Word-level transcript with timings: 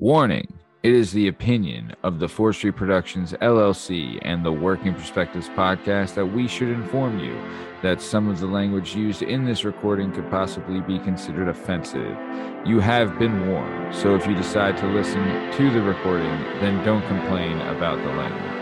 Warning 0.00 0.52
It 0.82 0.92
is 0.92 1.12
the 1.12 1.28
opinion 1.28 1.94
of 2.02 2.18
the 2.18 2.26
Forestry 2.26 2.72
Productions 2.72 3.32
LLC 3.34 4.18
and 4.22 4.44
the 4.44 4.50
Working 4.50 4.92
Perspectives 4.92 5.48
podcast 5.50 6.14
that 6.14 6.26
we 6.26 6.48
should 6.48 6.70
inform 6.70 7.20
you 7.20 7.40
that 7.80 8.02
some 8.02 8.28
of 8.28 8.40
the 8.40 8.48
language 8.48 8.96
used 8.96 9.22
in 9.22 9.44
this 9.44 9.64
recording 9.64 10.10
could 10.10 10.28
possibly 10.32 10.80
be 10.80 10.98
considered 10.98 11.46
offensive. 11.46 12.18
You 12.66 12.80
have 12.80 13.20
been 13.20 13.48
warned, 13.48 13.94
so 13.94 14.16
if 14.16 14.26
you 14.26 14.34
decide 14.34 14.76
to 14.78 14.88
listen 14.88 15.22
to 15.52 15.70
the 15.70 15.80
recording, 15.80 16.40
then 16.58 16.84
don't 16.84 17.06
complain 17.06 17.60
about 17.60 17.98
the 17.98 18.12
language. 18.14 18.53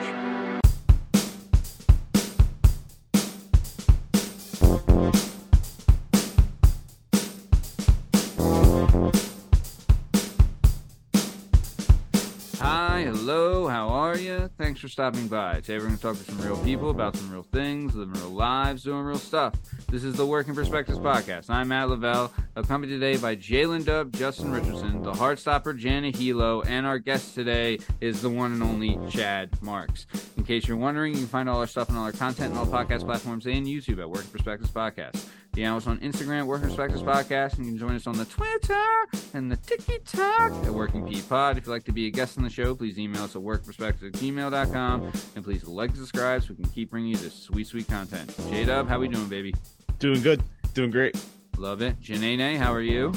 Stopping 14.92 15.26
by. 15.26 15.54
Today 15.54 15.78
we're 15.78 15.86
going 15.86 15.96
to 15.96 16.02
talk 16.02 16.18
to 16.18 16.22
some 16.22 16.38
real 16.42 16.58
people 16.58 16.90
about 16.90 17.16
some 17.16 17.32
real 17.32 17.44
things, 17.44 17.94
living 17.94 18.12
real 18.20 18.28
lives, 18.28 18.82
doing 18.82 19.02
real 19.04 19.16
stuff. 19.16 19.54
This 19.90 20.04
is 20.04 20.16
the 20.16 20.26
Working 20.26 20.54
Perspectives 20.54 20.98
Podcast. 20.98 21.48
I'm 21.48 21.68
Matt 21.68 21.88
Lavelle, 21.88 22.30
accompanied 22.56 22.92
today 22.92 23.16
by 23.16 23.34
Jalen 23.34 23.86
Dub, 23.86 24.12
Justin 24.12 24.52
Richardson, 24.52 25.02
the 25.02 25.12
Heartstopper, 25.12 25.78
Jana 25.78 26.10
Hilo, 26.10 26.60
and 26.60 26.84
our 26.86 26.98
guest 26.98 27.34
today 27.34 27.78
is 28.02 28.20
the 28.20 28.28
one 28.28 28.52
and 28.52 28.62
only 28.62 28.98
Chad 29.08 29.50
Marks. 29.62 30.06
In 30.36 30.44
case 30.44 30.68
you're 30.68 30.76
wondering, 30.76 31.14
you 31.14 31.20
can 31.20 31.28
find 31.28 31.48
all 31.48 31.60
our 31.60 31.66
stuff 31.66 31.88
and 31.88 31.96
all 31.96 32.04
our 32.04 32.12
content 32.12 32.52
on 32.52 32.58
all 32.58 32.66
podcast 32.66 33.06
platforms 33.06 33.46
and 33.46 33.66
YouTube 33.66 33.98
at 33.98 34.10
Working 34.10 34.30
Perspectives 34.30 34.70
Podcast. 34.70 35.24
Yeah, 35.54 35.76
us 35.76 35.86
on 35.86 35.98
Instagram, 35.98 36.46
Working 36.46 36.68
Perspectives 36.68 37.02
Podcast, 37.02 37.58
and 37.58 37.66
you 37.66 37.72
can 37.72 37.78
join 37.78 37.94
us 37.94 38.06
on 38.06 38.16
the 38.16 38.24
Twitter 38.24 38.82
and 39.34 39.52
the 39.52 39.56
TikTok 39.56 40.50
at 40.50 40.72
Working 40.72 41.06
P 41.06 41.20
Pod. 41.20 41.58
If 41.58 41.66
you'd 41.66 41.72
like 41.72 41.84
to 41.84 41.92
be 41.92 42.06
a 42.06 42.10
guest 42.10 42.38
on 42.38 42.44
the 42.44 42.48
show, 42.48 42.74
please 42.74 42.98
email 42.98 43.24
us 43.24 43.36
at 43.36 43.42
workperspective 43.42 44.06
at 44.06 44.12
gmail.com 44.12 45.12
and 45.36 45.44
please 45.44 45.64
like 45.64 45.90
and 45.90 45.98
subscribe 45.98 46.42
so 46.42 46.54
we 46.54 46.64
can 46.64 46.72
keep 46.72 46.90
bringing 46.90 47.10
you 47.10 47.18
this 47.18 47.34
sweet, 47.34 47.66
sweet 47.66 47.86
content. 47.86 48.34
J 48.48 48.64
Dub, 48.64 48.88
how 48.88 48.98
we 48.98 49.08
doing, 49.08 49.28
baby? 49.28 49.54
Doing 49.98 50.22
good. 50.22 50.42
Doing 50.72 50.90
great. 50.90 51.22
Love 51.58 51.82
it. 51.82 52.00
Janae, 52.00 52.56
how 52.56 52.72
are 52.72 52.80
you? 52.80 53.12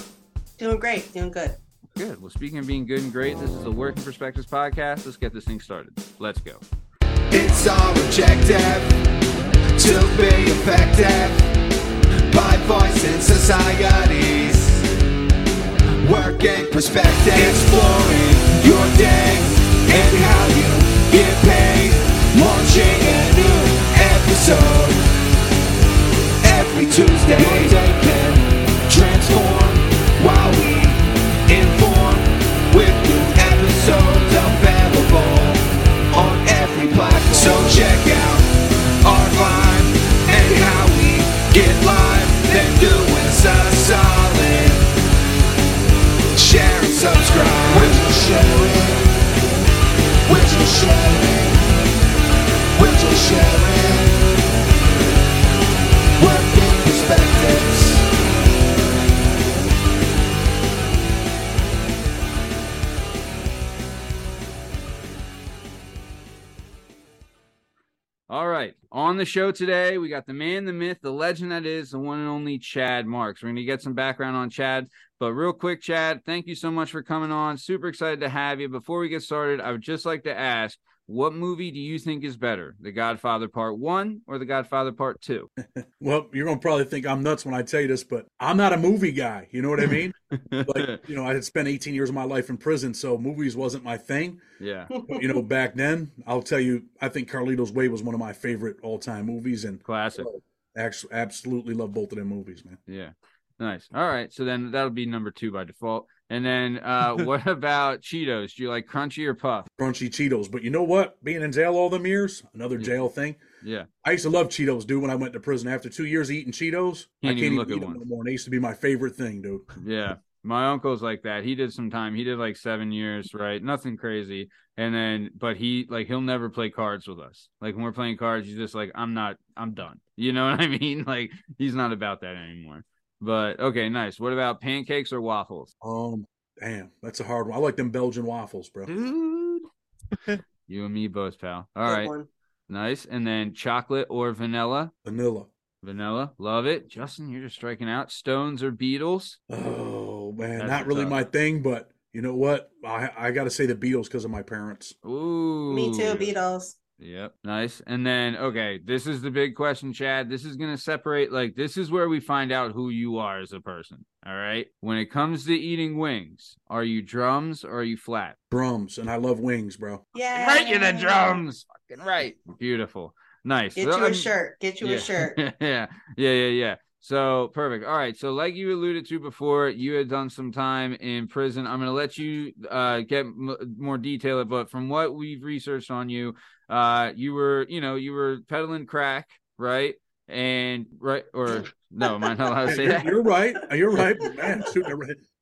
Doing 0.58 0.78
great, 0.78 1.14
doing 1.14 1.32
good. 1.32 1.56
Good. 1.96 2.22
Well, 2.22 2.32
speaking 2.32 2.58
of 2.58 2.68
being 2.68 2.86
good 2.86 3.00
and 3.00 3.14
great, 3.14 3.40
this 3.40 3.50
is 3.50 3.64
the 3.64 3.72
Working 3.72 4.04
Perspectives 4.04 4.48
Podcast. 4.48 5.06
Let's 5.06 5.16
get 5.16 5.34
this 5.34 5.46
thing 5.46 5.62
started. 5.62 5.94
Let's 6.20 6.42
go. 6.42 6.60
It's 7.32 7.66
our 7.66 7.92
objective 7.92 8.60
to 9.80 10.18
be 10.18 10.52
effective 10.52 11.55
by 12.36 12.58
voicing 12.68 13.22
societies. 13.22 14.58
Working 16.12 16.68
perspective, 16.70 17.40
exploring 17.50 18.36
your 18.68 18.86
day 19.00 19.32
and 19.90 20.14
how 20.28 20.44
you 20.60 20.70
get 21.16 21.34
paid. 21.48 21.92
Launching 22.36 23.00
a 23.16 23.22
new 23.40 23.62
episode 24.14 24.92
every 26.60 26.86
Tuesday. 26.92 27.40
Your 27.40 27.70
day 27.72 27.92
can 28.04 28.34
transform 28.92 29.72
while 30.28 30.52
we 30.60 30.76
inform 31.48 32.18
with 32.76 32.96
new 33.08 33.24
episodes 33.50 34.32
available 34.46 35.40
on 36.20 36.36
every 36.60 36.88
platform. 36.94 37.34
So 37.34 37.54
check 37.70 38.08
out 38.12 38.45
sharing. 47.06 47.46
Sharing. 48.12 48.96
Sharing. 53.16 53.66
Perspectives. 56.84 57.96
All 68.30 68.48
right. 68.48 68.74
On 68.92 69.18
the 69.18 69.26
show 69.26 69.52
today, 69.52 69.98
we 69.98 70.10
got 70.10 70.26
the 70.26 70.34
man, 70.34 70.66
the 70.66 70.74
myth, 70.74 70.98
the 71.02 71.12
legend 71.12 71.52
that 71.52 71.66
is 71.66 71.92
the 71.92 72.00
one 72.00 72.20
and 72.20 72.28
only 72.28 72.58
Chad 72.58 73.06
Marks. 73.06 73.44
We're 73.44 73.50
going 73.50 73.58
to 73.58 73.64
get 73.64 73.82
some 73.82 73.94
background 73.94 74.36
on 74.36 74.50
Chad, 74.50 74.88
but 75.20 75.34
real 75.34 75.54
quick, 75.54 75.82
Chad, 75.82 76.22
thank 76.26 76.48
you 76.48 76.56
so 76.56 76.72
much 76.72 76.92
for 76.92 77.04
coming 77.04 77.32
on. 77.32 77.58
Super 77.58 77.88
excited 77.88 78.20
to 78.22 78.30
have 78.30 78.60
you. 78.60 78.70
Before 78.70 79.00
we 79.00 79.10
get 79.10 79.24
started, 79.24 79.62
I 79.62 79.72
would 79.72 79.82
just 79.82 80.06
like 80.06 80.24
to 80.24 80.38
ask 80.38 80.78
what 81.08 81.34
movie 81.34 81.70
do 81.70 81.80
you 81.80 82.00
think 82.00 82.24
is 82.24 82.36
better, 82.36 82.76
The 82.80 82.92
Godfather 82.92 83.48
Part 83.48 83.78
1 83.78 84.22
or 84.26 84.40
The 84.40 84.46
Godfather 84.46 84.92
Part 84.92 85.22
2? 85.22 85.50
Well, 86.02 86.28
you're 86.34 86.46
gonna 86.46 86.60
probably 86.60 86.86
think 86.86 87.08
I'm 87.08 87.24
nuts 87.24 87.46
when 87.46 87.56
I 87.56 87.64
tell 87.64 87.82
you 87.82 87.88
this, 87.88 88.04
but 88.04 88.28
I'm 88.40 88.58
not 88.58 88.74
a 88.74 88.78
movie 88.78 89.12
guy. 89.12 89.48
You 89.50 89.62
know 89.64 89.70
what 89.70 89.80
I 89.80 89.88
mean? 89.88 90.14
like, 90.52 91.08
you 91.08 91.16
know, 91.16 91.26
I 91.26 91.34
had 91.34 91.44
spent 91.44 91.68
18 91.68 91.96
years 91.96 92.10
of 92.10 92.16
my 92.16 92.24
life 92.24 92.50
in 92.50 92.58
prison, 92.58 92.94
so 92.94 93.18
movies 93.18 93.56
wasn't 93.56 93.84
my 93.84 93.98
thing. 93.98 94.40
yeah. 94.60 94.86
But, 95.08 95.22
you 95.22 95.28
know, 95.28 95.42
back 95.42 95.76
then, 95.76 96.12
I'll 96.28 96.44
tell 96.44 96.60
you, 96.60 96.84
I 97.02 97.10
think 97.10 97.30
Carlito's 97.30 97.72
Way 97.72 97.88
was 97.88 98.04
one 98.04 98.14
of 98.14 98.20
my 98.20 98.34
favorite 98.34 98.78
all-time 98.84 99.26
movies, 99.26 99.66
and 99.66 99.82
Classic. 99.84 100.26
actually, 100.78 101.14
absolutely 101.14 101.74
love 101.74 101.94
both 101.94 102.12
of 102.12 102.18
them 102.20 102.28
movies, 102.28 102.64
man. 102.66 102.78
Yeah. 102.86 103.10
Nice. 103.60 103.88
All 103.94 104.06
right. 104.08 104.32
So 104.34 104.44
then 104.46 104.72
that'll 104.72 104.90
be 104.90 105.06
number 105.06 105.32
two 105.32 105.52
by 105.52 105.64
default. 105.64 106.08
And 106.30 106.46
then 106.46 106.78
uh 106.80 107.14
what 107.24 107.46
about 107.48 108.02
Cheetos? 108.02 108.56
Do 108.56 108.64
you 108.64 108.70
like 108.70 108.88
crunchy 108.88 109.26
or 109.28 109.34
puff? 109.34 109.68
Crunchy 109.80 110.10
Cheetos, 110.10 110.52
but 110.52 110.64
you 110.64 110.70
know 110.72 110.84
what? 110.84 111.24
Being 111.24 111.42
in 111.42 111.52
jail 111.52 111.76
all 111.76 111.90
them 111.90 112.06
years, 112.06 112.44
another 112.54 112.78
Yeah. 112.80 112.86
jail 112.86 113.10
thing. 113.10 113.36
Yeah. 113.64 113.86
I 114.04 114.12
used 114.12 114.24
to 114.24 114.30
love 114.30 114.48
Cheetos, 114.50 114.86
dude. 114.86 115.02
When 115.02 115.12
I 115.12 115.16
went 115.16 115.34
to 115.34 115.40
prison, 115.40 115.68
after 115.70 115.90
two 115.90 116.06
years 116.06 116.30
of 116.30 116.36
eating 116.36 116.52
Cheetos, 116.52 117.06
I 117.24 117.28
Can't 117.28 117.38
can't 117.38 117.38
even 117.40 117.46
even 117.46 117.58
look 117.58 117.70
at 117.72 117.78
eat 117.78 117.80
them 117.82 117.90
one. 117.92 118.00
no 118.00 118.06
more. 118.06 118.20
And 118.22 118.28
they 118.28 118.32
used 118.34 118.46
to 118.46 118.52
be 118.52 118.60
my 118.60 118.74
favorite 118.74 119.16
thing, 119.16 119.42
dude. 119.42 119.62
Yeah. 119.84 120.16
My 120.44 120.68
uncle's 120.68 121.02
like 121.02 121.24
that. 121.24 121.44
He 121.44 121.56
did 121.56 121.74
some 121.74 121.90
time. 121.90 122.14
He 122.14 122.24
did 122.24 122.38
like 122.38 122.56
seven 122.58 122.92
years, 122.92 123.34
right? 123.34 123.64
Nothing 123.64 123.98
crazy. 123.98 124.50
And 124.78 124.94
then, 124.94 125.32
but 125.36 125.58
he 125.58 125.88
like 125.90 126.06
he'll 126.06 126.22
never 126.22 126.50
play 126.50 126.70
cards 126.70 127.08
with 127.08 127.20
us. 127.20 127.48
Like 127.62 127.74
when 127.76 127.84
we're 127.84 127.94
playing 127.94 128.18
cards, 128.18 128.46
he's 128.46 128.58
just 128.58 128.76
like, 128.76 128.92
I'm 128.94 129.14
not, 129.16 129.38
I'm 129.58 129.74
done. 129.74 130.00
You 130.18 130.34
know 130.34 130.52
what 130.52 130.62
I 130.62 130.68
mean? 130.68 131.04
Like 131.08 131.32
he's 131.58 131.74
not 131.74 131.94
about 131.94 132.22
that 132.22 132.36
anymore. 132.36 132.84
But 133.26 133.60
okay, 133.60 133.90
nice. 133.90 134.20
What 134.20 134.34
about 134.34 134.62
pancakes 134.62 135.12
or 135.12 135.20
waffles? 135.20 135.76
Um, 135.84 136.26
damn, 136.60 136.92
that's 137.02 137.20
a 137.20 137.24
hard 137.24 137.48
one. 137.48 137.58
I 137.58 137.60
like 137.60 137.76
them 137.76 137.90
Belgian 137.90 138.26
waffles, 138.26 138.70
bro. 138.70 138.86
Dude. 138.86 139.62
you 140.68 140.86
and 140.86 140.94
me 140.94 141.08
both, 141.08 141.40
pal. 141.40 141.68
All 141.76 141.88
Good 141.88 141.94
right. 141.94 142.08
one. 142.08 142.28
Nice. 142.70 143.06
And 143.06 143.26
then 143.26 143.54
chocolate 143.54 144.08
or 144.10 144.32
vanilla? 144.32 144.92
Vanilla. 145.06 145.46
Vanilla. 145.84 146.34
Love 146.38 146.66
it. 146.66 146.88
Justin, 146.88 147.30
you're 147.30 147.42
just 147.44 147.56
striking 147.56 147.90
out. 147.90 148.12
Stones 148.12 148.62
or 148.64 148.72
Beatles? 148.72 149.38
Oh 149.52 150.32
man, 150.32 150.60
That's 150.60 150.70
not 150.70 150.88
really 150.88 151.04
tough. 151.04 151.12
my 151.12 151.24
thing, 151.24 151.62
but 151.62 151.90
you 152.14 152.22
know 152.22 152.36
what? 152.36 152.70
I 152.86 153.10
I 153.18 153.32
got 153.32 153.44
to 153.46 153.50
say 153.50 153.66
the 153.66 153.76
Beatles 153.76 154.06
because 154.06 154.26
of 154.26 154.32
my 154.32 154.42
parents. 154.44 154.94
Ooh. 155.06 155.74
Me 155.74 155.92
too, 155.98 156.14
Beatles. 156.16 156.76
Yep. 157.00 157.34
Nice. 157.44 157.82
And 157.86 158.06
then, 158.08 158.38
okay, 158.38 158.80
this 158.84 159.06
is 159.06 159.22
the 159.22 159.30
big 159.30 159.54
question, 159.56 159.92
Chad. 159.92 160.30
This 160.30 160.46
is 160.46 160.56
going 160.56 160.72
to 160.74 160.82
separate, 160.82 161.32
like, 161.32 161.56
this 161.56 161.76
is 161.76 161.92
where 161.92 162.08
we 162.08 162.22
find 162.22 162.52
out 162.54 162.72
who 162.72 162.90
you 162.90 163.18
are 163.18 163.42
as 163.42 163.52
a 163.52 163.60
person. 163.60 164.06
All 164.26 164.34
right. 164.36 164.68
When 164.80 164.98
it 164.98 165.08
comes 165.12 165.46
to 165.46 165.54
eating 165.54 165.98
wings, 165.98 166.56
are 166.70 166.84
you 166.84 167.02
drums 167.02 167.64
or 167.66 167.80
are 167.80 167.84
you 167.84 167.98
flat? 167.98 168.38
Drums, 168.50 168.98
and 168.98 169.10
I 169.10 169.18
love 169.18 169.40
wings, 169.40 169.76
bro. 169.76 170.06
Yeah. 170.16 170.48
Right, 170.48 170.68
you're 170.68 170.80
the 170.80 170.94
drums. 170.94 171.66
Fucking 171.90 172.06
right. 172.06 172.36
Beautiful. 172.60 173.14
Nice. 173.44 173.76
Get 173.76 173.92
So, 173.92 173.98
you 173.98 174.04
I'm- 174.04 174.12
a 174.12 174.16
shirt. 174.16 174.60
Get 174.62 174.80
you 174.82 174.88
yeah. 174.88 174.96
a 174.96 175.00
shirt. 175.00 175.34
yeah, 175.38 175.52
yeah, 175.60 175.88
yeah, 176.32 176.48
yeah. 176.48 176.76
So 177.02 177.52
perfect. 177.54 177.86
All 177.86 177.96
right. 177.96 178.18
So 178.18 178.32
like 178.34 178.56
you 178.56 178.74
alluded 178.74 179.06
to 179.10 179.20
before, 179.20 179.70
you 179.70 179.94
had 179.94 180.10
done 180.10 180.28
some 180.32 180.52
time 180.52 180.94
in 180.94 181.28
prison. 181.28 181.68
I'm 181.68 181.78
going 181.78 181.90
to 181.90 181.94
let 181.94 182.18
you 182.18 182.52
uh, 182.68 183.02
get 183.02 183.20
m- 183.28 183.76
more 183.78 184.00
detail, 184.00 184.44
but 184.46 184.72
from 184.72 184.90
what 184.90 185.14
we've 185.14 185.44
researched 185.44 185.92
on 185.92 186.10
you, 186.10 186.34
uh, 186.70 187.12
you 187.16 187.34
were, 187.34 187.66
you 187.70 187.82
know, 187.82 187.96
you 187.96 188.14
were 188.14 188.40
peddling 188.48 188.86
crack, 188.86 189.30
right? 189.58 189.96
And 190.28 190.88
right 191.00 191.24
or 191.34 191.66
no, 191.92 192.16
am 192.16 192.24
I 192.24 192.34
not 192.34 192.52
allowed 192.52 192.66
to 192.66 192.76
say 192.76 192.84
You're, 192.84 192.92
that? 192.94 193.06
you're 193.06 193.24
right. 193.24 193.56
You're 193.72 193.92
right. 193.92 194.16
But 194.20 194.36
man, 194.38 194.64
shoot, 194.74 194.86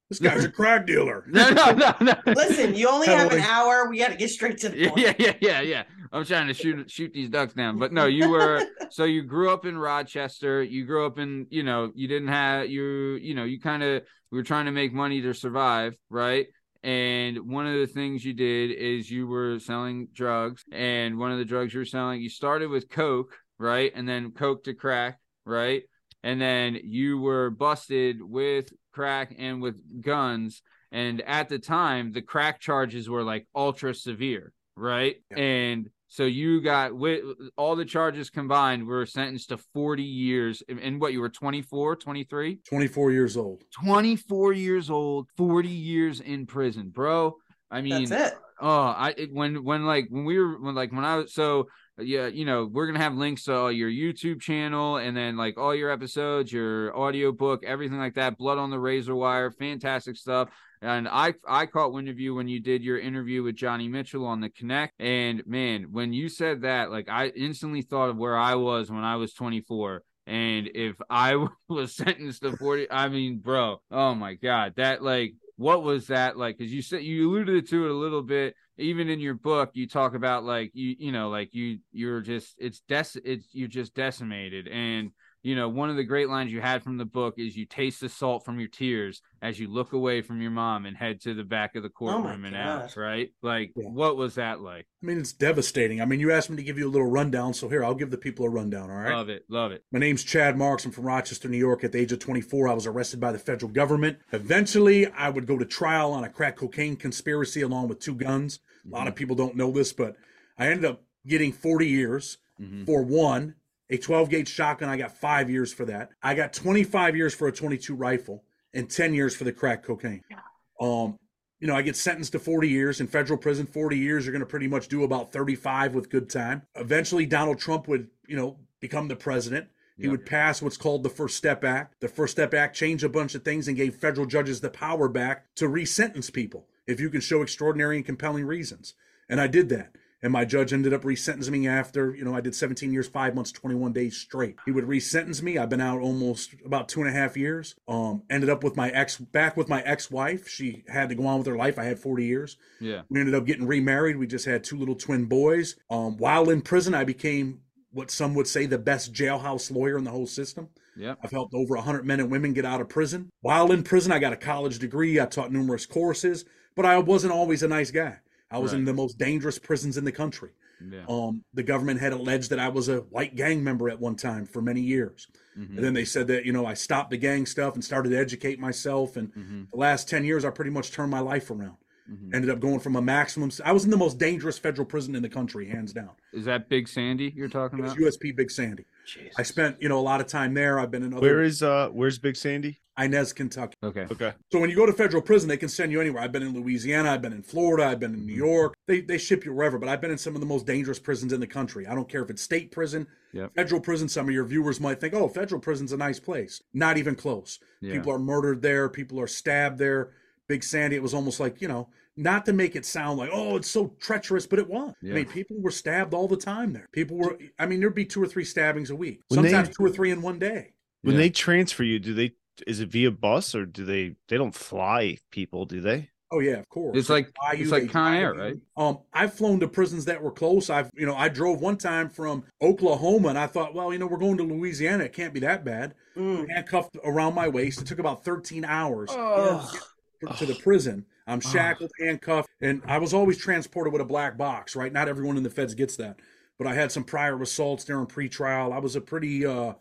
this 0.10 0.20
guy's 0.20 0.44
a 0.44 0.52
crack 0.52 0.86
dealer. 0.86 1.26
No, 1.34 1.50
no, 1.50 1.72
no, 1.72 1.96
no. 2.02 2.14
Listen, 2.28 2.76
you 2.76 2.88
only 2.88 3.08
have 3.08 3.32
an 3.32 3.40
hour. 3.40 3.90
We 3.90 3.98
got 3.98 4.12
to 4.12 4.16
get 4.16 4.30
straight 4.30 4.58
to 4.60 4.70
the 4.70 4.78
yeah, 4.78 4.90
point. 4.90 5.02
yeah, 5.02 5.14
yeah, 5.18 5.34
yeah, 5.42 5.62
yeah. 5.62 5.84
I'm 6.12 6.24
trying 6.26 6.48
to 6.48 6.54
shoot 6.54 6.92
shoot 6.92 7.12
these 7.12 7.30
ducks 7.30 7.54
down, 7.54 7.80
but 7.80 7.92
no, 7.92 8.06
you 8.06 8.30
were 8.30 8.64
so 8.92 9.06
you 9.06 9.24
grew 9.24 9.52
up 9.52 9.66
in 9.66 9.76
Rochester. 9.76 10.62
You 10.62 10.86
grew 10.86 11.08
up 11.08 11.18
in, 11.18 11.48
you 11.50 11.64
know, 11.64 11.92
you 11.96 12.08
didn't 12.08 12.28
have 12.28 12.70
you, 12.70 13.16
you 13.16 13.34
know, 13.34 13.46
you 13.46 13.60
kind 13.60 13.82
of 13.82 14.04
were 14.32 14.44
trying 14.44 14.66
to 14.66 14.72
make 14.72 14.94
money 14.94 15.22
to 15.22 15.34
survive, 15.34 15.96
right? 16.12 16.48
And 16.84 17.50
one 17.50 17.66
of 17.66 17.80
the 17.80 17.88
things 17.88 18.26
you 18.26 18.34
did 18.34 18.72
is 18.72 19.10
you 19.10 19.26
were 19.26 19.60
selling 19.60 20.10
drugs, 20.14 20.66
and 20.72 21.18
one 21.18 21.32
of 21.32 21.38
the 21.38 21.46
drugs 21.46 21.74
you 21.74 21.80
were 21.80 21.86
selling, 21.86 22.22
you 22.22 22.30
started 22.30 22.70
with 22.70 22.90
coke, 22.90 23.38
right, 23.58 23.92
and 23.96 24.08
then 24.08 24.32
coke 24.32 24.66
to 24.66 24.74
crack, 24.74 25.20
right, 25.46 25.84
and 26.24 26.42
then 26.42 26.78
you 26.84 27.20
were 27.20 27.50
busted 27.50 28.22
with 28.22 28.70
crack 28.92 29.34
and 29.38 29.62
with 29.62 29.82
guns 30.02 30.62
and 30.94 31.22
at 31.22 31.50
the 31.50 31.60
time 31.60 32.14
the 32.14 32.22
crack 32.22 32.62
charges 32.62 33.10
were 33.10 33.24
like 33.24 33.48
ultra 33.54 33.94
severe, 33.94 34.54
right? 34.78 35.16
Yeah. 35.32 35.44
And 35.44 35.90
so 36.14 36.26
you 36.26 36.62
got 36.62 36.96
with 36.96 37.24
all 37.58 37.76
the 37.76 37.84
charges 37.84 38.30
combined 38.30 38.86
were 38.86 39.04
sentenced 39.04 39.50
to 39.50 39.58
40 39.58 40.04
years 40.04 40.62
and- 40.70 40.80
and 40.80 41.02
what 41.02 41.12
you 41.12 41.20
were 41.20 41.30
24, 41.30 41.96
23? 41.96 42.60
24 42.70 43.12
years 43.12 43.36
old. 43.36 43.64
24 43.72 44.54
years 44.54 44.92
old, 44.92 45.28
40 45.38 45.70
years 45.70 46.20
in 46.20 46.46
prison, 46.46 46.90
bro. 46.90 47.36
I 47.72 47.82
mean, 47.82 48.06
That's 48.06 48.34
it. 48.34 48.40
Oh, 48.62 48.70
I 48.96 49.16
it, 49.18 49.34
when 49.34 49.64
when 49.64 49.88
like 49.88 50.06
when 50.12 50.24
we 50.24 50.38
were 50.38 50.62
when 50.62 50.76
like 50.76 50.92
when 50.92 51.04
I 51.04 51.16
was 51.18 51.34
so 51.34 51.68
yeah, 51.98 52.28
you 52.28 52.46
know, 52.46 52.66
we're 52.72 52.86
gonna 52.86 53.00
have 53.00 53.16
links 53.16 53.46
to 53.46 53.54
all 53.56 53.72
your 53.72 53.90
YouTube 53.90 54.40
channel 54.40 54.98
and 54.98 55.18
then 55.18 55.36
like 55.36 55.58
all 55.58 55.74
your 55.74 55.90
episodes, 55.90 56.54
your 56.54 56.96
audio 56.96 57.32
book, 57.32 57.64
everything 57.66 57.98
like 57.98 58.14
that. 58.14 58.38
Blood 58.38 58.60
on 58.60 58.70
the 58.70 58.80
Razor 58.80 59.16
Wire, 59.16 59.50
fantastic 59.50 60.16
stuff. 60.16 60.50
And 60.84 61.08
I 61.08 61.34
I 61.48 61.66
caught 61.66 61.94
wind 61.94 62.10
of 62.10 62.20
you 62.20 62.36
when 62.36 62.48
you 62.48 62.60
did 62.60 62.84
your 62.84 63.00
interview 63.00 63.42
with 63.42 63.56
Johnny 63.56 63.88
Mitchell 63.88 64.26
on 64.26 64.42
the 64.42 64.50
Connect. 64.50 64.94
And 65.00 65.42
man, 65.48 65.88
when 65.92 66.14
you 66.14 66.30
said 66.30 66.62
that, 66.62 66.92
like 66.92 67.08
I 67.10 67.28
instantly 67.28 67.82
thought 67.82 68.10
of 68.10 68.18
where 68.18 68.38
I 68.38 68.56
was 68.56 68.92
when 68.92 69.04
I 69.04 69.16
was 69.16 69.34
24. 69.34 70.04
And 70.28 70.70
if 70.74 70.96
I 71.10 71.48
was 71.70 71.96
sentenced 71.96 72.44
to 72.44 72.58
40, 72.58 72.92
I 72.92 73.08
mean, 73.08 73.40
bro, 73.40 73.82
oh 73.92 74.14
my 74.14 74.34
god, 74.34 74.74
that 74.76 75.02
like 75.02 75.34
what 75.56 75.84
was 75.84 76.08
that 76.08 76.38
like 76.38 76.58
because 76.58 76.74
you 76.74 76.82
said 76.82 77.04
you 77.04 77.30
alluded 77.30 77.70
to 77.70 77.86
it 77.86 77.92
a 77.92 77.94
little 77.94 78.24
bit 78.24 78.56
even 78.78 79.08
in 79.08 79.20
your 79.20 79.36
book 79.36 79.70
you 79.74 79.88
talk 79.88 80.16
about 80.16 80.44
like 80.44 80.72
you 80.74 80.96
you 80.98 81.12
know 81.12 81.30
like 81.30 81.54
you 81.54 81.78
you're 81.92 82.22
just 82.22 82.56
it's 82.58 82.82
des 82.88 83.20
it's 83.24 83.48
you're 83.52 83.68
just 83.68 83.94
decimated 83.94 84.68
and 84.68 85.12
you 85.44 85.56
know 85.56 85.70
one 85.70 85.90
of 85.90 85.96
the 85.98 86.04
great 86.04 86.30
lines 86.30 86.52
you 86.52 86.62
had 86.62 86.82
from 86.82 86.98
the 86.98 87.06
book 87.06 87.36
is 87.38 87.56
you 87.56 87.66
taste 87.66 88.00
the 88.02 88.10
salt 88.10 88.44
from 88.44 88.60
your 88.60 88.70
tears 88.70 89.22
as 89.42 89.60
you 89.60 89.68
look 89.68 89.94
away 89.94 90.22
from 90.22 90.42
your 90.42 90.52
mom 90.52 90.86
and 90.86 90.96
head 90.98 91.20
to 91.22 91.34
the 91.34 91.44
back 91.44 91.76
of 91.76 91.84
the 91.84 91.90
courtroom 91.90 92.46
and 92.46 92.56
out 92.56 92.96
right 92.96 93.32
like 93.42 93.72
Yeah. 93.76 93.90
what 93.90 94.18
was 94.18 94.36
that 94.36 94.62
like 94.62 94.88
I 95.04 95.06
mean, 95.06 95.18
it's 95.20 95.34
devastating. 95.34 96.00
I 96.00 96.06
mean, 96.06 96.22
you 96.22 96.32
asked 96.32 96.50
me 96.50 96.56
to 96.56 96.64
give 96.64 96.78
you 96.78 96.88
a 96.88 96.90
little 96.90 97.12
rundown, 97.12 97.54
so 97.54 97.68
here, 97.68 97.84
I'll 97.84 97.94
give 97.94 98.10
the 98.10 98.18
people 98.18 98.46
a 98.46 98.50
rundown, 98.50 98.90
all 98.90 98.96
right? 98.96 99.12
love 99.14 99.28
it 99.28 99.44
love 99.50 99.74
it 99.74 99.84
My 99.92 100.00
name's 100.00 100.24
Chad 100.24 100.58
Marks. 100.58 100.86
I'm 100.86 100.92
from 100.92 101.06
Rochester, 101.06 101.50
New 101.50 101.58
York. 101.58 101.84
At 101.84 101.92
the 101.92 102.00
age 102.00 102.14
of 102.14 102.20
24, 102.20 102.70
I 102.70 102.74
was 102.74 102.88
arrested 102.88 103.20
by 103.20 103.34
the 103.34 103.38
federal 103.40 103.70
government. 103.70 104.20
Eventually, 104.32 105.08
I 105.08 105.28
would 105.30 105.46
go 105.46 105.58
to 105.58 105.66
trial 105.66 106.14
on 106.14 106.24
a 106.24 106.30
crack 106.30 106.56
cocaine 106.56 106.96
conspiracy 106.96 107.62
along 107.62 107.90
with 107.90 108.00
two 108.00 108.16
guns. 108.16 108.60
A 108.86 108.96
lot 108.96 109.10
of 109.10 109.16
people 109.16 109.36
don't 109.36 109.58
know 109.58 109.72
this, 109.72 109.92
but 109.92 110.16
I 110.58 110.68
ended 110.68 110.86
up 110.86 111.04
getting 111.28 111.52
40 111.52 111.88
years 111.88 112.38
Mhm. 112.62 112.86
for 112.86 113.04
one. 113.04 113.56
A 113.90 113.98
12 113.98 114.30
gauge 114.30 114.50
shotgun, 114.50 114.90
I 114.90 114.98
got 114.98 115.18
five 115.18 115.50
years 115.50 115.74
for 115.74 115.86
that. 115.86 116.12
I 116.22 116.34
got 116.34 116.54
25 116.54 117.16
years 117.16 117.34
for 117.34 117.48
a 117.48 117.52
22 117.52 117.94
rifle 117.96 118.44
and 118.74 118.90
10 118.90 119.14
years 119.14 119.36
for 119.36 119.44
the 119.44 119.52
crack 119.52 119.84
cocaine. 119.84 120.24
Um, 120.80 121.20
you 121.60 121.68
know, 121.68 121.76
I 121.76 121.82
get 121.82 121.96
sentenced 121.96 122.34
to 122.34 122.40
40 122.40 122.68
years 122.68 123.00
in 123.00 123.08
federal 123.08 123.38
prison. 123.38 123.66
40 123.66 123.98
years, 123.98 124.26
you're 124.26 124.34
going 124.34 124.42
to 124.42 124.46
pretty 124.46 124.68
much 124.68 124.88
do 124.88 125.04
about 125.04 125.32
35 125.32 125.96
with 125.96 126.10
good 126.10 126.30
time. 126.30 126.64
Eventually, 126.76 127.26
Donald 127.26 127.60
Trump 127.60 127.88
would, 127.88 128.10
you 128.28 128.36
know, 128.36 128.58
become 128.80 129.08
the 129.08 129.16
president. 129.16 129.68
He 129.98 130.08
would 130.08 130.26
pass 130.26 130.62
what's 130.62 130.76
called 130.76 131.04
the 131.04 131.10
First 131.10 131.38
Step 131.38 131.64
Act. 131.64 131.96
The 132.00 132.08
First 132.08 132.34
Step 132.34 132.54
Act 132.54 132.76
changed 132.76 133.04
a 133.04 133.10
bunch 133.10 133.36
of 133.36 133.44
things 133.44 133.68
and 133.68 133.78
gave 133.78 133.96
federal 133.96 134.26
judges 134.26 134.60
the 134.60 134.70
power 134.70 135.08
back 135.08 135.54
to 135.56 135.68
resentence 135.68 136.30
people 136.30 136.68
if 136.88 137.00
you 137.00 137.10
can 137.10 137.22
show 137.22 137.42
extraordinary 137.42 137.98
and 137.98 138.06
compelling 138.06 138.46
reasons. 138.46 138.96
And 139.30 139.40
I 139.40 139.48
did 139.48 139.70
that. 139.70 139.96
And 140.24 140.32
my 140.32 140.46
judge 140.46 140.72
ended 140.72 140.94
up 140.94 141.02
resentencing 141.02 141.52
me 141.52 141.68
after, 141.68 142.16
you 142.16 142.24
know, 142.24 142.34
I 142.34 142.40
did 142.40 142.56
17 142.56 142.94
years, 142.94 143.08
five 143.08 143.36
months, 143.36 143.52
21 143.52 143.92
days 143.92 144.16
straight. 144.16 144.56
He 144.66 144.72
would 144.72 144.88
resentence 144.88 145.42
me. 145.42 145.58
I've 145.58 145.70
been 145.70 145.82
out 145.82 146.00
almost 146.00 146.56
about 146.66 146.88
two 146.88 147.02
and 147.02 147.10
a 147.10 147.12
half 147.12 147.36
years. 147.36 147.76
Um, 147.90 148.24
ended 148.30 148.50
up 148.50 148.64
with 148.64 148.78
my 148.78 148.90
ex, 148.90 149.18
back 149.18 149.58
with 149.58 149.68
my 149.68 149.82
ex-wife. 149.82 150.48
She 150.48 150.86
had 150.88 151.10
to 151.10 151.16
go 151.16 151.28
on 151.28 151.40
with 151.40 151.48
her 151.48 151.58
life. 151.58 151.78
I 151.78 151.84
had 151.84 152.00
40 152.00 152.26
years. 152.26 152.58
yeah 152.80 153.02
We 153.10 153.20
ended 153.20 153.36
up 153.36 153.46
getting 153.46 153.68
remarried. 153.68 154.18
We 154.18 154.26
just 154.26 154.46
had 154.46 154.64
two 154.64 154.78
little 154.78 154.96
twin 154.96 155.26
boys. 155.26 155.76
Um, 155.90 156.18
while 156.18 156.50
in 156.50 156.62
prison, 156.62 156.94
I 156.94 157.04
became 157.04 157.60
what 157.92 158.10
some 158.10 158.34
would 158.34 158.48
say 158.48 158.66
the 158.66 158.78
best 158.78 159.14
jailhouse 159.14 159.72
lawyer 159.72 159.98
in 159.98 160.06
the 160.06 160.12
whole 160.12 160.26
system. 160.26 160.70
yeah 160.96 161.16
I've 161.22 161.32
helped 161.32 161.54
over 161.54 161.76
100 161.76 162.06
men 162.06 162.20
and 162.20 162.32
women 162.32 162.54
get 162.54 162.66
out 162.66 162.82
of 162.82 162.88
prison. 162.90 163.30
While 163.42 163.72
in 163.72 163.84
prison, 163.84 164.12
I 164.14 164.20
got 164.20 164.34
a 164.34 164.38
college 164.38 164.80
degree. 164.80 165.20
I 165.20 165.26
taught 165.26 165.52
numerous 165.52 165.86
courses, 165.86 166.46
but 166.76 166.86
I 166.86 166.98
wasn't 167.00 167.34
always 167.34 167.62
a 167.62 167.68
nice 167.68 167.92
guy. 167.92 168.20
I 168.54 168.58
was 168.60 168.74
in 168.74 168.86
the 168.86 168.94
most 168.94 169.18
dangerous 169.18 169.58
prisons 169.60 169.98
in 169.98 170.06
the 170.06 170.12
country. 170.12 170.52
yeah 170.92 171.06
Um, 171.08 171.44
the 171.54 171.64
government 171.64 172.00
had 172.02 172.14
alleged 172.14 172.50
that 172.52 172.60
I 172.60 172.68
was 172.70 172.90
a 172.90 172.98
white 173.16 173.36
gang 173.36 173.64
member 173.64 173.90
at 173.90 174.00
one 174.00 174.16
time 174.16 174.46
for 174.46 174.62
many 174.62 174.82
years. 174.82 175.28
Mhm. 175.58 175.76
And 175.78 175.84
then 175.86 175.94
they 175.94 176.04
said 176.06 176.28
that, 176.28 176.46
you 176.46 176.52
know, 176.52 176.66
I 176.66 176.74
stopped 176.74 177.12
the 177.12 177.18
gang 177.18 177.46
stuff 177.46 177.74
and 177.76 177.84
started 177.84 178.10
to 178.10 178.18
educate 178.18 178.60
myself. 178.60 179.16
And 179.16 179.34
Mhm. 179.34 179.72
the 179.72 179.78
last 179.78 180.10
10 180.10 180.26
years, 180.26 180.44
I 180.44 180.50
pretty 180.50 180.72
much 180.72 180.92
turned 180.92 181.12
my 181.12 181.20
life 181.22 181.50
around. 181.52 181.78
Mhm. 182.12 182.36
Ended 182.36 182.50
up 182.50 182.60
going 182.60 182.80
from 182.80 182.96
a 182.98 183.02
maximum. 183.02 183.50
I 183.64 183.72
was 183.72 183.86
in 183.86 183.92
the 183.92 183.98
most 183.98 184.18
dangerous 184.20 184.58
federal 184.60 184.86
prison 184.86 185.16
in 185.16 185.22
the 185.22 185.30
country, 185.30 185.68
hands 185.68 185.94
down. 185.94 186.12
is 186.34 186.46
that 186.46 186.68
big 186.68 186.88
sandy 186.90 187.32
you're 187.36 187.48
talking 187.48 187.80
It 187.80 187.84
was 187.84 187.92
about 187.94 188.02
USP 188.02 188.32
Big 188.36 188.52
Sandy. 188.52 188.86
I 189.38 189.44
spent, 189.44 189.82
you 189.82 189.88
know, 189.88 190.00
a 190.00 190.08
lot 190.12 190.20
of 190.20 190.28
time 190.28 190.54
there. 190.54 190.80
I've 190.80 190.92
been 190.92 191.04
in 191.04 191.14
other 191.14 191.22
Where 191.22 191.42
is 191.44 191.62
uh 191.64 191.90
where's 191.94 192.18
Big 192.20 192.36
Sandy? 192.36 192.80
Inez, 192.98 193.34
Kentucky. 193.34 193.74
okay 193.84 194.06
Okay. 194.12 194.34
So 194.52 194.60
when 194.60 194.70
you 194.70 194.76
go 194.76 194.86
to 194.86 194.94
federal 194.94 195.22
prison, 195.22 195.50
they 195.50 195.58
can 195.58 195.70
send 195.70 195.92
you 195.92 196.00
anywhere. 196.00 196.22
I've 196.22 196.32
been 196.32 196.44
in 196.44 196.54
Louisiana, 196.54 197.12
I've 197.12 197.22
been 197.22 197.34
in 197.34 197.42
Florida, 197.42 197.86
I've 197.86 198.00
been 198.00 198.14
in 198.14 198.26
New 198.26 198.34
mm-hmm. 198.34 198.44
York. 198.44 198.74
They 198.88 199.02
they 199.02 199.18
ship 199.18 199.46
you 199.46 199.54
wherever, 199.54 199.80
but 199.80 199.90
I've 199.90 200.02
been 200.02 200.12
in 200.12 200.18
some 200.18 200.36
of 200.36 200.42
the 200.42 200.48
most 200.48 200.66
dangerous 200.66 201.00
prisons 201.00 201.34
in 201.34 201.40
the 201.40 201.48
country. 201.48 201.88
I 201.88 201.96
don't 201.96 202.08
care 202.08 202.22
if 202.22 202.30
it's 202.30 202.42
state 202.42 202.72
prison, 202.72 203.08
Yep. 203.34 203.56
federal 203.56 203.82
prison. 203.82 204.08
Some 204.08 204.28
of 204.28 204.34
your 204.34 204.46
viewers 204.46 204.80
might 204.80 205.00
think, 205.02 205.14
"Oh, 205.16 205.28
federal 205.28 205.60
prison's 205.60 205.92
a 205.92 205.98
nice 205.98 206.20
place." 206.20 206.62
Not 206.74 206.98
even 206.98 207.16
close. 207.16 207.60
Yeah. 207.82 207.94
People 207.94 208.12
are 208.14 208.20
murdered 208.20 208.62
there. 208.62 208.90
People 208.90 209.20
are 209.20 209.28
stabbed 209.28 209.80
there. 209.80 210.12
Big 210.48 210.64
Sandy, 210.64 210.96
it 210.96 211.02
was 211.02 211.14
almost 211.14 211.40
like 211.40 211.62
you 211.62 211.68
know, 211.68 211.90
not 212.16 212.46
to 212.46 212.54
make 212.54 212.76
it 212.76 212.86
sound 212.86 213.18
like, 213.18 213.32
"Oh, 213.34 213.56
it's 213.56 213.70
so 213.70 213.96
treacherous," 214.00 214.46
but 214.46 214.60
it 214.60 214.70
was. 214.70 214.94
Yeah. 215.02 215.14
I 215.14 215.16
mean, 215.16 215.26
people 215.26 215.58
were 215.60 215.72
stabbed 215.72 216.14
all 216.14 216.28
the 216.28 216.38
time 216.38 216.74
there. 216.74 216.88
People 216.92 217.18
were. 217.18 217.40
I 217.58 217.66
mean, 217.66 217.80
there'd 217.80 217.96
be 217.96 218.06
two 218.06 218.22
or 218.22 218.28
three 218.28 218.46
stabbings 218.46 218.92
a 218.92 218.96
week. 218.96 219.22
When 219.30 219.42
they- 219.42 219.50
Sometimes 219.50 219.76
two 219.76 219.84
or 219.86 219.90
three 219.90 220.12
in 220.12 220.22
one 220.22 220.38
day. 220.38 220.74
When 221.02 221.16
Yeah. 221.16 221.22
they 221.22 221.30
transfer 221.32 221.84
you, 221.84 221.98
do 222.00 222.14
they 222.14 222.34
is 222.68 222.80
it 222.80 222.90
via 222.90 223.12
bus 223.12 223.56
or 223.56 223.66
do 223.66 223.86
they 223.86 224.16
they 224.28 224.38
don't 224.38 224.56
fly 224.56 225.18
people, 225.32 225.66
do 225.66 225.82
they? 225.82 226.10
Oh 226.32 226.40
yeah, 226.40 226.54
of 226.58 226.68
course. 226.68 226.98
It's 226.98 227.10
like- 227.10 227.28
They 227.28 227.32
fly 227.40 227.62
it's 227.62 227.72
like 227.72 227.92
Con 227.92 228.14
Air, 228.16 228.34
right? 228.34 228.58
Um, 228.76 229.00
I've 229.14 229.34
flown 229.36 229.60
to 229.60 229.68
prisons 229.68 230.06
that 230.06 230.24
were 230.24 230.32
close. 230.32 230.68
I've 230.70 230.90
you 230.96 231.06
know 231.06 231.16
I 231.16 231.30
drove 231.30 231.62
one 231.62 231.78
time 231.78 232.10
from 232.10 232.44
Oklahoma, 232.62 233.30
and 233.30 233.38
I 233.38 233.46
thought, 233.46 233.76
well, 233.76 233.94
you 233.94 234.00
know, 234.00 234.08
we're 234.08 234.18
going 234.18 234.38
to 234.38 234.44
Louisiana. 234.44 235.04
It 235.04 235.14
can't 235.14 235.34
be 235.34 235.40
that 235.42 235.64
bad. 235.64 235.94
Mm. 236.18 236.50
Handcuffed 236.50 236.98
around 237.04 237.36
my 237.36 237.48
waist. 237.48 237.82
It 237.82 237.88
took 237.88 238.00
about 238.00 238.24
13 238.26 238.66
hours 238.66 239.10
Ugh. 239.14 239.78
to 240.38 240.46
the 240.46 240.56
prison. 240.56 241.06
I'm 241.28 241.40
shackled, 241.40 241.92
handcuffed, 242.00 242.50
and 242.62 242.82
I 242.86 242.98
was 242.98 243.14
always 243.14 243.38
transported 243.38 243.94
with 243.94 244.02
a 244.02 244.06
black 244.06 244.36
box. 244.36 244.76
Right? 244.76 244.92
Not 244.92 245.08
everyone 245.08 245.38
in 245.38 245.44
the 245.44 245.50
feds 245.52 245.76
gets 245.76 245.98
that, 245.98 246.20
but 246.58 246.66
I 246.66 246.74
had 246.74 246.92
some 246.92 247.04
prior 247.04 247.40
assaults 247.44 247.86
during 247.86 248.08
pretrial. 248.08 248.74
I 248.74 248.80
was 248.80 248.96
a 248.96 249.02
pretty 249.02 249.46
uh, 249.46 249.74
I 249.74 249.76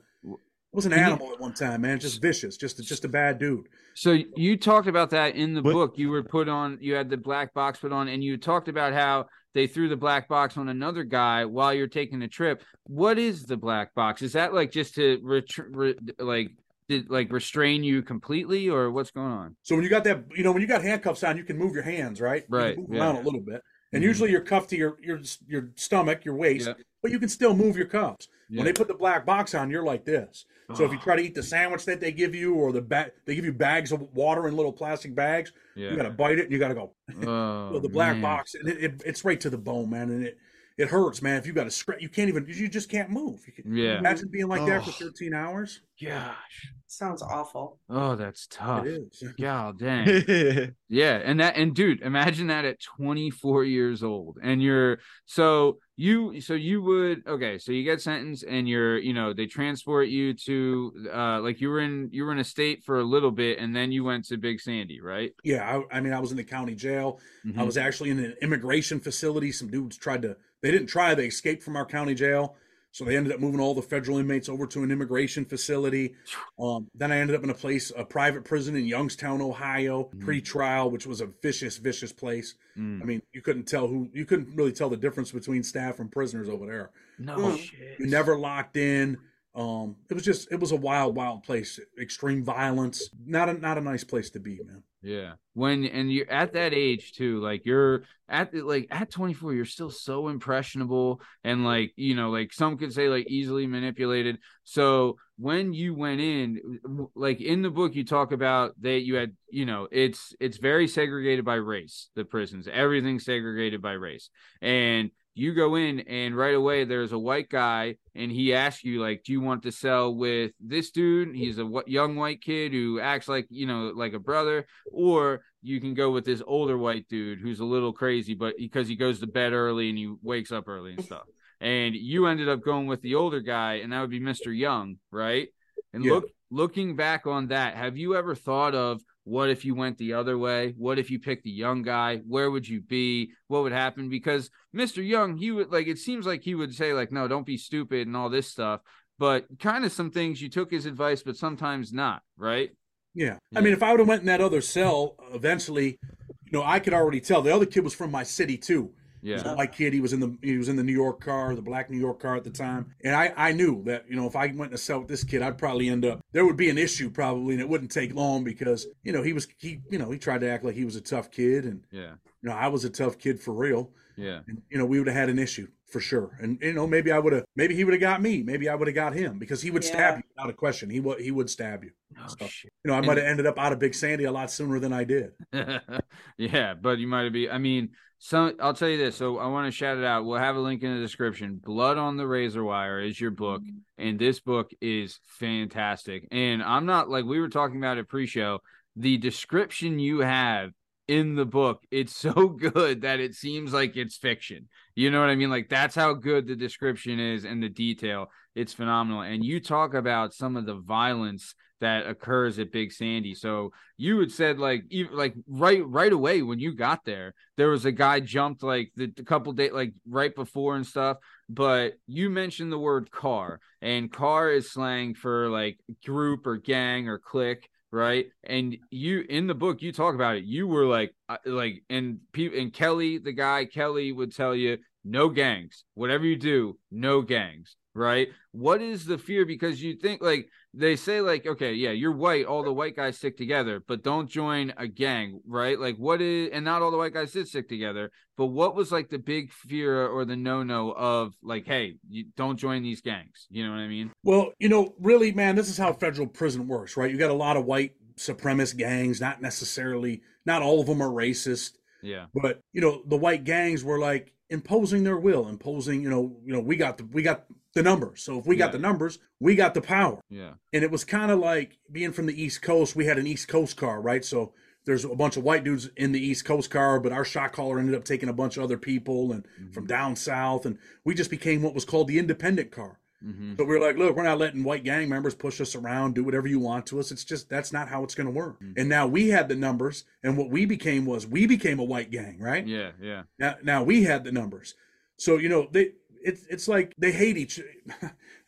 was 0.73 0.87
an 0.87 0.93
animal 0.93 1.33
at 1.33 1.41
one 1.41 1.53
time, 1.53 1.83
man. 1.83 1.99
Just 2.01 2.21
vicious, 2.23 2.57
just 2.57 2.79
a, 2.79 2.83
just 2.83 3.05
a 3.05 3.09
bad 3.09 3.39
dude. 3.39 3.69
So 3.95 4.13
you 4.37 4.57
talked 4.57 4.89
about 4.89 5.11
that 5.11 5.37
in 5.37 5.53
the 5.55 5.63
What- 5.63 5.73
book. 5.73 5.99
You 5.99 6.09
were 6.11 6.23
put 6.23 6.49
on. 6.49 6.79
You 6.81 6.95
had 6.95 7.11
the 7.11 7.17
black 7.17 7.53
box 7.53 7.79
put 7.81 7.93
on, 7.93 8.09
and 8.09 8.25
you 8.25 8.37
talked 8.39 8.69
about 8.69 8.93
how 8.95 9.27
they 9.55 9.67
threw 9.67 9.89
the 9.89 9.97
black 9.97 10.29
box 10.29 10.57
on 10.57 10.69
another 10.71 11.05
guy 11.05 11.45
while 11.45 11.75
you're 11.75 11.87
taking 11.87 12.19
the 12.19 12.29
trip. 12.29 12.63
What 12.85 13.19
is 13.19 13.45
the 13.45 13.57
black 13.57 13.95
box? 13.95 14.23
Is 14.23 14.33
that 14.33 14.55
like 14.55 14.71
just 14.73 14.95
to 14.95 15.19
retr- 15.19 15.67
re- 15.71 15.99
like 16.19 16.53
did 16.89 17.11
like 17.11 17.31
restrain 17.31 17.85
you 17.85 18.03
completely, 18.03 18.69
or 18.71 18.91
what's 18.91 19.11
going 19.11 19.31
on? 19.31 19.57
So 19.63 19.75
when 19.75 19.85
you 19.85 19.91
got 19.91 20.05
that, 20.05 20.25
you 20.35 20.43
know, 20.43 20.53
when 20.53 20.63
you 20.63 20.69
got 20.69 20.83
handcuffs 20.83 21.23
on, 21.23 21.37
you 21.37 21.45
can 21.45 21.59
move 21.59 21.75
your 21.75 21.83
hands, 21.85 22.21
right? 22.21 22.45
You 22.51 22.57
Right, 22.57 22.79
move 22.79 22.89
yeah. 22.91 23.01
around 23.01 23.17
a 23.17 23.21
little 23.21 23.41
bit, 23.41 23.63
and 23.93 24.03
Mhm. 24.03 24.07
usually 24.07 24.31
you're 24.31 24.41
cuffed 24.41 24.71
to 24.71 24.77
your 24.77 24.97
your 25.03 25.21
your 25.47 25.69
stomach, 25.77 26.25
your 26.25 26.35
waist, 26.35 26.67
Yeah. 26.69 26.75
but 27.03 27.11
you 27.13 27.19
can 27.19 27.29
still 27.29 27.55
move 27.55 27.77
your 27.77 27.87
cuffs. 27.87 28.27
Yeah. 28.53 28.59
When 28.59 28.67
they 28.67 28.73
put 28.75 28.87
the 28.89 28.95
black 28.95 29.25
box 29.25 29.55
on, 29.55 29.71
you're 29.71 29.83
like 29.83 30.05
this. 30.05 30.45
So 30.75 30.85
if 30.85 30.93
you 30.93 30.99
try 31.03 31.17
to 31.17 31.23
eat 31.23 31.35
the 31.35 31.43
sandwich 31.43 31.85
that 31.87 32.01
they 32.01 32.13
give 32.13 32.35
you, 32.35 32.55
or 32.55 32.71
the 32.71 32.83
bag, 32.83 33.13
they 33.27 33.35
give 33.35 33.45
you 33.47 33.53
bags 33.53 33.93
of 33.93 34.03
water 34.15 34.47
in 34.47 34.57
little 34.57 34.73
plastic 34.73 35.15
bags. 35.15 35.53
Yeah. 35.75 35.91
You 35.91 35.97
got 35.97 36.03
to 36.05 36.11
bite 36.11 36.39
it, 36.39 36.45
and 36.45 36.53
you 36.53 36.59
got 36.59 36.69
to 36.69 36.75
go. 36.75 36.95
Oh, 37.27 37.71
Well, 37.73 37.81
the 37.81 37.89
black 37.89 38.13
man. 38.15 38.23
box, 38.23 38.55
and 38.55 38.69
it, 38.69 38.85
it, 38.85 39.03
it's 39.07 39.25
right 39.25 39.41
to 39.41 39.51
the 39.51 39.59
bone, 39.59 39.89
man, 39.91 40.11
and 40.11 40.25
it 40.27 40.37
it 40.79 40.89
hurts, 40.89 41.21
man. 41.21 41.37
If 41.37 41.47
you 41.47 41.53
got 41.53 41.65
to 41.65 41.71
scratch, 41.71 42.01
you 42.01 42.09
can't 42.09 42.31
even, 42.31 42.47
you 42.49 42.67
just 42.67 42.89
can't 42.89 43.11
move. 43.11 43.41
You 43.47 43.53
can, 43.53 43.77
Yeah. 43.77 43.99
Imagine 43.99 44.29
being 44.33 44.49
like 44.49 44.65
that 44.67 44.83
for 44.83 44.89
Oh. 44.91 45.07
13 45.11 45.35
hours. 45.35 45.83
Gosh. 46.03 46.73
Sounds 46.87 47.21
awful. 47.23 47.79
Oh, 47.91 48.17
that's 48.17 48.47
tough. 48.47 48.87
It 48.87 49.03
is. 49.13 49.23
God 49.41 49.79
dang. 49.79 50.75
Yeah, 50.89 51.17
and 51.23 51.41
that 51.41 51.57
and 51.57 51.75
dude, 51.75 52.01
imagine 52.01 52.47
that 52.49 52.65
at 52.65 52.81
24 52.81 53.65
years 53.65 54.03
old, 54.03 54.39
and 54.43 54.63
you're 54.63 54.99
so 55.27 55.79
you 56.03 56.41
so 56.41 56.55
you 56.55 56.83
would 56.83 57.27
okay, 57.27 57.59
so 57.59 57.71
you 57.71 57.85
get 57.85 58.01
sentenced, 58.03 58.43
and 58.45 58.69
you're 58.69 58.99
you 58.99 59.13
know 59.13 59.33
they 59.33 59.47
transport 59.47 60.09
you 60.09 60.35
to 60.35 61.09
uh 61.15 61.41
like 61.41 61.61
you 61.61 61.69
were 61.71 61.81
in 61.81 62.09
you 62.13 62.25
were 62.25 62.33
in 62.33 62.41
a 62.41 62.45
state 62.45 62.83
for 62.83 62.99
a 62.99 63.05
little 63.05 63.31
bit, 63.31 63.59
and 63.61 63.75
then 63.75 63.93
you 63.93 64.03
went 64.03 64.25
to 64.27 64.37
Big 64.37 64.61
Sandy, 64.61 65.01
right? 65.01 65.33
Yeah, 65.45 65.63
I, 65.91 65.99
I 65.99 66.01
mean, 66.01 66.13
I 66.13 66.19
was 66.19 66.33
in 66.33 66.37
the 66.37 66.45
county 66.45 66.75
jail. 66.75 67.21
I 67.45 67.49
Mhm. 67.49 67.67
was 67.67 67.77
actually 67.77 68.11
in 68.11 68.19
an 68.19 68.35
immigration 68.43 68.99
facility. 68.99 69.53
Some 69.53 69.71
dudes 69.71 69.97
tried 69.97 70.23
to, 70.23 70.37
they 70.61 70.71
didn't 70.73 70.89
try, 70.89 71.15
they 71.15 71.27
escaped 71.27 71.63
from 71.63 71.77
our 71.77 71.87
county 71.87 72.15
jail. 72.15 72.57
So 72.93 73.07
they 73.07 73.17
ended 73.17 73.33
up 73.33 73.41
moving 73.41 73.59
all 73.59 73.75
the 73.75 73.81
federal 73.83 74.19
inmates 74.19 74.51
over 74.51 74.67
to 74.67 74.83
an 74.83 74.91
immigration 74.91 75.47
facility. 75.47 76.15
Um, 76.59 76.89
then 76.95 77.11
I 77.11 77.17
ended 77.17 77.35
up 77.35 77.43
in 77.43 77.49
a 77.49 77.55
place, 77.55 77.91
a 77.97 78.05
private 78.05 78.45
prison 78.45 78.77
in 78.77 78.85
Youngstown, 78.85 79.41
Ohio, 79.41 80.11
Mhm. 80.15 80.21
pre-trial, 80.21 80.91
which 80.91 81.07
was 81.07 81.23
a 81.23 81.27
vicious, 81.43 81.79
vicious 81.79 82.13
place. 82.13 82.55
Mm. 82.77 83.01
I 83.01 83.05
mean, 83.07 83.23
you 83.33 83.41
couldn't 83.41 83.65
tell 83.65 83.89
who, 83.89 84.11
you 84.13 84.27
couldn't 84.27 84.55
really 84.55 84.73
tell 84.73 84.91
the 84.91 84.99
difference 84.99 85.33
between 85.33 85.63
staff 85.63 86.01
and 86.01 86.13
prisoners 86.13 86.51
over 86.51 86.67
there. 86.67 86.91
No 87.19 87.37
Mm. 87.39 87.59
shit. 87.59 87.99
You 87.99 88.07
never 88.07 88.37
locked 88.39 88.77
in. 88.77 89.17
Um, 89.55 89.97
it 90.11 90.15
was 90.15 90.25
just, 90.25 90.51
it 90.51 90.59
was 90.61 90.73
a 90.73 90.77
wild, 90.77 91.15
wild 91.15 91.43
place. 91.43 91.79
Extreme 92.01 92.45
violence. 92.45 93.11
Not 93.25 93.49
a, 93.49 93.55
not 93.55 93.79
a 93.79 93.83
nice 93.83 94.05
place 94.05 94.31
to 94.31 94.41
be, 94.41 94.61
man. 94.65 94.83
Yeah. 95.03 95.33
When 95.55 95.85
and 95.85 96.11
you're 96.13 96.31
at 96.31 96.53
that 96.53 96.73
age 96.73 97.13
too, 97.13 97.41
like 97.41 97.67
you're 97.67 98.05
at 98.29 98.55
like 98.55 98.87
at 98.91 99.11
24, 99.11 99.53
you're 99.53 99.65
still 99.65 99.91
so 99.91 100.29
impressionable 100.29 101.21
and 101.43 101.65
like, 101.65 101.93
you 101.97 102.15
know, 102.15 102.31
like 102.31 102.53
some 102.53 102.79
could 102.79 102.93
say 102.93 103.09
like 103.09 103.29
easily 103.29 103.67
manipulated. 103.67 104.39
So 104.63 105.17
when 105.39 105.75
you 105.75 105.95
went 105.95 106.21
in, 106.21 106.79
like 107.17 107.41
in 107.41 107.63
the 107.63 107.71
book, 107.71 107.97
you 107.97 108.05
talk 108.05 108.31
about 108.31 108.81
that 108.83 109.01
you 109.01 109.17
had, 109.17 109.33
you 109.51 109.67
know, 109.67 109.89
it's 109.91 110.35
it's 110.39 110.59
very 110.59 110.87
segregated 110.87 111.45
by 111.45 111.57
race, 111.57 112.09
the 112.15 112.25
prisons, 112.25 112.69
everything's 112.73 113.25
segregated 113.25 113.83
by 113.83 113.93
race. 113.93 114.31
And 114.63 115.11
you 115.35 115.55
go 115.55 115.77
in 115.77 116.01
and 116.01 116.37
right 116.37 116.55
away 116.55 116.85
there's 116.85 117.13
a 117.13 117.19
white 117.19 117.49
guy 117.49 117.97
and 118.15 118.31
he 118.31 118.53
asks 118.55 118.85
you 118.85 119.01
like 119.01 119.23
do 119.25 119.33
you 119.33 119.41
want 119.41 119.63
to 119.63 119.73
cell 119.73 120.15
with 120.15 120.53
this 120.61 120.91
dude? 120.91 121.35
He's 121.35 121.59
a 121.59 121.69
young 121.87 122.17
white 122.17 122.43
kid 122.43 122.73
who 122.73 123.01
acts 123.01 123.29
like 123.29 123.47
you 123.51 123.67
know 123.67 123.93
like 123.95 124.13
a 124.13 124.19
brother. 124.19 124.67
Or 124.93 125.43
you 125.63 125.81
can 125.81 125.95
go 125.95 126.11
with 126.11 126.25
this 126.25 126.43
older 126.47 126.77
white 126.77 127.09
dude 127.09 127.41
who's 127.41 127.61
a 127.61 127.65
little 127.65 127.93
crazy 127.93 128.35
but 128.35 128.57
because 128.59 128.89
he 128.89 128.97
goes 128.97 129.21
to 129.21 129.27
bed 129.27 129.53
early 129.53 129.89
and 129.89 129.99
he 129.99 130.13
wakes 130.23 130.53
up 130.53 130.69
early 130.69 130.93
and 130.93 131.05
stuff. 131.05 131.25
And 131.61 131.95
you 131.95 132.27
ended 132.27 132.49
up 132.49 132.61
going 132.63 132.87
with 132.89 133.01
the 133.03 133.15
older 133.15 133.41
guy 133.41 133.75
and 133.75 133.93
that 133.93 134.01
would 134.01 134.11
be 134.11 134.21
mr 134.21 134.57
young 134.57 134.97
right? 135.11 135.49
And 135.95 136.05
Yeah. 136.05 136.15
look 136.15 136.29
looking 136.51 136.97
back 136.97 137.27
on 137.27 137.47
that 137.49 137.77
have 137.77 137.97
you 137.97 138.15
ever 138.17 138.35
thought 138.35 138.75
of 138.75 139.01
what 139.25 139.51
if 139.51 139.65
you 139.65 139.75
went 139.75 139.97
the 139.99 140.13
other 140.13 140.37
way 140.37 140.75
what 140.77 140.99
if 140.99 141.11
you 141.11 141.19
picked 141.19 141.45
the 141.45 141.51
young 141.51 141.83
guy 141.83 142.19
where 142.27 142.51
would 142.51 142.69
you 142.69 142.81
be 142.81 143.31
what 143.49 143.63
would 143.63 143.73
happen 143.73 144.09
because 144.09 144.51
mr 144.75 145.07
young 145.07 145.37
he 145.37 145.51
would 145.51 145.71
like 145.71 145.87
it 145.87 145.99
seems 145.99 146.27
like 146.27 146.43
he 146.43 146.55
would 146.55 146.75
say 146.75 146.93
like 146.93 147.13
no 147.13 147.29
don't 147.29 147.47
be 147.47 147.57
stupid 147.57 148.07
and 148.07 148.17
all 148.17 148.29
this 148.29 148.49
stuff 148.49 148.81
but 149.19 149.47
kind 149.61 149.85
of 149.85 149.93
some 149.93 150.11
things 150.11 150.43
you 150.43 150.49
took 150.49 150.71
his 150.71 150.87
advice 150.87 151.23
but 151.23 151.37
sometimes 151.37 151.93
not 151.93 152.23
right 152.37 152.71
Yeah. 153.15 153.37
Yeah. 153.51 153.59
I 153.59 153.63
mean, 153.63 153.75
if 153.75 153.83
I 153.83 153.91
would 153.91 154.01
have 154.01 154.09
went 154.09 154.21
in 154.23 154.27
that 154.27 154.41
other 154.41 154.63
cell, 154.63 155.17
eventually, 155.35 155.99
you 156.47 156.53
know, 156.53 156.63
I 156.65 156.81
could 156.81 156.95
already 156.95 157.21
tell. 157.21 157.43
The 157.43 157.55
other 157.55 157.67
kid 157.67 157.85
was 157.85 157.95
from 157.95 158.11
my 158.11 158.23
city 158.23 158.57
too. 158.57 158.91
He 159.23 159.33
was 159.35 159.43
yeah 159.45 159.53
a 159.53 159.57
white 159.57 159.73
kid. 159.73 159.93
He 159.93 160.01
was 160.01 160.13
in 160.13 160.21
the 160.21 160.37
he 160.43 160.57
was 160.59 160.69
in 160.69 160.77
the 160.77 160.83
New 160.83 160.93
York 160.93 161.21
car, 161.21 161.55
the 161.55 161.63
black 161.63 161.91
New 161.91 161.99
York 161.99 162.21
car 162.21 162.37
at 162.37 162.45
the 162.45 162.51
time. 162.51 162.95
And 163.05 163.15
I 163.15 163.33
I 163.37 163.53
knew 163.53 163.83
that 163.85 164.05
you 164.09 164.17
know 164.17 164.27
if 164.27 164.37
I 164.37 164.47
went 164.49 164.73
in 164.73 164.79
cell 164.79 165.01
with 165.01 165.09
this 165.09 165.25
kid, 165.25 165.43
I'd 165.43 165.59
probably 165.59 165.89
end 165.89 166.05
up 166.05 166.21
there 166.33 166.45
would 166.45 166.57
be 166.57 166.71
an 166.71 166.79
issue 166.79 167.11
probably, 167.11 167.55
and 167.55 167.61
it 167.61 167.69
wouldn't 167.69 167.91
take 167.91 168.15
long 168.15 168.45
because 168.45 168.87
you 169.05 169.13
know 169.13 169.23
he 169.23 169.33
was 169.33 169.47
he 169.59 169.81
you 169.91 169.99
know 169.99 170.11
he 170.11 170.19
tried 170.19 170.41
to 170.41 170.49
act 170.51 170.65
like 170.65 170.75
he 170.75 170.85
was 170.85 170.97
a 170.97 171.01
tough 171.01 171.31
kid, 171.31 171.65
and 171.65 171.85
yeah 171.91 172.15
you 172.43 172.49
know 172.49 172.53
I 172.55 172.69
was 172.69 172.85
a 172.85 172.91
tough 172.91 173.19
kid 173.19 173.41
for 173.41 173.53
real. 173.53 173.91
yeah 174.17 174.41
And 174.49 174.63
you 174.71 174.79
know 174.79 174.87
we 174.87 174.99
would 174.99 175.09
have 175.09 175.17
had 175.17 175.29
an 175.31 175.39
issue 175.39 175.69
for 175.87 176.01
sure. 176.01 176.37
And 176.41 176.59
you 176.61 176.73
know 176.73 176.87
maybe 176.87 177.13
I 177.13 177.19
would 177.19 177.33
have 177.33 177.45
maybe 177.55 177.75
he 177.75 177.85
would 177.85 177.95
have 177.95 178.01
got 178.01 178.21
me, 178.23 178.43
maybe 178.43 178.69
I 178.69 178.75
would 178.75 178.89
have 178.89 178.95
got 178.95 179.15
him 179.15 179.39
because 179.39 179.63
he 179.63 179.71
would 179.71 179.85
stab 179.85 180.17
you 180.17 180.23
without 180.35 180.51
a 180.51 180.55
question. 180.55 180.91
He 180.91 181.01
would 181.01 181.21
he 181.21 181.31
would 181.31 181.51
stab 181.51 181.85
you. 181.85 181.91
oh, 182.19 182.27
So, 182.39 182.47
shit. 182.47 182.73
You 182.85 182.91
know 182.91 182.97
I 182.97 183.01
might 183.03 183.19
have 183.19 183.27
ended 183.27 183.47
up 183.47 183.59
out 183.59 183.73
of 183.73 183.79
Big 183.79 183.95
Sandy 183.95 184.25
a 184.25 184.33
lot 184.33 184.51
sooner 184.51 184.79
than 184.79 184.93
I 184.93 185.05
did. 185.05 185.33
yeah, 186.39 186.75
but 186.75 186.99
you 186.99 187.07
might 187.07 187.25
have 187.25 187.33
be. 187.33 187.49
I 187.51 187.59
mean, 187.59 187.91
some. 188.25 188.55
I'll 188.61 188.73
tell 188.73 188.89
you 188.89 188.99
this. 188.99 189.17
So 189.17 189.39
I 189.39 189.47
want 189.49 189.67
to 189.67 189.77
shout 189.77 189.99
it 189.99 190.05
out. 190.05 190.25
We'll 190.25 190.39
have 190.39 190.55
a 190.55 190.61
link 190.61 190.85
in 190.85 190.95
the 190.95 191.01
description. 191.01 191.61
Blood 191.61 191.99
on 191.99 192.17
the 192.17 192.27
Razor 192.27 192.63
Wire 192.63 193.01
is 193.01 193.21
your 193.21 193.33
book, 193.33 193.63
mm-hmm. 193.63 193.79
and 193.99 194.17
this 194.17 194.39
book 194.39 194.71
is 194.81 195.19
fantastic. 195.27 196.29
And 196.31 196.63
I'm 196.63 196.87
not 196.87 197.11
like 197.11 197.25
we 197.25 197.41
were 197.41 197.49
talking 197.49 197.79
about 197.79 197.99
it 197.99 198.09
pre-show. 198.09 198.61
The 198.95 199.19
description 199.19 199.99
you 199.99 200.21
have 200.21 200.71
in 201.09 201.35
the 201.35 201.45
book, 201.45 201.83
it's 201.91 202.15
so 202.17 202.33
good 202.49 203.03
that 203.03 203.19
it 203.19 203.35
seems 203.35 203.73
like 203.73 203.97
it's 203.97 204.17
fiction. 204.17 204.69
You 204.95 205.11
know 205.11 205.19
what 205.19 205.31
I 205.31 205.35
mean? 205.35 205.51
Like 205.51 205.69
that's 205.69 205.97
how 205.97 206.15
good 206.15 206.47
the 206.47 206.55
description 206.55 207.19
is 207.19 207.45
and 207.45 207.61
the 207.61 207.69
detail. 207.69 208.29
It's 208.55 208.73
phenomenal. 208.73 209.23
And 209.23 209.45
you 209.45 209.59
talk 209.59 209.95
about 209.95 210.33
some 210.33 210.57
of 210.57 210.65
the 210.65 210.77
violence 210.77 211.57
that 211.83 212.09
occurs 212.09 212.59
at 212.59 212.73
Big 212.73 212.93
Sandy. 212.93 213.35
So 213.35 213.73
you 213.97 214.19
had 214.19 214.33
said 214.33 214.59
like 214.59 214.85
even 214.91 215.15
like 215.15 215.35
right 215.47 215.87
right 215.87 216.13
away 216.13 216.43
when 216.43 216.59
you 216.59 216.75
got 216.75 217.05
there, 217.05 217.35
there 217.57 217.69
was 217.69 217.85
a 217.85 217.93
guy 217.93 218.21
jumped 218.21 218.63
like 218.63 218.91
the, 218.97 219.13
the 219.15 219.25
couple 219.25 219.53
days 219.53 219.73
like 219.73 219.93
right 220.09 220.35
before 220.35 220.77
and 220.77 220.87
stuff. 220.87 221.19
But 221.49 221.95
you 222.07 222.31
mentioned 222.31 222.73
the 222.73 222.79
word 222.79 223.11
car, 223.11 223.61
and 223.83 224.11
car 224.11 224.51
is 224.51 224.73
slang 224.73 225.15
for 225.15 225.49
like 225.51 225.79
group 226.05 226.47
or 226.47 226.57
gang 226.57 227.09
or 227.09 227.19
clique 227.19 227.69
right 227.93 228.29
and 228.45 228.75
you 228.91 229.23
in 229.29 229.47
the 229.47 229.55
book 229.55 229.83
you 229.83 229.93
talk 229.93 230.15
about 230.15 230.37
it 230.37 230.45
you 230.45 230.67
were 230.67 230.87
like 230.87 231.15
uh, 231.29 231.37
like 231.45 231.83
and 231.91 232.21
people 232.33 232.59
and 232.59 232.73
kelly 232.73 233.19
the 233.19 233.33
guy 233.33 233.67
kelly 233.67 234.13
would 234.13 234.35
tell 234.35 234.55
you 234.55 234.79
no 235.05 235.29
gangs 235.29 235.85
whatever 235.93 236.25
you 236.25 236.37
do 236.37 236.79
no 236.91 237.21
gangs 237.21 237.77
right? 237.95 238.29
What 238.53 238.83
is 238.83 239.05
the 239.07 239.19
fear? 239.19 239.45
Because 239.45 239.83
you 239.83 239.95
think 239.97 240.23
like 240.23 240.49
they 240.75 240.97
say 240.97 241.21
like 241.21 241.47
okay 241.47 241.75
yeah 241.75 241.91
you're 241.91 242.13
white 242.13 242.47
all 242.47 242.63
the 242.63 242.73
white 242.73 242.97
guys 242.97 243.19
stick 243.19 243.37
together 243.37 243.83
but 243.87 244.03
don't 244.03 244.31
join 244.31 244.73
a 244.79 244.87
gang 244.87 245.41
right? 245.47 245.79
Like 245.79 245.97
what 245.97 246.23
is 246.23 246.51
and 246.53 246.65
not 246.65 246.83
all 246.83 246.91
the 246.91 246.97
white 246.97 247.13
guys 247.13 247.33
did 247.33 247.49
stick 247.49 247.69
together 247.69 248.11
but 248.37 248.47
what 248.47 248.75
was 248.75 248.91
like 248.91 249.11
the 249.11 249.19
big 249.19 249.53
fear 249.53 250.07
or 250.07 250.25
the 250.25 250.37
no-no 250.37 250.93
of 250.93 251.35
like 251.43 251.67
hey 251.67 251.97
you 252.09 252.25
don't 252.37 252.57
join 252.57 252.83
these 252.83 253.03
gangs 253.03 253.47
you 253.51 253.65
know 253.65 253.73
what 253.73 253.81
i 253.81 253.89
mean? 253.89 254.11
Well, 254.25 254.53
you 254.59 254.69
know, 254.69 254.95
really, 255.01 255.33
man, 255.33 255.57
this 255.57 255.69
is 255.69 255.77
how 255.77 255.93
federal 255.93 256.27
prison 256.27 256.67
works, 256.67 256.97
right? 256.97 257.11
You 257.11 257.19
got 257.19 257.31
a 257.31 257.35
lot 257.35 257.57
of 257.57 257.65
white 257.65 257.93
supremacist 258.17 258.77
gangs, 258.77 259.21
not 259.21 259.43
necessarily, 259.43 260.23
not 260.47 260.63
all 260.63 260.81
of 260.81 260.87
them 260.87 261.03
are 261.03 261.11
racist, 261.11 261.73
yeah. 262.03 262.27
but 262.35 262.61
you 262.73 262.81
know, 262.81 263.03
the 263.07 263.17
white 263.17 263.45
gangs 263.45 263.85
were 263.85 263.99
like 263.99 264.33
imposing 264.51 265.05
their 265.05 265.19
will, 265.19 265.49
imposing, 265.49 266.03
you 266.03 266.11
know, 266.11 266.37
you 266.45 266.53
know, 266.53 266.61
we 266.61 266.77
got 266.77 266.99
the 266.99 267.05
we 267.05 267.23
got 267.23 267.45
the 267.75 267.83
numbers. 267.83 268.23
So 268.23 268.39
if 268.39 268.47
we 268.47 268.57
got 268.57 268.73
the 268.73 268.79
numbers, 268.79 269.19
we 269.41 269.55
got 269.55 269.75
the 269.75 269.81
power. 269.81 270.21
yeah 270.29 270.55
And 270.73 270.83
it 270.85 270.91
was 270.91 271.05
kind 271.05 271.31
of 271.31 271.39
like 271.39 271.79
being 271.91 272.13
from 272.13 272.27
the 272.27 272.43
East 272.43 272.63
Coast, 272.63 272.95
we 272.97 273.07
had 273.07 273.19
an 273.19 273.27
East 273.27 273.49
Coast 273.49 273.77
car, 273.77 274.01
right? 274.01 274.25
So 274.25 274.53
there's 274.85 275.05
a 275.05 275.15
bunch 275.15 275.37
of 275.37 275.45
white 275.45 275.65
dudes 275.65 275.89
in 275.97 276.13
the 276.13 276.21
East 276.21 276.45
Coast 276.45 276.71
car, 276.71 276.99
but 277.01 277.13
our 277.13 277.25
shot 277.25 277.53
caller 277.53 277.79
ended 277.79 277.95
up 277.95 278.05
taking 278.05 278.29
a 278.29 278.33
bunch 278.33 278.57
of 278.57 278.65
other 278.65 278.77
people 278.79 279.33
and 279.33 279.47
from 279.73 279.87
down 279.87 280.17
south, 280.17 280.67
and 280.67 280.77
we 281.05 281.15
just 281.15 281.31
became 281.31 281.63
what 281.63 281.75
was 281.75 281.85
called 281.85 282.09
the 282.09 282.19
independent 282.19 282.73
car. 282.73 282.99
hmm 283.23 283.55
But 283.55 283.67
we 283.69 283.77
are 283.77 283.81
like, 283.81 283.97
look, 283.97 284.17
we're 284.17 284.25
not 284.25 284.39
letting 284.39 284.65
white 284.65 284.83
gang 284.83 285.09
members 285.09 285.35
push 285.37 285.61
us 285.61 285.77
around, 285.77 286.15
do 286.17 286.25
whatever 286.25 286.49
you 286.49 286.59
want 286.59 286.87
to 286.87 286.99
us. 286.99 287.13
It's 287.13 287.25
just 287.25 287.49
that's 287.49 287.73
not 287.73 287.89
how 287.89 288.03
it's 288.03 288.17
going 288.17 288.27
to 288.27 288.33
work. 288.33 288.57
And 288.77 288.89
now 288.89 289.07
we 289.07 289.29
had 289.29 289.49
the 289.49 289.55
numbers, 289.55 290.05
and 290.25 290.37
what 290.37 290.51
we 290.51 290.67
became 290.67 291.07
was 291.07 291.27
we 291.29 291.47
became 291.47 291.79
a 291.79 291.85
white 291.85 292.11
gang, 292.11 292.39
right? 292.41 292.67
yeah 292.67 292.91
yeah 293.01 293.23
Now, 293.39 293.55
now 293.63 293.83
we 293.85 294.03
had 294.03 294.25
the 294.25 294.33
numbers. 294.33 294.75
So 295.17 295.37
you 295.37 295.49
know 295.49 295.69
they 295.71 295.93
it's 296.25 296.47
it's 296.49 296.69
like 296.69 296.95
they 296.99 297.13
hate 297.13 297.37
each. 297.37 297.61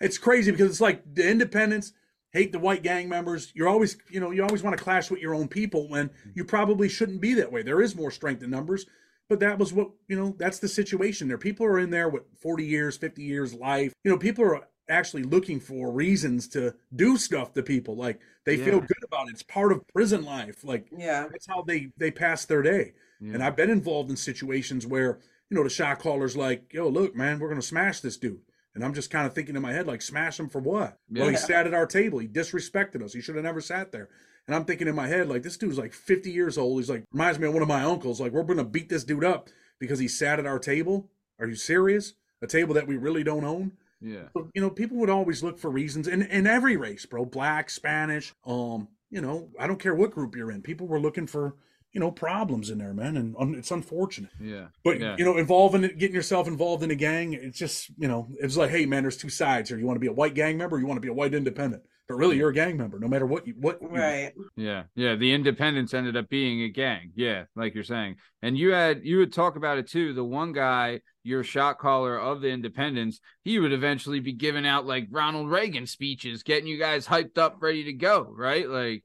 It's 0.00 0.19
crazy 0.19 0.50
because 0.50 0.71
it's 0.71 0.81
like 0.81 1.02
the 1.14 1.26
independents 1.31 1.93
hate 2.33 2.50
the 2.52 2.59
white 2.59 2.83
gang 2.83 3.09
members. 3.09 3.52
You're 3.54 3.69
always 3.69 3.97
you 4.11 4.21
know 4.21 4.33
you 4.33 4.43
always 4.43 4.62
want 4.62 4.76
to 4.76 4.83
clash 4.83 5.11
with 5.11 5.21
your 5.21 5.35
own 5.35 5.49
people 5.49 5.88
when 5.88 6.11
you 6.35 6.45
probably 6.45 6.88
shouldn't 6.88 7.21
be 7.21 7.33
that 7.35 7.50
way. 7.52 7.62
There 7.62 7.81
is 7.81 7.95
more 7.97 8.11
strength 8.11 8.43
in 8.43 8.50
numbers. 8.50 8.87
But 9.28 9.40
that 9.40 9.59
was 9.59 9.73
what, 9.73 9.88
you 10.07 10.16
know, 10.16 10.35
that's 10.37 10.59
the 10.59 10.69
situation 10.69 11.28
there. 11.28 11.38
People 11.38 11.64
are 11.64 11.78
in 11.78 11.88
there 11.88 12.11
with 12.11 12.25
40 12.43 12.62
years, 12.64 12.99
50 12.99 13.23
years 13.23 13.54
life. 13.54 13.95
You 14.04 14.11
know, 14.11 14.19
people 14.19 14.45
are 14.45 14.69
actually 14.90 15.23
looking 15.23 15.61
for 15.61 15.90
reasons 15.90 16.47
to 16.49 16.75
do 16.95 17.16
stuff 17.16 17.54
to 17.54 17.62
people. 17.62 17.97
Like 17.97 18.21
they 18.45 18.59
feel 18.59 18.81
good 18.81 19.02
about 19.02 19.28
it. 19.28 19.31
It's 19.31 19.43
part 19.43 19.73
of 19.73 19.81
prison 19.88 20.25
life. 20.26 20.62
Like 20.62 20.88
Yeah. 20.95 21.26
that's 21.31 21.47
how 21.47 21.62
they 21.62 21.90
they 21.97 22.11
pass 22.11 22.45
their 22.45 22.61
day. 22.61 22.93
Yeah. 23.21 23.35
And 23.35 23.43
I've 23.43 23.57
been 23.57 23.71
involved 23.71 24.11
in 24.11 24.16
situations 24.16 24.87
where 24.87 25.21
you 25.55 25.61
know 25.61 25.65
the 25.65 25.71
shot 25.71 26.01
caller's 26.01 26.37
like, 26.37 26.73
"Yo, 26.73 26.89
look, 26.89 27.15
man, 27.15 27.39
we're 27.39 27.49
gonna 27.49 27.63
smash 27.63 28.01
this 28.01 28.17
dude," 28.17 28.41
and 28.75 28.85
I'm 28.85 28.93
just 28.93 29.09
kind 29.09 29.25
of 29.25 29.35
thinking 29.35 29.55
in 29.55 29.63
my 29.63 29.73
head, 29.73 29.87
like, 29.87 30.03
"Smash 30.03 30.41
him 30.41 30.49
for 30.49 30.61
what?" 30.61 30.99
Well, 31.09 31.29
he 31.29 31.37
sat 31.37 31.69
at 31.69 31.73
our 31.75 31.87
table. 31.87 32.19
He 32.19 32.27
disrespected 32.27 33.05
us. 33.05 33.13
He 33.13 33.21
should 33.21 33.37
have 33.37 33.45
never 33.45 33.61
sat 33.61 33.93
there. 33.93 34.09
And 34.49 34.57
I'm 34.57 34.65
thinking 34.65 34.89
in 34.89 34.97
my 34.97 35.07
head, 35.07 35.29
like, 35.29 35.45
this 35.45 35.57
dude's 35.57 35.79
like 35.79 35.93
50 35.93 36.29
years 36.33 36.59
old. 36.59 36.81
He's 36.81 36.91
like 36.91 37.05
reminds 37.13 37.39
me 37.39 37.47
of 37.47 37.53
one 37.55 37.63
of 37.63 37.69
my 37.69 37.85
uncles. 37.85 38.21
Like, 38.21 38.33
we're 38.33 38.43
gonna 38.43 38.65
beat 38.65 38.89
this 38.89 39.05
dude 39.05 39.23
up 39.23 39.49
because 39.79 40.01
he 40.01 40.09
sat 40.09 40.41
at 40.41 40.47
our 40.47 40.59
table. 40.59 41.09
Are 41.39 41.47
you 41.47 41.55
serious? 41.55 42.15
A 42.43 42.49
table 42.49 42.75
that 42.75 42.89
we 42.89 42.97
really 42.97 43.23
don't 43.23 43.45
own. 43.45 43.75
yeah 44.01 44.25
So, 44.37 44.51
you 44.55 44.61
know, 44.61 44.71
people 44.71 44.97
would 44.97 45.09
always 45.09 45.45
look 45.45 45.61
for 45.61 45.71
reasons 45.71 46.09
in, 46.09 46.23
in 46.23 46.49
every 46.49 46.77
race, 46.77 47.07
bro. 47.07 47.25
Black, 47.25 47.71
Spanish, 47.71 48.35
um, 48.45 48.89
you 49.09 49.21
know, 49.21 49.51
I 49.59 49.69
don't 49.69 49.79
care 49.79 49.95
what 49.95 50.11
group 50.11 50.35
you're 50.35 50.51
in. 50.51 50.63
People 50.63 50.89
were 50.89 51.01
looking 51.01 51.29
for, 51.29 51.55
you 51.95 52.01
know, 52.01 52.11
problems 52.11 52.71
in 52.71 52.79
there, 52.79 52.93
man, 52.93 53.17
and 53.17 53.35
un- 53.39 53.55
it's 53.55 53.71
unfortunate. 53.71 54.33
yeah 54.41 54.67
But 54.83 55.01
Yeah. 55.01 55.15
you 55.17 55.25
know, 55.25 55.37
involving 55.39 55.83
getting 55.83 56.15
yourself 56.15 56.49
involved 56.49 56.83
in 56.83 56.91
a 56.91 56.97
gang, 56.97 57.33
it's 57.33 57.57
just, 57.59 57.89
you 57.97 58.09
know, 58.09 58.29
it's 58.41 58.57
like, 58.57 58.71
hey, 58.71 58.85
man, 58.85 59.05
there's 59.05 59.17
two 59.17 59.29
sides 59.31 59.69
here. 59.71 59.79
You 59.79 59.87
want 59.87 59.97
to 59.97 60.01
be 60.01 60.09
a 60.09 60.13
white 60.13 60.35
gang 60.35 60.59
member, 60.59 60.77
or 60.77 60.81
you 60.81 60.87
want 60.87 60.97
to 60.97 61.01
be 61.01 61.09
a 61.09 61.15
white 61.15 61.33
independent. 61.35 61.83
but 62.07 62.17
really 62.17 62.37
you're 62.37 62.51
a 62.51 62.55
gang 62.55 62.77
member, 62.77 62.99
no 62.99 63.09
matter 63.09 63.25
what 63.25 63.47
you 63.47 63.55
what. 63.59 63.81
you- 63.81 63.89
Right. 63.89 64.31
Yeah, 64.57 64.83
yeah. 64.95 65.15
The 65.15 65.33
independents 65.33 65.95
ended 65.95 66.19
up 66.19 66.29
being 66.29 66.61
a 66.61 66.69
gang. 66.69 67.13
Yeah, 67.15 67.45
like 67.57 67.75
you're 67.75 67.83
saying. 67.83 68.17
And 68.43 68.59
you 68.59 68.73
had 68.73 69.07
you 69.07 69.17
would 69.21 69.33
talk 69.33 69.57
about 69.57 69.79
it 69.79 69.89
too. 69.89 70.13
The 70.13 70.23
one 70.23 70.53
guy, 70.53 71.01
your 71.23 71.43
shot 71.43 71.79
caller 71.79 72.21
of 72.21 72.43
the 72.43 72.49
independents, 72.51 73.21
he 73.43 73.59
would 73.59 73.73
eventually 73.73 74.21
be 74.21 74.35
giving 74.35 74.67
out 74.67 74.85
like 74.85 75.07
Ronald 75.11 75.49
Reagan 75.51 75.87
speeches, 75.87 76.43
getting 76.43 76.67
you 76.67 76.79
guys 76.79 77.07
hyped 77.07 77.39
up, 77.39 77.57
ready 77.63 77.85
to 77.85 77.95
go. 77.95 78.31
Right? 78.37 78.69
Like 78.69 79.03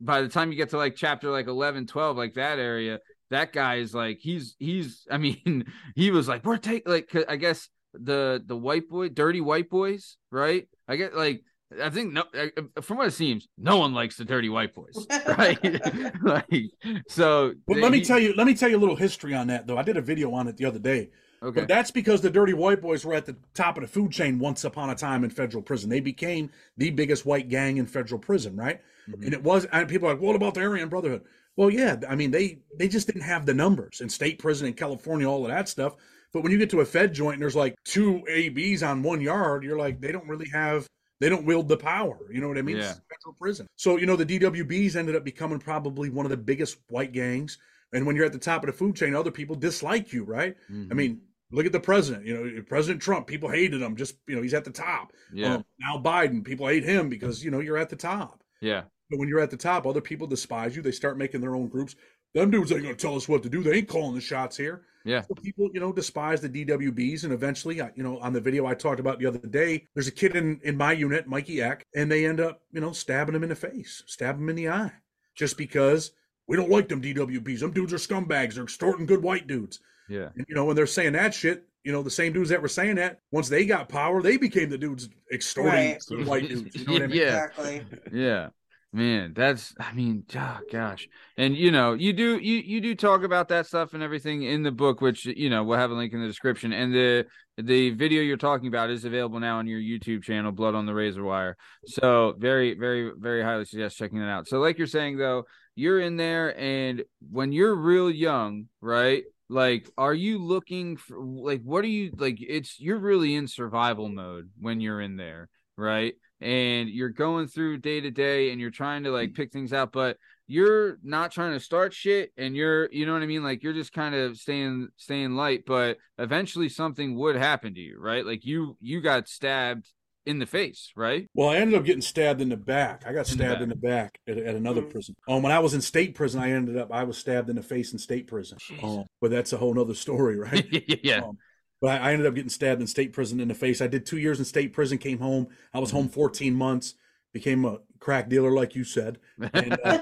by 0.00 0.22
the 0.22 0.28
time 0.28 0.50
you 0.50 0.56
get 0.56 0.70
to 0.70 0.78
like 0.78 0.96
chapter 0.96 1.30
like 1.30 1.46
11, 1.46 1.86
12, 1.86 2.16
like 2.16 2.34
that 2.34 2.58
area, 2.58 3.00
that 3.30 3.52
guy 3.52 3.76
is 3.76 3.94
like 3.94 4.18
he's 4.20 4.56
he's. 4.58 5.06
I 5.10 5.18
mean, 5.18 5.64
he 5.94 6.10
was 6.10 6.28
like 6.28 6.44
we're 6.44 6.56
taking 6.56 6.90
like 6.90 7.14
I 7.28 7.36
guess 7.36 7.68
the 7.92 8.42
the 8.44 8.56
white 8.56 8.88
boy, 8.88 9.08
dirty 9.08 9.40
white 9.40 9.70
boys, 9.70 10.16
right? 10.30 10.68
I 10.88 10.96
get 10.96 11.14
like. 11.14 11.42
I 11.82 11.90
think 11.90 12.12
no, 12.12 12.22
from 12.82 12.98
what 12.98 13.08
it 13.08 13.12
seems, 13.12 13.48
no 13.58 13.78
one 13.78 13.94
likes 13.94 14.16
the 14.16 14.24
dirty 14.24 14.48
white 14.48 14.74
boys, 14.74 15.06
right? 15.26 15.58
like, 16.22 16.70
so. 17.08 17.52
But 17.66 17.78
let 17.78 17.90
me 17.90 18.00
tell 18.00 18.18
you, 18.18 18.32
let 18.36 18.46
me 18.46 18.54
tell 18.54 18.68
you 18.68 18.76
a 18.76 18.78
little 18.78 18.94
history 18.94 19.34
on 19.34 19.48
that 19.48 19.66
though. 19.66 19.76
I 19.76 19.82
did 19.82 19.96
a 19.96 20.02
video 20.02 20.32
on 20.34 20.46
it 20.46 20.56
the 20.56 20.66
other 20.66 20.78
day. 20.78 21.10
Okay. 21.44 21.60
But 21.60 21.68
that's 21.68 21.90
because 21.90 22.20
the 22.22 22.30
Dirty 22.30 22.54
White 22.54 22.80
Boys 22.80 23.04
were 23.04 23.14
at 23.14 23.26
the 23.26 23.36
top 23.52 23.76
of 23.76 23.82
the 23.82 23.88
food 23.88 24.10
chain 24.12 24.38
once 24.38 24.64
upon 24.64 24.90
a 24.90 24.94
time 24.94 25.24
in 25.24 25.30
federal 25.30 25.62
prison. 25.62 25.90
They 25.90 26.00
became 26.00 26.50
the 26.76 26.90
biggest 26.90 27.26
white 27.26 27.48
gang 27.48 27.76
in 27.76 27.86
federal 27.86 28.18
prison, 28.18 28.56
right? 28.56 28.80
Mhm. 29.08 29.24
And 29.24 29.34
it 29.34 29.42
was, 29.42 29.66
and 29.66 29.88
people 29.88 30.08
are 30.08 30.14
like, 30.14 30.22
what 30.22 30.36
about 30.36 30.54
the 30.54 30.62
Aryan 30.62 30.88
Brotherhood? 30.88 31.22
Well, 31.56 31.70
yeah, 31.70 31.96
I 32.08 32.16
mean, 32.16 32.30
they 32.30 32.58
they 32.78 32.88
just 32.88 33.06
didn't 33.06 33.22
have 33.22 33.46
the 33.46 33.54
numbers 33.54 34.00
in 34.00 34.08
state 34.08 34.38
prison 34.38 34.66
in 34.66 34.74
California, 34.74 35.28
all 35.28 35.44
of 35.44 35.50
that 35.52 35.68
stuff. 35.68 35.96
But 36.32 36.42
when 36.42 36.50
you 36.50 36.58
get 36.58 36.70
to 36.70 36.80
a 36.80 36.84
Fed 36.84 37.12
joint 37.14 37.34
and 37.34 37.42
there's 37.42 37.54
like 37.54 37.76
two 37.84 38.24
ABs 38.28 38.82
on 38.82 39.02
one 39.04 39.20
yard, 39.20 39.62
you're 39.62 39.78
like, 39.78 40.00
they 40.00 40.10
don't 40.10 40.26
really 40.26 40.48
have, 40.48 40.88
they 41.20 41.28
don't 41.28 41.44
wield 41.44 41.68
the 41.68 41.76
power. 41.76 42.18
You 42.32 42.40
know 42.40 42.48
what 42.48 42.58
I 42.58 42.62
mean? 42.62 42.78
Yeah. 42.78 42.94
federal 43.08 43.34
prison. 43.38 43.66
So 43.76 43.98
you 43.98 44.06
know, 44.06 44.16
the 44.16 44.26
DWBs 44.26 44.96
ended 44.96 45.14
up 45.14 45.24
becoming 45.24 45.60
probably 45.60 46.10
one 46.10 46.26
of 46.26 46.30
the 46.30 46.36
biggest 46.36 46.78
white 46.88 47.12
gangs. 47.12 47.58
And 47.92 48.04
when 48.04 48.16
you're 48.16 48.24
at 48.26 48.32
the 48.32 48.38
top 48.38 48.64
of 48.64 48.66
the 48.66 48.72
food 48.72 48.96
chain, 48.96 49.14
other 49.14 49.30
people 49.30 49.54
dislike 49.54 50.12
you, 50.12 50.24
right? 50.24 50.56
Mhm. 50.72 50.90
I 50.90 50.94
mean, 50.94 51.20
look 51.50 51.66
at 51.66 51.72
the 51.72 51.80
president. 51.80 52.26
You 52.26 52.34
know, 52.34 52.62
President 52.62 53.02
Trump. 53.02 53.26
People 53.26 53.48
hated 53.48 53.80
him. 53.82 53.96
Just 53.96 54.16
you 54.26 54.36
know, 54.36 54.42
he's 54.42 54.54
at 54.54 54.64
the 54.64 54.70
top. 54.70 55.12
yeah, 55.32 55.54
Um, 55.56 55.64
now 55.78 55.98
Biden. 55.98 56.44
People 56.44 56.66
hate 56.68 56.84
him 56.84 57.08
because 57.08 57.44
you 57.44 57.50
know 57.50 57.60
you're 57.60 57.78
at 57.78 57.90
the 57.90 57.96
top. 57.96 58.42
yeah, 58.60 58.82
But 59.10 59.18
when 59.18 59.28
you're 59.28 59.40
at 59.40 59.50
the 59.50 59.56
top, 59.56 59.86
other 59.86 60.00
people 60.00 60.26
despise 60.26 60.74
you. 60.76 60.82
They 60.82 60.90
start 60.92 61.18
making 61.18 61.40
their 61.40 61.54
own 61.54 61.68
groups. 61.68 61.96
Them 62.34 62.50
dudes 62.50 62.72
ain't 62.72 62.82
gonna 62.82 62.94
tell 62.94 63.14
us 63.16 63.28
what 63.28 63.42
to 63.44 63.48
do. 63.48 63.62
They 63.62 63.78
ain't 63.78 63.88
calling 63.88 64.14
the 64.14 64.20
shots 64.20 64.56
here. 64.56 64.82
yeah, 65.04 65.20
So 65.22 65.34
people, 65.34 65.70
you 65.72 65.78
know, 65.80 65.92
despise 65.92 66.40
the 66.40 66.48
DWBs, 66.48 67.22
and 67.24 67.32
eventually, 67.32 67.76
you 67.76 68.02
know, 68.02 68.18
on 68.18 68.32
the 68.32 68.40
video 68.40 68.66
I 68.66 68.74
talked 68.74 68.98
about 68.98 69.18
the 69.20 69.26
other 69.26 69.38
day, 69.38 69.86
there's 69.94 70.08
a 70.08 70.12
kid 70.12 70.34
in 70.34 70.60
in 70.64 70.76
my 70.76 70.92
unit, 70.92 71.28
Mikey 71.28 71.62
Eck, 71.62 71.86
and 71.94 72.10
they 72.10 72.26
end 72.26 72.40
up, 72.40 72.62
you 72.72 72.80
know, 72.80 72.92
stabbing 72.92 73.34
him 73.36 73.42
in 73.44 73.50
the 73.50 73.54
face, 73.54 74.02
stab 74.06 74.36
him 74.38 74.48
in 74.48 74.56
the 74.56 74.68
eye, 74.68 74.92
just 75.36 75.56
because 75.56 76.10
we 76.48 76.56
don't 76.56 76.70
like 76.70 76.88
them 76.88 77.00
DWBs. 77.00 77.60
Them 77.60 77.72
dudes 77.72 77.92
are 77.92 77.96
scumbags. 77.98 78.54
They're 78.54 78.64
extorting 78.64 79.06
good 79.06 79.22
white 79.22 79.46
dudes. 79.46 79.78
Yeah, 80.08 80.28
And, 80.36 80.44
you 80.48 80.54
know, 80.54 80.64
when 80.64 80.76
they're 80.76 80.86
saying 80.86 81.12
that 81.14 81.34
shit, 81.34 81.64
you 81.82 81.92
know, 81.92 82.02
the 82.02 82.10
same 82.10 82.32
dudes 82.32 82.48
that 82.50 82.62
were 82.62 82.68
saying 82.68 82.96
that, 82.96 83.18
once 83.30 83.48
they 83.48 83.66
got 83.66 83.88
power, 83.88 84.22
they 84.22 84.36
became 84.36 84.70
the 84.70 84.78
dudes 84.78 85.08
extorting 85.32 85.72
Right. 85.92 86.02
good 86.08 86.26
white 86.26 86.48
dudes. 86.48 86.74
You 86.76 86.84
know 86.86 86.92
what 86.94 87.02
I 87.02 87.06
mean? 87.08 87.16
Yeah. 87.18 87.44
Exactly. 87.44 87.82
yeah. 88.12 88.48
Man, 88.92 89.32
that's 89.34 89.74
I 89.80 89.92
mean, 89.92 90.22
oh, 90.36 90.60
gosh. 90.70 91.08
And 91.36 91.56
you 91.56 91.72
know, 91.72 91.94
you 91.94 92.12
do 92.12 92.38
you 92.38 92.58
you 92.58 92.80
do 92.80 92.94
talk 92.94 93.24
about 93.24 93.48
that 93.48 93.66
stuff 93.66 93.92
and 93.92 94.04
everything 94.04 94.44
in 94.44 94.62
the 94.62 94.70
book, 94.70 95.00
which 95.00 95.26
you 95.26 95.50
know, 95.50 95.64
we'll 95.64 95.78
have 95.78 95.90
a 95.90 95.94
link 95.94 96.12
in 96.12 96.20
the 96.20 96.28
description. 96.28 96.72
And 96.72 96.94
the 96.94 97.26
the 97.56 97.90
video 97.90 98.22
you're 98.22 98.36
talking 98.36 98.68
about 98.68 98.90
is 98.90 99.04
available 99.04 99.40
now 99.40 99.58
on 99.58 99.66
your 99.66 99.80
YouTube 99.80 100.22
channel, 100.22 100.52
Blood 100.52 100.76
on 100.76 100.86
the 100.86 100.94
Razor 100.94 101.24
Wire. 101.24 101.56
So 101.86 102.36
very, 102.38 102.74
very, 102.78 103.10
very 103.18 103.42
highly 103.42 103.64
suggest 103.64 103.96
checking 103.98 104.20
that 104.20 104.28
out. 104.28 104.46
So, 104.46 104.60
like 104.60 104.78
you're 104.78 104.86
saying 104.86 105.18
though, 105.18 105.42
you're 105.74 105.98
in 105.98 106.16
there 106.16 106.56
and 106.56 107.02
when 107.32 107.50
you're 107.50 107.74
real 107.74 108.08
young, 108.08 108.66
right? 108.80 109.24
Like, 109.48 109.90
are 109.98 110.14
you 110.14 110.38
looking 110.38 110.96
for 110.96 111.18
like 111.20 111.62
what 111.62 111.84
are 111.84 111.88
you 111.88 112.12
like? 112.16 112.38
It's 112.40 112.80
you're 112.80 112.98
really 112.98 113.34
in 113.34 113.46
survival 113.46 114.08
mode 114.08 114.50
when 114.58 114.80
you're 114.80 115.00
in 115.00 115.16
there, 115.16 115.48
right? 115.76 116.14
and 116.44 116.90
you're 116.90 117.08
going 117.08 117.46
through 117.46 117.78
day 117.78 118.00
to 118.00 118.10
day 118.10 118.50
and 118.50 118.60
you're 118.60 118.70
trying 118.70 119.04
to 119.04 119.10
like 119.10 119.34
pick 119.34 119.50
things 119.50 119.72
out 119.72 119.92
but 119.92 120.18
you're 120.46 120.98
not 121.02 121.30
trying 121.30 121.52
to 121.52 121.60
start 121.60 121.94
shit 121.94 122.32
and 122.36 122.54
you're 122.54 122.90
you 122.92 123.06
know 123.06 123.14
what 123.14 123.22
i 123.22 123.26
mean 123.26 123.42
like 123.42 123.62
you're 123.62 123.72
just 123.72 123.92
kind 123.92 124.14
of 124.14 124.36
staying 124.36 124.88
staying 124.96 125.34
light 125.34 125.62
but 125.66 125.96
eventually 126.18 126.68
something 126.68 127.16
would 127.16 127.36
happen 127.36 127.74
to 127.74 127.80
you 127.80 127.98
right 127.98 128.26
like 128.26 128.44
you 128.44 128.76
you 128.80 129.00
got 129.00 129.26
stabbed 129.26 129.88
in 130.26 130.38
the 130.38 130.46
face 130.46 130.92
right 130.96 131.26
Well, 131.34 131.48
I 131.48 131.56
ended 131.56 131.78
up 131.78 131.84
getting 131.84 132.00
stabbed 132.02 132.40
in 132.40 132.48
the 132.48 132.56
back. 132.56 133.04
I 133.06 133.12
got 133.12 133.26
In 133.28 133.34
stabbed 133.34 133.54
back. 133.54 133.62
in 133.62 133.68
the 133.68 133.74
back 133.76 134.18
at, 134.28 134.38
at 134.38 134.54
another 134.54 134.82
Mm. 134.82 134.90
prison. 134.90 135.16
Um, 135.28 135.42
when 135.42 135.52
I 135.52 135.58
was 135.58 135.74
in 135.74 135.80
state 135.80 136.14
prison, 136.14 136.40
I 136.40 136.50
ended 136.52 136.76
up 136.76 136.92
I 136.92 137.04
was 137.04 137.18
stabbed 137.18 137.50
in 137.50 137.56
the 137.56 137.62
face 137.62 137.92
in 137.92 137.98
state 137.98 138.26
prison. 138.26 138.58
Um, 138.82 139.04
but 139.20 139.30
that's 139.30 139.52
a 139.52 139.56
whole 139.56 139.74
nother 139.74 139.94
story, 139.94 140.36
right? 140.38 140.66
yeah 141.02 141.22
Um, 141.22 141.38
but 141.80 142.00
I, 142.00 142.10
I 142.10 142.12
ended 142.12 142.26
up 142.26 142.34
getting 142.34 142.50
stabbed 142.50 142.80
in 142.80 142.86
state 142.86 143.12
prison 143.12 143.40
in 143.40 143.48
the 143.48 143.54
face. 143.54 143.80
I 143.80 143.86
did 143.88 144.06
two 144.06 144.18
years 144.18 144.38
in 144.38 144.44
state 144.44 144.72
prison, 144.72 144.98
came 144.98 145.18
home. 145.18 145.48
I 145.72 145.78
was 145.80 145.90
Mm-hmm. 145.90 145.96
home 145.98 146.08
14 146.08 146.54
months, 146.54 146.94
became 147.32 147.64
a 147.64 147.78
crack 148.04 148.28
dealer, 148.28 148.50
like 148.50 148.74
you 148.76 148.84
said. 148.84 149.18
And, 149.54 149.78
uh, 149.82 149.98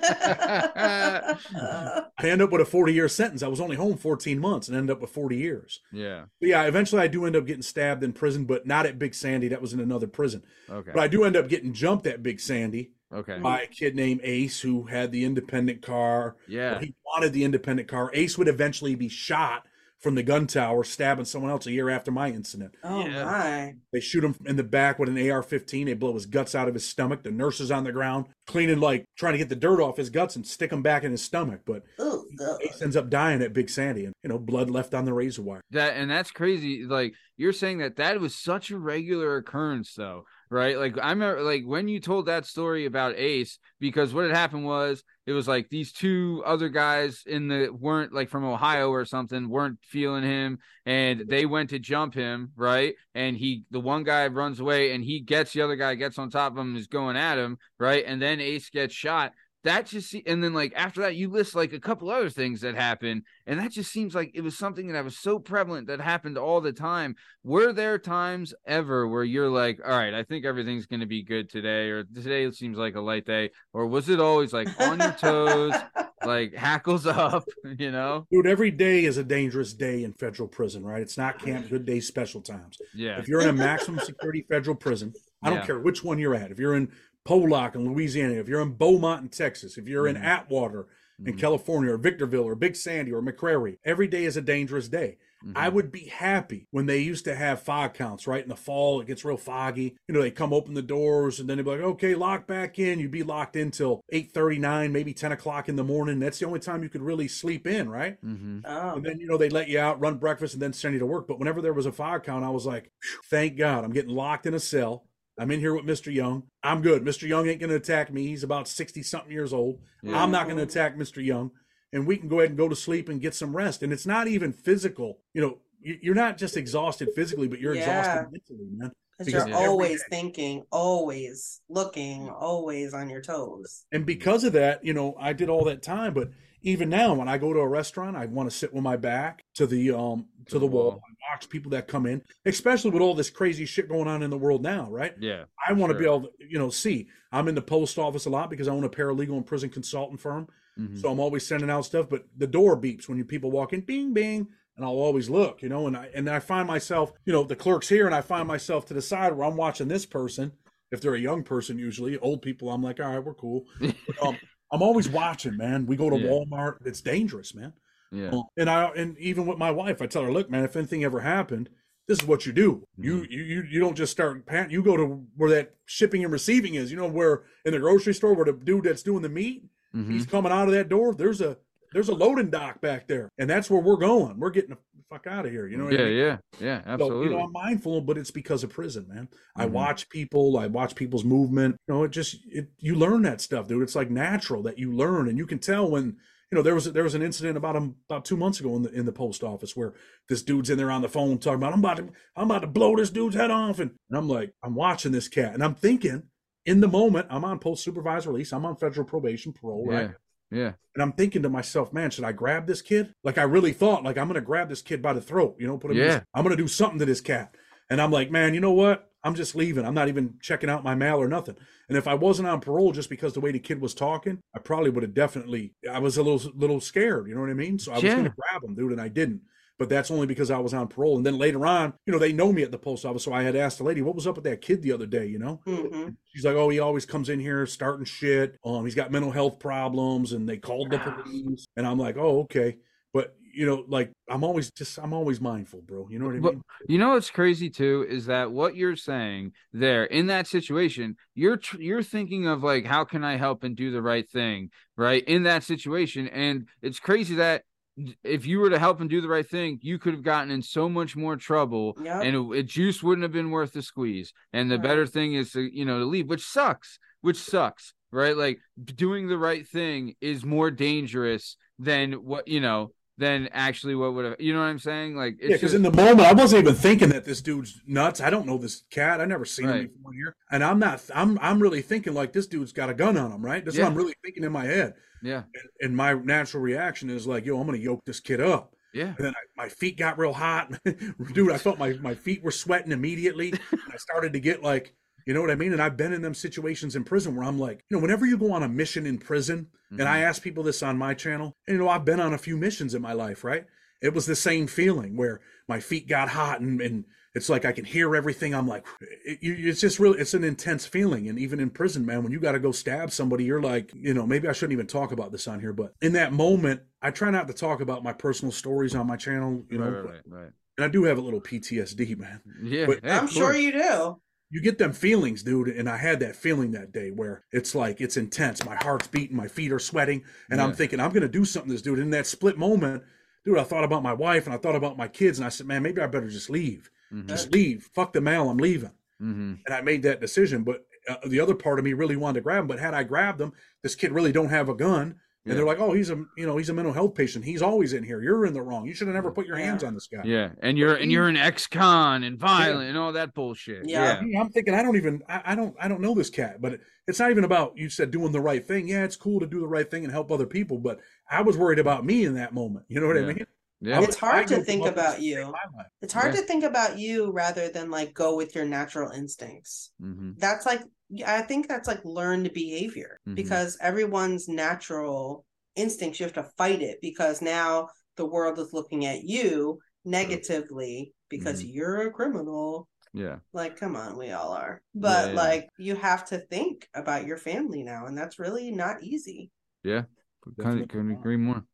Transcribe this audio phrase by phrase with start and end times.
[2.18, 3.44] I end up with a 40 year sentence.
[3.44, 5.80] I was only home 14 months and ended up with 40 years.
[5.92, 8.98] yeah But yeah, eventually I do end up getting stabbed in prison, but not at
[8.98, 9.46] Big Sandy.
[9.48, 10.42] That was in another prison.
[10.68, 13.94] okay But I do end up getting jumped at Big Sandy okay by a kid
[13.94, 16.34] named Ace who had the independent car.
[16.48, 18.10] yeah He wanted the independent car.
[18.14, 19.64] Ace would eventually be shot
[20.02, 22.74] from the gun tower, stabbing someone else a year after my incident.
[22.82, 23.24] oh Yeah.
[23.24, 23.74] my.
[23.92, 25.86] They shoot him in the back with an AR 15.
[25.86, 27.22] They blow his guts out of his stomach.
[27.22, 30.10] The nurse is on the ground cleaning, like trying to get the dirt off his
[30.10, 31.60] guts and stick them back in his stomach.
[31.64, 32.62] But Ooh, good.
[32.62, 35.42] Ace ends up dying at Big Sandy and, you know, blood left on the razor
[35.42, 35.60] wire.
[35.70, 40.24] that and that's crazy like you're saying that that was such a regular occurrence though
[40.52, 40.78] right?
[40.78, 44.66] Like i remember like when you told that story about ace because what had happened
[44.66, 49.04] was it was like these two other guys in the weren't like from ohio or
[49.06, 52.94] something weren't feeling him and they went to jump him right?
[53.14, 56.30] And he the one guy runs away and he gets the other guy gets on
[56.30, 58.04] top of him is going at him right?
[58.06, 59.32] And then ace gets shot
[59.64, 62.74] that just and then like after that you list like a couple other things that
[62.74, 66.36] happened and that just seems like it was something that was so prevalent that happened
[66.36, 70.86] all the time were there times ever where you're like all right i think everything's
[70.86, 74.20] going to be good today or today seems like a light day or was it
[74.20, 75.74] always like on your toes
[76.24, 77.44] like hackles up
[77.78, 81.02] you know Dude, every day is a dangerous day in federal prison, right?
[81.02, 82.78] It's not camp good days, special times.
[82.94, 85.66] yeah If you're in a maximum security federal prison, I don't Yeah.
[85.66, 86.50] care which one you're at.
[86.52, 86.92] If you're in
[87.24, 90.24] Pollock in Louisiana, if you're in Beaumont in Texas, if you're in Mhm.
[90.24, 90.86] Atwater
[91.24, 91.38] in Mhm.
[91.38, 95.18] California or Victorville or Big Sandy or McCreary, every day is a dangerous day.
[95.44, 95.52] Mhm.
[95.56, 98.42] I would be happy when they used to have fog counts, right?
[98.42, 99.96] In the fall, it gets real foggy.
[100.08, 102.78] You know, they come open the doors and then they'd be like, okay, lock back
[102.78, 102.98] in.
[103.00, 106.18] You'd be locked in till 8.39, maybe 10 o'clock in the morning.
[106.20, 108.20] That's the only time you could really sleep in, right?
[108.24, 108.60] Mm-hmm.
[108.64, 111.00] Oh, And then, you know, they let you out, run breakfast, and then send you
[111.00, 111.26] to work.
[111.28, 112.90] But whenever there was a fog count, I was like,
[113.26, 115.06] thank God I'm getting locked in a cell.
[115.38, 116.12] I'm in here with Mr.
[116.12, 116.44] Young.
[116.62, 117.02] I'm good.
[117.04, 117.26] Mr.
[117.26, 118.26] Young ain't going to attack me.
[118.26, 119.80] He's about 60 something years old.
[120.02, 120.22] Yeah.
[120.22, 121.24] I'm not going to attack Mr.
[121.24, 121.50] Young.
[121.92, 123.82] And we can go ahead and go to sleep and get some rest.
[123.82, 125.20] And it's not even physical.
[125.34, 127.80] You know, you- you're not just exhausted physically, but you're Yeah.
[127.80, 128.92] exhausted mentally, man.
[129.18, 133.84] Because Because you're always day- thinking, always looking, always on your toes.
[133.92, 136.12] And because of that, you know, I did all that time.
[136.14, 136.30] But
[136.62, 139.44] even now, when I go to a restaurant, I want to sit with my back
[139.54, 140.84] to the um to, the, wall.
[140.90, 141.00] wall.
[141.06, 144.30] I watch people that come in, especially with all this crazy shit going on in
[144.30, 145.14] the world now, right?
[145.20, 145.44] Yeah.
[145.66, 147.08] I want to be able to, you know, see.
[147.30, 150.20] I'm in the post office a lot because I own a paralegal and prison consultant
[150.20, 150.48] firm.
[150.78, 151.00] Mhm.
[151.00, 153.80] So I'm always sending out stuff, but the door beeps when you people walk in,
[153.82, 157.32] bing, bing, and I'll always look, you know, and I and I find myself, you
[157.32, 160.06] know, the clerk's here, and I find myself to the side where I'm watching this
[160.06, 160.52] person.
[160.90, 163.64] If they're a young person, usually old people, I'm like, all right, we're cool.
[164.20, 164.36] Um,
[164.72, 165.86] I'm always watching, man.
[165.86, 166.28] We go to Yeah.
[166.30, 166.78] Walmart.
[166.86, 167.72] It's dangerous, man.
[168.10, 168.30] yeah.
[168.30, 171.04] Um, and I and even with my wife, I tell her, look, man, if anything
[171.04, 171.68] ever happened,
[172.08, 172.86] this is what you do.
[172.98, 176.74] You you you you don't just start you go to where that shipping and receiving
[176.74, 176.90] is.
[176.90, 180.10] You know where in the grocery store where the dude that's doing the meat, Mhm.
[180.10, 181.14] he's coming out of that door.
[181.14, 181.58] There's a
[181.92, 184.38] there's a loading dock back there, and that's where we're going.
[184.40, 184.76] We're getting
[185.12, 185.66] fuck out of here.
[185.66, 186.16] You know what yeah, I mean?
[186.16, 187.24] yeah, yeah, So, absolutely.
[187.26, 189.28] you know, I'm mindful, but it's because of prison, man.
[189.56, 189.70] I Mhm.
[189.70, 191.76] watch people, I watch people's movement.
[191.86, 193.82] You know, it just it you learn that stuff, dude.
[193.82, 196.16] It's like natural that you learn, and you can tell when
[196.50, 198.82] you know there was there was an incident about him about two months ago in
[198.82, 199.94] the in the post office where
[200.28, 202.66] this dude's in there on the phone talking about I'm about to I'm about to
[202.66, 205.74] blow this dude's head off, and, and I'm like I'm watching this cat, and I'm
[205.74, 206.24] thinking
[206.64, 210.12] in the moment I'm on post supervised release, I'm on federal probation parole, right?
[210.52, 213.14] Yeah, And I'm thinking to myself, man, should I grab this kid?
[213.24, 215.78] Like I really thought, like I'm gonna grab this kid by the throat, you know,
[215.78, 215.96] put him.
[215.98, 216.12] in Yeah.
[216.18, 217.54] this- I'm gonna do something to this cat.
[217.90, 219.08] And I'm like, man, you know what?
[219.24, 219.84] I'm just leaving.
[219.86, 221.56] I'm not even checking out my mail or nothing.
[221.88, 224.58] And if I wasn't on parole just because the way the kid was talking, I
[224.58, 225.74] probably would have definitely.
[225.90, 227.28] I was a little little scared.
[227.28, 227.78] You know what I mean?
[227.78, 228.16] So I was Yeah.
[228.16, 229.42] gonna grab him, dude, and I didn't.
[229.82, 231.16] But that's only because I was on parole.
[231.16, 233.42] And then later on, you know, they know me at the post office, so I
[233.42, 235.60] had asked the lady, "What was up with that kid the other day?" You know,
[235.64, 238.56] hmm She's like, oh, he always comes in here starting shit.
[238.64, 241.66] Um, he's got mental health problems, and they called the police.
[241.76, 242.76] And I'm like, oh, okay.
[243.12, 246.06] But you know, like I'm always just I'm always mindful, bro.
[246.08, 246.62] You know what I But- mean?
[246.88, 251.56] You know what's crazy too is that what you're saying there in that situation, you're
[251.56, 255.24] tr- you're thinking of like how can I help and do the right thing, right?
[255.24, 257.64] In that situation, and it's crazy that
[258.24, 260.62] if you were to help and do the right thing, you could have gotten in
[260.62, 262.22] so much more trouble, Yep.
[262.24, 264.32] and it, it juice wouldn't have been worth the squeeze.
[264.52, 264.82] And the Right.
[264.82, 268.36] better thing is to you know to leave, which sucks, which sucks, right?
[268.36, 274.12] Like doing the right thing is more dangerous than what you know than actually what
[274.14, 274.36] would have.
[274.40, 275.16] You know what I'm saying?
[275.16, 278.20] Like it's yeah, because in the moment I wasn't even thinking that this dude's nuts.
[278.20, 279.20] I don't know this cat.
[279.20, 281.02] I never seen him before here, and I'm not.
[281.14, 283.64] I'm I'm really thinking like this dude's got a gun on him, right?
[283.64, 283.84] That's Yeah.
[283.84, 284.94] what I'm really thinking in my head.
[285.22, 288.74] yeah, And, and my natural reaction is like, yo, I'm gonna yoke this kid up.
[288.92, 289.14] yeah.
[289.16, 290.72] And then I, my feet got real hot.
[291.32, 293.52] Dude, I felt my, my feet were sweating immediately.
[293.70, 294.94] and I started to get like,
[295.26, 295.72] you know what I mean?
[295.72, 298.36] And I've been in them situations in prison where I'm like, you know, whenever you
[298.36, 300.28] go on a mission in prison, and I mm-hmm.
[300.28, 302.94] ask people this on my channel, and you know, I've been on a few missions
[302.94, 303.66] in my life, right?
[304.00, 307.04] It was the same feeling where my feet got hot and, and
[307.34, 308.54] it's like I can hear everything.
[308.54, 308.86] I'm like,
[309.24, 311.28] it, it's just really, it's an intense feeling.
[311.28, 314.12] And even in prison, man, when you got to go stab somebody, you're like, you
[314.12, 317.10] know, maybe I shouldn't even talk about this on here, but in that moment, I
[317.10, 320.22] try not to talk about my personal stories on my channel, you know, right, right,
[320.26, 320.50] right, right.
[320.76, 322.40] and I do have a little PTSD, man.
[322.62, 324.20] Yeah, But I'm sure you do.
[324.52, 328.00] You get them feelings, dude, and I had that feeling that day where it's like
[328.02, 328.64] it's intense.
[328.64, 331.72] My heart's beating, my feet are sweating, and I'm thinking I'm gonna do something to
[331.74, 331.98] this dude.
[331.98, 333.02] In that split moment,
[333.46, 335.66] dude, I thought about my wife and I thought about my kids, and I said,
[335.66, 336.90] man, maybe I better just leave.
[337.12, 337.88] Mhm, Just leave.
[337.94, 338.50] Fuck the mail.
[338.50, 338.92] I'm leaving.
[339.20, 339.58] mhm.
[339.66, 340.64] And I made that decision.
[340.64, 342.66] But uh, the other part of me really wanted to grab him.
[342.66, 345.16] But had I grabbed him, this kid really don't have a gun.
[345.44, 345.56] And Yeah.
[345.56, 347.44] they're like, oh, he's a you know he's a mental health patient.
[347.44, 348.22] He's always in here.
[348.22, 348.86] You're in the wrong.
[348.86, 349.64] You should have never put your Yeah.
[349.66, 350.22] hands on this guy.
[350.24, 353.88] Yeah, and you're and you're an ex-con and violent and all that bullshit.
[353.88, 354.22] Yeah.
[354.24, 356.78] Yeah, I'm thinking I don't even I, I don't I don't know this cat, but
[357.08, 358.86] it's not even about you said doing the right thing.
[358.88, 361.56] Yeah, it's cool to do the right thing and help other people, but I was
[361.56, 362.86] worried about me in that moment.
[362.88, 363.22] You know what Yeah.
[363.22, 363.46] I mean?
[363.80, 365.52] yeah, was- It's hard to think about you.
[366.02, 366.40] It's hard Yeah.
[366.40, 369.90] to think about you rather than like go with your natural instincts.
[370.00, 370.38] Mhm.
[370.38, 370.82] That's like
[371.26, 373.34] I think that's like learned behavior Mhm.
[373.34, 375.44] because everyone's natural
[375.76, 381.14] instincts you have to fight it because now the world is looking at you negatively
[381.28, 381.74] because Mhm.
[381.74, 382.88] you're a criminal.
[383.14, 384.80] yeah, Like, come on, we all are.
[384.94, 385.34] But yeah.
[385.42, 389.50] like you have to think about your family now, and that's really not easy.
[389.82, 390.04] yeah.
[390.40, 391.18] Couldn't, Definitely couldn't not.
[391.20, 391.64] agree more.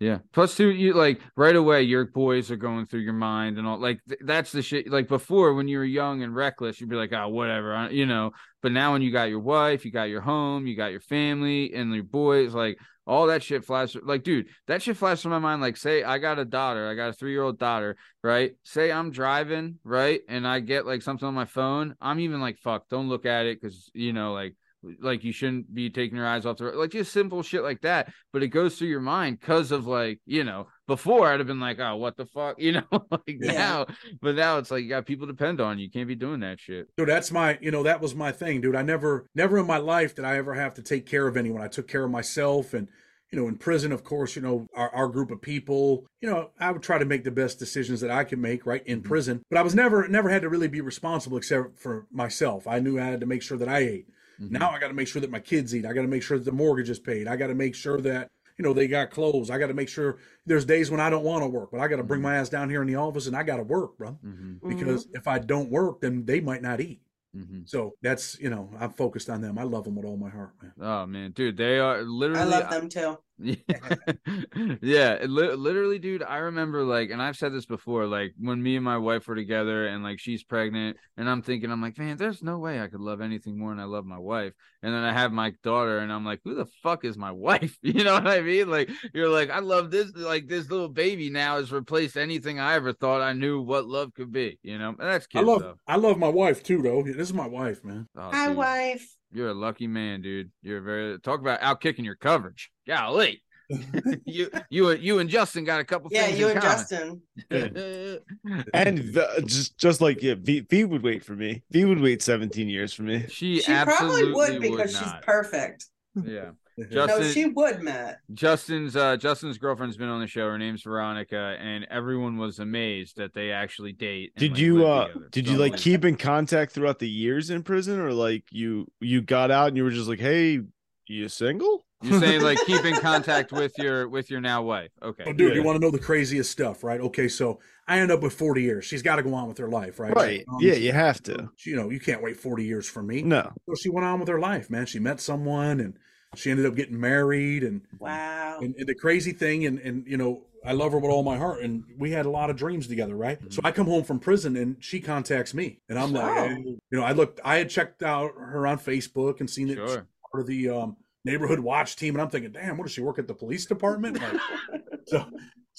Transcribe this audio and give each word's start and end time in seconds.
Yeah. 0.00 0.18
Plus, 0.32 0.56
too, 0.56 0.70
you 0.70 0.92
like 0.92 1.20
right 1.36 1.56
away, 1.56 1.82
your 1.82 2.04
boys 2.06 2.50
are 2.50 2.56
going 2.56 2.86
through 2.86 3.00
your 3.00 3.12
mind 3.12 3.58
and 3.58 3.66
all. 3.66 3.78
Like 3.78 4.00
th- 4.08 4.20
that's 4.24 4.52
the 4.52 4.62
shit. 4.62 4.90
Like 4.90 5.08
before, 5.08 5.54
when 5.54 5.68
you 5.68 5.78
were 5.78 5.84
young 5.84 6.22
and 6.22 6.34
reckless, 6.34 6.80
you'd 6.80 6.90
be 6.90 6.96
like, 6.96 7.12
"Oh, 7.12 7.28
whatever," 7.28 7.74
I- 7.74 7.90
you 7.90 8.06
know. 8.06 8.32
But 8.62 8.72
now, 8.72 8.92
when 8.92 9.02
you 9.02 9.10
got 9.12 9.28
your 9.28 9.40
wife, 9.40 9.84
you 9.84 9.90
got 9.90 10.04
your 10.04 10.20
home, 10.20 10.66
you 10.66 10.76
got 10.76 10.90
your 10.92 11.00
family, 11.00 11.72
and 11.74 11.94
your 11.94 12.04
boys, 12.04 12.54
like 12.54 12.78
all 13.06 13.28
that 13.28 13.42
shit 13.42 13.64
flashes. 13.64 14.02
Like, 14.04 14.22
dude, 14.22 14.48
that 14.66 14.82
shit 14.82 14.96
flashes 14.96 15.22
through 15.22 15.30
my 15.30 15.38
mind. 15.38 15.62
Like, 15.62 15.76
say 15.76 16.02
I 16.04 16.18
got 16.18 16.38
a 16.38 16.44
daughter, 16.44 16.88
I 16.88 16.94
got 16.94 17.08
a 17.08 17.12
three 17.14 17.32
year 17.32 17.42
old 17.42 17.58
daughter, 17.58 17.96
right? 18.22 18.52
Say 18.64 18.92
I'm 18.92 19.10
driving, 19.10 19.78
right, 19.84 20.20
and 20.28 20.46
I 20.46 20.60
get 20.60 20.86
like 20.86 21.02
something 21.02 21.26
on 21.26 21.34
my 21.34 21.46
phone. 21.46 21.94
I'm 22.00 22.20
even 22.20 22.40
like, 22.40 22.58
"Fuck, 22.58 22.88
don't 22.88 23.08
look 23.08 23.26
at 23.26 23.46
it," 23.46 23.60
because 23.60 23.90
you 23.94 24.12
know, 24.12 24.32
like 24.32 24.54
like 25.00 25.24
you 25.24 25.32
shouldn't 25.32 25.74
be 25.74 25.90
taking 25.90 26.16
your 26.16 26.26
eyes 26.26 26.46
off 26.46 26.58
the 26.58 26.64
road, 26.64 26.76
like 26.76 26.90
just 26.90 27.12
simple 27.12 27.42
shit 27.42 27.62
like 27.62 27.80
that. 27.82 28.12
But 28.32 28.42
it 28.42 28.48
goes 28.48 28.78
through 28.78 28.88
your 28.88 29.00
mind 29.00 29.40
because 29.40 29.72
of 29.72 29.86
like 29.86 30.20
you 30.26 30.44
know 30.44 30.68
before 30.88 31.30
I'd 31.30 31.38
have 31.38 31.46
been 31.46 31.60
like, 31.60 31.78
oh, 31.78 31.96
what 31.96 32.16
the 32.16 32.26
fuck, 32.26 32.56
you 32.58 32.72
know, 32.72 33.06
like 33.10 33.22
Yeah. 33.26 33.52
now, 33.52 33.86
but 34.20 34.34
now 34.34 34.58
it's 34.58 34.72
like 34.72 34.82
you 34.82 34.88
got 34.88 35.06
people 35.06 35.28
depend 35.28 35.60
on 35.60 35.78
you. 35.78 35.84
You 35.84 35.90
can't 35.90 36.08
be 36.08 36.16
doing 36.16 36.40
that 36.40 36.58
shit. 36.58 36.88
Dude, 36.96 37.08
that's 37.08 37.30
my, 37.30 37.58
you 37.60 37.70
know, 37.70 37.84
that 37.84 38.00
was 38.00 38.16
my 38.16 38.32
thing, 38.32 38.60
dude. 38.60 38.74
I 38.74 38.82
never, 38.82 39.26
never 39.36 39.58
in 39.58 39.66
my 39.66 39.76
life 39.76 40.16
did 40.16 40.24
I 40.24 40.38
ever 40.38 40.54
have 40.54 40.74
to 40.74 40.82
take 40.82 41.06
care 41.06 41.28
of 41.28 41.36
anyone. 41.36 41.62
I 41.62 41.68
took 41.68 41.86
care 41.86 42.04
of 42.04 42.10
myself 42.10 42.74
and, 42.74 42.88
you 43.30 43.38
know, 43.38 43.46
in 43.46 43.56
prison, 43.56 43.92
of 43.92 44.04
course, 44.04 44.34
you 44.34 44.40
know, 44.40 44.66
our, 44.74 44.88
our 44.94 45.08
group 45.08 45.30
of 45.30 45.42
people, 45.42 46.06
you 46.22 46.30
know, 46.30 46.50
I 46.58 46.70
would 46.70 46.82
try 46.82 46.96
to 46.96 47.04
make 47.04 47.24
the 47.24 47.30
best 47.30 47.58
decisions 47.58 48.00
that 48.00 48.10
I 48.10 48.24
could 48.24 48.38
make, 48.38 48.64
right, 48.64 48.84
in 48.86 49.00
mm-hmm. 49.00 49.08
prison. 49.08 49.42
But 49.50 49.58
I 49.58 49.62
was 49.62 49.74
never, 49.74 50.08
never 50.08 50.30
had 50.30 50.42
to 50.42 50.48
really 50.48 50.68
be 50.68 50.80
responsible 50.80 51.36
except 51.36 51.78
for 51.78 52.06
myself. 52.10 52.66
I 52.66 52.78
knew 52.78 52.98
I 52.98 53.04
had 53.04 53.20
to 53.20 53.26
make 53.26 53.42
sure 53.42 53.58
that 53.58 53.68
I 53.68 53.80
ate. 53.80 54.08
Now 54.38 54.70
I 54.70 54.78
got 54.78 54.88
to 54.88 54.94
make 54.94 55.08
sure 55.08 55.20
that 55.20 55.30
my 55.30 55.40
kids 55.40 55.74
eat. 55.74 55.84
I 55.86 55.92
got 55.92 56.02
to 56.02 56.08
make 56.08 56.22
sure 56.22 56.38
that 56.38 56.44
the 56.44 56.52
mortgage 56.52 56.90
is 56.90 56.98
paid. 56.98 57.26
I 57.26 57.36
got 57.36 57.48
to 57.48 57.54
make 57.54 57.74
sure 57.74 58.00
that, 58.00 58.30
you 58.56 58.64
know, 58.64 58.72
they 58.72 58.86
got 58.86 59.10
clothes. 59.10 59.50
I 59.50 59.58
got 59.58 59.66
to 59.66 59.74
make 59.74 59.88
sure 59.88 60.18
there's 60.46 60.64
days 60.64 60.90
when 60.90 61.00
I 61.00 61.10
don't 61.10 61.24
want 61.24 61.42
to 61.42 61.48
work, 61.48 61.70
but 61.72 61.80
I 61.80 61.88
got 61.88 61.96
to 61.96 62.04
bring 62.04 62.22
my 62.22 62.36
ass 62.36 62.48
down 62.48 62.70
here 62.70 62.82
in 62.82 62.88
the 62.88 62.96
office 62.96 63.26
and 63.26 63.36
I 63.36 63.42
got 63.42 63.56
to 63.56 63.62
work, 63.62 63.98
bro. 63.98 64.18
Mm-hmm. 64.24 64.68
Because 64.68 65.08
if 65.12 65.26
I 65.26 65.38
don't 65.38 65.70
work, 65.70 66.00
then 66.00 66.24
they 66.24 66.40
might 66.40 66.62
not 66.62 66.80
eat. 66.80 67.00
Mm-hmm. 67.36 67.60
So 67.66 67.94
that's 68.02 68.38
you 68.40 68.48
know 68.48 68.70
I'm 68.80 68.90
focused 68.90 69.28
on 69.28 69.42
them. 69.42 69.58
I 69.58 69.62
love 69.62 69.84
them 69.84 69.96
with 69.96 70.06
all 70.06 70.16
my 70.16 70.30
heart, 70.30 70.54
man. 70.62 70.72
Oh 70.80 71.06
man, 71.06 71.32
dude, 71.32 71.56
they 71.56 71.78
are 71.78 72.02
literally. 72.02 72.40
I 72.40 72.44
love 72.44 72.70
them 72.70 72.88
too. 72.88 73.18
Yeah, 73.40 73.54
yeah. 74.82 75.12
it 75.12 75.30
li- 75.30 75.54
literally, 75.54 75.98
dude. 75.98 76.22
I 76.22 76.38
remember 76.38 76.82
like, 76.82 77.10
and 77.10 77.22
I've 77.22 77.36
said 77.36 77.52
this 77.52 77.66
before, 77.66 78.06
like 78.06 78.34
when 78.38 78.62
me 78.62 78.76
and 78.76 78.84
my 78.84 78.98
wife 78.98 79.28
were 79.28 79.36
together, 79.36 79.86
and 79.86 80.02
like 80.02 80.18
she's 80.18 80.42
pregnant, 80.42 80.96
and 81.16 81.28
I'm 81.30 81.42
thinking, 81.42 81.70
I'm 81.70 81.80
like, 81.80 81.98
man, 81.98 82.16
there's 82.16 82.42
no 82.42 82.58
way 82.58 82.80
I 82.80 82.88
could 82.88 83.00
love 83.00 83.20
anything 83.20 83.58
more 83.58 83.70
than 83.70 83.80
I 83.80 83.84
love 83.84 84.04
my 84.04 84.18
wife. 84.18 84.52
And 84.82 84.92
then 84.94 85.02
I 85.02 85.12
have 85.12 85.32
my 85.32 85.52
daughter, 85.62 85.98
and 85.98 86.12
I'm 86.12 86.24
like, 86.24 86.40
who 86.44 86.54
the 86.54 86.66
fuck 86.82 87.04
is 87.04 87.16
my 87.16 87.30
wife? 87.32 87.76
You 87.82 88.04
know 88.04 88.14
what 88.14 88.26
I 88.26 88.40
mean? 88.40 88.68
Like, 88.70 88.90
you're 89.14 89.28
like, 89.28 89.50
I 89.50 89.58
love 89.60 89.90
this. 89.90 90.12
Like 90.14 90.46
this 90.48 90.70
little 90.70 90.88
baby 90.88 91.30
now 91.30 91.56
has 91.56 91.72
replaced 91.72 92.16
anything 92.16 92.60
I 92.60 92.74
ever 92.74 92.92
thought 92.92 93.22
I 93.22 93.32
knew 93.32 93.60
what 93.62 93.86
love 93.86 94.12
could 94.14 94.32
be. 94.32 94.58
You 94.62 94.78
know, 94.78 94.90
and 94.90 94.98
that's 95.00 95.26
I 95.34 95.40
love 95.40 95.60
though. 95.60 95.74
I 95.86 95.96
love 95.96 96.18
my 96.18 96.28
wife 96.28 96.62
too, 96.62 96.82
though. 96.82 97.02
This 97.02 97.16
is 97.16 97.34
my 97.34 97.46
wife, 97.46 97.84
man. 97.84 98.08
Oh, 98.16 98.30
Hi, 98.32 98.48
dude. 98.48 98.56
wife. 98.56 99.17
You're 99.32 99.48
a 99.48 99.54
lucky 99.54 99.86
man, 99.86 100.22
dude. 100.22 100.50
You're 100.62 100.80
very 100.80 101.18
talk 101.20 101.40
about 101.40 101.60
out 101.62 101.80
kicking 101.80 102.04
your 102.04 102.16
coverage. 102.16 102.70
Golly. 102.86 103.42
you 104.24 104.50
you 104.70 104.90
you 104.92 105.18
and 105.18 105.28
Justin 105.28 105.64
got 105.64 105.78
a 105.78 105.84
couple 105.84 106.08
Yeah, 106.10 106.24
things 106.26 106.38
you 106.38 106.46
in 106.48 106.52
and 106.52 106.60
common. 106.62 106.78
Justin. 106.78 107.22
And 108.72 108.98
the, 108.98 109.42
just 109.44 109.76
just 109.76 110.00
like 110.00 110.22
yeah, 110.22 110.36
V, 110.38 110.60
v 110.60 110.84
would 110.84 111.02
wait 111.02 111.22
for 111.22 111.34
me. 111.36 111.62
V 111.70 111.84
would 111.84 112.00
wait 112.00 112.22
17 112.22 112.66
years 112.68 112.94
for 112.94 113.02
me. 113.02 113.26
she, 113.28 113.60
She 113.60 113.70
absolutely 113.70 114.32
probably 114.32 114.60
would 114.60 114.60
because 114.62 114.90
she's 114.92 115.02
not. 115.02 115.22
perfect. 115.22 115.84
yeah. 116.24 116.50
No, 116.78 117.06
Justin 117.06 117.32
she 117.32 117.46
would, 117.46 117.82
Matt. 117.82 118.20
Justin's 118.32 118.94
uh 118.96 119.16
Justin's 119.16 119.58
girlfriend's 119.58 119.96
been 119.96 120.08
on 120.08 120.20
the 120.20 120.26
show. 120.26 120.46
Her 120.46 120.58
name's 120.58 120.82
Veronica, 120.82 121.56
and 121.60 121.86
everyone 121.90 122.38
was 122.38 122.58
amazed 122.60 123.16
that 123.16 123.34
they 123.34 123.50
actually 123.50 123.92
date. 123.92 124.32
and, 124.36 124.40
Did 124.40 124.52
like, 124.52 124.60
you 124.60 124.86
uh 124.86 125.06
together. 125.08 125.28
did 125.30 125.46
So 125.46 125.52
you 125.52 125.58
like 125.58 125.76
keep 125.76 126.04
in 126.04 126.16
contact 126.16 126.72
throughout 126.72 126.98
the 126.98 127.08
years 127.08 127.50
in 127.50 127.62
prison 127.62 127.98
or 128.00 128.12
like 128.12 128.44
you 128.50 128.86
you 129.00 129.20
got 129.20 129.50
out 129.50 129.68
and 129.68 129.76
you 129.76 129.84
were 129.84 129.90
just 129.90 130.08
like, 130.08 130.20
"Hey, 130.20 130.60
you 131.06 131.28
single?" 131.28 131.84
You're 132.02 132.20
saying 132.20 132.42
like 132.44 132.58
keep 132.64 132.84
in 132.84 132.94
contact 133.00 133.50
with 133.50 133.76
your 133.78 134.08
with 134.08 134.30
your 134.30 134.40
now 134.40 134.62
wife. 134.62 134.90
Okay. 135.02 135.24
Oh, 135.26 135.32
dude, 135.32 135.54
you 135.56 135.64
want 135.64 135.76
to 135.76 135.80
know 135.84 135.90
the 135.90 135.98
craziest 135.98 136.50
stuff, 136.50 136.84
right? 136.84 137.00
Okay, 137.00 137.26
so 137.26 137.58
I 137.88 137.98
end 137.98 138.12
up 138.12 138.20
with 138.22 138.34
40 138.34 138.62
years. 138.62 138.84
She's 138.84 139.02
got 139.02 139.16
to 139.16 139.22
go 139.22 139.34
on 139.34 139.48
with 139.48 139.58
her 139.58 139.68
life, 139.68 139.98
right? 139.98 140.14
Right. 140.14 140.44
Um, 140.48 140.58
Yeah, 140.60 140.74
you 140.74 140.92
have 140.92 141.22
to. 141.24 141.50
You 141.64 141.74
know, 141.74 141.90
you 141.90 141.98
can't 141.98 142.22
wait 142.22 142.36
40 142.36 142.64
years 142.64 142.88
for 142.88 143.02
me. 143.02 143.22
No. 143.22 143.50
So 143.66 143.74
she 143.74 143.88
went 143.88 144.06
on 144.06 144.20
with 144.20 144.28
her 144.28 144.38
life, 144.38 144.70
man. 144.70 144.86
She 144.86 144.98
met 145.00 145.20
someone 145.20 145.80
and 145.80 145.98
she 146.34 146.50
ended 146.50 146.66
up 146.66 146.74
getting 146.74 146.98
married 147.00 147.64
and 147.64 147.80
Wow. 147.98 148.58
and, 148.60 148.74
and 148.76 148.86
the 148.86 148.94
crazy 148.94 149.32
thing 149.32 149.64
and 149.66 149.78
and 149.78 150.06
you 150.06 150.16
know 150.16 150.42
i 150.64 150.72
love 150.72 150.92
her 150.92 150.98
with 150.98 151.10
all 151.10 151.22
my 151.22 151.36
heart 151.38 151.62
and 151.62 151.84
we 151.98 152.10
had 152.10 152.26
a 152.26 152.30
lot 152.30 152.50
of 152.50 152.56
dreams 152.56 152.86
together 152.86 153.14
right 153.16 153.38
so 153.52 153.60
i 153.64 153.70
come 153.72 153.86
home 153.86 154.04
from 154.04 154.18
prison 154.18 154.56
and 154.56 154.76
she 154.80 155.00
contacts 155.00 155.54
me 155.54 155.80
and 155.88 155.98
i'm 155.98 156.12
like 156.12 156.24
Oh. 156.24 156.48
hey, 156.48 156.56
you 156.64 156.98
know 156.98 157.02
i 157.04 157.12
looked 157.12 157.40
i 157.44 157.56
had 157.56 157.70
checked 157.70 158.02
out 158.02 158.32
her 158.36 158.66
on 158.66 158.78
facebook 158.78 159.40
and 159.40 159.48
seen 159.48 159.68
that 159.68 159.78
she's 159.78 159.90
Sure. 159.90 160.06
part 160.30 160.40
of 160.42 160.46
the 160.46 160.68
um 160.68 160.96
neighborhood 161.24 161.60
watch 161.60 161.96
team 161.96 162.14
and 162.14 162.22
i'm 162.22 162.28
thinking 162.30 162.52
damn 162.52 162.76
what 162.76 162.84
does 162.84 162.92
she 162.92 163.00
work 163.00 163.18
at 163.18 163.26
the 163.28 163.34
police 163.34 163.66
department 163.66 164.20
like, 164.20 164.40
so 165.06 165.24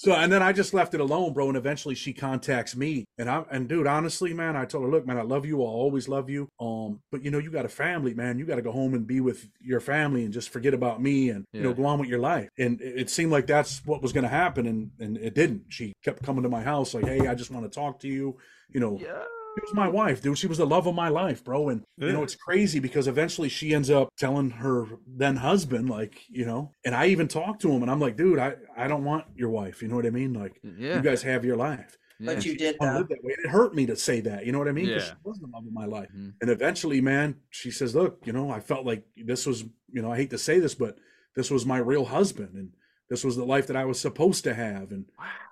so 0.00 0.12
and 0.12 0.32
then 0.32 0.42
i 0.42 0.52
just 0.52 0.72
left 0.72 0.94
it 0.94 1.00
alone 1.00 1.32
bro 1.34 1.48
and 1.48 1.56
eventually 1.56 1.94
she 1.94 2.12
contacts 2.12 2.74
me. 2.74 3.04
And 3.18 3.28
i 3.28 3.44
and 3.50 3.68
dude 3.68 3.86
honestly 3.86 4.32
man 4.32 4.56
i 4.56 4.64
told 4.64 4.84
her 4.84 4.90
look 4.90 5.06
man 5.06 5.18
i 5.18 5.22
love 5.22 5.44
you. 5.44 5.60
I'll 5.60 5.68
always 5.68 6.08
love 6.08 6.30
you. 6.30 6.48
Um 6.58 7.00
but 7.12 7.22
you 7.22 7.30
know 7.30 7.38
you 7.38 7.50
got 7.50 7.66
a 7.66 7.68
family 7.68 8.14
man. 8.14 8.38
You 8.38 8.46
got 8.46 8.56
to 8.56 8.62
go 8.62 8.72
home 8.72 8.94
and 8.94 9.06
be 9.06 9.20
with 9.20 9.46
your 9.60 9.80
family 9.80 10.24
and 10.24 10.32
just 10.32 10.48
forget 10.48 10.72
about 10.72 11.02
me 11.02 11.28
and 11.28 11.44
you 11.52 11.62
know 11.62 11.74
go 11.74 11.84
on 11.84 11.98
with 11.98 12.08
your 12.08 12.18
life. 12.18 12.48
And 12.58 12.80
it, 12.80 13.00
it 13.02 13.10
seemed 13.10 13.30
like 13.30 13.46
that's 13.46 13.84
what 13.84 14.00
was 14.00 14.12
going 14.12 14.24
to 14.24 14.30
happen 14.30 14.66
and 14.66 14.90
and 14.98 15.18
it 15.18 15.34
didn't. 15.34 15.64
She 15.68 15.92
kept 16.02 16.22
coming 16.22 16.44
to 16.44 16.48
my 16.48 16.62
house 16.62 16.94
like 16.94 17.04
hey 17.04 17.26
i 17.26 17.34
just 17.34 17.50
want 17.50 17.70
to 17.70 17.74
talk 17.80 18.00
to 18.00 18.08
you 18.08 18.38
you 18.72 18.80
know. 18.80 18.98
Yeah. 19.00 19.24
It 19.56 19.62
was 19.64 19.74
my 19.74 19.88
wife, 19.88 20.22
dude. 20.22 20.38
She 20.38 20.46
was 20.46 20.58
the 20.58 20.66
love 20.66 20.86
of 20.86 20.94
my 20.94 21.08
life, 21.08 21.42
bro. 21.44 21.68
And 21.70 21.82
you 21.96 22.12
know, 22.12 22.22
it's 22.22 22.34
crazy 22.36 22.78
because 22.78 23.06
eventually 23.08 23.48
she 23.48 23.74
ends 23.74 23.90
up 23.90 24.08
telling 24.16 24.50
her 24.50 24.86
then 25.06 25.36
husband, 25.36 25.90
like, 25.90 26.22
you 26.28 26.46
know, 26.46 26.72
and 26.84 26.94
I 26.94 27.06
even 27.06 27.28
talked 27.28 27.60
to 27.62 27.70
him 27.70 27.82
and 27.82 27.90
I'm 27.90 28.00
like, 28.00 28.16
dude, 28.16 28.38
I, 28.38 28.54
I 28.76 28.86
don't 28.88 29.04
want 29.04 29.24
your 29.34 29.50
wife. 29.50 29.82
You 29.82 29.88
know 29.88 29.96
what 29.96 30.06
I 30.06 30.10
mean? 30.10 30.32
Like, 30.32 30.60
Yeah. 30.62 30.96
you 30.96 31.02
guys 31.02 31.22
have 31.22 31.44
your 31.44 31.56
life. 31.56 31.96
yeah. 32.20 32.34
But 32.34 32.44
you 32.44 32.56
did 32.56 32.76
I 32.80 32.98
live 32.98 33.08
that 33.08 33.24
way. 33.24 33.34
It 33.44 33.48
hurt 33.50 33.74
me 33.74 33.86
to 33.86 33.96
say 33.96 34.20
that. 34.20 34.46
You 34.46 34.52
know 34.52 34.58
what 34.58 34.68
I 34.68 34.72
mean? 34.72 34.86
'Cause 34.86 35.08
Yeah. 35.08 35.14
she 35.14 35.14
was 35.24 35.38
the 35.40 35.46
love 35.48 35.66
of 35.66 35.72
my 35.72 35.86
life. 35.86 36.10
Mhm. 36.16 36.34
And 36.40 36.50
eventually, 36.50 37.00
man, 37.00 37.36
she 37.50 37.70
says, 37.70 37.94
look, 37.94 38.22
you 38.26 38.32
know, 38.32 38.50
I 38.50 38.60
felt 38.60 38.84
like 38.86 39.04
this 39.16 39.46
was, 39.46 39.64
you 39.92 40.00
know, 40.02 40.12
I 40.12 40.16
hate 40.16 40.30
to 40.30 40.38
say 40.38 40.58
this, 40.60 40.74
but 40.74 40.96
this 41.34 41.50
was 41.50 41.64
my 41.66 41.78
real 41.78 42.04
husband. 42.04 42.54
And 42.54 42.72
this 43.08 43.24
was 43.24 43.36
the 43.36 43.44
life 43.44 43.66
that 43.66 43.76
I 43.76 43.84
was 43.84 43.98
supposed 43.98 44.44
to 44.44 44.54
have. 44.54 44.92
And 44.92 45.06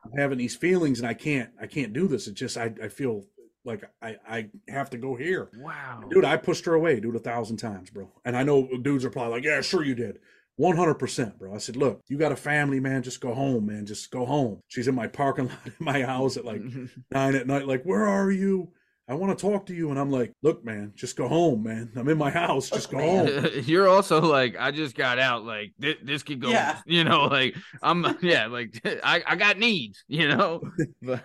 I'm 0.05 0.13
having 0.19 0.39
these 0.39 0.55
feelings 0.57 1.01
and 1.01 1.09
I 1.09 1.15
can't, 1.15 1.51
I 1.61 1.67
can't 1.67 1.93
do 1.93 2.07
this. 2.07 2.29
It 2.29 2.35
just, 2.35 2.57
I, 2.57 2.73
I 2.83 2.89
feel 2.89 3.25
like 3.65 3.85
I, 4.01 4.17
I 4.29 4.51
have 4.69 4.91
to 4.91 4.99
go 4.99 5.15
here. 5.15 5.51
Wow. 5.59 6.05
Dude, 6.11 6.25
I 6.25 6.37
pushed 6.37 6.65
her 6.67 6.75
away, 6.75 7.01
dude, 7.01 7.17
a 7.17 7.21
thousand 7.21 7.59
times, 7.59 7.91
bro. 7.91 8.11
And 8.25 8.37
I 8.37 8.43
know 8.43 8.69
dudes 8.83 9.05
are 9.05 9.11
probably 9.11 9.33
like, 9.33 9.45
yeah, 9.45 9.61
sure 9.61 9.85
you 9.85 9.95
did. 9.95 10.19
100%, 10.61 11.39
bro. 11.39 11.55
I 11.55 11.59
said, 11.59 11.77
look, 11.77 12.01
you 12.09 12.19
got 12.19 12.33
a 12.33 12.37
family, 12.37 12.81
man. 12.81 13.03
Just 13.03 13.21
go 13.21 13.33
home, 13.33 13.67
man. 13.67 13.87
Just 13.87 14.11
go 14.11 14.27
home. 14.27 14.61
She's 14.67 14.89
in 14.89 14.95
my 14.95 15.07
parking 15.07 15.49
lot 15.49 15.59
in 15.67 15.73
my 15.79 16.03
house 16.03 16.37
at 16.37 16.45
like 16.45 16.63
nine 17.13 17.35
at 17.37 17.47
night, 17.47 17.67
like, 17.67 17.85
where 17.85 18.07
are 18.07 18.31
you? 18.31 18.73
I 19.09 19.15
want 19.15 19.37
to 19.39 19.43
talk 19.43 19.65
to 19.67 19.75
you. 19.75 19.89
And 19.91 19.99
I'm 19.99 20.11
like, 20.11 20.35
look, 20.43 20.65
man, 20.65 20.93
just 20.95 21.17
go 21.17 21.29
home, 21.29 21.63
man. 21.63 21.91
I'm 21.97 22.09
in 22.09 22.19
my 22.19 22.31
house. 22.31 22.69
Just 22.69 22.91
go 22.91 22.99
home. 22.99 23.47
You're 23.65 23.89
also 23.89 24.21
like, 24.21 24.55
I 24.59 24.71
just 24.71 24.95
got 24.95 25.19
out. 25.19 25.45
Like 25.45 25.73
this, 25.79 25.97
this 26.03 26.23
could 26.23 26.41
go. 26.41 26.51
Yeah. 26.51 26.79
You 26.87 27.05
know, 27.05 27.25
like 27.25 27.57
I'm. 27.83 28.05
Yeah, 28.23 28.47
like 28.47 28.81
I, 29.03 29.23
I 29.27 29.37
got 29.37 29.59
needs. 29.59 30.05
You 30.09 30.29
know. 30.29 30.61
But- 31.03 31.23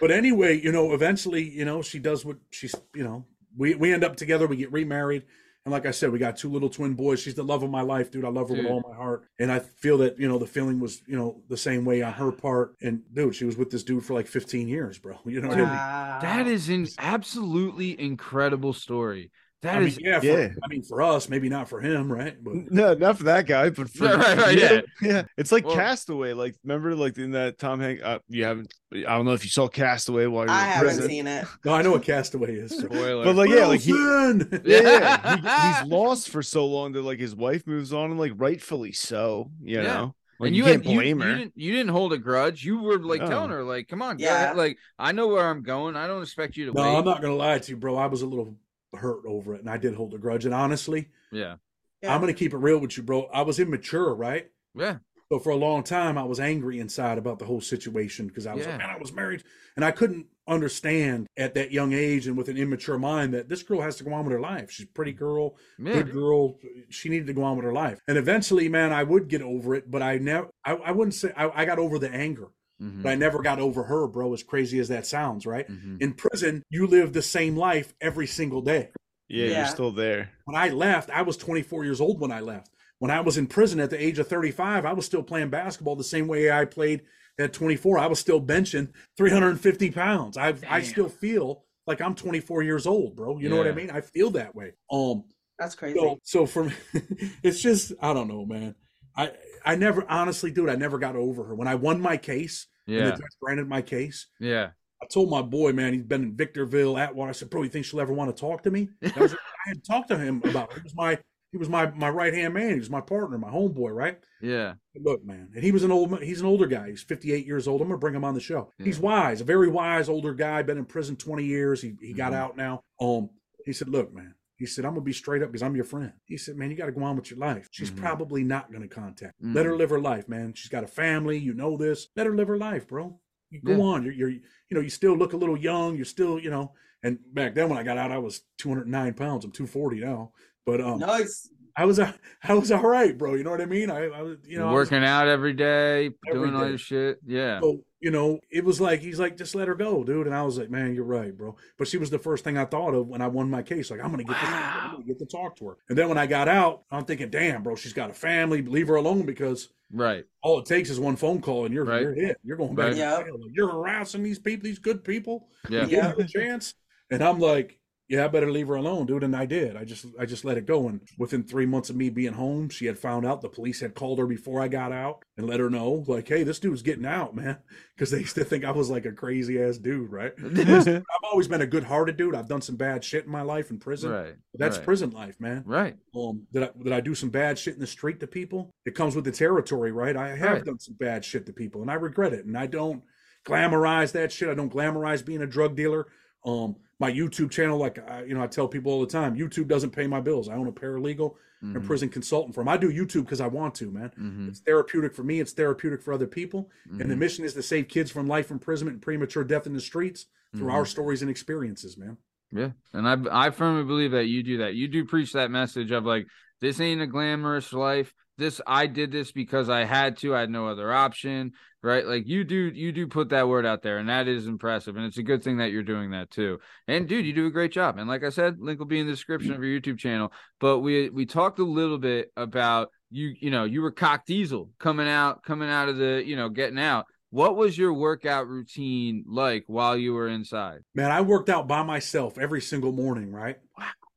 But 0.00 0.10
anyway, 0.10 0.60
you 0.60 0.72
know, 0.72 0.92
eventually, 0.92 1.48
you 1.48 1.64
know, 1.64 1.82
she 1.82 1.98
does 1.98 2.24
what 2.24 2.36
she's, 2.50 2.74
you 2.94 3.04
know, 3.04 3.24
we, 3.56 3.74
we 3.74 3.92
end 3.92 4.02
up 4.04 4.16
together. 4.16 4.46
We 4.48 4.56
get 4.56 4.72
remarried. 4.72 5.22
And 5.64 5.72
like 5.72 5.86
I 5.86 5.92
said, 5.92 6.12
we 6.12 6.18
got 6.18 6.36
two 6.36 6.50
little 6.50 6.68
twin 6.68 6.92
boys. 6.92 7.20
She's 7.20 7.34
the 7.34 7.42
love 7.42 7.62
of 7.62 7.70
my 7.70 7.80
life, 7.80 8.10
dude. 8.10 8.26
I 8.26 8.28
love 8.28 8.50
her 8.50 8.54
Dude. 8.54 8.64
with 8.64 8.72
all 8.72 8.84
my 8.86 8.94
heart. 8.94 9.24
And 9.38 9.50
I 9.50 9.60
feel 9.60 9.96
that, 9.98 10.18
you 10.18 10.28
know, 10.28 10.38
the 10.38 10.46
feeling 10.46 10.78
was, 10.78 11.00
you 11.06 11.16
know, 11.16 11.40
the 11.48 11.56
same 11.56 11.86
way 11.86 12.02
on 12.02 12.12
her 12.12 12.30
part. 12.32 12.74
And 12.82 13.02
dude, 13.14 13.34
she 13.34 13.46
was 13.46 13.56
with 13.56 13.70
this 13.70 13.82
dude 13.82 14.04
for 14.04 14.12
like 14.12 14.26
15 14.26 14.68
years, 14.68 14.98
bro. 14.98 15.18
You 15.24 15.40
know 15.40 15.48
what 15.48 15.56
I 15.56 15.60
mean? 15.60 15.68
That 15.68 16.46
is 16.46 16.68
an 16.68 16.86
absolutely 16.98 17.98
incredible 17.98 18.74
story. 18.74 19.30
That 19.64 19.76
I 19.76 19.80
mean, 19.80 19.96
yeah, 19.98 20.20
for, 20.20 20.26
yeah. 20.26 20.48
I 20.62 20.68
mean, 20.68 20.82
for 20.82 21.02
us, 21.02 21.28
maybe 21.28 21.48
not 21.48 21.68
for 21.68 21.80
him, 21.80 22.12
right? 22.12 22.36
But 22.42 22.70
No, 22.70 22.94
not 22.94 23.18
for 23.18 23.24
that 23.24 23.46
guy, 23.46 23.70
but 23.70 23.88
for 23.90 24.04
Right, 24.04 24.16
right, 24.18 24.38
right, 24.38 24.58
yeah. 24.58 24.80
yeah. 25.02 25.22
It's 25.36 25.50
like 25.50 25.64
Well- 25.64 25.74
Castaway. 25.74 26.34
Like, 26.34 26.54
remember, 26.62 26.94
like 26.94 27.16
in 27.18 27.30
that 27.32 27.58
Tom 27.58 27.80
Hanks. 27.80 28.02
Uh, 28.02 28.18
you 28.28 28.44
haven't. 28.44 28.72
I 28.92 29.00
don't 29.16 29.24
know 29.24 29.32
if 29.32 29.42
you 29.42 29.50
saw 29.50 29.66
Castaway 29.66 30.26
while 30.26 30.44
you 30.44 30.50
were 30.52 30.56
I 30.56 30.64
haven't 30.64 30.88
prison. 30.96 31.08
seen 31.08 31.26
it. 31.26 31.46
no, 31.64 31.72
I 31.74 31.82
know 31.82 31.90
what 31.92 32.02
Castaway 32.04 32.54
is. 32.54 32.78
Spoiler. 32.78 33.24
But 33.24 33.34
like, 33.36 33.50
yeah, 33.50 33.66
like 33.66 33.80
he, 33.80 33.90
yeah, 34.64 34.80
yeah. 34.82 35.36
He, 35.36 35.80
he's 35.82 35.90
lost 35.90 36.28
for 36.28 36.42
so 36.42 36.66
long 36.66 36.92
that 36.92 37.02
like 37.02 37.18
his 37.18 37.34
wife 37.34 37.66
moves 37.66 37.92
on, 37.92 38.10
and 38.10 38.20
like 38.20 38.32
rightfully 38.36 38.92
so. 38.92 39.50
You 39.62 39.78
Yeah. 39.78 39.82
know, 39.82 40.14
like 40.38 40.48
and 40.48 40.56
you, 40.56 40.64
you, 40.64 40.70
can't 40.72 40.84
had, 40.84 40.94
blame 40.94 41.20
you 41.20 41.26
her. 41.26 41.34
didn't 41.36 41.52
you 41.56 41.72
didn't 41.72 41.90
hold 41.90 42.12
a 42.12 42.18
grudge. 42.18 42.64
You 42.64 42.80
were 42.80 42.98
like 42.98 43.20
No. 43.22 43.28
telling 43.28 43.50
her, 43.50 43.64
like, 43.64 43.88
come 43.88 44.02
on, 44.02 44.18
Yeah. 44.18 44.34
ahead. 44.34 44.56
Like, 44.56 44.78
I 44.98 45.12
know 45.12 45.28
where 45.28 45.48
I'm 45.48 45.62
going. 45.62 45.96
I 45.96 46.06
don't 46.06 46.22
expect 46.22 46.56
you 46.56 46.66
to 46.66 46.72
No, 46.72 46.82
wait. 46.82 46.98
I'm 46.98 47.04
not 47.04 47.20
going 47.22 47.32
to 47.32 47.38
lie 47.38 47.58
to 47.58 47.70
you, 47.70 47.76
bro. 47.76 47.96
I 47.96 48.06
was 48.06 48.22
a 48.22 48.26
little 48.26 48.54
hurt 48.98 49.22
over 49.26 49.54
it, 49.54 49.60
and 49.60 49.70
I 49.70 49.76
did 49.76 49.94
hold 49.94 50.14
a 50.14 50.18
grudge. 50.18 50.44
And 50.44 50.54
honestly, 50.54 51.08
Yeah. 51.32 51.56
Yeah. 52.02 52.14
I'm 52.14 52.20
going 52.20 52.32
to 52.32 52.38
keep 52.38 52.52
it 52.52 52.58
real 52.58 52.78
with 52.78 52.96
you, 52.98 53.02
bro. 53.02 53.24
I 53.32 53.42
was 53.42 53.58
immature, 53.58 54.14
right? 54.14 54.50
Yeah. 54.74 54.98
So 55.32 55.38
for 55.38 55.50
a 55.50 55.56
long 55.56 55.82
time, 55.82 56.18
I 56.18 56.22
was 56.24 56.38
angry 56.38 56.78
inside 56.80 57.16
about 57.16 57.38
the 57.38 57.46
whole 57.46 57.62
situation 57.62 58.26
because 58.26 58.46
I 58.46 58.52
was 58.54 58.64
Yeah. 58.66 58.72
like, 58.72 58.80
man, 58.80 58.90
I 58.90 58.98
was 58.98 59.10
married, 59.12 59.42
and 59.74 59.82
I 59.84 59.90
couldn't 59.90 60.26
understand 60.46 61.26
at 61.38 61.54
that 61.54 61.72
young 61.72 61.94
age 61.94 62.26
and 62.26 62.36
with 62.36 62.48
an 62.50 62.58
immature 62.58 62.98
mind 62.98 63.32
that 63.32 63.48
this 63.48 63.62
girl 63.62 63.80
has 63.80 63.96
to 63.96 64.04
go 64.04 64.12
on 64.12 64.24
with 64.24 64.32
her 64.32 64.40
life. 64.40 64.70
She's 64.70 64.84
a 64.86 64.88
pretty 64.90 65.12
girl, 65.12 65.56
Yeah. 65.78 65.94
good 65.94 66.12
girl. 66.12 66.58
She 66.90 67.08
needed 67.08 67.26
to 67.28 67.32
go 67.32 67.42
on 67.42 67.56
with 67.56 67.64
her 67.64 67.72
life. 67.72 68.00
And 68.06 68.18
eventually, 68.18 68.68
man, 68.68 68.92
I 68.92 69.02
would 69.02 69.28
get 69.28 69.40
over 69.40 69.74
it, 69.74 69.90
but 69.90 70.02
I 70.02 70.18
never, 70.18 70.48
I, 70.64 70.72
I 70.74 70.90
wouldn't 70.90 71.14
say 71.14 71.32
I, 71.36 71.62
I 71.62 71.64
got 71.64 71.78
over 71.78 71.98
the 71.98 72.10
anger, 72.10 72.48
Mhm. 72.82 73.02
but 73.02 73.10
I 73.10 73.14
never 73.14 73.40
got 73.40 73.58
over 73.60 73.84
her, 73.84 74.06
bro. 74.06 74.32
As 74.34 74.42
crazy 74.42 74.78
as 74.78 74.88
that 74.88 75.06
sounds, 75.06 75.46
right? 75.46 75.68
Mhm. 75.68 76.00
In 76.02 76.12
prison, 76.14 76.62
you 76.70 76.86
live 76.86 77.12
the 77.12 77.22
same 77.22 77.56
life 77.56 77.94
every 78.00 78.26
single 78.26 78.60
day. 78.62 78.90
Yeah, 79.28 79.46
Yeah. 79.46 79.56
you're 79.58 79.66
still 79.66 79.92
there. 79.92 80.30
When 80.44 80.56
I 80.56 80.68
left, 80.70 81.08
I 81.10 81.22
was 81.22 81.36
24 81.36 81.84
years 81.84 82.00
old 82.00 82.20
when 82.20 82.32
I 82.32 82.40
left. 82.40 82.70
When 82.98 83.10
I 83.10 83.20
was 83.20 83.36
in 83.38 83.46
prison 83.46 83.80
at 83.80 83.90
the 83.90 84.02
age 84.02 84.18
of 84.18 84.28
35, 84.28 84.84
I 84.84 84.92
was 84.92 85.06
still 85.06 85.22
playing 85.22 85.50
basketball 85.50 85.96
the 85.96 86.04
same 86.04 86.26
way 86.26 86.50
I 86.50 86.64
played 86.64 87.02
at 87.38 87.52
24. 87.52 87.98
I 87.98 88.06
was 88.06 88.18
still 88.18 88.40
benching 88.40 88.88
350 89.16 89.90
pounds. 89.90 90.36
I 90.36 90.54
I 90.68 90.82
still 90.82 91.08
feel 91.08 91.64
like 91.86 92.00
I'm 92.00 92.14
24 92.14 92.62
years 92.62 92.86
old, 92.86 93.16
bro. 93.16 93.38
You 93.38 93.48
know 93.48 93.56
what 93.56 93.66
I 93.66 93.72
mean? 93.72 93.90
I 93.90 94.00
feel 94.00 94.30
that 94.32 94.54
way. 94.54 94.72
Um, 94.90 95.24
That's 95.58 95.74
crazy. 95.74 95.98
so 95.98 96.18
so 96.22 96.46
for 96.46 96.64
me, 96.64 96.72
it's 97.42 97.60
just 97.60 97.92
I 98.00 98.12
don't 98.14 98.28
know, 98.28 98.44
man. 98.46 98.74
I 99.16 99.32
I 99.64 99.76
never 99.76 100.04
honestly, 100.10 100.50
dude, 100.50 100.68
I 100.68 100.76
never 100.76 100.98
got 100.98 101.16
over 101.16 101.44
her. 101.44 101.54
When 101.54 101.68
I 101.68 101.74
won 101.74 102.00
my 102.00 102.16
case, 102.16 102.66
and 102.86 102.96
the 102.96 103.00
Yeah. 103.00 103.10
judge 103.10 103.20
granted 103.40 103.68
my 103.68 103.82
case, 103.82 104.26
Yeah. 104.40 104.70
I 105.02 105.06
told 105.06 105.30
my 105.30 105.42
boy, 105.42 105.72
man, 105.72 105.92
he's 105.92 106.02
been 106.02 106.22
in 106.22 106.36
Victorville, 106.36 106.96
Atwater. 106.96 107.28
I 107.30 107.32
said, 107.32 107.50
bro, 107.50 107.62
you 107.62 107.68
think 107.68 107.84
she'll 107.84 108.00
ever 108.00 108.12
want 108.12 108.34
to 108.34 108.40
talk 108.40 108.62
to 108.62 108.70
me? 108.70 108.88
Was, 109.16 109.34
I 109.34 109.68
had 109.68 109.84
talked 109.84 110.08
to 110.08 110.18
him 110.18 110.40
about 110.44 110.70
it. 110.72 110.76
He 110.78 110.82
was 110.82 110.94
my 110.94 111.18
he 111.52 111.58
was 111.58 111.68
my 111.68 111.88
my 111.92 112.08
right 112.10 112.34
hand 112.34 112.52
man. 112.54 112.70
He 112.72 112.78
was 112.80 112.90
my 112.90 113.00
partner, 113.00 113.38
my 113.38 113.48
homeboy, 113.50 113.94
right? 113.94 114.18
Yeah. 114.42 114.74
Look, 114.96 115.24
man, 115.24 115.50
and 115.54 115.62
he 115.62 115.70
was 115.72 115.84
an 115.84 115.92
old 115.92 116.20
he's 116.20 116.40
an 116.40 116.46
older 116.46 116.66
guy. 116.66 116.90
He's 116.90 117.02
58 117.02 117.46
years 117.46 117.68
old. 117.68 117.80
I'm 117.80 117.88
gonna 117.88 117.98
bring 117.98 118.14
him 118.14 118.24
on 118.24 118.34
the 118.34 118.40
show. 118.40 118.72
He's 118.78 118.98
wise, 118.98 119.40
a 119.40 119.44
very 119.44 119.68
wise 119.68 120.08
older 120.08 120.34
guy, 120.34 120.62
been 120.62 120.78
in 120.78 120.84
prison 120.84 121.14
20 121.16 121.44
years. 121.44 121.80
He 121.80 121.94
he 122.00 122.12
got 122.12 122.32
Mhm. 122.32 122.36
out 122.36 122.56
now. 122.56 122.82
Um, 123.00 123.30
he 123.64 123.72
said, 123.72 123.88
Look, 123.88 124.12
man. 124.12 124.34
He 124.56 124.66
said, 124.66 124.84
I'm 124.84 124.92
gonna 124.92 125.02
be 125.02 125.12
straight 125.12 125.42
up 125.42 125.48
because 125.50 125.62
I'm 125.62 125.74
your 125.74 125.84
friend. 125.84 126.12
He 126.26 126.36
said, 126.36 126.56
Man, 126.56 126.70
you 126.70 126.76
gotta 126.76 126.92
go 126.92 127.02
on 127.02 127.16
with 127.16 127.30
your 127.30 127.38
life. 127.40 127.68
She's 127.72 127.90
Mhm. 127.90 127.96
probably 127.96 128.44
not 128.44 128.72
gonna 128.72 128.88
contact. 128.88 129.34
you. 129.40 129.52
Let 129.52 129.66
her 129.66 129.72
Mhm. 129.72 129.78
live 129.78 129.90
her 129.90 130.00
life, 130.00 130.28
man. 130.28 130.54
She's 130.54 130.70
got 130.70 130.84
a 130.84 130.86
family, 130.88 131.38
you 131.38 131.54
know 131.54 131.76
this. 131.76 132.08
Let 132.16 132.26
her 132.26 132.34
live 132.36 132.48
her 132.48 132.56
life, 132.58 132.86
bro. 132.86 133.18
You 133.50 133.60
go 133.60 133.72
Yeah. 133.72 133.82
on. 133.82 134.04
You're 134.04 134.12
you're 134.14 134.30
you 134.30 134.40
know, 134.70 134.80
you 134.80 134.88
still 134.90 135.16
look 135.16 135.32
a 135.32 135.36
little 135.36 135.56
young, 135.58 135.96
you're 135.96 136.04
still, 136.04 136.38
you 136.38 136.50
know, 136.50 136.72
and 137.02 137.18
back 137.32 137.54
then 137.54 137.68
when 137.68 137.78
I 137.78 137.82
got 137.82 137.98
out, 137.98 138.10
I 138.12 138.18
was 138.18 138.42
209 138.58 139.14
pounds. 139.14 139.44
I'm 139.44 139.50
240 139.52 140.00
now. 140.00 140.32
But 140.66 140.80
um 140.80 140.98
nice. 141.00 141.50
I 141.76 141.84
was 141.86 141.98
I 141.98 142.54
was 142.54 142.70
all 142.70 142.86
right, 142.86 143.16
bro. 143.18 143.34
You 143.34 143.42
know 143.42 143.50
what 143.50 143.60
I 143.60 143.66
mean? 143.66 143.90
I, 143.90 144.04
I 144.06 144.22
was 144.22 144.38
you 144.46 144.58
know 144.58 144.68
I 144.68 144.72
was- 144.72 144.90
working 144.90 145.04
out 145.04 145.26
every 145.26 145.52
day, 145.54 146.10
Every 146.28 146.40
doing 146.40 146.54
all 146.54 146.62
day. 146.62 146.68
your 146.68 146.78
shit. 146.78 147.18
Yeah. 147.26 147.60
so, 147.60 147.84
you 148.04 148.10
know, 148.10 148.38
it 148.50 148.62
was 148.64 148.82
like 148.82 149.00
he's 149.00 149.18
like, 149.18 149.34
just 149.38 149.54
let 149.54 149.66
her 149.66 149.74
go, 149.74 150.04
dude. 150.04 150.26
And 150.26 150.36
I 150.36 150.42
was 150.42 150.58
like, 150.58 150.68
man, 150.68 150.94
you're 150.94 151.04
right, 151.04 151.34
bro. 151.36 151.56
But 151.78 151.88
she 151.88 151.96
was 151.96 152.10
the 152.10 152.18
first 152.18 152.44
thing 152.44 152.58
I 152.58 152.66
thought 152.66 152.92
of 152.92 153.08
when 153.08 153.22
I 153.22 153.28
won 153.28 153.48
my 153.48 153.62
case. 153.62 153.90
Like, 153.90 154.00
I'm 154.04 154.10
gonna 154.10 154.24
get 154.24 154.38
this, 154.38 154.48
I'm 154.50 154.92
gonna 154.92 155.04
get 155.04 155.18
to 155.20 155.24
talk 155.26 155.56
to 155.56 155.68
her. 155.68 155.76
And 155.88 155.96
then 155.96 156.10
when 156.10 156.18
I 156.18 156.26
got 156.26 156.46
out, 156.46 156.82
I'm 156.90 157.06
thinking, 157.06 157.30
damn, 157.30 157.62
bro, 157.62 157.76
she's 157.76 157.94
got 157.94 158.10
a 158.10 158.12
family. 158.12 158.60
Leave 158.60 158.88
her 158.88 158.96
alone 158.96 159.22
because 159.24 159.70
Right. 159.90 160.24
all 160.42 160.58
it 160.58 160.66
takes 160.66 160.90
is 160.90 161.00
one 161.00 161.16
phone 161.16 161.40
call 161.40 161.64
and 161.64 161.72
you're 161.74 161.84
Right. 161.86 162.02
you're 162.02 162.12
hit. 162.14 162.36
You're 162.44 162.58
going 162.58 162.74
back. 162.74 162.88
Right. 162.88 162.96
Yeah. 162.96 163.22
you're 163.54 163.70
harassing 163.70 164.22
these 164.22 164.38
people, 164.38 164.64
these 164.64 164.78
good 164.78 165.02
people. 165.02 165.48
Yeah. 165.70 165.86
Yeah. 165.86 166.08
Give 166.08 166.16
them 166.18 166.26
a 166.26 166.28
chance. 166.28 166.74
And 167.10 167.22
I'm 167.24 167.38
like, 167.38 167.78
yeah, 168.08 168.24
I 168.24 168.28
better 168.28 168.50
leave 168.50 168.68
her 168.68 168.74
alone, 168.74 169.06
dude. 169.06 169.22
And 169.24 169.34
I 169.34 169.46
did. 169.46 169.76
I 169.76 169.84
just 169.84 170.04
I 170.20 170.26
just 170.26 170.44
let 170.44 170.58
it 170.58 170.66
go. 170.66 170.88
And 170.88 171.00
within 171.18 171.42
three 171.42 171.64
months 171.66 171.88
of 171.90 171.96
me 171.96 172.10
being 172.10 172.34
home, 172.34 172.68
she 172.68 172.84
had 172.86 172.98
found 172.98 173.24
out 173.24 173.40
the 173.40 173.48
police 173.48 173.80
had 173.80 173.94
called 173.94 174.18
her 174.18 174.26
before 174.26 174.60
I 174.60 174.68
got 174.68 174.92
out 174.92 175.24
and 175.38 175.46
let 175.46 175.60
her 175.60 175.70
know, 175.70 176.04
like, 176.06 176.28
hey, 176.28 176.42
this 176.42 176.58
dude's 176.58 176.82
getting 176.82 177.06
out, 177.06 177.34
man. 177.34 177.58
Because 177.96 178.10
they 178.10 178.18
used 178.18 178.34
to 178.34 178.44
think 178.44 178.64
I 178.64 178.72
was 178.72 178.90
like 178.90 179.06
a 179.06 179.12
crazy 179.12 179.62
ass 179.62 179.78
dude, 179.78 180.10
right? 180.10 180.32
I've 180.44 181.04
always 181.30 181.46
been 181.46 181.60
a 181.60 181.66
good 181.66 181.84
hearted 181.84 182.16
dude. 182.16 182.34
I've 182.34 182.48
done 182.48 182.60
some 182.60 182.74
bad 182.74 183.04
shit 183.04 183.24
in 183.24 183.30
my 183.30 183.42
life 183.42 183.70
in 183.70 183.78
prison. 183.78 184.10
right. 184.10 184.34
But 184.50 184.58
that's 184.58 184.78
right. 184.78 184.84
prison 184.84 185.10
life, 185.10 185.40
man. 185.40 185.62
Right. 185.64 185.94
Um, 186.12 186.44
did 186.52 186.64
I 186.64 186.70
did 186.82 186.92
I 186.92 187.00
do 187.00 187.14
some 187.14 187.30
bad 187.30 187.56
shit 187.56 187.74
in 187.74 187.80
the 187.80 187.86
street 187.86 188.18
to 188.18 188.26
people? 188.26 188.72
It 188.84 188.96
comes 188.96 189.14
with 189.14 189.24
the 189.24 189.30
territory, 189.30 189.92
right? 189.92 190.16
I 190.16 190.30
have 190.36 190.52
Right. 190.54 190.64
done 190.64 190.80
some 190.80 190.96
bad 190.98 191.24
shit 191.24 191.46
to 191.46 191.52
people, 191.52 191.82
and 191.82 191.90
I 191.90 191.94
regret 191.94 192.32
it. 192.32 192.46
And 192.46 192.58
I 192.58 192.66
don't 192.66 193.04
glamorize 193.46 194.10
that 194.12 194.32
shit. 194.32 194.48
I 194.48 194.54
don't 194.54 194.72
glamorize 194.72 195.24
being 195.24 195.42
a 195.42 195.46
drug 195.46 195.76
dealer. 195.76 196.06
Um, 196.44 196.74
my 197.04 197.12
YouTube 197.12 197.50
channel, 197.50 197.78
like 197.78 197.98
I, 198.10 198.24
you 198.24 198.34
know, 198.34 198.42
I 198.42 198.46
tell 198.46 198.66
people 198.66 198.90
all 198.90 199.00
the 199.00 199.06
time, 199.06 199.36
YouTube 199.36 199.68
doesn't 199.68 199.90
pay 199.90 200.06
my 200.06 200.20
bills. 200.20 200.48
I 200.48 200.54
own 200.54 200.68
a 200.68 200.72
paralegal 200.72 201.34
and 201.60 201.76
Mhm. 201.76 201.84
prison 201.84 202.08
consultant 202.08 202.54
firm. 202.54 202.66
I 202.68 202.78
do 202.78 202.90
YouTube 202.90 203.24
because 203.24 203.42
I 203.42 203.46
want 203.46 203.74
to, 203.76 203.90
man. 203.90 204.10
Mhm. 204.18 204.48
It's 204.48 204.60
therapeutic 204.60 205.14
for 205.14 205.22
me. 205.22 205.40
It's 205.40 205.52
therapeutic 205.52 206.00
for 206.02 206.12
other 206.14 206.26
people. 206.26 206.70
And 206.88 207.10
the 207.10 207.14
Mhm. 207.14 207.18
mission 207.18 207.44
is 207.44 207.52
to 207.54 207.62
save 207.62 207.88
kids 207.88 208.10
from 208.10 208.26
life 208.26 208.50
imprisonment 208.50 208.94
and 208.94 209.02
premature 209.02 209.44
death 209.44 209.66
in 209.66 209.74
the 209.74 209.80
streets 209.80 210.26
through 210.56 210.70
our 210.70 210.84
Mhm. 210.84 210.88
stories 210.88 211.20
and 211.20 211.30
experiences, 211.30 211.98
man. 211.98 212.16
Yeah, 212.52 212.70
and 212.94 213.06
I 213.06 213.46
I 213.46 213.50
firmly 213.50 213.84
believe 213.84 214.12
that 214.12 214.26
you 214.26 214.42
do 214.42 214.58
that. 214.58 214.74
You 214.74 214.88
do 214.88 215.04
preach 215.04 215.32
that 215.32 215.50
message 215.50 215.90
of 215.90 216.04
like 216.06 216.26
this 216.60 216.80
ain't 216.80 217.02
a 217.02 217.06
glamorous 217.06 217.72
life. 217.72 218.14
This 218.36 218.60
I 218.66 218.86
did 218.86 219.12
this 219.12 219.30
because 219.30 219.68
I 219.68 219.84
had 219.84 220.16
to. 220.18 220.34
I 220.34 220.40
had 220.40 220.50
no 220.50 220.66
other 220.66 220.92
option, 220.92 221.52
right? 221.82 222.04
Like 222.04 222.26
you 222.26 222.42
do 222.42 222.56
you 222.56 222.90
do 222.90 223.06
put 223.06 223.28
that 223.28 223.48
word 223.48 223.64
out 223.64 223.82
there, 223.82 223.98
and 223.98 224.08
that 224.08 224.26
is 224.26 224.46
impressive. 224.46 224.96
And 224.96 225.06
it's 225.06 225.18
a 225.18 225.22
good 225.22 225.44
thing 225.44 225.58
that 225.58 225.70
you're 225.70 225.84
doing 225.84 226.10
that 226.10 226.30
too. 226.30 226.58
And 226.88 227.08
dude, 227.08 227.26
you 227.26 227.32
do 227.32 227.46
a 227.46 227.52
great 227.52 227.72
job. 227.72 227.98
And 227.98 228.08
like 228.08 228.24
I 228.24 228.30
said, 228.30 228.56
link 228.58 228.80
will 228.80 228.86
be 228.86 228.98
in 228.98 229.06
the 229.06 229.12
description 229.12 229.52
of 229.52 229.62
your 229.62 229.80
YouTube 229.80 229.98
channel. 229.98 230.32
But 230.58 230.80
we 230.80 231.10
we 231.10 231.26
talked 231.26 231.60
a 231.60 231.64
little 231.64 231.98
bit 231.98 232.32
about 232.36 232.88
you. 233.10 233.34
You 233.38 233.50
know, 233.50 233.64
you 233.64 233.82
were 233.82 233.92
cock 233.92 234.26
diesel 234.26 234.70
coming 234.80 235.08
out 235.08 235.44
coming 235.44 235.70
out 235.70 235.88
of 235.88 235.96
the 235.96 236.22
you 236.26 236.34
know 236.34 236.48
getting 236.48 236.78
out. 236.78 237.06
What 237.30 237.56
was 237.56 237.76
your 237.76 237.92
workout 237.92 238.48
routine 238.48 239.24
like 239.28 239.64
while 239.66 239.96
you 239.96 240.14
were 240.14 240.28
inside? 240.28 240.80
Man, 240.94 241.10
I 241.10 241.20
worked 241.20 241.50
out 241.50 241.66
by 241.66 241.82
myself 241.82 242.38
every 242.38 242.60
single 242.60 242.92
morning, 242.92 243.32
right? 243.32 243.58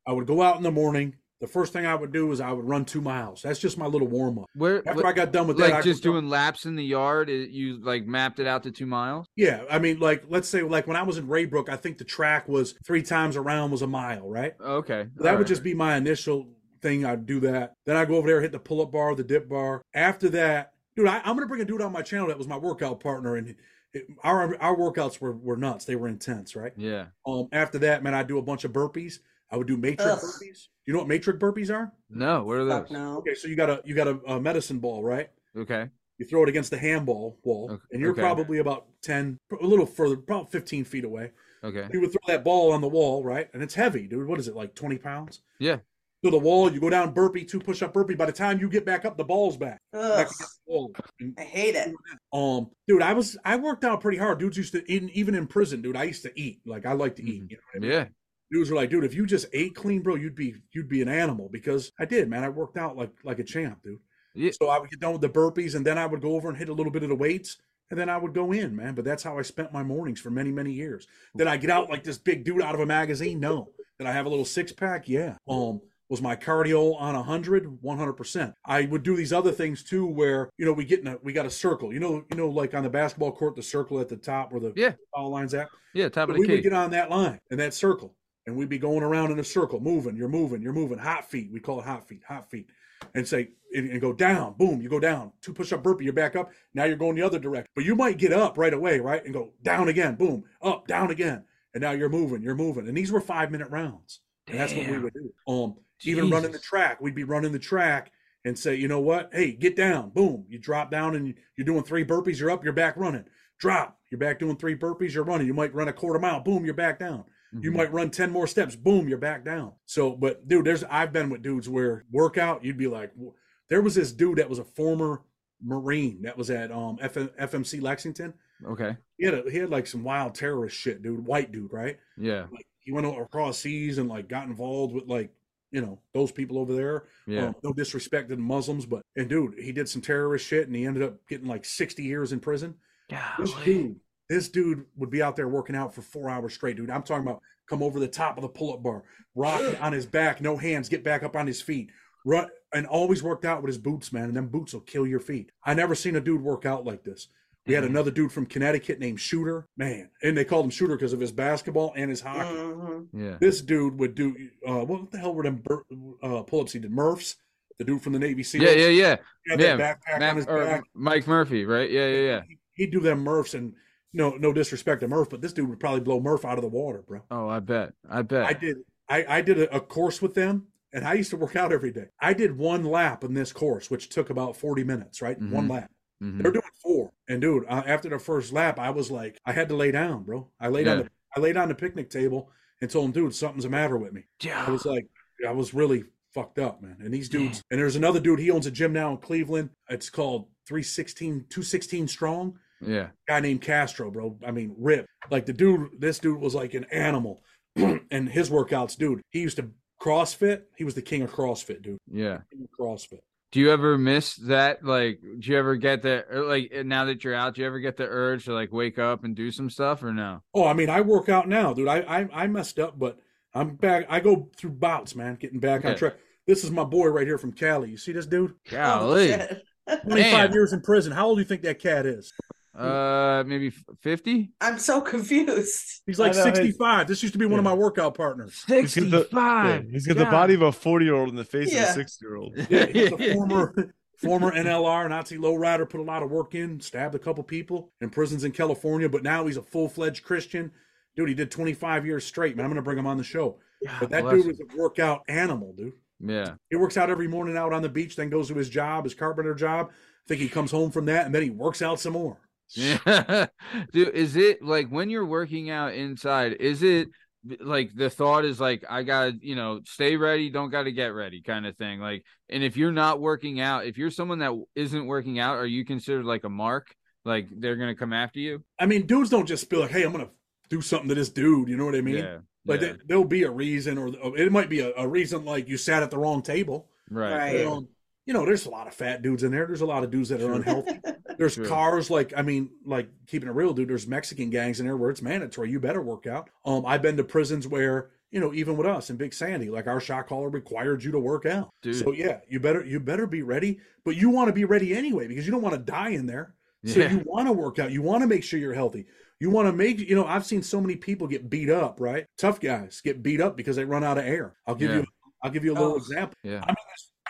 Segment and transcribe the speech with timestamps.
[0.07, 1.15] I would go out in the morning.
[1.39, 3.43] The first thing I would do is I would run two miles.
[3.43, 4.45] That's just my little warm up.
[4.55, 6.83] Where After I got done with that, like I just go- doing laps in the
[6.83, 10.49] yard it, you like mapped it out to two miles Yeah, I mean, like let's
[10.49, 13.69] say, like when I was in Raybrook, I think the track was three times around
[13.71, 14.55] was a mile, right?
[14.59, 16.47] okay That would just be my initial
[16.81, 17.05] thing.
[17.05, 17.73] I'd do that.
[17.85, 19.83] Then I go over there, hit the pull up bar, the dip bar.
[19.93, 22.57] After that, dude, I, I'm gonna bring a dude on my channel that was my
[22.57, 23.55] workout partner, and
[23.93, 25.85] it, our our workouts were were nuts.
[25.85, 26.73] They were intense, right?
[26.75, 29.19] yeah Um, after that, man, I do a bunch of burpees.
[29.51, 30.19] I would do matrix Ugh.
[30.19, 30.67] burpees.
[30.85, 31.91] You know what matrix burpees are?
[32.09, 33.17] no what are Fuck those no.
[33.19, 35.29] Okay, so you got a you got a, a medicine ball, right?
[35.57, 38.21] okay You throw it against the handball wall, Okay, and you're okay.
[38.21, 41.31] probably about ten, a little further, about fifteen feet away.
[41.63, 43.49] okay You would throw that ball on the wall, right?
[43.53, 44.27] And it's heavy, dude.
[44.27, 45.41] What is it like, twenty pounds?
[45.59, 45.77] Yeah.
[46.23, 48.15] To the wall, you go down burpee, two push up burpee.
[48.15, 49.77] By the time you get back up, the ball's back.
[49.93, 50.91] Ugh, back the wall.
[51.19, 51.93] And, I hate it.
[52.33, 54.39] um, dude, I was I worked out pretty hard.
[54.39, 55.95] Dudes used to in, even in prison, dude.
[55.95, 57.43] I used to eat like I like to eat.
[57.51, 57.91] You know what I mean?
[57.91, 58.05] yeah
[58.51, 61.09] dudes were like, dude, if you just ate clean, bro, you'd be you'd be an
[61.09, 62.43] animal because I did, man.
[62.43, 63.99] I worked out like like a champ, dude.
[64.35, 64.51] Yeah.
[64.59, 66.57] So I would get done with the burpees, and then I would go over and
[66.57, 67.57] hit a little bit of the weights,
[67.89, 68.93] and then I would go in, man.
[68.95, 71.07] But that's how I spent my mornings for many many years.
[71.35, 73.39] Did I get out like this big dude out of a magazine?
[73.39, 73.69] No.
[73.97, 75.07] Did I have a little six pack?
[75.07, 75.35] Yeah.
[75.47, 75.81] Um.
[76.09, 77.81] Was my cardio on 100?
[77.83, 78.53] 100%.
[78.63, 81.33] I would do these other things too where, you know, we get in a, we
[81.33, 81.91] got a circle.
[81.93, 84.61] You know, you know, like on the basketball court, the circle at the top where
[84.61, 84.93] the Yeah.
[85.13, 85.67] foul line's at.
[85.93, 88.15] yeah top of the we would get on that line and that circle,
[88.47, 90.15] and we'd be going around in a circle, moving.
[90.15, 90.61] You're moving.
[90.61, 90.97] You're moving.
[90.97, 91.51] Hot feet.
[91.51, 92.23] We call it hot feet.
[92.27, 92.69] Hot feet.
[93.13, 94.55] And say and, and go down.
[94.57, 94.81] Boom.
[94.81, 95.33] You go down.
[95.41, 96.05] Two push up burpee.
[96.05, 96.51] You're back up.
[96.73, 97.69] Now you're going the other direction.
[97.75, 100.15] But you might get up right away, right, and go down again.
[100.15, 100.45] Boom.
[100.61, 100.87] Up.
[100.87, 101.43] Down again.
[101.73, 102.41] And now you're moving.
[102.41, 102.87] You're moving.
[102.87, 104.21] And these were five minute rounds.
[104.47, 105.33] And that's what we would do.
[105.45, 108.13] Um, even running the track, we'd be running the track
[108.45, 109.29] and say, you know what?
[109.33, 110.11] Hey, get down.
[110.11, 110.45] Boom.
[110.47, 112.39] You drop down and you're doing three burpees.
[112.39, 112.63] You're up.
[112.63, 113.25] You're back running.
[113.59, 113.99] Drop.
[114.09, 115.13] You're back doing three burpees.
[115.13, 115.47] You're running.
[115.47, 116.39] You might run a quarter mile.
[116.39, 116.63] Boom.
[116.63, 117.25] You're back down.
[117.59, 117.75] You Mhm.
[117.77, 118.75] might run 10 more steps.
[118.75, 119.07] Boom.
[119.07, 119.73] You're back down.
[119.85, 123.13] So, but dude, there's, I've been with dudes where workout, you'd be like,
[123.69, 125.21] there was this dude that was a former
[125.61, 128.33] Marine that was at um F- FMC Lexington.
[128.65, 128.95] Okay.
[129.17, 131.25] He had a, he had like some wild terrorist shit, dude.
[131.25, 131.97] White dude, right?
[132.17, 132.45] Yeah.
[132.51, 135.31] Like he went across seas and like got involved with like
[135.71, 137.05] you know those people over there.
[137.25, 137.47] Yeah.
[137.47, 140.75] Um, no disrespect to the Muslims, but and dude, he did some terrorist shit and
[140.75, 142.75] he ended up getting like sixty years in prison.
[143.39, 143.99] This dude,
[144.29, 146.89] this dude would be out there working out for four hours straight, dude.
[146.89, 149.03] I'm talking about come over the top of the pull-up bar,
[149.35, 151.89] rock on his back, no hands, get back up on his feet,
[152.25, 154.25] run, and always worked out with his boots, man.
[154.25, 155.51] And them boots will kill your feet.
[155.65, 157.27] I never seen a dude work out like this.
[157.65, 157.87] We had Mhm.
[157.87, 161.33] another dude from Connecticut named Shooter, man, and they called him Shooter because of his
[161.33, 162.55] basketball and his hockey.
[162.55, 163.07] Mhm.
[163.11, 163.37] Yeah.
[163.41, 165.83] This dude would do uh, what the hell were them bur-
[166.23, 166.91] uh, pull-ups he did?
[166.91, 167.35] Murphs,
[167.77, 168.63] the dude from the Navy SEALs.
[168.63, 168.71] Yeah.
[168.71, 168.87] Yeah.
[168.87, 169.15] Yeah.
[169.43, 169.75] He had yeah.
[169.75, 170.83] that backpack on his back.
[170.93, 171.91] Mike Murphy, right?
[171.91, 172.07] Yeah.
[172.07, 172.21] Yeah.
[172.21, 172.41] Yeah.
[172.75, 173.73] He'd do them Murphs, and
[174.13, 176.69] no, no disrespect to Murph, but this dude would probably blow Murph out of the
[176.69, 177.21] water, bro.
[177.31, 177.93] Oh, I bet.
[178.09, 178.45] I bet.
[178.45, 178.77] I did,
[179.09, 181.91] I, I did a, a course with them, and I used to work out every
[181.91, 182.07] day.
[182.19, 185.39] I did one lap in this course, which took about forty minutes, right?
[185.39, 185.71] One Mhm.
[185.71, 185.91] lap.
[186.23, 186.41] Mhm.
[186.41, 189.69] They're doing four, and dude, uh, after the first lap, I was like, I had
[189.69, 190.49] to lay down, bro.
[190.59, 192.49] I laid on the, I laid on the picnic table
[192.81, 194.23] and told him, dude, something's the matter with me.
[194.41, 194.63] Yeah.
[194.65, 195.05] I was like,
[195.47, 196.97] I was really fucked up, man.
[196.99, 199.69] And these dudes, and there's another dude, he owns a gym now in Cleveland.
[199.89, 202.57] It's called 316, 216 Strong.
[202.81, 203.07] Yeah.
[203.27, 204.37] Guy named Castro, bro.
[204.45, 205.05] I mean, rip.
[205.29, 207.43] Like the dude, this dude was like an animal.
[207.75, 209.69] and his workouts, dude, he used to
[210.01, 210.63] CrossFit.
[210.77, 211.99] He was the king of CrossFit, dude.
[212.11, 212.39] Yeah.
[212.51, 213.19] King of CrossFit.
[213.51, 214.83] Do you ever miss that?
[214.83, 217.55] Like, do you ever get the er, like now that you're out?
[217.55, 220.13] Do you ever get the urge to like wake up and do some stuff or
[220.13, 220.41] no?
[220.53, 221.87] Oh, I mean, I work out now, dude.
[221.87, 223.17] I I, I messed up, but
[223.53, 224.05] I'm back.
[224.09, 226.15] I go through bouts, man, getting back on track.
[226.45, 227.89] This is my boy right here from Cali.
[227.89, 228.51] You see this dude?
[228.51, 229.27] Oh, Golly.
[229.27, 229.63] shit.
[230.03, 230.53] 25 Damn.
[230.53, 231.13] years in prison.
[231.13, 232.33] How old do you think that cat is?
[232.77, 233.71] Uh, maybe
[234.01, 234.51] fifty.
[234.61, 236.01] I'm so confused.
[236.05, 237.07] He's like I know, his- 65.
[237.07, 238.63] This used to be one of my workout partners.
[238.67, 241.43] He's got the- Yeah, he's got the body of a 40 year old and the
[241.45, 242.55] face of a 60 year old.
[242.69, 247.15] Yeah, he's a former former NLR Nazi lowrider, put a lot of work in, stabbed
[247.15, 250.71] a couple people in prisons in California, but now he's a full fledged Christian.
[251.15, 252.65] Dude, he did 25 years straight, man.
[252.65, 253.59] I'm gonna bring him on the show.
[253.99, 255.93] But that bless dude was a workout animal, dude.
[256.19, 256.55] Yeah.
[256.69, 259.13] He works out every morning out on the beach, then goes to his job, his
[259.13, 259.89] carpenter job.
[259.91, 262.37] I think he comes home from that and then he works out some more.
[262.75, 263.47] Yeah.
[263.93, 267.09] Dude, is it like when you're working out inside, is it
[267.61, 271.41] like the thought is like I gotta, you know, stay ready, don't gotta get ready
[271.41, 271.99] kind of thing.
[271.99, 275.65] Like, and if you're not working out, if you're someone that isn't working out, are
[275.65, 276.93] you considered like a mark?
[277.25, 278.63] Like they're gonna come after you?
[278.79, 280.29] I mean, dudes don't just be like, hey, I'm gonna
[280.69, 281.69] do something to this dude.
[281.69, 282.17] You know what I mean?
[282.17, 282.37] yeah.
[282.65, 282.87] Like yeah.
[282.87, 285.77] there- there'll be a reason, or or it might be a, a reason like you
[285.77, 286.89] sat at the wrong table.
[287.09, 287.35] right.
[287.35, 287.59] Right.
[287.59, 287.87] You um, know,
[288.27, 289.65] you know, there's a lot of fat dudes in there.
[289.65, 290.99] There's a lot of dudes that are unhealthy.
[291.37, 291.67] There's True.
[291.67, 293.87] cars like I mean, like keeping it real, dude.
[293.89, 295.69] There's Mexican gangs in there where it's mandatory.
[295.71, 296.49] You better work out.
[296.65, 299.87] Um, I've been to prisons where you know, even with us in Big Sandy, like
[299.87, 301.69] our shot caller required you to work out.
[301.83, 301.95] Dude.
[301.95, 303.79] So yeah, you better you better be ready.
[304.03, 306.55] But you want to be ready anyway because you don't want to die in there.
[306.85, 307.11] So Yeah.
[307.11, 307.91] you want to work out.
[307.91, 309.05] You want to make sure you're healthy.
[309.39, 310.25] You want to make you know.
[310.25, 312.01] I've seen so many people get beat up.
[312.01, 314.55] Right, tough guys get beat up because they run out of air.
[314.65, 314.97] I'll give Yeah.
[314.97, 315.05] you.
[315.43, 315.97] I'll give you a little Oh.
[315.97, 316.35] example.
[316.43, 316.63] Yeah.
[316.67, 316.75] I'm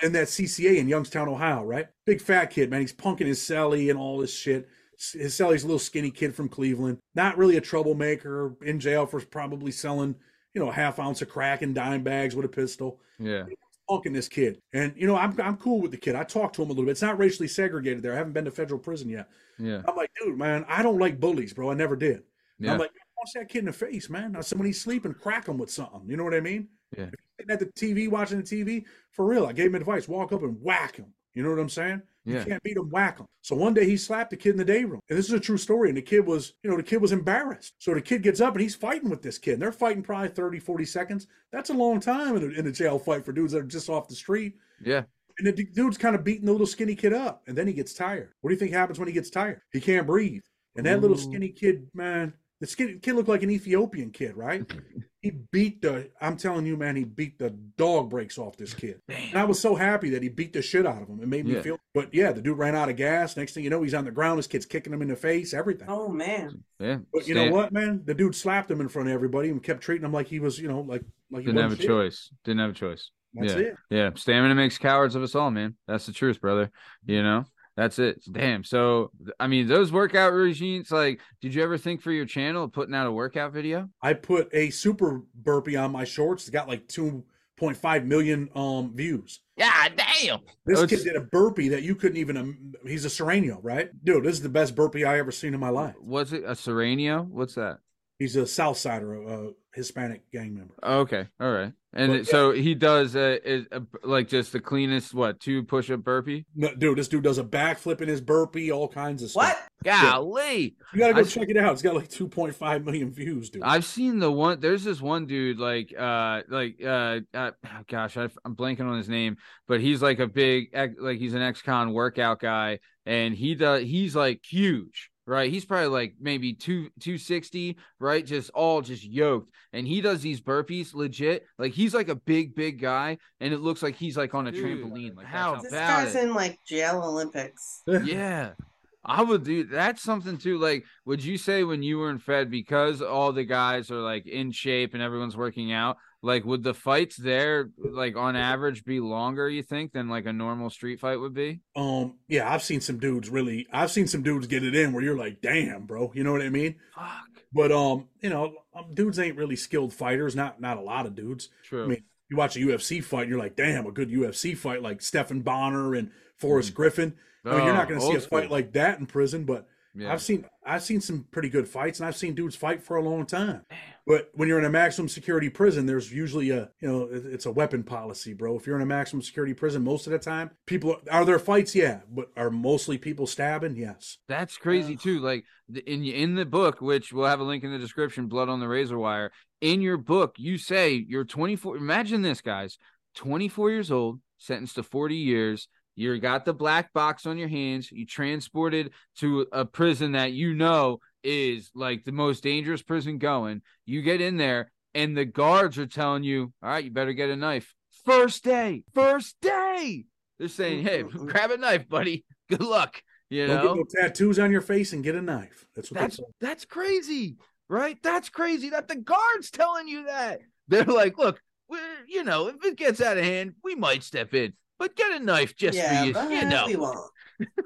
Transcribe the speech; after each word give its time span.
in 0.01 0.11
that 0.13 0.27
CCA 0.27 0.77
in 0.77 0.87
Youngstown, 0.87 1.27
Ohio, 1.27 1.63
right? 1.63 1.87
Big 2.05 2.21
fat 2.21 2.47
kid, 2.47 2.69
man. 2.69 2.81
He's 2.81 2.93
punking 2.93 3.25
his 3.25 3.39
celly 3.39 3.89
and 3.89 3.99
all 3.99 4.17
this 4.17 4.33
shit. 4.33 4.67
His 5.13 5.35
celly's 5.35 5.63
a 5.63 5.67
little 5.67 5.79
skinny 5.79 6.11
kid 6.11 6.33
from 6.33 6.49
Cleveland. 6.49 6.97
Not 7.13 7.37
really 7.37 7.57
a 7.57 7.61
troublemaker. 7.61 8.55
In 8.63 8.79
jail 8.79 9.05
for 9.05 9.21
probably 9.21 9.71
selling, 9.71 10.15
you 10.53 10.61
know, 10.61 10.69
a 10.69 10.73
half 10.73 10.99
ounce 10.99 11.21
of 11.21 11.29
crack 11.29 11.61
in 11.61 11.73
dime 11.73 12.03
bags 12.03 12.35
with 12.35 12.45
a 12.45 12.49
pistol. 12.49 12.99
Yeah. 13.19 13.45
Punking 13.89 14.13
this 14.13 14.27
kid. 14.27 14.59
And, 14.73 14.93
you 14.97 15.07
know, 15.07 15.15
I'm, 15.15 15.39
I'm 15.39 15.57
cool 15.57 15.81
with 15.81 15.91
the 15.91 15.97
kid. 15.97 16.15
I 16.15 16.23
talked 16.23 16.55
to 16.55 16.61
him 16.61 16.69
a 16.69 16.71
little 16.71 16.85
bit. 16.85 16.91
It's 16.91 17.01
not 17.01 17.17
racially 17.17 17.47
segregated 17.47 18.03
there. 18.03 18.13
I 18.13 18.17
haven't 18.17 18.33
been 18.33 18.45
to 18.45 18.51
federal 18.51 18.79
prison 18.79 19.07
yet. 19.07 19.29
Yeah. 19.59 19.81
I'm 19.87 19.95
like, 19.95 20.11
dude, 20.19 20.37
man, 20.37 20.65
I 20.67 20.83
don't 20.83 20.99
like 20.99 21.19
bullies, 21.19 21.53
bro. 21.53 21.71
I 21.71 21.73
never 21.73 21.95
did. 21.95 22.23
Yeah. 22.59 22.73
I'm 22.73 22.79
like, 22.79 22.91
punch 23.17 23.33
that 23.35 23.49
kid 23.49 23.59
in 23.59 23.65
the 23.65 23.73
face, 23.73 24.09
man. 24.09 24.35
I 24.35 24.41
said, 24.41 24.57
when 24.57 24.65
he's 24.65 24.81
sleeping, 24.81 25.13
crack 25.13 25.47
him 25.47 25.57
with 25.57 25.71
something. 25.71 26.03
You 26.07 26.17
know 26.17 26.23
what 26.23 26.33
I 26.33 26.39
mean? 26.39 26.67
Yeah. 26.95 27.09
Sitting 27.39 27.51
at 27.51 27.59
the 27.59 27.65
TV, 27.65 28.09
watching 28.09 28.37
the 28.37 28.43
TV, 28.43 28.85
for 29.11 29.25
real, 29.25 29.45
I 29.45 29.53
gave 29.53 29.67
him 29.67 29.75
advice. 29.75 30.07
Walk 30.07 30.31
up 30.31 30.43
and 30.43 30.57
whack 30.61 30.95
him. 30.95 31.13
You 31.33 31.43
know 31.43 31.49
what 31.49 31.59
I'm 31.59 31.69
saying? 31.69 32.01
Yeah. 32.25 32.39
You 32.39 32.45
can't 32.45 32.63
beat 32.63 32.77
him, 32.77 32.89
whack 32.89 33.19
him. 33.19 33.25
So 33.41 33.55
one 33.55 33.73
day 33.73 33.85
he 33.85 33.95
slapped 33.95 34.31
the 34.31 34.37
kid 34.37 34.51
in 34.51 34.57
the 34.57 34.65
day 34.65 34.83
room. 34.83 34.99
And 35.09 35.17
this 35.17 35.27
is 35.27 35.33
a 35.33 35.39
true 35.39 35.57
story. 35.57 35.89
And 35.89 35.97
the 35.97 36.01
kid 36.01 36.25
was, 36.25 36.55
you 36.63 36.69
know, 36.69 36.75
the 36.75 36.83
kid 36.83 37.01
was 37.01 37.11
embarrassed. 37.11 37.75
So 37.77 37.93
the 37.93 38.01
kid 38.01 38.23
gets 38.23 38.41
up 38.41 38.53
and 38.53 38.61
he's 38.61 38.75
fighting 38.75 39.09
with 39.09 39.21
this 39.21 39.37
kid. 39.37 39.53
And 39.53 39.61
they're 39.61 39.71
fighting 39.71 40.03
probably 40.03 40.29
30, 40.29 40.59
40 40.59 40.85
seconds. 40.85 41.27
That's 41.51 41.69
a 41.69 41.73
long 41.73 41.99
time 41.99 42.35
in 42.35 42.43
a, 42.43 42.47
in 42.47 42.67
a 42.67 42.71
jail 42.71 42.99
fight 42.99 43.23
for 43.23 43.31
dudes 43.31 43.53
that 43.53 43.59
are 43.59 43.67
just 43.67 43.89
off 43.89 44.07
the 44.07 44.15
street. 44.15 44.57
Yeah. 44.83 45.03
And 45.37 45.47
the 45.47 45.63
dude's 45.63 45.97
kind 45.97 46.15
of 46.15 46.23
beating 46.23 46.47
the 46.47 46.51
little 46.51 46.67
skinny 46.67 46.95
kid 46.95 47.13
up. 47.13 47.43
And 47.47 47.55
then 47.55 47.67
he 47.67 47.73
gets 47.73 47.93
tired. 47.93 48.33
What 48.41 48.49
do 48.49 48.55
you 48.55 48.59
think 48.59 48.73
happens 48.73 48.97
when 48.97 49.07
he 49.07 49.13
gets 49.13 49.29
tired? 49.29 49.61
He 49.71 49.79
can't 49.79 50.07
breathe. 50.07 50.43
And 50.75 50.85
that 50.85 51.01
little 51.01 51.17
skinny 51.17 51.49
kid, 51.49 51.87
man, 51.93 52.33
the 52.59 52.67
skinny 52.67 52.95
kid 52.99 53.13
looked 53.13 53.29
like 53.29 53.43
an 53.43 53.51
Ethiopian 53.51 54.11
kid, 54.11 54.35
right? 54.35 54.65
he 55.21 55.31
beat 55.51 55.81
the, 55.81 56.09
I'm 56.21 56.37
telling 56.37 56.65
you, 56.65 56.77
man, 56.77 56.95
he 56.95 57.03
beat 57.03 57.37
the 57.37 57.51
dog 57.77 58.09
breaks 58.09 58.37
off 58.37 58.57
this 58.57 58.73
kid. 58.73 58.99
And 59.09 59.37
I 59.37 59.43
was 59.43 59.59
so 59.59 59.75
happy 59.75 60.09
that 60.11 60.23
he 60.23 60.29
beat 60.29 60.53
the 60.53 60.61
shit 60.61 60.85
out 60.85 61.01
of 61.01 61.07
him. 61.07 61.19
It 61.21 61.27
made 61.27 61.45
me 61.45 61.55
Yeah. 61.55 61.61
feel, 61.61 61.77
but 61.93 62.13
yeah, 62.13 62.31
the 62.31 62.41
dude 62.41 62.57
ran 62.57 62.75
out 62.75 62.89
of 62.89 62.95
gas. 62.95 63.37
Next 63.37 63.53
thing 63.53 63.63
you 63.63 63.69
know, 63.69 63.83
he's 63.83 63.93
on 63.93 64.05
the 64.05 64.11
ground. 64.11 64.37
His 64.37 64.47
kid's 64.47 64.65
kicking 64.65 64.93
him 64.93 65.01
in 65.01 65.07
the 65.07 65.15
face, 65.15 65.53
everything. 65.53 65.87
Oh 65.89 66.09
man. 66.09 66.63
Yeah. 66.79 66.97
But 67.13 67.27
you 67.27 67.33
Stand- 67.35 67.49
know 67.51 67.55
what, 67.55 67.71
man? 67.71 68.01
The 68.05 68.13
dude 68.13 68.35
slapped 68.35 68.71
him 68.71 68.81
in 68.81 68.87
front 68.89 69.09
of 69.09 69.13
everybody 69.13 69.49
and 69.49 69.61
kept 69.61 69.81
treating 69.81 70.05
him 70.05 70.13
like 70.13 70.27
he 70.27 70.39
was, 70.39 70.57
you 70.59 70.67
know, 70.67 70.81
like, 70.81 71.03
like 71.31 71.41
he 71.41 71.47
Didn't 71.47 71.61
have 71.61 71.71
a 71.73 71.77
shit. 71.77 71.87
choice. 71.87 72.31
Didn't 72.43 72.59
have 72.61 72.71
a 72.71 72.73
choice. 72.73 73.11
That's 73.33 73.53
yeah. 73.53 73.59
it. 73.59 73.75
Yeah. 73.89 74.09
Stamina 74.15 74.55
makes 74.55 74.77
cowards 74.77 75.13
of 75.15 75.21
us 75.21 75.35
all, 75.35 75.51
man. 75.51 75.75
That's 75.87 76.05
the 76.05 76.13
truth, 76.13 76.41
brother. 76.41 76.71
You 77.05 77.21
know? 77.21 77.45
That's 77.77 77.99
it. 77.99 78.21
Damn. 78.29 78.63
So 78.63 79.11
I 79.39 79.45
mean, 79.47 79.67
those 79.67 79.91
workout 79.91 80.33
regimes, 80.33 80.91
like, 80.91 81.21
did 81.41 81.53
you 81.53 81.63
ever 81.63 81.77
think 81.77 82.01
for 82.01 82.11
your 82.11 82.25
channel 82.25 82.63
of 82.65 82.73
putting 82.73 82.95
out 82.95 83.05
a 83.07 83.11
workout 83.11 83.53
video? 83.53 83.87
I 84.01 84.13
put 84.13 84.49
a 84.51 84.71
super 84.71 85.21
burpee 85.35 85.77
on 85.77 85.91
my 85.91 86.03
shorts. 86.03 86.47
It 86.47 86.51
got 86.51 86.67
like 86.67 86.87
2.5 86.87 88.05
million 88.05 88.49
um 88.55 88.95
views. 88.95 89.41
Yeah, 89.57 89.89
damn. 89.95 90.39
This 90.65 90.79
Oh, 90.79 90.87
kid 90.87 91.03
did 91.03 91.15
a 91.15 91.21
burpee 91.21 91.69
that 91.69 91.83
you 91.83 91.93
couldn't 91.95 92.17
even. 92.17 92.35
Um, 92.35 92.73
he's 92.85 93.05
a 93.05 93.09
Sureño, 93.09 93.59
right? 93.61 93.89
Dude, 94.03 94.23
this 94.23 94.33
is 94.33 94.41
the 94.41 94.49
best 94.49 94.75
burpee 94.75 95.05
I 95.05 95.19
ever 95.19 95.31
seen 95.31 95.53
in 95.53 95.59
my 95.59 95.69
life. 95.69 95.95
Was 96.01 96.33
it 96.33 96.43
a 96.45 96.51
Serenio? 96.53 97.27
What's 97.27 97.55
that? 97.55 97.77
He's 98.19 98.35
a 98.35 98.47
South 98.47 98.77
Sider. 98.77 99.23
Uh, 99.23 99.51
Hispanic 99.75 100.23
gang 100.31 100.55
member. 100.55 100.73
Okay, 100.83 101.27
all 101.39 101.51
right. 101.51 101.71
And 101.97 102.11
But, 102.11 102.19
it- 102.21 102.27
so 102.27 102.51
he 102.51 102.75
does 102.75 103.15
uh, 103.15 103.37
is, 103.43 103.65
uh, 103.71 103.79
like 104.03 104.27
just 104.27 104.51
the 104.51 104.59
cleanest 104.59 105.13
what 105.15 105.39
two 105.39 105.63
push 105.63 105.89
up 105.89 106.03
burpee. 106.03 106.45
No, 106.55 106.73
dude, 106.75 106.97
this 106.99 107.07
dude 107.07 107.23
does 107.23 107.39
a 107.39 107.43
backflip 107.43 108.01
in 108.01 108.07
his 108.07 108.21
burpee, 108.21 108.71
all 108.71 108.87
kinds 108.87 109.23
of 109.23 109.31
What? 109.33 109.47
stuff. 109.47 109.63
What? 109.83 110.01
Golly, 110.01 110.75
You 110.93 110.99
gotta 110.99 111.13
go 111.13 111.19
I- 111.21 111.23
check 111.23 111.49
it 111.49 111.57
out. 111.57 111.73
It's 111.73 111.81
got 111.81 111.95
like 111.95 112.09
2.5 112.09 112.83
million 112.85 113.11
views, 113.11 113.49
dude. 113.49 113.63
I've 113.63 113.83
seen 113.85 114.19
the 114.19 114.31
one. 114.31 114.59
There's 114.59 114.83
this 114.83 115.01
one 115.01 115.25
dude 115.25 115.57
like 115.59 115.91
uh 115.97 116.41
like 116.49 116.75
uh, 116.83 117.19
uh 117.33 117.51
oh, 117.65 117.69
gosh 117.87 118.15
I, 118.17 118.29
I'm 118.45 118.55
blanking 118.55 118.81
on 118.89 118.97
his 118.97 119.09
name, 119.09 119.37
but 119.67 119.81
he's 119.81 120.01
like 120.01 120.19
a 120.19 120.27
big 120.27 120.69
like 120.99 121.17
he's 121.17 121.33
an 121.33 121.41
ex-con 121.41 121.93
workout 121.93 122.39
guy, 122.39 122.79
and 123.07 123.33
he 123.33 123.55
does 123.55 123.81
he's 123.83 124.15
like 124.15 124.41
huge. 124.47 125.09
Right, 125.29 125.51
he's 125.51 125.65
probably 125.65 125.87
like 125.89 126.15
maybe 126.21 126.53
two 126.53 126.89
two 127.01 127.17
sixty, 127.17 127.77
right? 127.99 128.25
Just 128.25 128.49
all 128.51 128.81
just 128.81 129.03
yoked, 129.03 129.51
and 129.73 129.85
he 129.85 129.99
does 129.99 130.21
these 130.21 130.39
burpees 130.39 130.93
legit. 130.93 131.45
Like 131.59 131.73
he's 131.73 131.93
like 131.93 132.07
a 132.07 132.15
big, 132.15 132.55
big 132.55 132.79
guy, 132.79 133.17
and 133.41 133.53
it 133.53 133.59
looks 133.59 133.83
like 133.83 133.95
he's 133.97 134.15
like 134.15 134.33
on 134.33 134.47
a 134.47 134.53
Dude, 134.53 134.63
trampoline. 134.85 135.17
Like 135.17 135.25
how 135.25 135.55
This 135.57 135.73
guy's 135.73 136.15
it. 136.15 136.23
in 136.23 136.33
like 136.33 136.57
jail 136.65 137.01
Olympics. 137.03 137.83
yeah 138.05 138.51
i 139.09 139.21
would 139.23 139.43
do 139.45 139.63
that's 139.63 140.01
something 140.01 140.37
too 140.37 140.57
like 140.57 140.83
would 141.05 141.23
you 141.23 141.37
say 141.37 141.63
when 141.63 141.81
you 141.81 141.97
were 141.97 142.09
in 142.09 142.19
fed 142.19 142.51
because 142.51 143.01
all 143.01 143.31
the 143.31 143.45
guys 143.45 143.89
are 143.89 144.01
like 144.01 144.25
in 144.27 144.51
shape 144.51 144.93
and 144.93 145.01
everyone's 145.01 145.37
working 145.37 145.71
out 145.71 145.95
like 146.23 146.43
would 146.45 146.63
the 146.63 146.73
fights 146.73 147.15
there 147.15 147.69
like 147.77 148.15
on 148.17 148.35
average 148.35 148.83
be 148.83 148.99
longer 148.99 149.47
you 149.49 149.61
think 149.61 149.93
than 149.93 150.09
like 150.09 150.25
a 150.25 150.33
normal 150.33 150.69
street 150.69 150.99
fight 150.99 151.19
would 151.19 151.33
be 151.33 151.59
Um, 151.75 152.15
yeah, 152.27 152.51
I've 152.51 152.63
seen 152.63 152.81
some 152.81 152.97
dudes 152.97 153.29
really. 153.29 153.67
I've 153.71 153.91
seen 153.91 154.07
some 154.07 154.23
dudes 154.23 154.47
get 154.47 154.63
it 154.63 154.75
in 154.75 154.93
where 154.93 155.03
you're 155.03 155.17
like, 155.17 155.41
damn, 155.41 155.85
bro. 155.85 156.11
You 156.15 156.23
know 156.23 156.31
what 156.31 156.41
I 156.41 156.49
mean? 156.49 156.75
fuck 156.95 157.27
But 157.53 157.71
um, 157.71 158.07
you 158.21 158.29
know, 158.29 158.53
um, 158.75 158.93
dudes 158.93 159.19
ain't 159.19 159.37
really 159.37 159.55
skilled 159.55 159.93
fighters. 159.93 160.35
Not 160.35 160.59
not 160.59 160.77
a 160.77 160.81
lot 160.81 161.05
of 161.05 161.15
dudes. 161.15 161.49
true 161.63 161.83
I 161.85 161.87
mean, 161.87 162.03
you 162.29 162.35
watch 162.37 162.55
a 162.57 162.59
UFC 162.59 163.03
fight, 163.03 163.21
and 163.21 163.29
you're 163.29 163.39
like, 163.39 163.55
damn, 163.55 163.85
a 163.85 163.91
good 163.91 164.09
UFC 164.09 164.57
fight 164.57 164.81
like 164.81 165.01
Stephan 165.01 165.41
Bonnar 165.41 165.93
and 165.95 166.11
Forrest 166.35 166.73
Griffin. 166.73 167.13
I 167.45 167.55
mean, 167.55 167.65
you're 167.65 167.73
not 167.73 167.87
going 167.87 167.99
to 168.01 168.05
Oh, 168.05 168.09
see 168.09 168.17
a 168.17 168.21
school. 168.21 168.41
fight 168.41 168.51
like 168.51 168.73
that 168.73 168.99
in 168.99 169.05
prison, 169.05 169.45
but 169.45 169.67
yeah 169.95 170.11
I've 170.11 170.21
seen 170.21 170.45
I've 170.65 170.83
seen 170.83 170.99
some 170.99 171.25
pretty 171.31 171.47
good 171.49 171.67
fights, 171.69 171.99
and 171.99 172.07
I've 172.07 172.17
seen 172.17 172.35
dudes 172.35 172.55
fight 172.57 172.83
for 172.83 172.97
a 172.97 173.01
long 173.01 173.25
time. 173.25 173.61
But 174.07 174.29
when 174.33 174.47
you're 174.47 174.57
in 174.57 174.63
a 174.63 174.69
maximum 174.69 175.09
security 175.09 175.49
prison, 175.49 175.85
there's 175.85 176.11
usually 176.13 176.49
a 176.49 176.69
you 176.79 176.87
know 176.87 177.09
it's 177.11 177.45
a 177.45 177.51
weapon 177.51 177.83
policy, 177.83 178.33
bro. 178.33 178.55
If 178.55 178.65
you're 178.65 178.77
in 178.77 178.81
a 178.81 178.85
maximum 178.85 179.21
security 179.21 179.53
prison, 179.53 179.83
most 179.83 180.07
of 180.07 180.11
the 180.11 180.19
time, 180.19 180.51
people 180.65 180.95
are 181.11 181.25
there 181.25 181.37
fights, 181.39 181.75
yeah, 181.75 181.99
but 182.09 182.29
are 182.37 182.49
mostly 182.49 182.97
people 182.97 183.27
stabbing, 183.27 183.75
yes. 183.75 184.17
That's 184.29 184.57
crazy 184.57 184.93
Ugh. 184.93 185.01
too. 185.01 185.19
Like 185.19 185.43
in 185.85 186.05
in 186.05 186.35
the 186.35 186.45
book, 186.45 186.79
which 186.79 187.11
we'll 187.11 187.27
have 187.27 187.41
a 187.41 187.43
link 187.43 187.65
in 187.65 187.71
the 187.71 187.77
description, 187.77 188.27
Blood 188.27 188.47
on 188.47 188.61
the 188.61 188.67
Razor 188.69 188.97
Wire. 188.97 189.31
In 189.59 189.81
your 189.81 189.97
book, 189.97 190.35
you 190.37 190.57
say 190.57 190.93
you're 190.93 191.25
24. 191.25 191.75
Imagine 191.75 192.21
this, 192.21 192.39
guys: 192.39 192.77
24 193.15 193.71
years 193.71 193.91
old, 193.91 194.21
sentenced 194.37 194.75
to 194.75 194.83
40 194.83 195.15
years. 195.15 195.67
You 195.95 196.17
got 196.19 196.45
the 196.45 196.53
black 196.53 196.93
box 196.93 197.25
on 197.25 197.37
your 197.37 197.47
hands. 197.47 197.91
You 197.91 198.05
transported 198.05 198.91
to 199.17 199.47
a 199.51 199.65
prison 199.65 200.13
that 200.13 200.31
you 200.31 200.53
know 200.53 200.99
is 201.27 201.69
like 201.75 202.05
the 202.05 202.11
most 202.11 202.41
dangerous 202.41 202.81
prison 202.81 203.17
going. 203.17 203.61
You 203.85 204.01
get 204.01 204.21
in 204.21 204.37
there, 204.37 204.71
and 204.95 205.15
the 205.15 205.25
guards 205.25 205.77
are 205.77 205.85
telling 205.85 206.23
you, 206.23 206.53
"All 206.63 206.69
right, 206.69 206.83
you 206.83 206.91
better 206.91 207.13
get 207.13 207.29
a 207.29 207.35
knife." 207.35 207.75
First 208.05 208.43
day, 208.43 208.83
first 208.93 209.35
day. 209.41 210.05
They're 210.39 210.47
saying, 210.47 210.83
"Hey, 210.83 211.03
mm-hmm. 211.03 211.25
grab 211.27 211.51
a 211.51 211.57
knife, 211.57 211.87
buddy. 211.89 212.25
Good 212.49 212.63
luck." 212.63 213.01
You 213.29 213.45
Don't 213.45 213.57
know, 213.57 213.75
get 213.75 213.93
no 213.93 214.01
tattoos 214.01 214.39
on 214.39 214.51
your 214.51 214.61
face 214.61 214.93
and 214.93 215.03
get 215.03 215.15
a 215.15 215.21
knife. 215.21 215.65
That's 215.75 215.91
what 215.91 215.99
that's 215.99 216.19
that's 216.39 216.65
crazy, 216.65 217.35
right? 217.67 217.97
That's 218.01 218.29
crazy 218.29 218.69
that 218.69 218.87
the 218.87 218.95
guards 218.95 219.51
telling 219.51 219.89
you 219.89 220.05
that. 220.05 220.39
They're 220.69 220.85
like, 220.85 221.17
look, 221.17 221.41
we're, 221.69 221.81
you 222.07 222.23
know, 222.23 222.47
if 222.47 222.63
it 222.63 222.77
gets 222.77 223.01
out 223.01 223.17
of 223.17 223.23
hand, 223.25 223.55
we 223.63 223.75
might 223.75 224.03
step 224.03 224.33
in, 224.33 224.53
but 224.79 224.95
get 224.95 225.11
a 225.11 225.23
knife 225.23 225.55
just 225.55 225.77
yeah, 225.77 226.11
for 226.11 226.29
you, 226.29 226.37
you 226.37 226.45
know. 226.45 226.65
we 226.67 226.75
won't. 226.77 227.11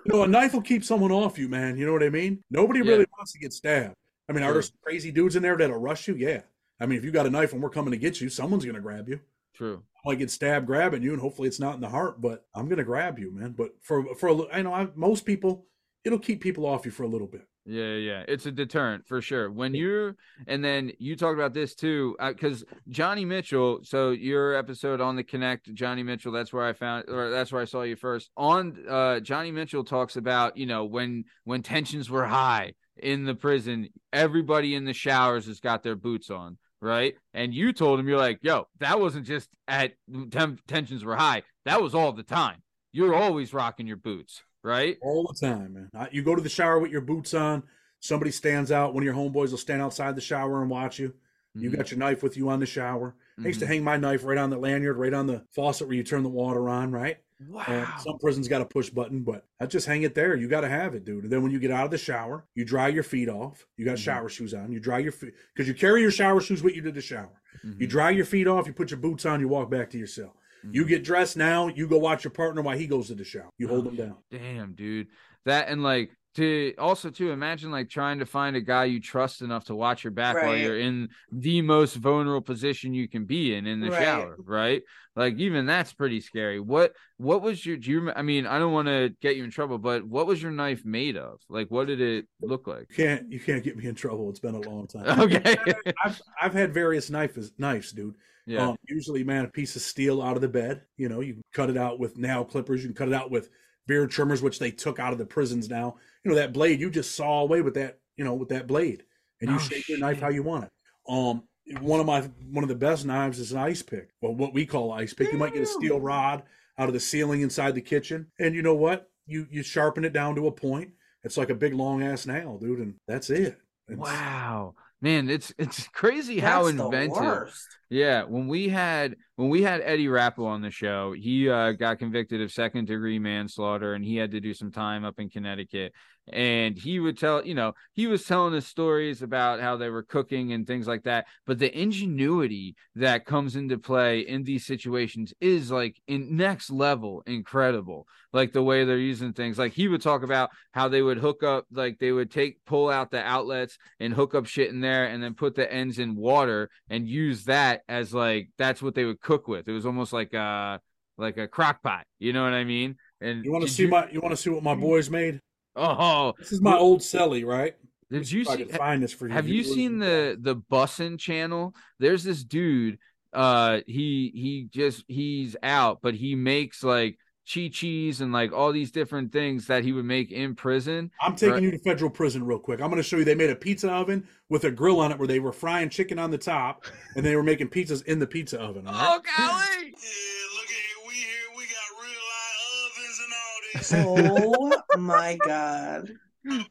You 0.06 0.14
know, 0.14 0.24
a 0.24 0.28
knife 0.28 0.54
will 0.54 0.62
keep 0.62 0.84
someone 0.84 1.12
off 1.12 1.38
you, 1.38 1.48
man. 1.48 1.78
You 1.78 1.86
know 1.86 1.94
what 1.94 2.04
I 2.04 2.10
mean? 2.10 2.44
Nobody 2.50 2.80
Yeah. 2.80 2.92
really 2.92 3.06
wants 3.18 3.34
to 3.34 3.40
get 3.40 3.54
stabbed. 3.54 3.96
I 4.30 4.34
mean, 4.34 4.44
are 4.44 4.54
there 4.54 4.62
some 4.62 4.78
crazy 4.82 5.12
dudes 5.12 5.36
in 5.36 5.44
there 5.44 5.58
that'll 5.58 5.78
rush 5.80 6.08
you? 6.08 6.16
Yeah. 6.16 6.42
I 6.80 6.86
mean, 6.86 6.98
if 6.98 7.04
you 7.06 7.12
got 7.12 7.26
a 7.28 7.30
knife 7.30 7.54
and 7.54 7.62
we're 7.62 7.70
coming 7.70 7.92
to 7.92 7.98
get 7.98 8.20
you, 8.22 8.30
someone's 8.30 8.66
gonna 8.66 8.80
grab 8.82 9.08
you. 9.08 9.20
True. 9.54 9.84
I 9.98 10.10
might 10.10 10.18
get 10.20 10.32
stabbed 10.32 10.66
grabbing 10.66 11.04
you, 11.04 11.12
and 11.12 11.22
hopefully 11.22 11.48
it's 11.48 11.60
not 11.60 11.76
in 11.76 11.82
the 11.82 11.90
heart, 11.90 12.22
but 12.22 12.48
I'm 12.56 12.68
gonna 12.68 12.84
grab 12.84 13.20
you, 13.20 13.32
man. 13.32 13.52
But 13.52 13.76
for 13.82 14.16
for 14.16 14.30
a 14.30 14.48
I 14.52 14.62
know 14.64 14.74
I, 14.74 14.88
most 14.96 15.26
people, 15.26 15.68
it'll 16.04 16.18
keep 16.18 16.42
people 16.42 16.66
off 16.66 16.86
you 16.86 16.92
for 16.92 17.04
a 17.04 17.08
little 17.08 17.28
bit. 17.28 17.48
Yeah, 17.66 17.94
yeah, 17.94 18.24
it's 18.28 18.48
a 18.48 18.52
deterrent 18.52 19.06
for 19.06 19.22
sure. 19.22 19.52
When 19.52 19.76
you're, 19.76 20.16
and 20.48 20.66
then 20.66 20.94
you 20.98 21.16
talk 21.16 21.36
about 21.36 21.54
this 21.54 21.76
too, 21.76 22.16
because 22.20 22.64
Johnny 22.90 23.24
Mitchell. 23.24 23.82
So 23.84 24.10
your 24.10 24.56
episode 24.56 25.00
on 25.00 25.16
the 25.16 25.24
Connect, 25.24 25.72
Johnny 25.74 26.02
Mitchell. 26.02 26.32
That's 26.32 26.52
where 26.52 26.66
I 26.66 26.74
found, 26.74 27.06
or 27.08 27.30
that's 27.30 27.52
where 27.52 27.62
I 27.62 27.66
saw 27.66 27.84
you 27.84 27.96
first. 27.96 28.32
On 28.36 28.76
uh, 28.90 29.20
Johnny 29.20 29.52
Mitchell 29.52 29.84
talks 29.84 30.16
about, 30.16 30.58
you 30.58 30.66
know, 30.66 30.86
when 30.86 31.26
when 31.44 31.62
tensions 31.62 32.10
were 32.10 32.26
high 32.26 32.74
in 32.98 33.26
the 33.26 33.36
prison, 33.36 33.90
everybody 34.12 34.74
in 34.74 34.86
the 34.86 34.94
showers 34.94 35.46
has 35.46 35.60
got 35.60 35.84
their 35.84 35.96
boots 35.96 36.32
on, 36.32 36.58
right? 36.82 37.14
And 37.36 37.54
you 37.54 37.74
told 37.74 38.00
him, 38.00 38.08
you're 38.08 38.18
like, 38.18 38.40
yo, 38.42 38.68
that 38.80 39.00
wasn't 39.00 39.28
just 39.28 39.50
at 39.68 39.94
temp- 40.32 40.66
tensions 40.66 41.06
were 41.06 41.16
high. 41.16 41.44
That 41.66 41.82
was 41.82 41.94
all 41.94 42.12
the 42.12 42.24
time. 42.24 42.64
You're 42.92 43.14
always 43.14 43.54
rocking 43.54 43.88
your 43.88 43.98
boots, 43.98 44.42
right? 44.64 44.98
all 45.02 45.24
the 45.24 45.48
time, 45.48 45.74
man. 45.92 46.10
You 46.12 46.24
go 46.24 46.36
to 46.36 46.42
the 46.42 46.50
shower 46.50 46.80
with 46.80 46.92
your 46.92 47.02
boots 47.02 47.34
on. 47.34 47.64
Somebody 48.00 48.32
stands 48.32 48.72
out. 48.72 48.94
One 48.94 49.04
of 49.04 49.06
your 49.06 49.14
homeboys 49.14 49.52
will 49.52 49.58
stand 49.58 49.82
outside 49.82 50.16
the 50.16 50.22
shower 50.22 50.62
and 50.62 50.70
watch 50.70 51.00
you. 51.00 51.14
You 51.54 51.70
Mhm, 51.70 51.78
got 51.78 51.92
your 51.92 52.00
knife 52.00 52.24
with 52.24 52.38
you 52.38 52.50
on 52.50 52.60
the 52.60 52.66
shower. 52.66 53.14
I 53.38 53.48
used 53.48 53.60
to 53.60 53.66
mhm. 53.66 53.70
hang 53.70 53.84
my 53.84 53.98
knife 53.98 54.24
right 54.24 54.38
on 54.38 54.50
the 54.50 54.58
lanyard, 54.58 54.98
right 54.98 55.14
on 55.14 55.28
the 55.28 55.46
faucet 55.52 55.88
where 55.88 55.96
you 55.98 56.04
turn 56.04 56.24
the 56.24 56.30
water 56.30 56.70
on, 56.70 56.92
right? 56.92 57.18
Wow. 57.48 57.96
Some 58.00 58.20
prisons 58.20 58.48
got 58.48 58.62
a 58.62 58.66
push 58.66 58.90
button, 58.90 59.22
but 59.22 59.46
I 59.60 59.66
just 59.66 59.86
hang 59.88 60.04
it 60.04 60.14
there. 60.16 60.36
You 60.36 60.48
got 60.48 60.62
to 60.62 60.70
have 60.70 60.94
it, 60.96 61.04
dude. 61.06 61.24
And 61.24 61.32
then 61.34 61.42
when 61.44 61.52
you 61.52 61.60
get 61.60 61.72
out 61.72 61.86
of 61.86 61.92
the 61.92 61.98
shower, 61.98 62.46
you 62.56 62.64
dry 62.64 62.88
your 62.88 63.04
feet 63.04 63.30
off. 63.30 63.66
You 63.78 63.86
got 63.86 63.98
Mhm. 63.98 64.04
shower 64.04 64.30
shoes 64.30 64.54
on. 64.54 64.72
You 64.72 64.80
dry 64.80 65.00
your 65.00 65.12
feet 65.12 65.34
because 65.54 65.68
you 65.68 65.74
carry 65.74 66.02
your 66.02 66.12
shower 66.12 66.40
shoes 66.40 66.64
with 66.64 66.76
you 66.76 66.82
to 66.84 66.92
the 66.92 67.02
shower. 67.02 67.42
You 67.64 67.88
Mhm, 67.88 67.90
dry 67.90 68.10
your 68.12 68.26
feet 68.26 68.48
off. 68.48 68.66
You 68.68 68.74
put 68.74 68.92
your 68.92 69.00
boots 69.00 69.26
on. 69.26 69.40
You 69.42 69.48
walk 69.50 69.70
back 69.70 69.90
to 69.92 69.98
your 69.98 70.08
cell. 70.08 70.36
You 70.70 70.86
get 70.86 71.04
dressed 71.04 71.38
now. 71.38 71.68
You 71.68 71.88
go 71.88 71.98
watch 71.98 72.24
your 72.24 72.32
partner 72.32 72.62
while 72.62 72.78
he 72.78 72.88
goes 72.88 73.08
to 73.08 73.16
the 73.16 73.24
shower. 73.24 73.50
You 73.58 73.68
hold 73.68 73.88
Oh, 73.88 73.90
him 73.90 73.96
down. 73.96 74.16
Damn, 74.32 74.74
dude. 74.74 75.08
That 75.46 75.70
and 75.70 75.82
like 75.82 76.12
to 76.36 76.74
also 76.78 77.10
to 77.10 77.32
imagine 77.32 77.72
like 77.72 77.90
trying 77.90 78.20
to 78.20 78.26
find 78.26 78.56
a 78.56 78.62
guy 78.62 78.86
you 78.86 79.02
trust 79.02 79.42
enough 79.42 79.66
to 79.66 79.76
watch 79.76 80.04
your 80.06 80.12
back 80.12 80.36
while 80.38 80.56
you're 80.56 80.80
in 80.80 81.10
the 81.32 81.62
most 81.62 81.96
vulnerable 81.96 82.42
position 82.42 82.94
you 82.94 83.10
can 83.10 83.26
be 83.26 83.54
in 83.54 83.68
in 83.68 83.82
the 83.82 83.90
Right. 83.90 84.02
shower, 84.02 84.36
right? 84.46 84.82
Like 85.16 85.38
even 85.40 85.66
that's 85.66 85.92
pretty 85.92 86.22
scary. 86.22 86.62
What 86.62 86.94
what 87.18 87.42
was 87.42 87.66
your 87.66 87.76
do 87.76 87.92
you 87.92 88.12
I 88.16 88.22
mean, 88.22 88.46
I 88.48 88.60
don't 88.60 88.72
want 88.72 88.88
to 88.88 89.14
get 89.22 89.36
you 89.36 89.44
in 89.44 89.52
trouble, 89.52 89.78
but 89.78 90.06
what 90.08 90.26
was 90.26 90.42
your 90.42 90.52
knife 90.52 90.86
made 90.86 91.18
of? 91.18 91.42
Like 91.50 91.70
what 91.70 91.88
did 91.88 92.00
it 92.00 92.28
look 92.42 92.66
like? 92.66 92.86
You 92.92 92.96
can't 92.96 93.30
you 93.32 93.40
can't 93.42 93.62
get 93.64 93.76
me 93.76 93.88
in 93.88 93.96
trouble. 93.96 94.30
It's 94.30 94.40
been 94.40 94.56
a 94.56 94.62
long 94.62 94.88
time. 94.88 95.20
Okay. 95.20 95.58
I've 96.06 96.22
I've 96.42 96.54
had 96.54 96.74
various 96.74 97.10
knives 97.10 97.52
knives, 97.58 97.92
dude. 97.92 98.16
Yeah. 98.46 98.70
Um, 98.70 98.76
usually, 98.88 99.24
man, 99.24 99.46
a 99.46 99.50
piece 99.50 99.76
of 99.76 99.82
steel 99.82 100.22
out 100.22 100.36
of 100.36 100.42
the 100.42 100.48
bed. 100.50 100.82
You 100.98 101.10
know, 101.10 101.22
you 101.22 101.42
cut 101.54 101.70
it 101.70 101.78
out 101.78 102.00
with 102.00 102.18
nail 102.18 102.44
clippers. 102.46 102.82
You 102.82 102.90
can 102.90 102.96
cut 102.96 103.08
it 103.08 103.14
out 103.14 103.32
with 103.32 103.50
beard 103.88 104.12
trimmers, 104.12 104.42
which 104.42 104.60
they 104.60 104.72
took 104.72 105.00
out 105.00 105.14
of 105.14 105.20
the 105.20 105.26
prisons 105.26 105.70
now. 105.70 105.96
You 106.24 106.32
know 106.32 106.38
that 106.38 106.54
blade. 106.54 106.80
You 106.80 106.90
just 106.90 107.16
saw 107.16 107.42
away 107.42 107.62
with 107.62 107.74
that. 107.76 108.00
You 108.18 108.26
know, 108.26 108.34
with 108.34 108.50
that 108.50 108.68
blade, 108.68 109.04
and 109.40 109.50
you 109.50 109.56
Oh, 109.56 109.60
shape 109.60 109.88
your 109.88 109.98
knife 110.00 110.20
how 110.20 110.30
you 110.30 110.44
want 110.44 110.66
it. 110.66 110.72
Um, 111.08 111.44
one 111.80 112.00
of 112.00 112.06
my 112.06 112.22
one 112.52 112.64
of 112.64 112.68
the 112.70 112.76
best 112.76 113.06
knives 113.06 113.40
is 113.40 113.52
an 113.52 113.58
ice 113.58 113.82
pick. 113.82 114.10
Well, 114.22 114.36
what 114.36 114.54
we 114.54 114.66
call 114.66 114.92
ice 114.92 115.14
pick. 115.14 115.32
You 115.32 115.38
might 115.40 115.54
get 115.54 115.64
a 115.64 115.66
steel 115.66 116.00
rod 116.00 116.44
out 116.78 116.88
of 116.88 116.94
the 116.94 117.00
ceiling 117.00 117.42
inside 117.42 117.74
the 117.76 117.82
kitchen, 117.82 118.28
and 118.40 118.54
you 118.54 118.62
know 118.62 118.76
what? 118.76 119.10
You 119.26 119.48
you 119.50 119.64
sharpen 119.64 120.04
it 120.06 120.14
down 120.14 120.36
to 120.36 120.48
a 120.48 120.52
point. 120.52 120.92
It's 121.24 121.38
like 121.38 121.50
a 121.50 121.56
big 121.56 121.74
long 121.74 122.04
ass 122.04 122.26
nail, 122.26 122.58
dude, 122.58 122.80
and 122.80 122.96
that's 123.08 123.30
it. 123.30 123.58
It's- 123.88 123.98
Wow. 123.98 124.74
Man, 125.02 125.30
it's 125.30 125.52
it's 125.58 125.88
crazy 125.88 126.40
how 126.40 126.66
That's 126.66 126.78
the 126.78 126.86
inventive. 126.86 127.54
Yeah, 127.92 128.24
when 128.24 128.48
we 128.48 128.70
had 128.70 129.18
when 129.36 129.50
we 129.50 129.64
had 129.64 129.82
Eddie 129.82 130.08
Rappel 130.08 130.46
on 130.46 130.62
the 130.62 130.72
show, 130.72 131.12
he 131.12 131.50
uh, 131.50 131.74
got 131.74 132.00
convicted 132.00 132.40
of 132.42 132.50
second 132.50 132.86
degree 132.86 133.20
manslaughter, 133.20 133.96
and 133.96 134.06
he 134.06 134.16
had 134.16 134.32
to 134.32 134.40
do 134.40 134.54
some 134.54 134.72
time 134.72 135.04
up 135.04 135.20
in 135.20 135.30
Connecticut. 135.30 135.92
And 136.32 136.78
he 136.78 137.00
would 137.00 137.18
tell, 137.18 137.46
you 137.46 137.56
know, 137.56 137.74
he 137.94 138.06
was 138.06 138.24
telling 138.24 138.54
us 138.54 138.68
stories 138.68 139.24
about 139.24 139.60
how 139.60 139.76
they 139.76 139.90
were 139.90 140.04
cooking 140.04 140.54
and 140.54 140.68
things 140.68 140.88
like 140.88 141.04
that. 141.04 141.26
But 141.48 141.58
the 141.58 141.76
ingenuity 141.78 142.76
that 142.96 143.26
comes 143.26 143.56
into 143.56 143.80
play 143.80 144.20
in 144.20 144.44
these 144.44 144.66
situations 144.66 145.34
is 145.42 145.72
like 145.72 146.00
in 146.08 146.38
next 146.38 146.70
level 146.70 147.24
incredible. 147.26 148.08
Like 148.32 148.54
the 148.54 148.64
way 148.64 148.86
they're 148.86 148.98
using 148.98 149.34
things. 149.34 149.58
Like 149.58 149.74
he 149.74 149.88
would 149.88 150.02
talk 150.02 150.24
about 150.24 150.52
how 150.72 150.88
they 150.88 151.02
would 151.02 151.18
hook 151.18 151.44
up, 151.44 151.66
like 151.72 151.98
they 152.00 152.12
would 152.12 152.32
take 152.32 152.64
pull 152.66 152.90
out 152.90 153.12
the 153.12 153.22
outlets 153.22 153.78
and 154.00 154.14
hook 154.14 154.36
up 154.36 154.46
shit 154.46 154.70
in 154.70 154.80
there, 154.80 155.08
and 155.08 155.22
then 155.22 155.34
put 155.34 155.56
the 155.56 155.70
ends 155.70 156.00
in 156.00 156.16
water 156.16 156.70
and 156.90 157.10
use 157.10 157.46
that 157.46 157.81
as 157.88 158.14
like 158.14 158.50
that's 158.58 158.82
what 158.82 158.96
they 158.96 159.06
would 159.06 159.22
cook 159.22 159.48
with. 159.48 159.68
It 159.68 159.72
was 159.72 159.86
almost 159.86 160.14
like 160.14 160.34
a 160.34 160.80
like 161.18 161.38
a 161.38 161.48
crock 161.48 161.84
pot. 161.84 162.06
You 162.20 162.34
know 162.34 162.44
what 162.44 162.54
I 162.54 162.64
mean? 162.64 162.98
And 163.22 163.44
You 163.46 163.52
want 163.52 163.66
to 163.66 163.72
see 163.72 163.88
my? 163.88 164.10
You 164.12 164.22
want 164.22 164.32
to 164.32 164.42
see 164.42 164.50
what 164.50 164.64
my 164.64 164.76
boys 164.76 165.10
made? 165.10 165.40
oh 165.76 166.34
This 166.38 166.52
is 166.52 166.62
my 166.62 166.78
old 166.78 167.00
celly, 167.00 167.46
right? 167.46 167.76
Did 168.10 168.30
you 168.30 168.44
see? 168.44 168.66
find 168.66 169.02
this 169.02 169.14
for 169.14 169.28
you? 169.28 169.34
Have 169.34 169.48
you 169.48 169.64
viewers. 169.64 169.76
seen 169.76 170.00
the 170.00 170.38
the 170.40 170.56
Bussin 170.56 171.18
channel? 171.18 171.74
There's 172.00 172.24
this 172.24 172.44
dude. 172.44 172.98
Uh, 173.32 173.80
he 173.88 174.32
he 174.36 174.68
just 174.70 175.06
he's 175.08 175.56
out, 175.64 176.00
but 176.02 176.14
he 176.14 176.36
makes 176.36 176.84
like 176.84 177.18
chi 177.52 177.68
chis 177.72 178.22
and 178.22 178.32
like 178.32 178.52
all 178.54 178.72
these 178.72 178.92
different 178.92 179.32
things 179.32 179.68
that 179.68 179.84
he 179.84 179.92
would 179.92 180.06
make 180.06 180.32
in 180.32 180.56
prison. 180.56 181.12
I'm 181.22 181.36
taking 181.36 181.54
Right. 181.56 181.64
you 181.64 181.72
to 181.72 181.80
federal 181.80 182.10
prison 182.12 182.46
real 182.46 182.60
quick. 182.60 182.80
I'm 182.82 182.90
going 182.90 183.02
to 183.02 183.08
show 183.08 183.18
you. 183.18 183.26
They 183.26 183.36
made 183.36 183.50
a 183.50 183.56
pizza 183.56 183.92
oven 183.92 184.28
with 184.50 184.64
a 184.64 184.72
grill 184.72 185.00
on 185.00 185.12
it 185.12 185.18
where 185.18 185.28
they 185.28 185.40
were 185.40 185.52
frying 185.52 185.90
chicken 185.90 186.20
on 186.20 186.32
the 186.32 186.38
top, 186.38 186.86
and 187.16 187.26
they 187.26 187.36
were 187.36 187.44
making 187.44 187.70
pizzas 187.70 188.06
in 188.06 188.20
the 188.20 188.28
pizza 188.28 188.60
oven. 188.62 188.88
all 188.88 188.94
right? 188.94 189.02
Oh 189.04 189.22
golly! 189.38 189.88
Yeah, 189.88 190.48
look 190.56 190.70
at. 190.70 191.08
We 191.08 191.14
here. 191.16 191.50
We 191.58 191.64
got 191.66 191.90
real 192.02 192.24
live 192.32 192.60
ovens 192.86 193.20
and 193.26 193.34
all 193.34 193.60
this. 193.74 194.82
Oh 194.94 194.98
my 195.00 195.38
god. 195.46 196.10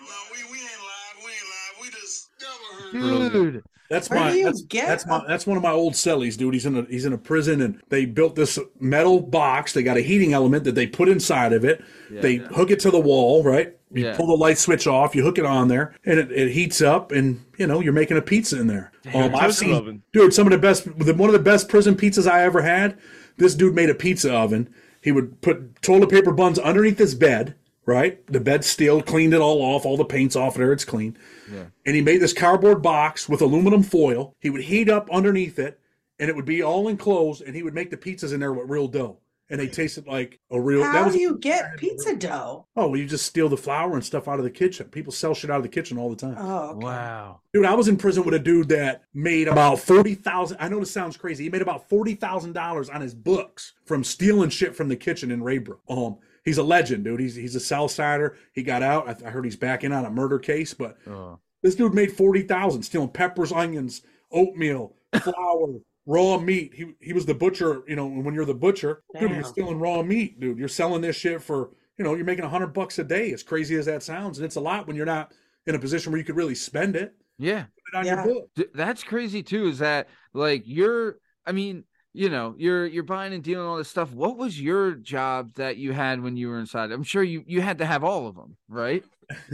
No, 0.00 0.14
we, 0.32 0.38
we 0.52 0.58
ain't 0.58 0.80
live. 0.80 1.16
We 1.24 1.30
ain't 1.30 1.48
live. 1.48 1.74
We 1.82 1.88
just 1.90 2.30
never 2.40 3.22
heard. 3.22 3.32
Dude, 3.32 3.64
That's 3.90 4.08
Where 4.08 4.18
my 4.20 4.32
do 4.32 4.38
you 4.38 4.44
that's, 4.44 4.62
get 4.62 4.86
that's 4.88 5.06
my 5.06 5.22
that's 5.28 5.46
one 5.46 5.56
of 5.58 5.62
my 5.62 5.70
old 5.70 5.92
cellies, 5.92 6.36
dude. 6.38 6.54
He's 6.54 6.64
in 6.66 6.76
a 6.76 6.82
he's 6.84 7.04
in 7.04 7.12
a 7.12 7.18
prison, 7.18 7.60
and 7.60 7.82
they 7.90 8.06
built 8.06 8.34
this 8.34 8.58
metal 8.80 9.20
box. 9.20 9.72
They 9.74 9.82
got 9.82 9.98
a 9.98 10.00
heating 10.00 10.32
element 10.32 10.64
that 10.64 10.74
they 10.74 10.86
put 10.86 11.08
inside 11.08 11.52
of 11.52 11.64
it. 11.64 11.84
Yeah. 12.10 12.20
they 12.22 12.36
hook 12.36 12.70
it 12.70 12.80
to 12.80 12.90
the 12.90 12.98
wall, 13.00 13.42
right? 13.44 13.76
You 13.92 14.06
Yeah. 14.06 14.16
pull 14.16 14.26
the 14.26 14.34
light 14.36 14.56
switch 14.58 14.86
off, 14.86 15.14
you 15.14 15.22
hook 15.22 15.38
it 15.38 15.44
on 15.44 15.68
there, 15.68 15.94
and 16.04 16.18
it, 16.18 16.32
it 16.32 16.50
heats 16.52 16.80
up, 16.80 17.12
and 17.12 17.44
you 17.58 17.66
know 17.66 17.80
you're 17.80 17.92
making 17.92 18.16
a 18.16 18.22
pizza 18.22 18.58
in 18.58 18.66
there. 18.68 18.90
Um, 19.12 19.34
I've 19.36 19.54
seen, 19.54 19.74
oven. 19.74 20.02
dude, 20.12 20.32
some 20.32 20.46
of 20.46 20.50
the 20.52 20.58
best, 20.58 20.86
one 20.86 21.28
of 21.28 21.32
the 21.34 21.38
best 21.38 21.68
prison 21.68 21.94
pizzas 21.94 22.28
I 22.28 22.42
ever 22.42 22.62
had. 22.62 22.98
This 23.36 23.54
dude 23.54 23.74
made 23.74 23.90
a 23.90 23.94
pizza 23.94 24.32
oven. 24.32 24.72
He 25.02 25.12
would 25.12 25.40
put 25.42 25.82
toilet 25.82 26.08
paper 26.08 26.32
buns 26.32 26.58
underneath 26.58 26.98
his 26.98 27.14
bed, 27.14 27.54
right? 27.86 28.26
The 28.26 28.40
bed's 28.40 28.66
steel, 28.66 29.02
cleaned 29.02 29.34
it 29.34 29.40
all 29.40 29.60
off, 29.60 29.84
all 29.84 29.96
the 29.96 30.04
paint's 30.04 30.36
off 30.36 30.54
there, 30.56 30.72
it's 30.72 30.84
clean. 30.84 31.16
Yeah. 31.52 31.66
And 31.86 31.94
he 31.94 32.02
made 32.02 32.20
this 32.20 32.32
cardboard 32.32 32.82
box 32.82 33.28
with 33.28 33.42
aluminum 33.42 33.82
foil. 33.82 34.34
He 34.40 34.50
would 34.50 34.62
heat 34.62 34.88
up 34.88 35.08
underneath 35.10 35.58
it, 35.58 35.78
and 36.18 36.28
it 36.28 36.36
would 36.36 36.44
be 36.44 36.62
all 36.62 36.88
enclosed, 36.88 37.42
and 37.42 37.54
he 37.54 37.62
would 37.62 37.74
make 37.74 37.90
the 37.90 37.96
pizzas 37.96 38.32
in 38.32 38.40
there 38.40 38.52
with 38.52 38.70
real 38.70 38.88
dough. 38.88 39.18
And 39.50 39.60
they 39.60 39.68
tasted 39.68 40.06
like 40.06 40.40
a 40.50 40.58
real. 40.58 40.80
that 40.80 40.92
How 40.94 41.04
was 41.04 41.12
do 41.14 41.20
you 41.20 41.36
get 41.36 41.76
pizza 41.76 42.16
dough? 42.16 42.66
Oh, 42.76 42.88
well, 42.88 42.96
you 42.98 43.06
just 43.06 43.26
steal 43.26 43.50
the 43.50 43.58
flour 43.58 43.92
and 43.92 44.02
stuff 44.02 44.26
out 44.26 44.38
of 44.38 44.44
the 44.44 44.50
kitchen. 44.50 44.86
People 44.86 45.12
sell 45.12 45.34
shit 45.34 45.50
out 45.50 45.58
of 45.58 45.62
the 45.62 45.68
kitchen 45.68 45.98
all 45.98 46.08
the 46.08 46.16
time. 46.16 46.34
Oh, 46.38 46.70
okay. 46.70 46.86
wow. 46.86 47.40
Dude, 47.52 47.66
I 47.66 47.74
was 47.74 47.86
in 47.86 47.98
prison 47.98 48.24
with 48.24 48.32
a 48.32 48.38
dude 48.38 48.70
that 48.70 49.02
made 49.12 49.46
about 49.46 49.80
forty 49.80 50.14
thousand. 50.14 50.56
I 50.60 50.68
know 50.68 50.80
this 50.80 50.90
sounds 50.90 51.18
crazy. 51.18 51.44
He 51.44 51.50
made 51.50 51.60
about 51.60 51.90
forty 51.90 52.14
thousand 52.14 52.54
dollars 52.54 52.88
on 52.88 53.02
his 53.02 53.14
books 53.14 53.74
from 53.84 54.02
stealing 54.02 54.48
shit 54.48 54.74
from 54.74 54.88
the 54.88 54.96
kitchen 54.96 55.30
in 55.30 55.42
Raybrook. 55.42 55.82
Um, 55.90 56.16
he's 56.44 56.58
a 56.58 56.62
legend, 56.62 57.04
dude. 57.04 57.20
He's 57.20 57.34
he's 57.34 57.54
a 57.56 57.60
South 57.60 57.90
Sider. 57.90 58.36
He 58.52 58.62
got 58.62 58.82
out. 58.82 59.08
I, 59.22 59.28
I 59.28 59.30
heard 59.30 59.44
he's 59.44 59.56
back 59.56 59.84
in 59.84 59.92
on 59.92 60.04
a 60.04 60.10
murder 60.10 60.38
case, 60.38 60.74
but 60.74 60.98
Oh. 61.06 61.38
this 61.62 61.74
dude 61.74 61.94
made 61.94 62.12
forty 62.12 62.42
thousand 62.42 62.82
stealing 62.82 63.08
peppers, 63.10 63.52
onions, 63.52 64.02
oatmeal, 64.32 64.94
flour, 65.20 65.80
raw 66.06 66.38
meat. 66.38 66.72
He 66.74 66.92
he 67.00 67.12
was 67.12 67.26
the 67.26 67.34
butcher. 67.34 67.82
You 67.86 67.96
know, 67.96 68.06
when 68.06 68.34
you're 68.34 68.44
the 68.44 68.54
butcher, 68.54 69.02
dude, 69.18 69.30
you're 69.30 69.44
stealing 69.44 69.78
raw 69.78 70.02
meat, 70.02 70.40
dude. 70.40 70.58
You're 70.58 70.68
selling 70.68 71.00
this 71.02 71.16
shit 71.16 71.42
for 71.42 71.70
you 71.98 72.04
know 72.04 72.14
you're 72.14 72.24
making 72.24 72.44
a 72.44 72.48
hundred 72.48 72.68
bucks 72.74 72.98
a 72.98 73.04
day. 73.04 73.32
As 73.32 73.42
crazy 73.42 73.76
as 73.76 73.86
that 73.86 74.02
sounds, 74.02 74.38
and 74.38 74.44
it's 74.44 74.56
a 74.56 74.60
lot 74.60 74.86
when 74.86 74.96
you're 74.96 75.06
not 75.06 75.32
in 75.66 75.74
a 75.74 75.78
position 75.78 76.12
where 76.12 76.18
you 76.18 76.24
could 76.24 76.36
really 76.36 76.54
spend 76.54 76.94
it. 76.96 77.14
Yeah. 77.38 77.64
It 77.92 77.96
on 77.96 78.04
Yeah. 78.06 78.24
your 78.24 78.34
book. 78.34 78.50
D- 78.54 78.66
that's 78.74 79.02
crazy 79.02 79.42
too 79.42 79.66
is 79.68 79.78
that 79.78 80.08
like 80.34 80.62
you're 80.66 81.18
i 81.46 81.52
mean 81.52 81.84
you 82.14 82.30
know 82.30 82.54
you're 82.56 82.86
you're 82.86 83.02
buying 83.02 83.34
and 83.34 83.42
dealing 83.42 83.66
all 83.66 83.76
this 83.76 83.88
stuff 83.88 84.12
what 84.12 84.38
was 84.38 84.58
your 84.60 84.92
job 84.92 85.52
that 85.54 85.76
you 85.76 85.92
had 85.92 86.22
when 86.22 86.36
you 86.36 86.48
were 86.48 86.58
inside 86.60 86.90
i'm 86.92 87.02
sure 87.02 87.22
you 87.22 87.42
you 87.46 87.60
had 87.60 87.78
to 87.78 87.84
have 87.84 88.02
all 88.04 88.26
of 88.26 88.36
them 88.36 88.56
right 88.68 89.04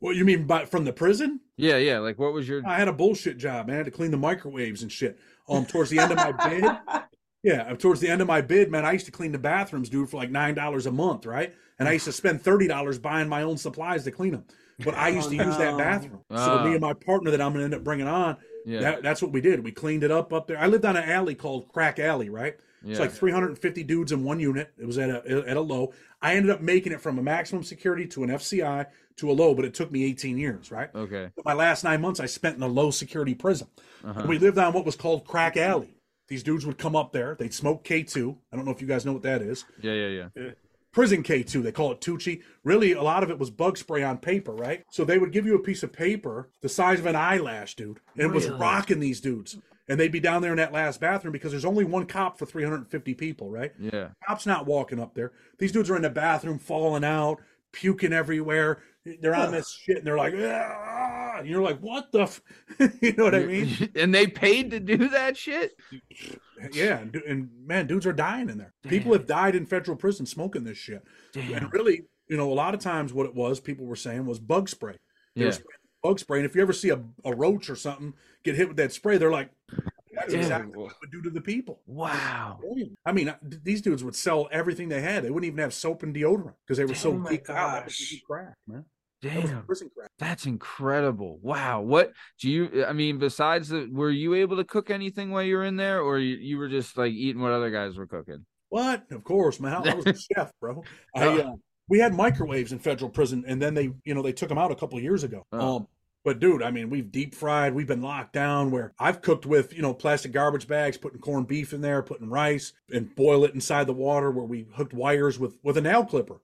What 0.00 0.16
you 0.16 0.26
mean 0.26 0.46
by 0.46 0.66
from 0.66 0.84
the 0.84 0.92
prison? 0.92 1.40
yeah 1.56 1.78
yeah 1.78 1.98
like 1.98 2.18
what 2.18 2.34
was 2.34 2.46
your 2.46 2.60
I 2.66 2.76
had 2.76 2.88
a 2.88 2.92
bullshit 2.92 3.38
job, 3.38 3.66
man. 3.68 3.74
I 3.74 3.76
had 3.78 3.86
to 3.86 3.90
clean 3.90 4.10
the 4.10 4.18
microwaves 4.18 4.82
and 4.82 4.92
shit. 4.92 5.18
Um, 5.48 5.64
towards 5.64 5.88
the 5.88 5.98
end 5.98 6.12
of 6.12 6.18
my 6.18 6.32
bid, 6.32 6.64
yeah, 7.42 7.72
towards 7.74 8.00
the 8.00 8.08
end 8.08 8.20
of 8.20 8.26
my 8.28 8.42
bid, 8.42 8.70
man, 8.70 8.84
I 8.84 8.92
used 8.92 9.06
to 9.06 9.12
clean 9.12 9.32
the 9.32 9.38
bathrooms, 9.38 9.88
dude, 9.88 10.10
for 10.10 10.18
like 10.18 10.30
nine 10.30 10.54
dollars 10.54 10.84
a 10.84 10.90
month, 10.92 11.24
right? 11.24 11.54
And 11.78 11.88
I 11.88 11.92
used 11.92 12.04
to 12.04 12.12
spend 12.20 12.42
thirty 12.42 12.68
dollars 12.68 12.98
buying 12.98 13.28
my 13.30 13.42
own 13.44 13.56
supplies 13.56 14.04
to 14.04 14.10
clean 14.10 14.32
them. 14.32 14.44
But 14.80 14.94
I 14.94 15.08
used 15.08 15.28
Oh, 15.28 15.30
to 15.30 15.36
use 15.36 15.56
that 15.56 15.72
no. 15.72 15.78
bathroom. 15.78 16.20
So 16.34 16.62
me 16.64 16.72
and 16.72 16.80
my 16.82 16.92
partner 16.92 17.30
that 17.30 17.40
I'm 17.40 17.52
gonna 17.52 17.64
end 17.64 17.74
up 17.74 17.84
bringing 17.84 18.08
on, 18.08 18.36
yeah 18.64 18.80
that, 18.80 19.02
that's 19.02 19.22
what 19.22 19.32
we 19.32 19.40
did. 19.40 19.62
We 19.64 19.72
cleaned 19.72 20.04
it 20.04 20.10
up 20.10 20.32
up 20.32 20.46
there. 20.46 20.58
I 20.58 20.66
lived 20.66 20.84
on 20.84 20.96
an 20.96 21.08
alley 21.08 21.34
called 21.34 21.68
Crack 21.68 21.98
Alley, 21.98 22.28
right? 22.28 22.56
yeah 22.82 22.90
It's 22.92 23.00
like 23.00 23.12
350 23.12 23.82
dudes 23.84 24.12
in 24.12 24.24
one 24.24 24.40
unit. 24.40 24.72
It 24.78 24.86
was 24.86 24.98
at 24.98 25.10
a 25.10 25.44
at 25.48 25.56
a 25.56 25.60
low. 25.60 25.92
I 26.20 26.34
ended 26.36 26.50
up 26.50 26.60
making 26.60 26.92
it 26.92 27.00
from 27.00 27.18
a 27.18 27.22
maximum 27.22 27.62
security 27.62 28.06
to 28.08 28.24
an 28.24 28.30
FCI 28.30 28.86
to 29.16 29.30
a 29.30 29.32
low, 29.32 29.54
but 29.54 29.64
it 29.64 29.74
took 29.74 29.92
me 29.92 30.04
18 30.04 30.38
years, 30.38 30.70
right? 30.70 30.90
okay 30.94 31.30
My 31.44 31.52
last 31.54 31.84
nine 31.84 32.00
months 32.00 32.18
I 32.20 32.26
spent 32.26 32.56
in 32.56 32.62
a 32.62 32.68
low 32.68 32.90
security 32.90 33.34
prison. 33.34 33.68
uh-huh. 34.04 34.24
We 34.28 34.38
lived 34.38 34.58
on 34.58 34.72
what 34.72 34.84
was 34.84 34.96
called 34.96 35.24
Crack 35.26 35.56
Alley. 35.56 35.96
These 36.28 36.42
dudes 36.42 36.64
would 36.66 36.78
come 36.78 36.96
up 36.96 37.12
there. 37.12 37.36
They'd 37.38 37.52
smoke 37.52 37.84
K2. 37.84 38.36
I 38.50 38.56
don't 38.56 38.64
know 38.64 38.72
if 38.72 38.80
you 38.80 38.86
guys 38.86 39.04
know 39.04 39.12
what 39.12 39.22
that 39.22 39.42
is. 39.42 39.64
yeah 39.80 39.92
yeah 39.92 40.28
yeah 40.36 40.50
Prison 40.94 41.22
K2. 41.22 41.62
They 41.62 41.72
call 41.72 41.92
it 41.92 42.00
Tucci. 42.00 42.40
Really, 42.62 42.92
a 42.92 43.02
lot 43.02 43.22
of 43.22 43.30
it 43.30 43.38
was 43.38 43.50
bug 43.50 43.76
spray 43.76 44.02
on 44.02 44.16
paper, 44.16 44.52
right? 44.52 44.84
So 44.90 45.04
they 45.04 45.18
would 45.18 45.32
give 45.32 45.44
you 45.44 45.56
a 45.56 45.62
piece 45.62 45.82
of 45.82 45.92
paper 45.92 46.48
the 46.62 46.68
size 46.68 47.00
of 47.00 47.06
an 47.06 47.16
eyelash, 47.16 47.74
dude. 47.74 47.98
And 48.16 48.22
it 48.22 48.32
was 48.32 48.48
rocking 48.48 49.00
these 49.00 49.20
dudes. 49.20 49.58
And 49.88 50.00
they'd 50.00 50.12
be 50.12 50.20
down 50.20 50.40
there 50.40 50.52
in 50.52 50.56
that 50.56 50.72
last 50.72 51.00
bathroom 51.00 51.32
because 51.32 51.50
there's 51.50 51.64
only 51.64 51.84
one 51.84 52.06
cop 52.06 52.38
for 52.38 52.46
350 52.46 53.12
people, 53.14 53.50
right? 53.50 53.72
yeah 53.78 54.08
Cop's 54.26 54.46
not 54.46 54.64
walking 54.66 54.98
up 54.98 55.14
there. 55.14 55.32
These 55.58 55.72
dudes 55.72 55.90
are 55.90 55.96
in 55.96 56.02
the 56.02 56.10
bathroom, 56.10 56.58
falling 56.58 57.04
out, 57.04 57.42
puking 57.72 58.12
everywhere. 58.12 58.80
They're 59.20 59.34
on 59.34 59.52
this 59.52 59.70
shit, 59.84 59.98
and 59.98 60.06
they're 60.06 60.16
like, 60.16 60.32
"Ah," 60.36 61.36
and 61.38 61.46
you're 61.46 61.62
like, 61.62 61.78
what 61.80 62.10
the? 62.12 62.22
F-? 62.22 62.40
you 63.02 63.12
know 63.12 63.24
what 63.24 63.34
I 63.34 63.44
mean? 63.44 63.90
and 63.94 64.14
they 64.14 64.26
paid 64.26 64.70
to 64.70 64.80
do 64.80 65.08
that 65.10 65.36
shit 65.36 65.72
Yeah, 66.72 67.00
and, 67.00 67.14
and 67.16 67.50
man, 67.66 67.86
dudes 67.86 68.06
are 68.06 68.12
dying 68.12 68.48
in 68.48 68.56
there. 68.56 68.72
People 68.88 69.12
have 69.12 69.26
died 69.26 69.54
in 69.54 69.66
federal 69.66 69.96
prison 69.96 70.24
smoking 70.24 70.64
this 70.64 70.78
shit. 70.78 71.02
damn 71.32 71.52
And 71.52 71.72
really, 71.72 72.04
you 72.28 72.36
know, 72.36 72.50
a 72.50 72.54
lot 72.54 72.72
of 72.74 72.80
times 72.80 73.12
what 73.12 73.26
it 73.26 73.34
was, 73.34 73.60
people 73.60 73.84
were 73.84 73.96
saying 73.96 74.24
was 74.24 74.38
bug 74.38 74.68
spray. 74.68 74.96
They 75.36 75.46
yeah 75.46 75.56
bug 76.02 76.18
spray, 76.18 76.38
and 76.38 76.46
if 76.46 76.54
you 76.54 76.60
ever 76.60 76.72
see 76.74 76.90
a, 76.90 77.00
a 77.24 77.34
roach 77.34 77.70
or 77.70 77.74
something 77.74 78.12
get 78.44 78.54
hit 78.54 78.68
with 78.68 78.76
that 78.76 78.92
spray, 78.92 79.16
they're 79.16 79.30
like, 79.32 79.50
that's 80.14 80.32
Yeah. 80.32 80.38
exactly 80.38 80.76
what 80.76 80.90
it 80.92 80.96
would 81.00 81.10
do 81.10 81.22
to 81.22 81.30
the 81.30 81.40
people. 81.40 81.80
wow 81.86 82.60
I 83.06 83.12
mean, 83.12 83.34
these 83.42 83.80
dudes 83.82 84.04
would 84.04 84.14
sell 84.14 84.48
everything 84.52 84.88
they 84.90 85.00
had. 85.00 85.24
They 85.24 85.30
wouldn't 85.30 85.46
even 85.46 85.58
have 85.60 85.74
soap 85.74 86.02
and 86.02 86.14
deodorant 86.14 86.54
because 86.66 86.76
they 86.78 86.84
were 86.84 86.94
so 86.94 87.10
Oh 87.10 87.14
my 87.14 87.32
geeked 87.32 87.50
out. 87.50 87.84
Gosh. 87.84 88.22
crack, 88.26 88.54
man. 88.68 88.84
That 89.24 89.34
damn 89.34 89.64
crack. 89.66 90.10
that's 90.18 90.46
incredible 90.46 91.38
wow 91.42 91.80
what 91.80 92.12
do 92.40 92.50
you 92.50 92.84
i 92.86 92.92
mean 92.92 93.18
besides 93.18 93.68
the 93.68 93.88
were 93.90 94.10
you 94.10 94.34
able 94.34 94.56
to 94.56 94.64
cook 94.64 94.90
anything 94.90 95.30
while 95.30 95.42
you 95.42 95.56
were 95.56 95.64
in 95.64 95.76
there 95.76 96.00
or 96.00 96.18
you, 96.18 96.36
you 96.36 96.58
were 96.58 96.68
just 96.68 96.96
like 96.96 97.12
eating 97.12 97.42
what 97.42 97.52
other 97.52 97.70
guys 97.70 97.96
were 97.96 98.06
cooking 98.06 98.44
What? 98.68 99.04
Of 99.12 99.22
course, 99.22 99.60
man. 99.60 99.72
I, 99.72 99.94
was 99.94 100.06
a 100.06 100.14
chef, 100.34 100.50
bro. 100.60 100.82
I 101.14 101.28
uh, 101.28 101.52
we 101.88 101.98
had 102.00 102.14
microwaves 102.14 102.72
in 102.72 102.78
federal 102.80 103.10
prison, 103.10 103.44
and 103.46 103.60
then 103.62 103.74
they, 103.74 103.90
you 104.04 104.14
know, 104.14 104.22
they 104.22 104.32
took 104.32 104.48
them 104.48 104.58
out 104.58 104.72
a 104.72 104.74
couple 104.74 104.98
of 104.98 105.04
years 105.04 105.22
ago. 105.22 105.46
Oh. 105.52 105.76
Um, 105.76 105.88
but 106.24 106.40
dude, 106.40 106.62
I 106.62 106.70
mean, 106.70 106.88
we've 106.90 107.12
deep 107.12 107.34
fried. 107.34 107.74
We've 107.74 107.86
been 107.86 108.02
locked 108.02 108.32
down. 108.32 108.70
Where 108.70 108.94
I've 108.98 109.20
cooked 109.20 109.46
with, 109.46 109.74
you 109.74 109.82
know, 109.82 109.92
plastic 109.92 110.32
garbage 110.32 110.66
bags, 110.66 110.96
putting 110.96 111.20
corned 111.20 111.46
beef 111.46 111.72
in 111.72 111.82
there, 111.82 112.02
putting 112.02 112.30
rice, 112.30 112.72
and 112.92 113.14
boil 113.14 113.44
it 113.44 113.54
inside 113.54 113.86
the 113.86 113.92
water. 113.92 114.30
Where 114.30 114.46
we 114.46 114.66
hooked 114.74 114.94
wires 114.94 115.38
with 115.38 115.58
with 115.62 115.76
a 115.76 115.82
nail 115.82 116.04
clipper. 116.04 116.40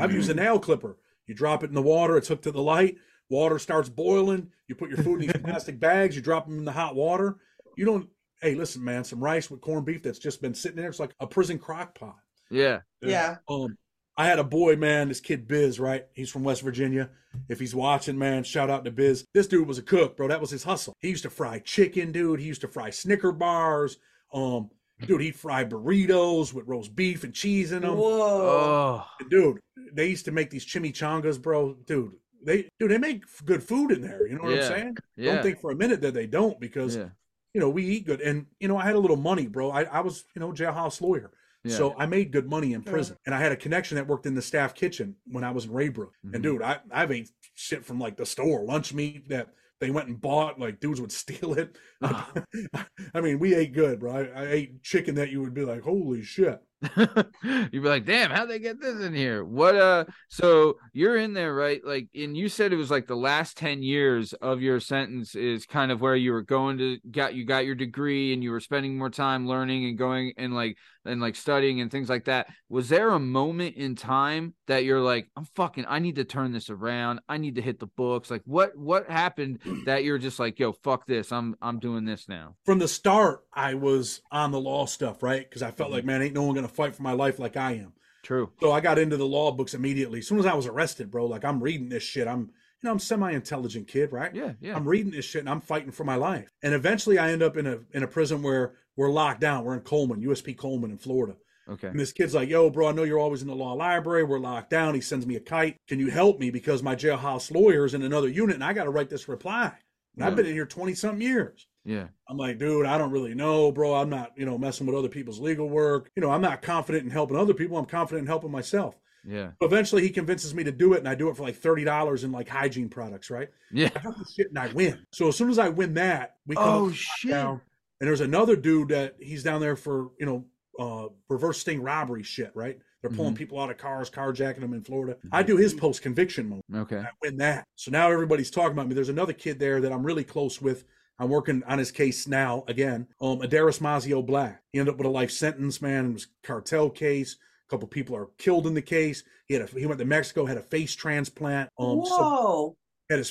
I've 0.00 0.12
used 0.12 0.30
a 0.30 0.34
nail 0.34 0.58
clipper. 0.58 0.96
You 1.26 1.34
drop 1.34 1.62
it 1.64 1.68
in 1.68 1.74
the 1.74 1.82
water. 1.82 2.16
It's 2.16 2.28
hooked 2.28 2.44
to 2.44 2.52
the 2.52 2.62
light. 2.62 2.96
Water 3.30 3.58
starts 3.58 3.88
boiling. 3.88 4.50
You 4.68 4.74
put 4.74 4.90
your 4.90 4.98
food 4.98 5.22
in 5.22 5.28
these 5.28 5.42
plastic 5.44 5.80
bags. 5.80 6.16
You 6.16 6.22
drop 6.22 6.46
them 6.46 6.58
in 6.58 6.64
the 6.64 6.72
hot 6.72 6.94
water. 6.94 7.36
You 7.76 7.84
don't. 7.84 8.08
Hey, 8.40 8.54
listen, 8.54 8.84
man. 8.84 9.04
Some 9.04 9.22
rice 9.22 9.50
with 9.50 9.60
corned 9.60 9.86
beef 9.86 10.02
that's 10.02 10.18
just 10.18 10.42
been 10.42 10.54
sitting 10.54 10.76
there. 10.76 10.88
It's 10.88 11.00
like 11.00 11.14
a 11.20 11.26
prison 11.26 11.58
crock 11.58 11.98
pot. 11.98 12.16
yeah 12.50 12.80
Yeah. 13.00 13.36
Um, 13.48 13.76
I 14.16 14.26
had 14.26 14.38
a 14.38 14.44
boy, 14.44 14.76
man, 14.76 15.08
this 15.08 15.20
kid 15.20 15.48
Biz, 15.48 15.80
right? 15.80 16.06
He's 16.14 16.30
from 16.30 16.44
West 16.44 16.62
Virginia. 16.62 17.10
If 17.48 17.58
he's 17.58 17.74
watching, 17.74 18.16
man, 18.16 18.44
shout 18.44 18.70
out 18.70 18.84
to 18.84 18.92
Biz. 18.92 19.26
This 19.34 19.48
dude 19.48 19.66
was 19.66 19.78
a 19.78 19.82
cook, 19.82 20.16
bro. 20.16 20.28
That 20.28 20.40
was 20.40 20.50
his 20.50 20.62
hustle. 20.62 20.94
He 21.00 21.08
used 21.08 21.24
to 21.24 21.30
fry 21.30 21.58
chicken, 21.58 22.12
dude. 22.12 22.38
He 22.38 22.46
used 22.46 22.60
to 22.60 22.68
fry 22.68 22.90
Snicker 22.90 23.32
bars. 23.32 23.96
Um, 24.32 24.70
dude, 25.06 25.20
he'd 25.20 25.36
fry 25.36 25.64
burritos 25.64 26.52
with 26.52 26.66
roast 26.66 26.94
beef 26.96 27.24
and 27.24 27.32
cheese 27.34 27.72
in 27.72 27.82
them. 27.82 27.96
Whoa. 27.96 29.04
oh 29.10 29.24
Dude, 29.30 29.58
they 29.92 30.08
used 30.08 30.24
to 30.26 30.32
make 30.32 30.50
these 30.50 30.66
chimichangas, 30.66 31.40
bro. 31.40 31.74
Dude, 31.86 32.12
they 32.44 32.68
dude, 32.78 32.90
they 32.90 32.98
make 32.98 33.22
good 33.44 33.62
food 33.62 33.90
in 33.92 34.02
there. 34.02 34.26
You 34.26 34.36
know 34.36 34.44
what 34.44 34.54
Yeah. 34.54 34.62
I'm 34.62 34.68
saying? 34.68 34.96
yeah 35.16 35.34
Don't 35.34 35.42
think 35.42 35.60
for 35.60 35.70
a 35.70 35.76
minute 35.76 36.00
that 36.02 36.14
they 36.14 36.26
don't 36.26 36.58
because 36.60 36.96
yeah 36.96 37.08
you 37.54 37.60
know 37.60 37.68
we 37.70 37.84
eat 37.84 38.04
good. 38.06 38.20
And 38.20 38.46
you 38.58 38.66
know, 38.68 38.76
I 38.76 38.84
had 38.84 38.96
a 38.96 38.98
little 38.98 39.16
money, 39.16 39.46
bro. 39.46 39.70
I, 39.70 39.82
I 39.84 40.00
was 40.00 40.24
you 40.34 40.40
know 40.40 40.50
jailhouse 40.52 41.00
lawyer. 41.00 41.30
yeah 41.62 41.76
So 41.76 41.94
I 41.96 42.06
made 42.06 42.32
good 42.32 42.48
money 42.48 42.72
in 42.72 42.82
prison, 42.82 43.16
and 43.26 43.34
I 43.34 43.38
had 43.40 43.52
a 43.52 43.56
connection 43.56 43.94
that 43.96 44.06
worked 44.08 44.26
in 44.26 44.34
the 44.34 44.42
staff 44.42 44.74
kitchen 44.74 45.16
when 45.26 45.44
I 45.44 45.50
was 45.52 45.64
in 45.66 45.70
Raybrook. 45.72 46.12
Mhm. 46.26 46.34
And 46.34 46.42
dude, 46.42 46.62
I 46.62 46.80
I've 46.90 47.12
ate 47.12 47.30
shit 47.54 47.84
from 47.84 47.98
like 48.00 48.16
the 48.16 48.26
store, 48.26 48.64
lunch 48.64 48.92
meat 48.92 49.28
that 49.28 49.48
they 49.84 49.90
went 49.90 50.08
and 50.08 50.20
bought. 50.20 50.58
Like 50.58 50.80
dudes 50.80 51.00
would 51.00 51.12
steal 51.24 51.54
it. 51.54 51.76
I 52.02 53.20
mean, 53.20 53.38
we 53.38 53.54
ate 53.54 53.74
good, 53.74 54.00
bro. 54.00 54.12
I, 54.12 54.42
I 54.42 54.46
ate 54.48 54.82
chicken 54.82 55.14
that 55.16 55.30
you 55.30 55.40
would 55.42 55.54
be 55.54 55.64
like, 55.64 55.82
holy 55.82 56.22
shit. 56.22 56.60
You'd 57.42 57.70
be 57.70 57.80
like, 57.80 58.04
damn, 58.04 58.30
how'd 58.30 58.50
they 58.50 58.58
get 58.58 58.80
this 58.80 59.00
in 59.00 59.14
here? 59.14 59.44
What 59.44 59.76
uh 59.76 60.04
so 60.28 60.76
you're 60.92 61.16
in 61.16 61.32
there, 61.32 61.54
right? 61.54 61.80
Like 61.84 62.08
and 62.14 62.36
you 62.36 62.48
said 62.48 62.72
it 62.72 62.76
was 62.76 62.90
like 62.90 63.06
the 63.06 63.16
last 63.16 63.56
10 63.56 63.82
years 63.82 64.32
of 64.34 64.60
your 64.60 64.80
sentence 64.80 65.34
is 65.34 65.66
kind 65.66 65.90
of 65.90 66.00
where 66.00 66.16
you 66.16 66.32
were 66.32 66.42
going 66.42 66.78
to 66.78 66.98
got 67.10 67.34
you 67.34 67.44
got 67.44 67.64
your 67.64 67.74
degree 67.74 68.32
and 68.32 68.42
you 68.42 68.50
were 68.50 68.60
spending 68.60 68.98
more 68.98 69.10
time 69.10 69.46
learning 69.46 69.86
and 69.86 69.98
going 69.98 70.32
and 70.36 70.54
like 70.54 70.76
and 71.04 71.20
like 71.20 71.36
studying 71.36 71.80
and 71.80 71.90
things 71.90 72.08
like 72.08 72.24
that. 72.24 72.48
Was 72.68 72.88
there 72.88 73.10
a 73.10 73.18
moment 73.18 73.76
in 73.76 73.94
time 73.94 74.54
that 74.66 74.84
you're 74.84 75.00
like, 75.00 75.28
I'm 75.36 75.46
fucking 75.56 75.86
I 75.88 75.98
need 75.98 76.16
to 76.16 76.24
turn 76.24 76.52
this 76.52 76.70
around. 76.70 77.20
I 77.28 77.38
need 77.38 77.56
to 77.56 77.62
hit 77.62 77.80
the 77.80 77.86
books. 77.86 78.30
Like 78.30 78.42
what 78.44 78.76
what 78.76 79.08
happened 79.08 79.60
that 79.86 80.04
you're 80.04 80.18
just 80.18 80.38
like, 80.38 80.58
yo, 80.58 80.72
fuck 80.72 81.06
this. 81.06 81.32
I'm 81.32 81.56
I'm 81.60 81.78
doing 81.78 82.04
this 82.04 82.28
now. 82.28 82.56
From 82.64 82.78
the 82.78 82.88
start, 82.88 83.44
I 83.52 83.74
was 83.74 84.22
on 84.30 84.50
the 84.50 84.60
law 84.60 84.86
stuff, 84.86 85.22
right? 85.22 85.48
Because 85.48 85.62
I 85.62 85.70
felt 85.70 85.88
mm-hmm. 85.88 85.96
like, 85.96 86.04
man, 86.04 86.22
ain't 86.22 86.34
no 86.34 86.42
one 86.42 86.54
gonna 86.54 86.68
fight 86.68 86.94
for 86.94 87.02
my 87.02 87.12
life 87.12 87.38
like 87.38 87.56
I 87.56 87.72
am. 87.72 87.92
True. 88.24 88.50
So 88.60 88.72
I 88.72 88.80
got 88.80 88.98
into 88.98 89.16
the 89.16 89.26
law 89.26 89.52
books 89.52 89.74
immediately. 89.74 90.20
As 90.20 90.26
soon 90.26 90.38
as 90.38 90.46
I 90.46 90.54
was 90.54 90.66
arrested, 90.66 91.10
bro, 91.10 91.26
like 91.26 91.44
I'm 91.44 91.62
reading 91.62 91.90
this 91.90 92.02
shit. 92.02 92.26
I'm, 92.26 92.40
you 92.40 92.88
know, 92.88 92.92
I'm 92.92 92.98
semi-intelligent 92.98 93.86
kid, 93.86 94.12
right? 94.12 94.34
Yeah, 94.34 94.52
yeah. 94.60 94.74
I'm 94.74 94.88
reading 94.88 95.12
this 95.12 95.26
shit 95.26 95.40
and 95.40 95.48
I'm 95.48 95.60
fighting 95.60 95.90
for 95.90 96.04
my 96.04 96.16
life. 96.16 96.48
And 96.62 96.74
eventually, 96.74 97.18
I 97.18 97.30
end 97.32 97.42
up 97.42 97.56
in 97.56 97.66
a 97.66 97.78
in 97.92 98.02
a 98.02 98.08
prison 98.08 98.42
where 98.42 98.74
we're 98.96 99.10
locked 99.10 99.40
down. 99.40 99.64
We're 99.64 99.74
in 99.74 99.80
Coleman, 99.80 100.22
USP 100.22 100.56
Coleman 100.56 100.90
in 100.90 100.98
Florida. 100.98 101.36
Okay. 101.68 101.88
And 101.88 101.98
this 101.98 102.12
kid's 102.12 102.34
like, 102.34 102.48
"Yo, 102.50 102.68
bro, 102.68 102.88
I 102.88 102.92
know 102.92 103.04
you're 103.04 103.18
always 103.18 103.40
in 103.40 103.48
the 103.48 103.54
law 103.54 103.72
library. 103.72 104.22
We're 104.24 104.38
locked 104.38 104.70
down." 104.70 104.94
He 104.94 105.00
sends 105.00 105.26
me 105.26 105.36
a 105.36 105.40
kite. 105.40 105.76
Can 105.88 105.98
you 105.98 106.10
help 106.10 106.38
me 106.38 106.50
because 106.50 106.82
my 106.82 106.94
jailhouse 106.94 107.50
lawyer 107.50 107.86
is 107.86 107.94
in 107.94 108.02
another 108.02 108.28
unit 108.28 108.54
and 108.54 108.64
I 108.64 108.72
got 108.74 108.84
to 108.84 108.90
write 108.90 109.08
this 109.08 109.28
reply. 109.28 109.72
And 110.14 110.24
I've 110.24 110.36
been 110.36 110.46
in 110.46 110.52
here 110.52 110.66
twenty 110.66 110.94
something 110.94 111.22
years. 111.22 111.66
Yeah. 111.84 112.06
I'm 112.28 112.36
like, 112.36 112.58
dude, 112.58 112.86
I 112.86 112.96
don't 112.98 113.10
really 113.10 113.34
know, 113.34 113.70
bro. 113.72 113.94
I'm 113.94 114.08
not, 114.08 114.32
you 114.36 114.46
know, 114.46 114.56
messing 114.56 114.86
with 114.86 114.96
other 114.96 115.08
people's 115.08 115.40
legal 115.40 115.68
work. 115.68 116.10
You 116.16 116.22
know, 116.22 116.30
I'm 116.30 116.40
not 116.40 116.62
confident 116.62 117.04
in 117.04 117.10
helping 117.10 117.36
other 117.36 117.52
people. 117.52 117.76
I'm 117.76 117.84
confident 117.84 118.22
in 118.22 118.26
helping 118.26 118.50
myself. 118.50 118.98
Yeah. 119.26 119.50
Eventually, 119.62 120.02
he 120.02 120.10
convinces 120.10 120.54
me 120.54 120.64
to 120.64 120.72
do 120.72 120.92
it, 120.92 120.98
and 120.98 121.08
I 121.08 121.14
do 121.14 121.30
it 121.30 121.36
for 121.36 121.42
like 121.44 121.56
thirty 121.56 121.82
dollars 121.84 122.24
in 122.24 122.30
like 122.32 122.48
hygiene 122.48 122.88
products, 122.90 123.30
right? 123.30 123.48
Yeah. 123.72 123.88
I 123.96 124.00
got 124.00 124.16
the 124.18 124.26
shit 124.36 124.48
and 124.50 124.58
I 124.58 124.68
win. 124.68 125.04
So 125.12 125.28
as 125.28 125.36
soon 125.36 125.48
as 125.50 125.58
I 125.58 125.70
win 125.70 125.94
that, 125.94 126.36
we 126.46 126.56
come 126.56 126.64
Oh 126.68 126.92
shit. 126.92 127.30
down, 127.30 127.60
and 128.00 128.08
there's 128.08 128.20
another 128.20 128.56
dude 128.56 128.88
that 128.88 129.16
he's 129.18 129.42
down 129.42 129.60
there 129.60 129.76
for 129.76 130.10
you 130.18 130.26
know 130.26 130.44
uh 130.78 131.08
reverse 131.28 131.58
sting 131.58 131.82
robbery 131.82 132.22
shit, 132.22 132.50
right? 132.54 132.78
They're 133.04 133.10
pulling 133.10 133.34
people 133.34 133.60
out 133.60 133.70
of 133.70 133.76
cars, 133.76 134.08
carjacking 134.08 134.60
them 134.60 134.72
in 134.72 134.82
Florida. 134.82 135.18
I 135.30 135.42
do 135.42 135.58
his 135.58 135.74
post 135.74 136.00
conviction 136.00 136.48
mode. 136.48 136.62
Okay. 136.74 136.96
I 136.96 137.08
win 137.22 137.36
that. 137.36 137.66
So 137.76 137.90
now 137.90 138.10
everybody's 138.10 138.50
talking 138.50 138.72
about 138.72 138.88
me. 138.88 138.94
There's 138.94 139.10
another 139.10 139.34
kid 139.34 139.58
there 139.58 139.82
that 139.82 139.92
I'm 139.92 140.02
really 140.02 140.24
close 140.24 140.62
with. 140.62 140.86
I'm 141.18 141.28
working 141.28 141.62
on 141.66 141.78
his 141.78 141.92
case 141.92 142.26
now 142.26 142.64
again. 142.66 143.06
Um, 143.20 143.40
Adaris 143.40 143.80
Mazio 143.80 144.24
Black. 144.24 144.62
He 144.72 144.78
ended 144.78 144.94
up 144.94 144.98
with 144.98 145.06
a 145.06 145.10
life 145.10 145.30
sentence, 145.30 145.82
man. 145.82 146.06
It 146.06 146.12
was 146.14 146.24
a 146.24 146.46
cartel 146.46 146.88
case. 146.88 147.36
A 147.68 147.70
couple 147.70 147.86
people 147.88 148.16
are 148.16 148.28
killed 148.38 148.66
in 148.66 148.72
the 148.72 148.80
case. 148.80 149.22
He 149.48 149.54
had 149.54 149.68
a, 149.68 149.78
he 149.78 149.84
went 149.84 149.98
to 149.98 150.06
Mexico, 150.06 150.46
had 150.46 150.56
a 150.56 150.62
face 150.62 150.94
transplant. 150.94 151.68
Um, 151.78 152.06
so 152.06 152.22
Whoa. 152.22 152.76
had 153.10 153.18
his 153.18 153.30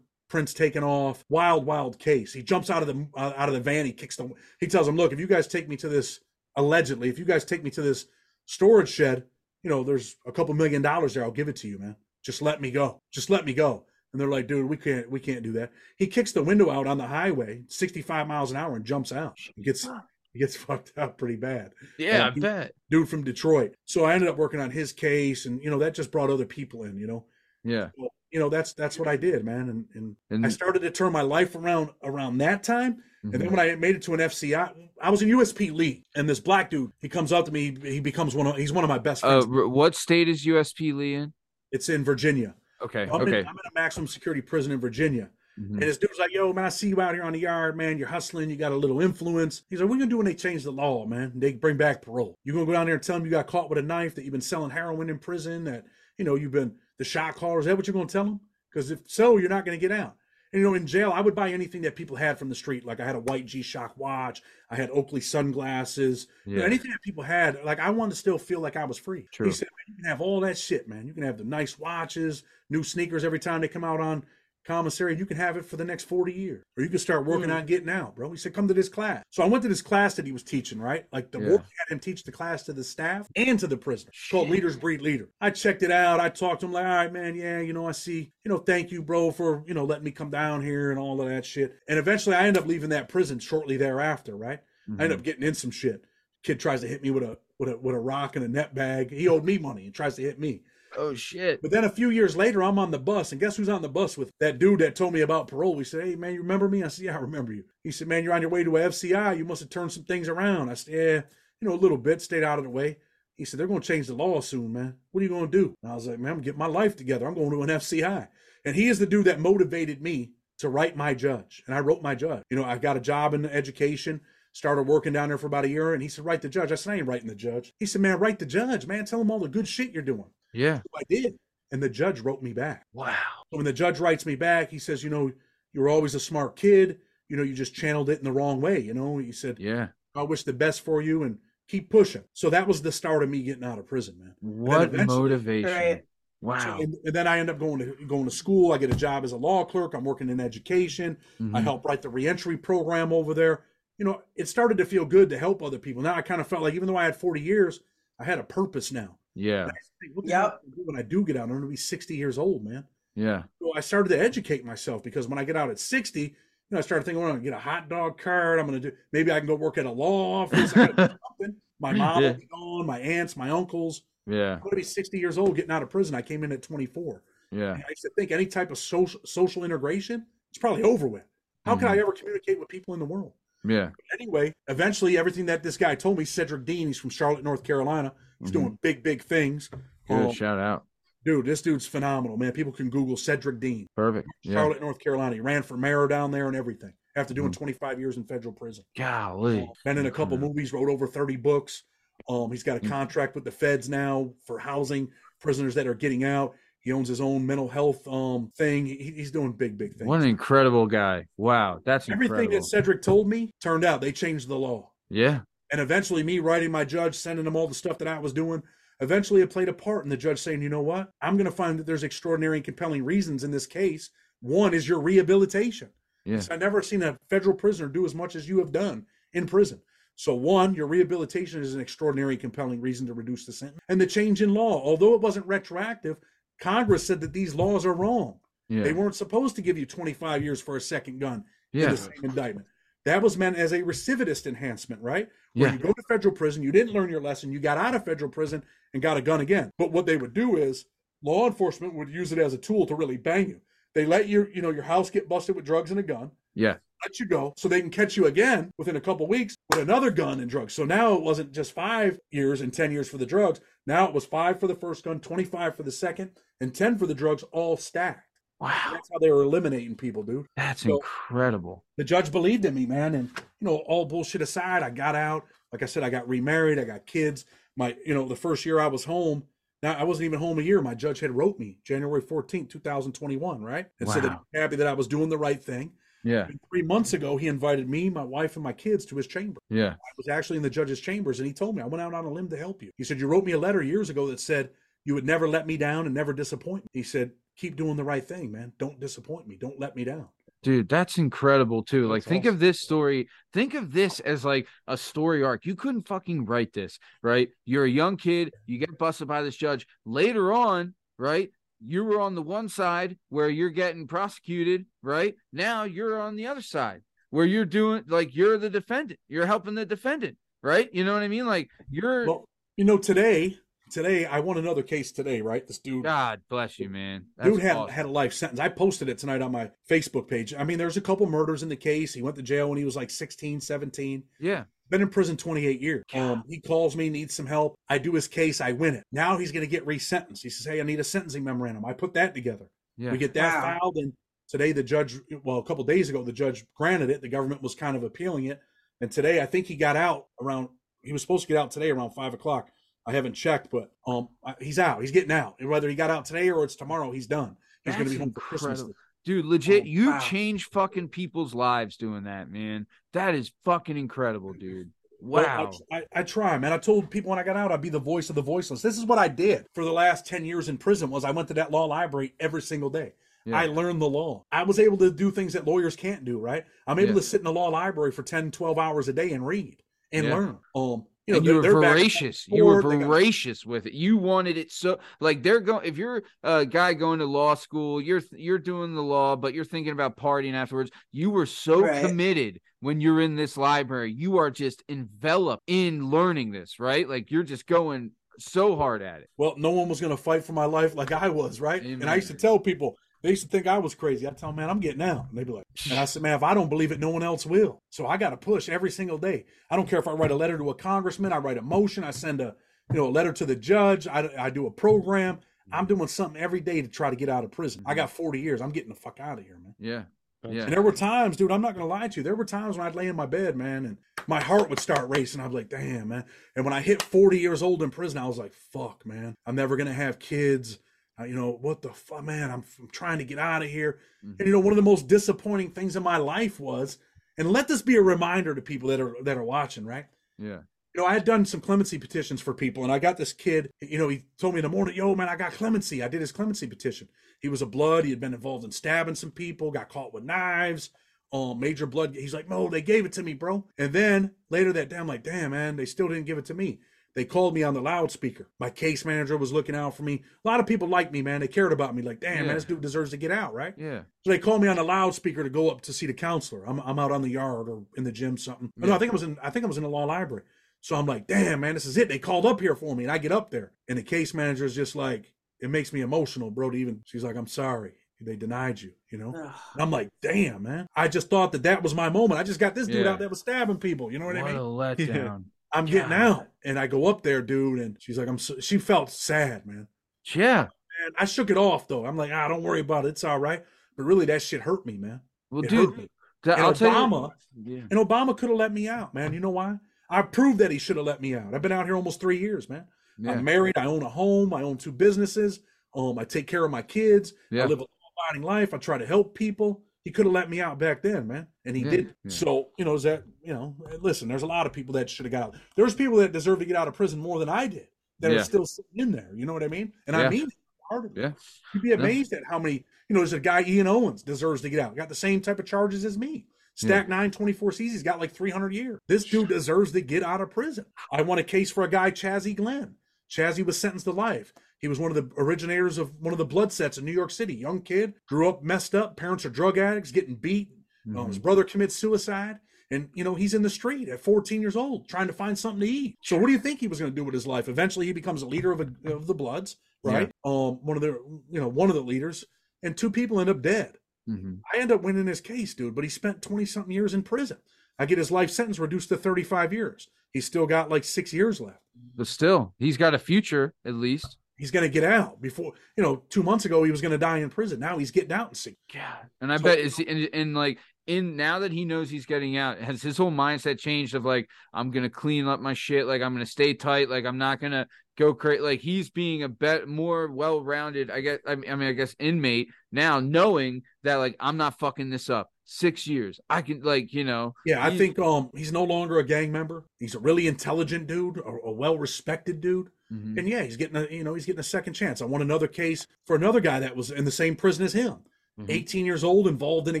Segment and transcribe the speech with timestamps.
[0.30, 1.24] fingerprints taken off.
[1.28, 2.32] Wild, wild case.
[2.32, 3.86] He jumps out of the uh, out of the van.
[3.86, 4.30] He kicks the.
[4.60, 6.20] He tells him, "Look, if you guys take me to this
[6.56, 8.06] allegedly, if you guys take me to this
[8.46, 9.24] storage shed,
[9.62, 11.24] you know, there's a couple million dollars there.
[11.24, 11.96] I'll give it to you, man.
[12.24, 13.00] Just let me go.
[13.12, 16.06] Just let me go." And they're like, "Dude, we can't, we can't do that." He
[16.06, 19.38] kicks the window out on the highway, 65 miles an hour, and jumps out.
[19.56, 19.88] He gets
[20.32, 22.72] he gets fucked up pretty bad Yeah, I Uh, he- bet.
[22.90, 23.74] dude from Detroit.
[23.84, 26.44] So I ended up working on his case, and you know that just brought other
[26.46, 26.98] people in.
[26.98, 27.24] You know,
[27.64, 27.90] Yeah.
[27.96, 29.68] well, you know that's that's what I did, man.
[29.68, 33.02] And and And I started to turn my life around around that time.
[33.22, 33.50] And then Mhm.
[33.50, 34.72] when I made it to an FCI,
[35.02, 37.76] I was in USP Lee, and this black dude, he comes up to me.
[37.82, 39.46] He, he becomes one of he's one of my best uh, friends.
[39.58, 41.32] r- what state is USP Lee in?
[41.72, 42.54] it's in Virginia.
[42.82, 43.02] Okay.
[43.02, 43.40] I'm, okay.
[43.40, 45.28] in, I'm in a maximum security prison in Virginia.
[45.60, 45.72] Mhm.
[45.72, 47.98] And this dude's like, "Yo, man, I see you out here on the yard, man.
[47.98, 48.48] You're hustling.
[48.48, 50.72] You got a little influence." He's like, "What you gonna do when they change the
[50.72, 51.32] law, man?
[51.34, 52.38] They bring back parole.
[52.44, 54.24] You gonna go down there and tell them you got caught with a knife, that
[54.24, 55.84] you've been selling heroin in prison, that
[56.16, 57.58] you know you've been the shot caller?
[57.58, 58.40] Is that what you're gonna tell them?
[58.70, 60.16] Because if so, you're not gonna get out."
[60.52, 62.84] And you know, in jail, I would buy anything that people had from the street.
[62.84, 67.00] Like I had a white G-Shock watch, I had Oakley sunglasses, you know, anything that
[67.00, 67.64] people had.
[67.64, 69.26] Like I wanted to still feel like I was free.
[69.32, 69.46] True.
[69.46, 71.06] He said, "Man, you can have all that shit, man.
[71.06, 74.22] You can have the nice watches, new sneakers every time they come out on
[74.64, 75.16] commissary.
[75.16, 76.62] You can have it for the next 40 years.
[76.76, 77.54] Or you can start working Mm.
[77.56, 78.30] on getting out, bro.
[78.30, 79.22] He said, come to this class.
[79.30, 81.06] So I went to this class that he was teaching, right?
[81.12, 81.48] Like the Yeah.
[81.48, 84.14] warden had him teach the class to the staff and to the prisoners.
[84.30, 85.28] Called Leaders Breed Leader.
[85.40, 86.20] I checked it out.
[86.20, 88.58] I talked to him like, all right, man, yeah, you know, I see, you know,
[88.58, 91.44] thank you, bro, for, you know, letting me come down here and all of that
[91.44, 91.74] shit.
[91.88, 94.60] And eventually I end up leaving that prison shortly thereafter, right?
[94.98, 95.16] I end Mhm.
[95.16, 96.04] up getting in some shit.
[96.42, 98.74] Kid tries to hit me with a with a with a rock and a net
[98.74, 99.10] bag.
[99.12, 100.62] He owed me money and tries to hit me.
[100.96, 101.62] Oh shit.
[101.62, 103.88] But then a few years later, I'm on the bus, and guess who's on the
[103.88, 105.78] bus with that dude that told me about parole?
[105.78, 108.08] He said, "Hey man, you remember me?" I said, "Yeah, I remember you." He said,
[108.08, 109.36] "Man, you're on your way to a FCI.
[109.36, 111.20] You must have turned some things around." I said, "Yeah,
[111.60, 112.22] you know, a little bit.
[112.22, 112.98] Stayed out of the way."
[113.36, 114.96] He said, "They're going to change the law soon, man.
[115.12, 116.96] What are you going to do?" And I was like, "Man, I'm getting my life
[116.96, 117.26] together.
[117.26, 118.28] I'm going to an FCI."
[118.64, 122.02] And he is the dude that motivated me to write my judge, and I wrote
[122.02, 122.42] my judge.
[122.50, 124.20] You know, I got a job in education.
[124.52, 126.74] Started working down there for about a year, and he said, "Write the judge." I
[126.74, 129.04] said, "I ain't writing the judge." He said, "Man, write the judge, man.
[129.04, 130.78] Tell him all the good shit you're doing." Yeah.
[130.78, 131.38] So I did,
[131.72, 132.86] and the judge wrote me back.
[132.92, 133.16] Wow.
[133.50, 135.32] So when the judge writes me back, he says, "You know,
[135.72, 137.00] you were always a smart kid.
[137.28, 138.80] You know, you just channeled it in the wrong way.
[138.80, 139.88] You know." He said, Yeah.
[140.14, 141.38] "I wish the best for you and
[141.68, 144.34] keep pushing." So that was the start of me getting out of prison, man.
[144.40, 145.70] What motivation.
[145.70, 146.04] Right.
[146.42, 146.78] Wow.
[146.80, 148.72] And, and then I end up going to going to school.
[148.72, 149.92] I get a job as a law clerk.
[149.94, 151.18] I'm working in education.
[151.38, 151.62] I Mhm.
[151.62, 153.64] help write the reentry program over there.
[153.98, 156.02] You know, it started to feel good to help other people.
[156.02, 157.80] Now I kind of felt like even though I had 40 years,
[158.18, 159.18] I had a purpose now.
[159.40, 159.62] Yeah.
[159.62, 160.32] And I think, what Yep.
[160.34, 161.42] hell am I gonna do when I do get out?
[161.44, 162.84] I'm going to be 60 years old, man.
[163.16, 163.42] Yeah.
[163.60, 166.30] So I started to educate myself because when I get out at 60, you
[166.70, 168.58] know, I started thinking, well, I'm going to get a hot dog cart.
[168.60, 170.72] I'm going to do, maybe I can go work at a law office.
[170.76, 171.56] I gotta do something.
[171.80, 172.30] My mom Yeah.
[172.32, 174.02] will be gone, my aunts, my uncles.
[174.26, 174.54] Yeah.
[174.54, 176.14] I'm going to be 60 years old getting out of prison.
[176.14, 177.22] I came in at 24.
[177.50, 177.72] Yeah.
[177.74, 181.24] And I used to think any type of social, social integration, it's probably over with.
[181.64, 182.00] How can I Mm-hmm.
[182.00, 183.32] ever communicate with people in the world?
[183.64, 183.90] Yeah.
[184.18, 188.12] Anyway, eventually, everything that this guy told me, Cedric Dean, he's from Charlotte, North Carolina.
[188.40, 188.52] He's Mhm.
[188.52, 189.68] doing big, big things.
[190.08, 190.86] Good Um, shout out.
[191.24, 192.52] dude, this dude's phenomenal, man.
[192.52, 193.86] People can Google Cedric Dean.
[193.94, 194.28] Perfect.
[194.42, 194.54] Yeah.
[194.54, 195.34] Charlotte, North Carolina.
[195.34, 197.56] He ran for mayor down there and everything after doing Mhm.
[197.56, 198.84] 25 years in federal prison.
[198.96, 199.68] Golly.
[199.84, 200.40] Been in a couple Mhm.
[200.40, 201.84] movies, wrote over 30 books.
[202.28, 205.08] Um, he's got a contract with the feds now for housing
[205.40, 206.54] prisoners that are getting out.
[206.82, 208.86] He owns his own mental health um thing.
[208.86, 210.08] He, he's doing big, big things.
[210.08, 211.26] What an incredible guy.
[211.36, 211.80] Wow.
[211.84, 212.56] That's Everything incredible.
[212.58, 214.00] that Cedric told me turned out.
[214.00, 214.90] They changed the law.
[215.10, 215.40] yeah.
[215.72, 218.62] And eventually, me writing my judge, sending him all the stuff that I was doing,
[219.00, 221.12] eventually it played a part in the judge saying, you know what?
[221.22, 224.10] I'm going to find that there's extraordinary and compelling reasons in this case.
[224.40, 225.90] One is your rehabilitation.
[226.24, 226.42] Yeah.
[226.50, 229.80] I've never seen a federal prisoner do as much as you have done in prison.
[230.16, 233.80] So, one, your rehabilitation is an extraordinary and compelling reason to reduce the sentence.
[233.88, 236.18] And the change in law, although it wasn't retroactive,
[236.60, 238.38] Congress said that these laws are wrong.
[238.68, 238.82] Yeah.
[238.82, 242.12] They weren't supposed to give you 25 years for a second gun in the same
[242.22, 242.66] indictment.
[243.06, 245.28] That was meant as a recidivist enhancement, right?
[245.54, 245.72] Where Yeah.
[245.74, 248.30] you go to federal prison, you didn't learn your lesson, you got out of federal
[248.30, 249.70] prison and got a gun again.
[249.78, 250.84] But what they would do is
[251.22, 253.60] law enforcement would use it as a tool to really bang you.
[253.94, 256.76] They let your, you know, your house get busted with drugs and a gun, Yeah.
[257.04, 260.10] let you go, so they can catch you again within a couple weeks with another
[260.10, 260.74] gun and drugs.
[260.74, 263.60] So now it wasn't just five years and ten years for the drugs.
[263.86, 267.06] Now it was five for the first gun, twenty-five for the second, and ten for
[267.06, 268.28] the drugs, all stacked.
[268.60, 268.90] Wow.
[268.92, 271.84] That's how they were eliminating people, dude That's So- incredible.
[271.96, 273.14] the judge believed in me, man.
[273.14, 273.30] And
[273.60, 275.46] you know, all bullshit aside, I got out.
[275.72, 276.78] Like I said, I got remarried.
[276.78, 277.44] I got kids.
[277.76, 279.44] My, you know, the first year I was home.
[279.82, 280.82] Now I wasn't even home a year.
[280.82, 283.86] My judge had wrote me January 14th, 2021, right?
[284.00, 284.44] And said that Wow.
[284.52, 285.92] he was happy that I was doing the right thing.
[286.22, 286.44] Yeah.
[286.46, 289.58] And three months ago, he invited me, my wife, and my kids to his chamber.
[289.70, 289.92] Yeah.
[289.94, 292.26] I was actually in the judge's chambers, and he told me I went out on
[292.26, 292.90] a limb to help you.
[292.98, 294.68] He said, You wrote me a letter years ago that said
[295.06, 296.90] you would never let me down and never disappoint me.
[296.92, 297.30] He said,
[297.60, 298.72] Keep doing the right thing, man.
[298.78, 299.54] Don't disappoint me.
[299.54, 300.28] Don't let me down.
[300.62, 302.08] Dude, that's incredible too.
[302.08, 302.54] Like, think awesome.
[302.54, 303.28] of this story.
[303.52, 305.66] Think of this as like a story arc.
[305.66, 307.50] You couldn't fucking write this, right?
[307.66, 308.54] You're a young kid.
[308.64, 309.86] You get busted by this judge.
[310.06, 311.50] Later on, right?
[311.86, 315.34] You were on the one side where you're getting prosecuted, right?
[315.52, 319.20] Now you're on the other side where you're doing like you're the defendant.
[319.28, 320.88] You're helping the defendant, right?
[320.94, 321.46] You know what I mean?
[321.46, 322.26] Like you're.
[322.26, 322.44] Well,
[322.76, 323.58] you know, today,
[323.90, 325.66] today I won another case today, right?
[325.66, 327.26] This dude, God bless you, man.
[327.36, 327.94] That's dude had awesome.
[327.94, 328.60] had a life sentence.
[328.60, 330.54] I posted it tonight on my Facebook page.
[330.54, 332.14] I mean, there's a couple murders in the case.
[332.14, 334.22] He went to jail when he was like 16, 17.
[334.40, 334.64] yeah.
[334.88, 336.02] Been in prison 28 years.
[336.14, 337.76] Um, he calls me, needs some help.
[337.88, 339.04] I do his case, I win it.
[339.12, 340.40] Now he's going to get resentenced.
[340.42, 342.66] He says, "Hey, I need a sentencing memorandum." I put that together.
[342.98, 343.12] Yeah.
[343.12, 343.78] We get that Wow.
[343.80, 344.12] filed, and
[344.48, 347.22] today the judge, well, a couple days ago, the judge granted it.
[347.22, 348.60] The government was kind of appealing it,
[349.00, 350.70] and today I think he got out around.
[351.02, 352.68] He was supposed to get out today around five o'clock.
[353.10, 354.28] I haven't checked, but um,
[354.60, 355.00] he's out.
[355.00, 355.56] He's getting out.
[355.58, 357.56] And Whether he got out today or it's tomorrow, he's done.
[357.84, 358.80] He's going to be home for Christmas.
[358.80, 358.94] incredible.
[359.24, 360.18] Dude, legit, Oh, you wow.
[360.20, 362.86] change fucking people's lives doing that, man.
[363.12, 364.90] That is fucking incredible, dude.
[365.20, 365.72] Wow.
[365.92, 366.72] I, I, I try, man.
[366.72, 368.80] I told people when I got out, I'd be the voice of the voiceless.
[368.80, 371.10] This is what I did for the last ten years in prison.
[371.10, 373.12] Was I went to that law library every single day.
[373.44, 373.58] Yeah.
[373.58, 374.44] I learned the law.
[374.52, 376.38] I was able to do things that lawyers can't do.
[376.38, 376.64] Right?
[376.86, 377.16] I'm able Yeah.
[377.16, 379.82] to sit in the law library for 10, 12 hours a day and read
[380.12, 380.34] and Yeah.
[380.34, 380.58] learn.
[380.74, 382.48] Um, you know, you were they're- they're back in voracious.
[382.48, 383.92] You were court, got- voracious with it.
[383.92, 385.86] You wanted it so like they're going.
[385.86, 389.64] If you're a guy going to law school, you're you're doing the law, but you're
[389.64, 390.90] thinking about partying afterwards.
[391.12, 392.04] You were so Right.
[392.04, 394.12] committed when you're in this library.
[394.12, 397.08] You are just enveloped in learning this, right?
[397.08, 399.28] Like you're just going so hard at it.
[399.36, 401.82] Well, no one was going to fight for my life like I was, right?
[401.82, 402.00] Amen.
[402.00, 404.26] And I used to tell people, they used to think I was crazy.
[404.26, 405.26] I tell them, man, I'm getting out.
[405.28, 407.22] And they'd be like, and I said, man, if I don't believe it, no one
[407.22, 407.82] else will.
[407.90, 409.44] So I got to push every single day.
[409.70, 412.04] I don't care if I write a letter to a congressman, I write a motion,
[412.04, 412.54] I send a,
[412.90, 415.40] you know, a letter to the judge, I, I do a program.
[415.72, 417.82] I'm doing something every day to try to get out of prison.
[417.86, 418.60] I got 40 years.
[418.60, 419.74] I'm getting the fuck out of here, man.
[419.78, 420.02] Yeah,
[420.48, 420.64] yeah.
[420.64, 422.22] And there were times, dude, I'm not going to lie to you.
[422.22, 425.08] There were times when I'd lay in my bed, man, and my heart would start
[425.08, 425.40] racing.
[425.40, 426.24] I'd be like, damn, man.
[426.56, 429.34] And when I hit 40 years old in prison, I was like, fuck, man.
[429.46, 430.78] I'm never going to have kids.
[431.20, 432.50] Uh, you know, what the fuck, man?
[432.50, 433.98] I'm, I'm trying to get out of here.
[434.38, 436.98] And, you know, one of the most disappointing things in my life was,
[437.36, 440.06] and let this be a reminder to people that are that are watching, right?
[440.38, 440.60] Yeah.
[440.94, 443.70] you know, I had done some clemency petitions for people, and I got this kid.
[443.80, 446.02] You know, he told me in the morning, "Yo, man, I got clemency.
[446.02, 447.08] I did his clemency petition.
[447.40, 448.04] He was a blood.
[448.04, 449.70] He had been involved in stabbing some people.
[449.70, 450.90] Got caught with knives.
[451.32, 452.14] Um, major blood.
[452.16, 453.64] He's like, no, they gave it to me, bro.
[453.78, 456.54] And then later that day, I'm like, damn, man, they still didn't give it to
[456.54, 456.80] me.
[457.16, 458.48] They called me on the loudspeaker.
[458.60, 460.22] My case manager was looking out for me.
[460.44, 461.40] A lot of people liked me, man.
[461.40, 462.02] They cared about me.
[462.02, 462.42] Like, damn, Yeah.
[462.46, 463.74] man, this dude deserves to get out, right?
[463.76, 464.02] Yeah.
[464.24, 466.62] So they called me on the loudspeaker to go up to see the counselor.
[466.66, 468.72] I'm, I'm out on the yard or in the gym, something.
[468.80, 469.38] Oh, no, I think I was in.
[469.42, 470.44] I think I was in the law library.
[470.82, 472.08] So I'm like, damn, man, this is it.
[472.08, 474.64] They called up here for me, and I get up there, and the case manager
[474.64, 476.70] is just like, it makes me emotional, bro.
[476.70, 479.34] To even, she's like, I'm sorry, they denied you, you know.
[479.34, 480.86] And I'm like, damn, man.
[480.96, 482.40] I just thought that that was my moment.
[482.40, 483.12] I just got this dude Yeah.
[483.12, 484.10] out there was stabbing people.
[484.12, 484.56] You know what, I What mean?
[484.56, 484.60] a
[485.18, 485.44] letdown.
[485.72, 488.38] I'm getting out, and I go up there, dude, and she's like, I'm.
[488.38, 489.86] So, she felt sad, man.
[490.34, 490.62] Yeah.
[491.04, 492.04] And I shook it off though.
[492.04, 493.10] I'm like, ah, don't worry about it.
[493.10, 493.64] It's all right.
[493.96, 495.20] But really, that shit hurt me, man.
[495.50, 496.08] Well, it dude, hurt me.
[496.44, 497.76] th- And I'll tell Obama, you.
[497.76, 497.82] Yeah.
[497.90, 499.32] And Obama could have let me out, man.
[499.32, 499.76] You know why?
[500.10, 501.54] I proved that he should have let me out.
[501.54, 502.84] I've been out here almost three years, man.
[503.18, 503.32] Yeah.
[503.32, 503.78] I'm married.
[503.78, 504.52] I own a home.
[504.52, 505.60] I own two businesses.
[505.94, 507.32] Um, I take care of my kids.
[507.50, 507.62] Yeah.
[507.62, 508.74] I live a law-abiding life.
[508.74, 509.82] I try to help people.
[510.04, 512.06] He could have let me out back then, man, and he hmm, Yeah, did.
[512.06, 512.12] yeah.
[512.24, 512.28] Hmm.
[512.30, 513.76] So you know, is that you know?
[514.00, 515.56] Listen, there's a lot of people that should have got out.
[515.76, 517.88] There's people that deserve to get out of prison more than I did
[518.20, 518.38] that Yeah.
[518.38, 519.30] are still sitting in there.
[519.34, 519.92] You know what I mean?
[520.06, 520.22] And Yeah.
[520.22, 521.12] I mean, it.
[521.14, 521.32] Yeah.
[521.72, 522.84] You'd be amazed at how many.
[523.08, 524.96] You know, there's a guy Ian Owens deserves to get out.
[524.96, 526.46] Got the same type of charges as me.
[526.76, 527.92] Stack nine, 24 C's.
[527.92, 528.98] He's got like 300 years.
[529.06, 530.86] This dude deserves to get out of prison.
[531.12, 532.94] I won a case for a guy, Chazzy Glenn.
[533.30, 534.54] Chazzy was sentenced to life.
[534.80, 537.30] He was one of the originators of one of the blood sets in New York
[537.30, 537.54] City.
[537.54, 539.16] Young kid, grew up messed up.
[539.16, 540.70] Parents are drug addicts, getting beat.
[541.16, 542.58] Um, his brother commits suicide.
[542.92, 545.80] And, you know, he's in the street at 14 years old trying to find something
[545.80, 546.16] to eat.
[546.22, 547.68] So, what do you think he was going to do with his life?
[547.68, 550.30] Eventually, he becomes a leader of, a, of the Bloods, right?
[550.44, 551.12] Um, one of the,
[551.50, 552.44] you know, one of the leaders.
[552.82, 553.98] And two people end up dead.
[554.26, 557.22] hmm I end up winning his case, dude, but he spent 20 something years in
[557.22, 557.58] prison.
[557.98, 560.08] I get his life sentence reduced to 35 years.
[560.32, 561.82] He's still got like six years left.
[562.16, 564.36] But still, he's got a future at least.
[564.60, 567.18] He's going to get out before, you know, two months ago he was going to
[567.18, 567.80] die in prison.
[567.80, 568.76] Now he's getting out and see.
[568.92, 569.28] God.
[569.40, 572.56] And I So- bet it's in, in like in now that he knows he's getting
[572.58, 576.20] out, has his whole mindset changed of like I'm gonna clean up my shit, like
[576.22, 577.88] I'm gonna stay tight, like I'm not gonna
[578.18, 578.62] go crazy.
[578.62, 581.10] Like he's being a bet more well rounded.
[581.10, 585.30] I guess I mean I guess inmate now, knowing that like I'm not fucking this
[585.30, 585.48] up.
[585.72, 587.54] Six years, I can like you know.
[587.64, 589.84] Yeah, I think um he's no longer a gang member.
[590.00, 592.90] He's a really intelligent dude, a, a well respected dude.
[593.12, 593.38] Mhm.
[593.38, 595.22] And yeah, he's getting a you know, he's getting a second chance.
[595.22, 598.16] I want another case for another guy that was in the same prison as him.
[598.58, 598.66] Mhm.
[598.68, 600.00] 18 years old, involved in a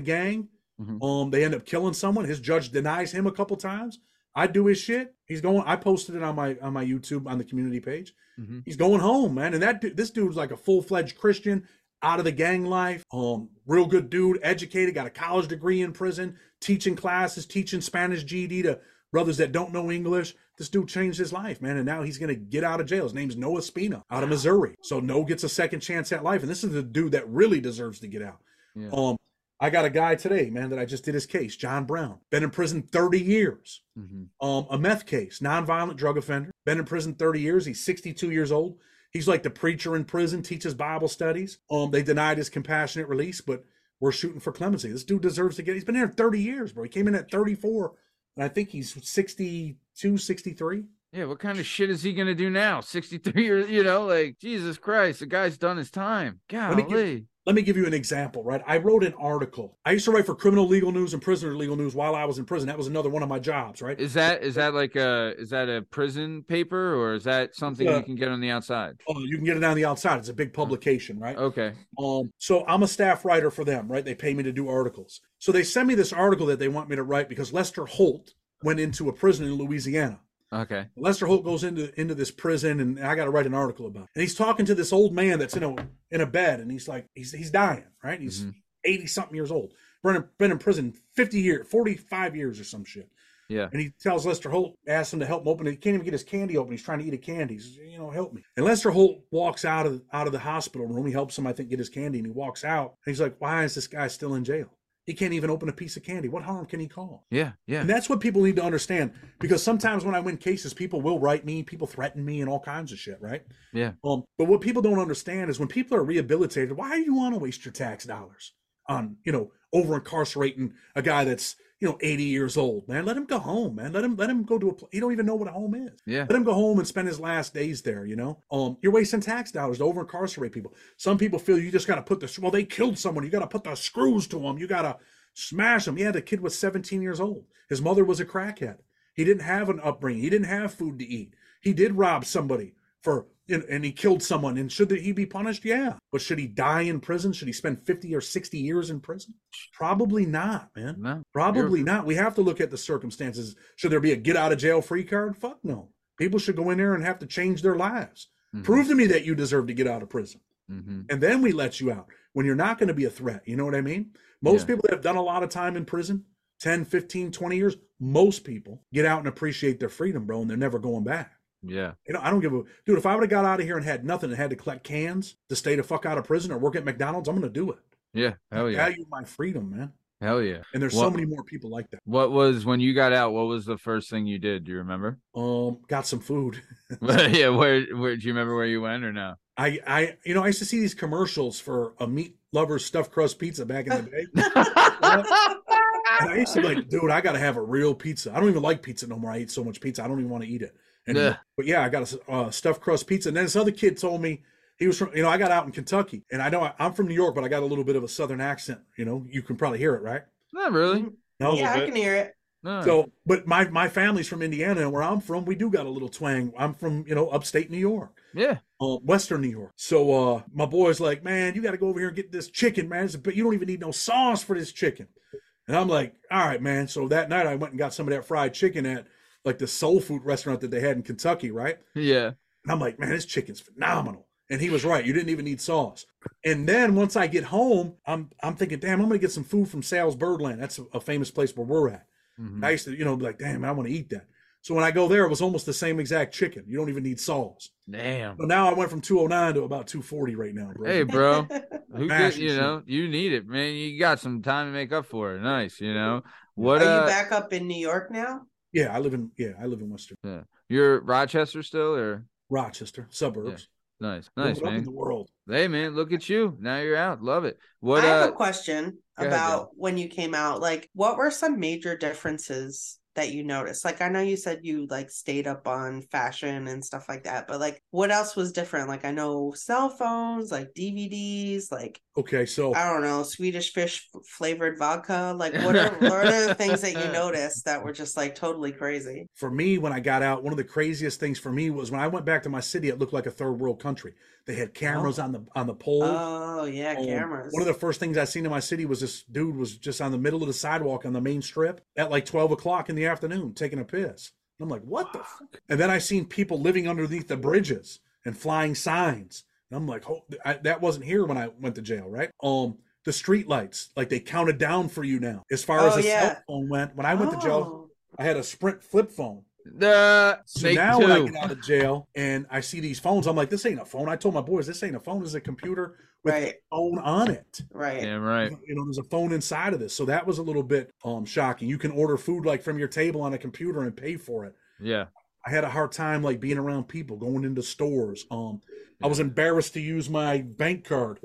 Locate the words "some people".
130.98-131.38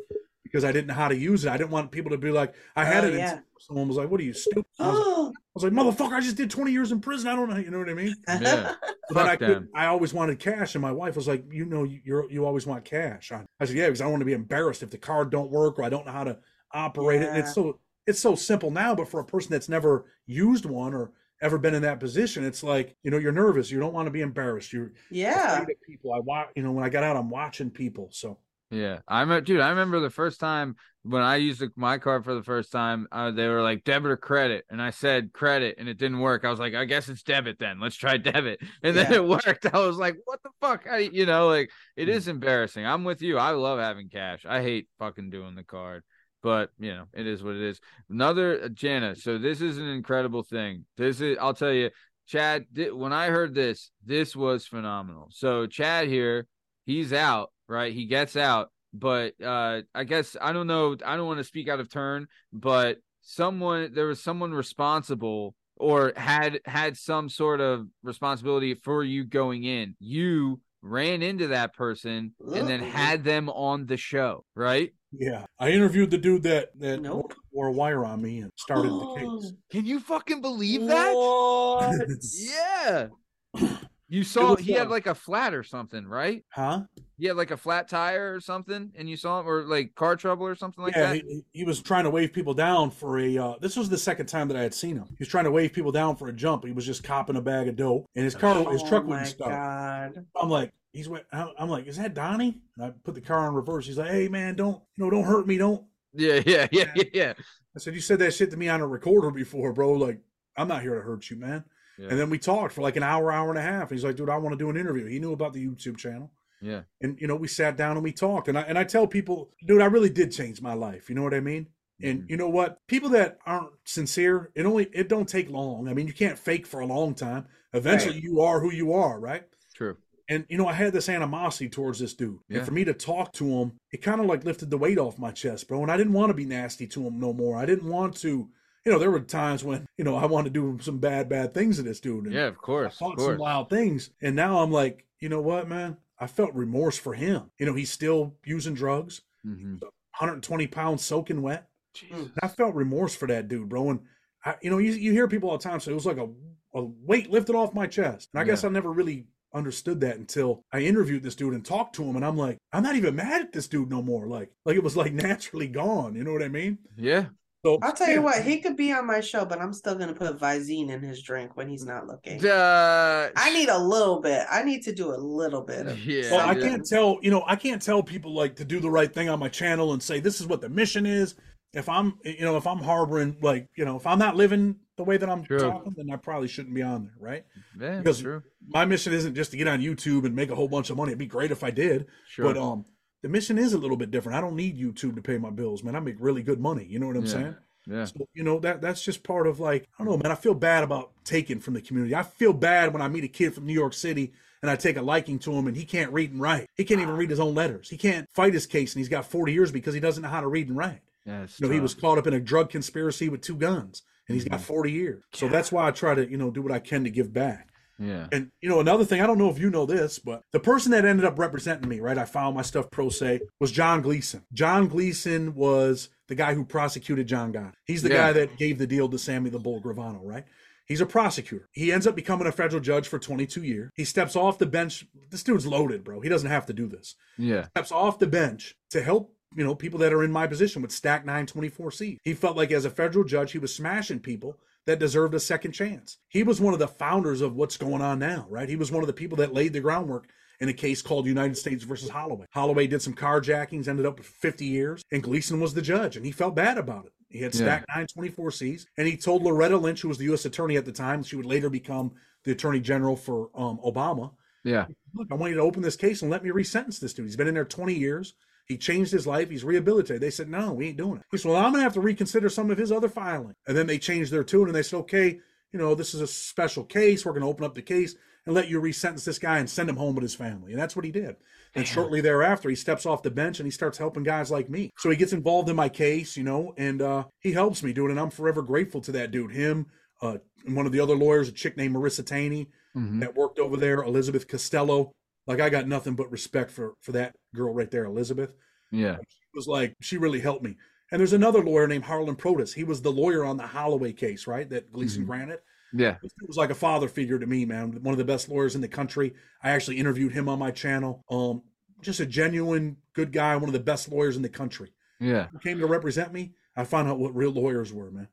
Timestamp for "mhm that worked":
292.96-293.60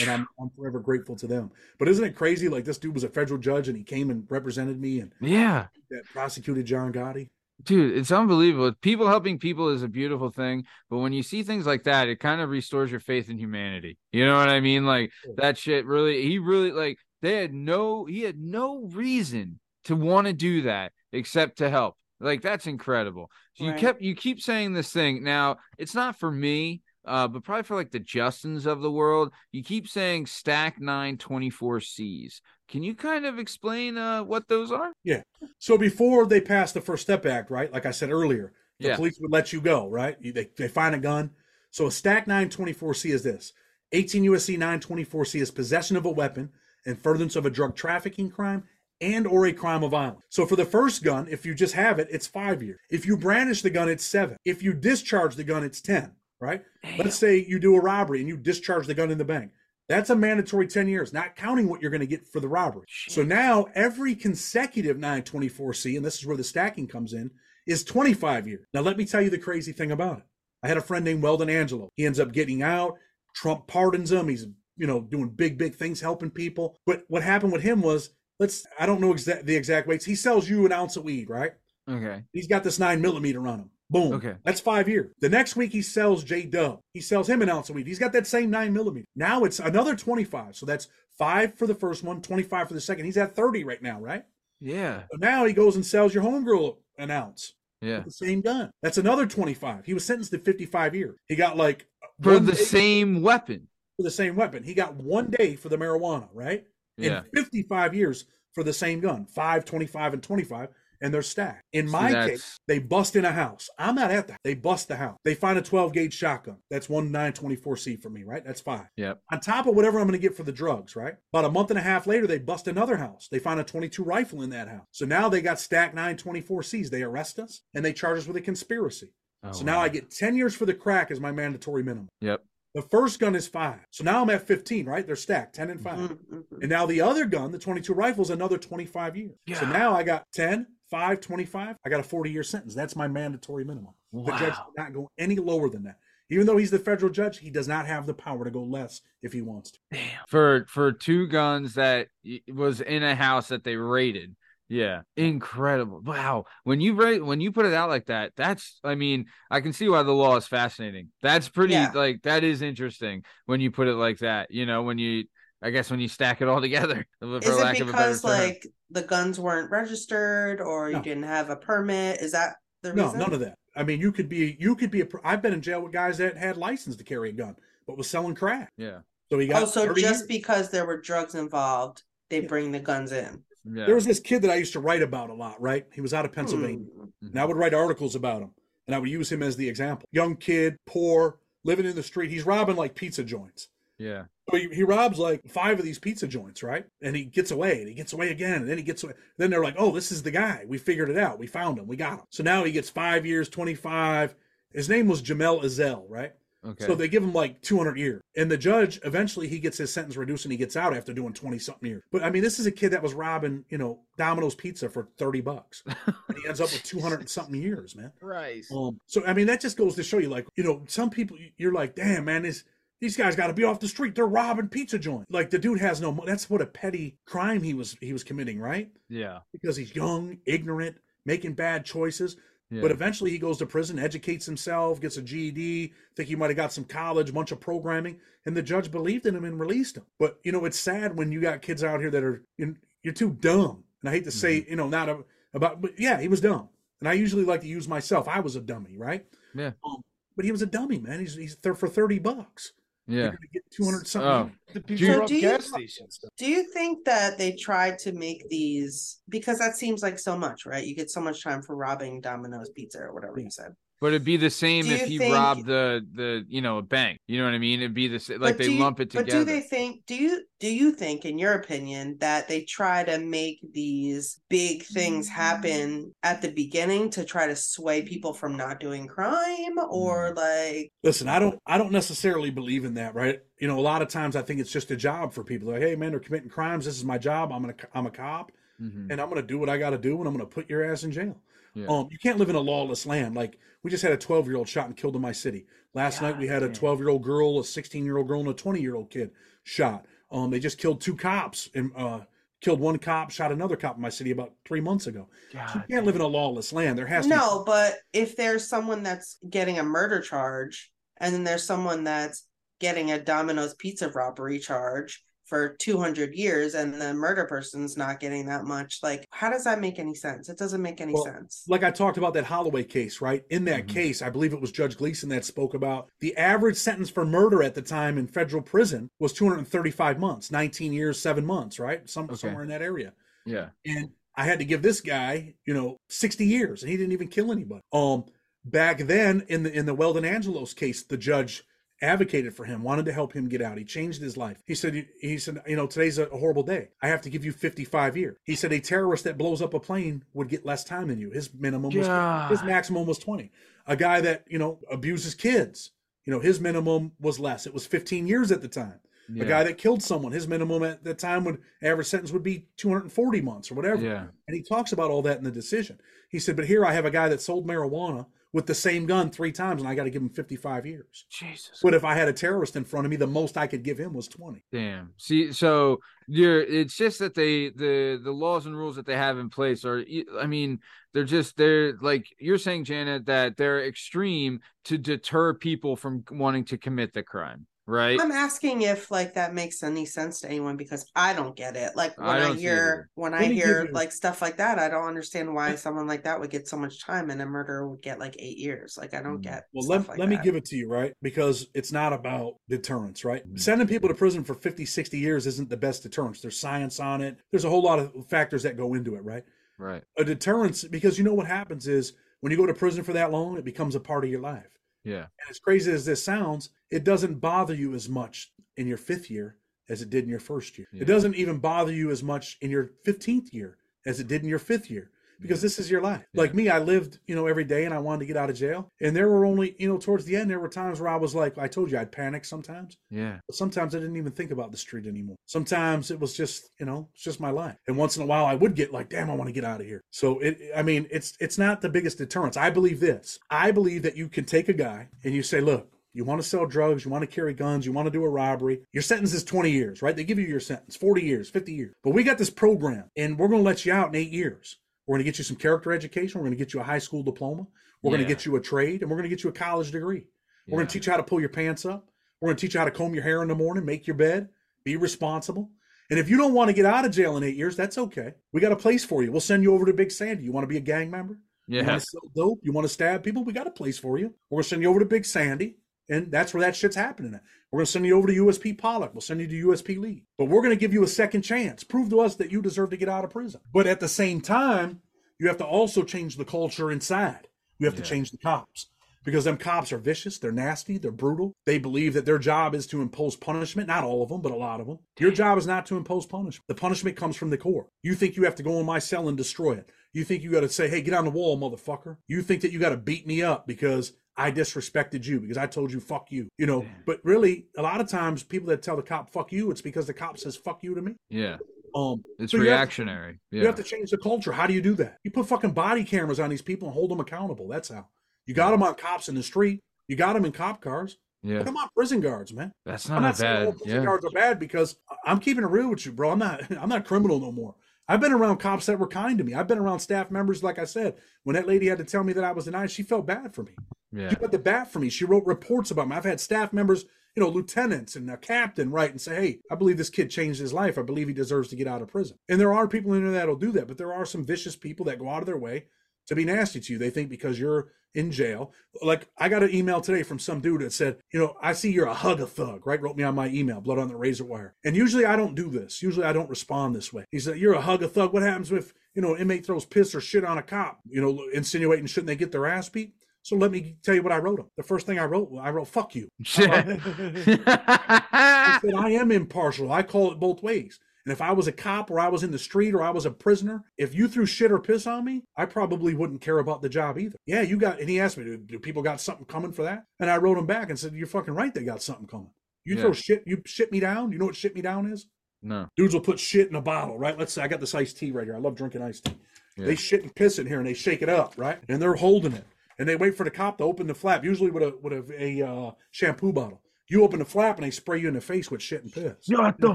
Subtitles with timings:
[0.00, 1.50] and I'm, I'm forever grateful to them.
[1.78, 2.48] But isn't it crazy?
[2.48, 5.68] Like this dude was a federal judge and he came and represented me and Yeah.
[5.90, 7.30] that prosecuted John Gotti.
[7.62, 8.72] Dude, it's unbelievable.
[8.80, 12.20] People helping people is a beautiful thing, but when you see things like that, it
[12.20, 13.98] kind of restores your faith in humanity.
[14.12, 14.86] You know what I mean?
[14.86, 19.96] Like that shit really he really like they had no he had no reason to
[19.96, 21.96] want to do that except to help.
[22.20, 23.30] Like that's incredible.
[23.54, 25.22] So you kept you keep saying this thing.
[25.22, 29.32] Now, it's not for me, uh, but probably for like the Justins of the world.
[29.52, 32.40] You keep saying stack 924 Cs.
[32.68, 34.92] Can you kind of explain uh what those are?
[35.04, 35.22] Yeah.
[35.58, 37.72] So before they passed the First Step Act, right?
[37.72, 38.96] Like I said earlier, the Yeah.
[38.96, 40.16] police would let you go, right?
[40.22, 41.30] They, they find a gun.
[41.70, 43.52] So a stack 924C is this
[43.92, 46.50] 18 USC 924C is possession of a weapon
[46.86, 48.64] and furtherance of a drug trafficking crime
[49.00, 50.20] and or a crime of violence.
[50.28, 52.78] So for the first gun, if you just have it, it's five years.
[52.90, 54.36] If you brandish the gun, it's seven.
[54.44, 56.62] If you discharge the gun, it's 10, right?
[56.98, 59.52] Let's say you do a robbery and you discharge the gun in the bank.
[59.88, 62.84] That's a mandatory 10 years, not counting what you're going to get for the robbery.
[63.08, 67.30] So now every consecutive 924C, and this is where the stacking comes in,
[67.66, 68.66] is 25 years.
[68.74, 70.24] Now, let me tell you the crazy thing about it.
[70.62, 71.88] I had a friend named Weldon Angelo.
[71.96, 72.98] He ends up getting out.
[73.34, 74.28] Trump pardons him.
[74.28, 74.46] He's,
[74.76, 76.76] you know, doing big, big things, helping people.
[76.84, 80.04] But what happened with him was, let's, I don't know exa- the exact weights.
[80.04, 81.52] He sells you an ounce of weed, right?
[81.88, 82.24] Okay.
[82.32, 83.70] He's got this nine millimeter on him.
[83.90, 84.12] Boom.
[84.14, 84.34] Okay.
[84.44, 85.10] That's five years.
[85.20, 86.80] The next week he sells J Dub.
[86.92, 87.86] He sells him an ounce of weed.
[87.86, 89.06] He's got that same nine millimeter.
[89.16, 90.56] Now it's another 25.
[90.56, 90.88] So that's
[91.18, 93.06] five for the first one, 25 for the second.
[93.06, 94.24] He's at 30 right now, right?
[94.60, 95.02] Yeah.
[95.10, 97.54] So now he goes and sells your homegirl an ounce.
[97.80, 98.00] Yeah.
[98.00, 98.70] The same gun.
[98.82, 99.86] That's another 25.
[99.86, 101.16] He was sentenced to 55 years.
[101.26, 101.86] He got like
[102.22, 103.68] For the same weapon.
[103.96, 104.64] for the same weapon.
[104.64, 106.66] He got one day for the marijuana, right?
[106.98, 107.18] Yeah.
[107.18, 109.24] And 55 years for the same gun.
[109.26, 110.68] 5, 25, and 25.
[111.00, 111.62] And they're stacked.
[111.72, 113.70] In See, my that's- case, they bust in a house.
[113.78, 114.38] I'm not at that.
[114.44, 115.16] They bust the house.
[115.24, 116.56] They find a 12 gauge shotgun.
[116.70, 118.44] That's one 924C for me, right?
[118.44, 118.86] That's five.
[118.96, 119.20] Yep.
[119.32, 121.14] On top of whatever I'm going to get for the drugs, right?
[121.32, 123.28] About a month and a half later, they bust another house.
[123.30, 124.86] They find a 22 rifle in that house.
[124.90, 126.90] So now they got stacked 924Cs.
[126.90, 129.12] They arrest us and they charge us with a conspiracy.
[129.44, 129.80] Oh, so now.
[129.80, 132.08] I get 10 years for the crack as my mandatory minimum.
[132.20, 132.42] Yep.
[132.74, 133.80] The first gun is five.
[133.90, 135.06] So now I'm at 15, right?
[135.06, 136.44] They're stacked, 10 and 5 Mhm, mhm.
[136.60, 139.36] And now the other gun, the 22 rifle, is another 25 years.
[139.54, 141.76] So now I got 10, 5, 25.
[141.84, 142.74] I got a 40 year sentence.
[142.74, 143.92] That's my mandatory minimum.
[144.12, 144.66] The judge Wow.
[144.76, 145.98] cannot go any lower than that.
[146.30, 149.00] Even though he's the federal judge, he does not have the power to go less
[149.22, 149.78] if he wants to.
[149.92, 150.00] Damn.
[150.28, 152.08] for for two guns that
[152.52, 154.34] was in a house that they raided.
[154.70, 156.02] Yeah, incredible.
[156.04, 156.44] Wow.
[156.64, 159.72] When you rate when you put it out like that, that's I mean, I can
[159.72, 161.08] see why the law is fascinating.
[161.22, 161.92] That's pretty Yeah.
[161.94, 165.24] like that is interesting when you put it like that, you know, when you
[165.62, 168.04] I guess when you stack it all together, for Is it lack of a better
[168.04, 168.30] because term.
[168.30, 172.20] like the guns weren't registered or you didn't have a permit?
[172.20, 173.18] Is that the No, reason?
[173.18, 173.58] No, none of that.
[173.76, 175.06] I mean, you could be, you could be a.
[175.06, 177.56] pr- I've been in jail with guys that had license to carry a gun,
[177.86, 178.72] but was selling crack.
[178.76, 178.98] Yeah.
[179.30, 179.62] So he got.
[179.62, 180.22] Oh, so just years.
[180.26, 182.48] because there were drugs involved, they Yeah.
[182.48, 183.42] bring the guns in.
[183.64, 183.86] Yeah.
[183.86, 185.60] There was this kid that I used to write about a lot.
[185.60, 186.86] Right, he was out of Pennsylvania.
[186.96, 187.26] Hmm.
[187.28, 188.50] and I would write articles about him,
[188.86, 190.08] and I would use him as the example.
[190.12, 192.30] Young kid, poor, living in the street.
[192.30, 193.68] He's robbing like pizza joints.
[193.98, 194.24] yeah.
[194.50, 196.86] So he, he robs like five of these pizza joints, right?
[197.02, 199.14] And he gets away, and he gets away again, and then he gets away.
[199.36, 200.64] Then they're like, "Oh, this is the guy.
[200.66, 201.38] We figured it out.
[201.38, 201.86] We found him.
[201.86, 204.34] We got him." So now he gets five years, twenty-five.
[204.72, 206.32] His name was Jamel Azel, right?
[206.64, 206.86] Okay.
[206.86, 208.20] So they give him like 200 years.
[208.36, 211.32] And the judge, eventually, he gets his sentence reduced and he gets out after doing
[211.32, 212.02] 20 something years.
[212.10, 215.08] But I mean, this is a kid that was robbing, you know, Domino's Pizza for
[215.18, 215.84] 30 bucks.
[215.86, 218.12] and he ends up with 200 and something years, man.
[218.20, 218.64] Right.
[218.74, 221.36] Um, so I mean, that just goes to show you, like, you know, some people
[221.56, 222.64] you're like, damn, man, this
[223.00, 224.14] these guys got to be off the street.
[224.14, 225.26] They're robbing pizza joints.
[225.30, 226.12] Like the dude has no.
[226.12, 228.90] mo- That's what a petty crime he was he was committing, right?
[229.08, 229.40] yeah.
[229.52, 232.36] Because he's young, ignorant, making bad choices.
[232.70, 232.82] Yeah.
[232.82, 235.92] But eventually, he goes to prison, educates himself, gets a GED.
[236.16, 239.34] Think he might have got some college, bunch of programming, and the judge believed in
[239.34, 240.04] him and released him.
[240.18, 243.14] But you know, it's sad when you got kids out here that are you're, you're
[243.14, 243.84] too dumb.
[244.02, 244.70] And I hate to say, Mm-hmm.
[244.70, 246.68] you know, not a, about, but yeah, he was dumb.
[247.00, 248.28] And I usually like to use myself.
[248.28, 249.24] I was a dummy, right?
[249.54, 249.70] Yeah.
[249.82, 250.02] Um,
[250.36, 251.20] but he was a dummy, man.
[251.20, 252.72] He's he's there for thirty bucks.
[253.08, 253.16] Yeah.
[253.22, 254.30] You're gonna get two hundred something.
[254.30, 254.50] Oh.
[254.74, 256.20] The people Do you- do you- stations.
[256.36, 260.66] Do you think that they tried to make these because that seems like so much,
[260.66, 260.86] right?
[260.86, 263.72] You get so much time for robbing Domino's pizza or whatever you said.
[264.00, 266.82] But it'd be the same Do if he think- robbed the the you know a
[266.82, 267.18] bank.
[267.26, 267.80] You know what I mean?
[267.80, 268.40] It'd be the same.
[268.40, 269.26] like they do you- lump it together.
[269.26, 273.02] But do they think do you do you think in your opinion that they try
[273.04, 278.56] to make these big things happen at the beginning to try to sway people from
[278.56, 283.40] not doing crime or like Listen, I don't I don't necessarily believe in that, right?
[283.60, 285.70] You know, a lot of times I think it's just a job for people.
[285.72, 286.84] Like, hey man, they're committing crimes.
[286.84, 287.52] This is my job.
[287.52, 289.10] I'm gonna I'm a cop, Mhm.
[289.10, 291.02] and I'm gonna do what I got to do, and I'm gonna put your ass
[291.02, 291.40] in jail.
[291.74, 291.86] Yeah.
[291.88, 293.34] Um, you can't live in a lawless land.
[293.34, 295.66] Like we just had a 12 year old shot and killed in my city.
[295.94, 298.48] Last night we had a 12 year old girl, a 16 year old girl, and
[298.48, 299.30] a 20 year old kid
[299.62, 300.06] shot.
[300.30, 302.20] Um, they just killed two cops and uh,
[302.60, 305.28] killed one cop, shot another cop in my city about three months ago.
[305.52, 306.98] So you can't live in a lawless land.
[306.98, 311.44] There has to no, but if there's someone that's getting a murder charge and then
[311.44, 312.46] there's someone that's
[312.80, 318.46] getting a Domino's pizza robbery charge for 200 years and the murder person's not getting
[318.46, 320.48] that much, like how does that make any sense?
[320.48, 321.64] It doesn't make any Well, sense.
[321.66, 323.44] like I talked about that Holloway case, right?
[323.50, 323.88] In that Mhm.
[323.88, 327.62] case, I believe it was Judge Gleeson that spoke about the average sentence for murder
[327.62, 332.08] at the time in federal prison was 235 months, 19 years, seven months, right?
[332.08, 332.36] Some Okay.
[332.36, 333.14] somewhere in that area.
[333.46, 333.70] Yeah.
[333.86, 337.28] And I had to give this guy, you know, 60 years, and he didn't even
[337.28, 337.82] kill anybody.
[337.92, 338.26] Um,
[338.64, 341.64] back then in the in the Weldon Angelos case, the judge
[342.00, 343.78] advocated for him, wanted to help him get out.
[343.78, 344.62] He changed his life.
[344.66, 346.88] He said, he said, you know, today's a horrible day.
[347.02, 348.36] I have to give you 55 years.
[348.44, 351.30] He said a terrorist that blows up a plane would get less time than you.
[351.30, 352.50] His minimum was God.
[352.50, 353.50] his maximum was 20.
[353.86, 355.92] A guy that, you know, abuses kids,
[356.24, 357.66] you know, his minimum was less.
[357.66, 359.00] It was 15 years at the time.
[359.32, 359.44] Yeah.
[359.44, 362.66] A guy that killed someone, his minimum at that time would average sentence would be
[362.76, 364.02] 240 months or whatever.
[364.02, 364.26] Yeah.
[364.46, 366.00] And he talks about all that in the decision.
[366.30, 369.30] He said, but here I have a guy that sold marijuana with the same gun
[369.30, 371.26] three times, and I got to give him 55 years.
[371.30, 371.80] Jesus.
[371.82, 373.98] But if I had a terrorist in front of me, the most I could give
[373.98, 374.64] him was 20.
[374.72, 375.12] Damn.
[375.18, 379.38] See, so you're it's just that they the the laws and rules that they have
[379.38, 380.02] in place are
[380.40, 380.80] I mean,
[381.12, 386.64] they're just they're like you're saying Janet that they're extreme to deter people from wanting
[386.66, 388.20] to commit the crime, right?
[388.20, 391.96] I'm asking if like that makes any sense to anyone because I don't get it.
[391.96, 392.74] Like when I I, don't see it either.
[392.74, 395.52] hear when I Let me give hear you- like stuff like that, I don't understand
[395.54, 398.36] why someone like that would get so much time and a murderer would get like
[398.38, 398.96] eight years.
[398.96, 399.42] Like I don't Mm.
[399.42, 399.64] get.
[399.72, 401.12] Well, let, like let me give it to you, right?
[401.22, 403.42] Because it's not about deterrence, right?
[403.48, 403.58] Mhm.
[403.58, 406.40] Sending people to prison for 50, 60 years isn't the best deterrence.
[406.40, 407.38] There's science on it.
[407.50, 409.44] There's a whole lot of factors that go into it, right?
[409.78, 410.02] Right.
[410.18, 413.30] A deterrence, because you know what happens is when you go to prison for that
[413.32, 414.66] long, it becomes a part of your life.
[415.08, 415.26] Yeah.
[415.40, 419.30] And as crazy as this sounds, it doesn't bother you as much in your fifth
[419.30, 419.56] year
[419.88, 420.86] as it did in your first year.
[420.92, 421.02] Yeah.
[421.02, 424.48] It doesn't even bother you as much in your 15th year as it did in
[424.48, 425.10] your fifth year
[425.40, 426.24] because this is your life.
[426.34, 428.56] Like me, I lived, you know, every day and I wanted to get out of
[428.56, 428.90] jail.
[429.00, 431.34] And there were only, you know, towards the end, there were times where I was
[431.34, 432.96] like, I told you I'd panic sometimes.
[433.10, 433.38] Yeah.
[433.46, 435.36] But sometimes I didn't even think about the street anymore.
[435.46, 437.76] Sometimes it was just, you know, it's just my life.
[437.86, 439.80] And once in a while I would get like, damn, I want to get out
[439.80, 440.00] of here.
[440.10, 442.56] So it I mean, it's it's not the biggest deterrence.
[442.56, 443.38] I believe this.
[443.50, 446.48] I believe that you can take a guy and you say, look, you want to
[446.48, 448.80] sell drugs, you want to carry guns, you want to do a robbery.
[448.92, 450.16] Your sentence is 20 years, right?
[450.16, 451.94] They give you your sentence, 40 years, 50 years.
[452.02, 454.78] But we got this program and we're going to let you out in 8 years.
[455.08, 456.98] We're going to get you some character education, we're going to get you a high
[456.98, 457.66] school diploma,
[458.02, 459.90] we're going to get you a trade, and we're going to get you a college
[459.90, 460.24] degree.
[460.68, 462.10] We're going to teach you how to pull your pants up.
[462.40, 464.16] We're going to teach you how to comb your hair in the morning, make your
[464.16, 464.50] bed,
[464.84, 465.70] be responsible.
[466.10, 468.34] And if you don't want to get out of jail in eight years, that's okay.
[468.52, 469.32] We got a place for you.
[469.32, 470.44] We'll send you over to Big Sandy.
[470.44, 471.38] You want to be a gang member?
[471.66, 471.86] You Yeah.
[471.86, 472.60] want to sell dope?
[472.62, 473.44] You want to stab people?
[473.44, 474.34] We got a place for you.
[474.50, 475.78] We're going to send you over to Big Sandy.
[476.08, 477.42] And that's where that shit's happening at.
[477.70, 479.12] We're going to send you over to USP Pollock.
[479.12, 480.24] We'll send you to USP Lee.
[480.38, 481.84] But we're going to give you a second chance.
[481.84, 483.60] Prove to us that you deserve to get out of prison.
[483.72, 485.02] But at the same time,
[485.38, 487.48] you have to also change the culture inside.
[487.78, 488.88] You have to change the cops
[489.28, 491.54] because them cops are vicious, they're nasty, they're brutal.
[491.66, 493.86] They believe that their job is to impose punishment.
[493.86, 494.98] Not all of them, but a lot of them.
[495.18, 496.64] Your job is not to impose punishment.
[496.66, 497.88] The punishment comes from the core.
[498.02, 499.90] You think you have to go in my cell and destroy it.
[500.14, 502.72] You think you got to say, "Hey, get on the wall, motherfucker." You think that
[502.72, 506.30] you got to beat me up because I disrespected you because I told you fuck
[506.30, 506.48] you.
[506.58, 509.70] You know, but really a lot of times people that tell the cop fuck you,
[509.70, 511.16] it's because the cop says fuck you to me.
[511.28, 511.56] Yeah.
[511.94, 513.40] Um It's so you have to- reactionary.
[513.50, 514.52] you have to change the culture.
[514.52, 515.18] How do you do that?
[515.24, 517.66] You put fucking body cameras on these people and hold them accountable.
[517.68, 518.06] That's how.
[518.46, 519.80] You got them on cops in the street.
[520.06, 521.18] You got them in cop cars.
[521.42, 521.58] Yeah.
[521.58, 522.72] Put them on prison guards, man.
[522.86, 524.04] That's not, I'm not, a saying all prison Yeah.
[524.04, 526.30] guards are bad because I'm keeping it real with you, bro.
[526.30, 526.62] I'm not.
[526.80, 527.74] I'm not criminal no more.
[528.10, 529.52] I've been around cops that were kind to me.
[529.54, 532.32] I've been around staff members, like I said, when that lady had to tell me
[532.32, 533.72] that I was denied, she felt bad for me.
[534.12, 534.30] Yeah.
[534.30, 535.08] She got the bat for me.
[535.08, 536.16] She wrote reports about me.
[536.16, 537.04] I've had staff members,
[537.36, 540.60] you know, lieutenants and a captain write and say, hey, I believe this kid changed
[540.60, 540.98] his life.
[540.98, 542.38] I believe he deserves to get out of prison.
[542.48, 545.06] And there are people in there that'll do that, but there are some vicious people
[545.06, 545.86] that go out of their way
[546.26, 546.98] to be nasty to you.
[546.98, 548.72] They think because you're in jail.
[549.02, 551.92] Like I got an email today from some dude that said, you know, I see
[551.92, 553.00] you're a hug a thug, right?
[553.00, 554.74] Wrote me on my email, blood on the razor wire.
[554.84, 556.02] And usually I don't do this.
[556.02, 557.24] Usually I don't respond this way.
[557.30, 558.32] He said, You're a hug a thug.
[558.32, 561.44] What happens if, you know, inmate throws piss or shit on a cop, you know,
[561.52, 563.14] insinuating shouldn't they get their ass beat?
[563.48, 564.66] So let me tell you what I wrote him.
[564.76, 566.28] The first thing I wrote, I wrote, fuck you.
[566.58, 569.90] I said, I am impartial.
[569.90, 570.98] I call it both ways.
[571.24, 573.24] And if I was a cop or I was in the street or I was
[573.24, 576.82] a prisoner, if you threw shit or piss on me, I probably wouldn't care about
[576.82, 577.38] the job either.
[577.46, 580.04] Yeah, you got, and he asked me, do, do people got something coming for that?
[580.20, 582.50] And I wrote him back and said, You're fucking right, they got something coming.
[582.84, 583.02] You Yeah.
[583.02, 584.30] throw shit, you shit me down.
[584.30, 585.26] You know what shit me down is?
[585.62, 585.88] no.
[585.96, 587.38] Dudes will put shit in a bottle, right?
[587.38, 588.56] Let's say I got this iced tea right here.
[588.56, 589.38] I love drinking iced tea.
[589.76, 589.86] Yeah.
[589.86, 591.78] They shit and piss in here and they shake it up, right?
[591.88, 592.64] And they're holding it.
[592.98, 595.42] And they wait for the cop to open the flap, usually with a with a,
[595.42, 596.82] a uh, shampoo bottle.
[597.08, 599.46] You open the flap and they spray you in the face with shit and piss
[599.48, 599.94] Shut the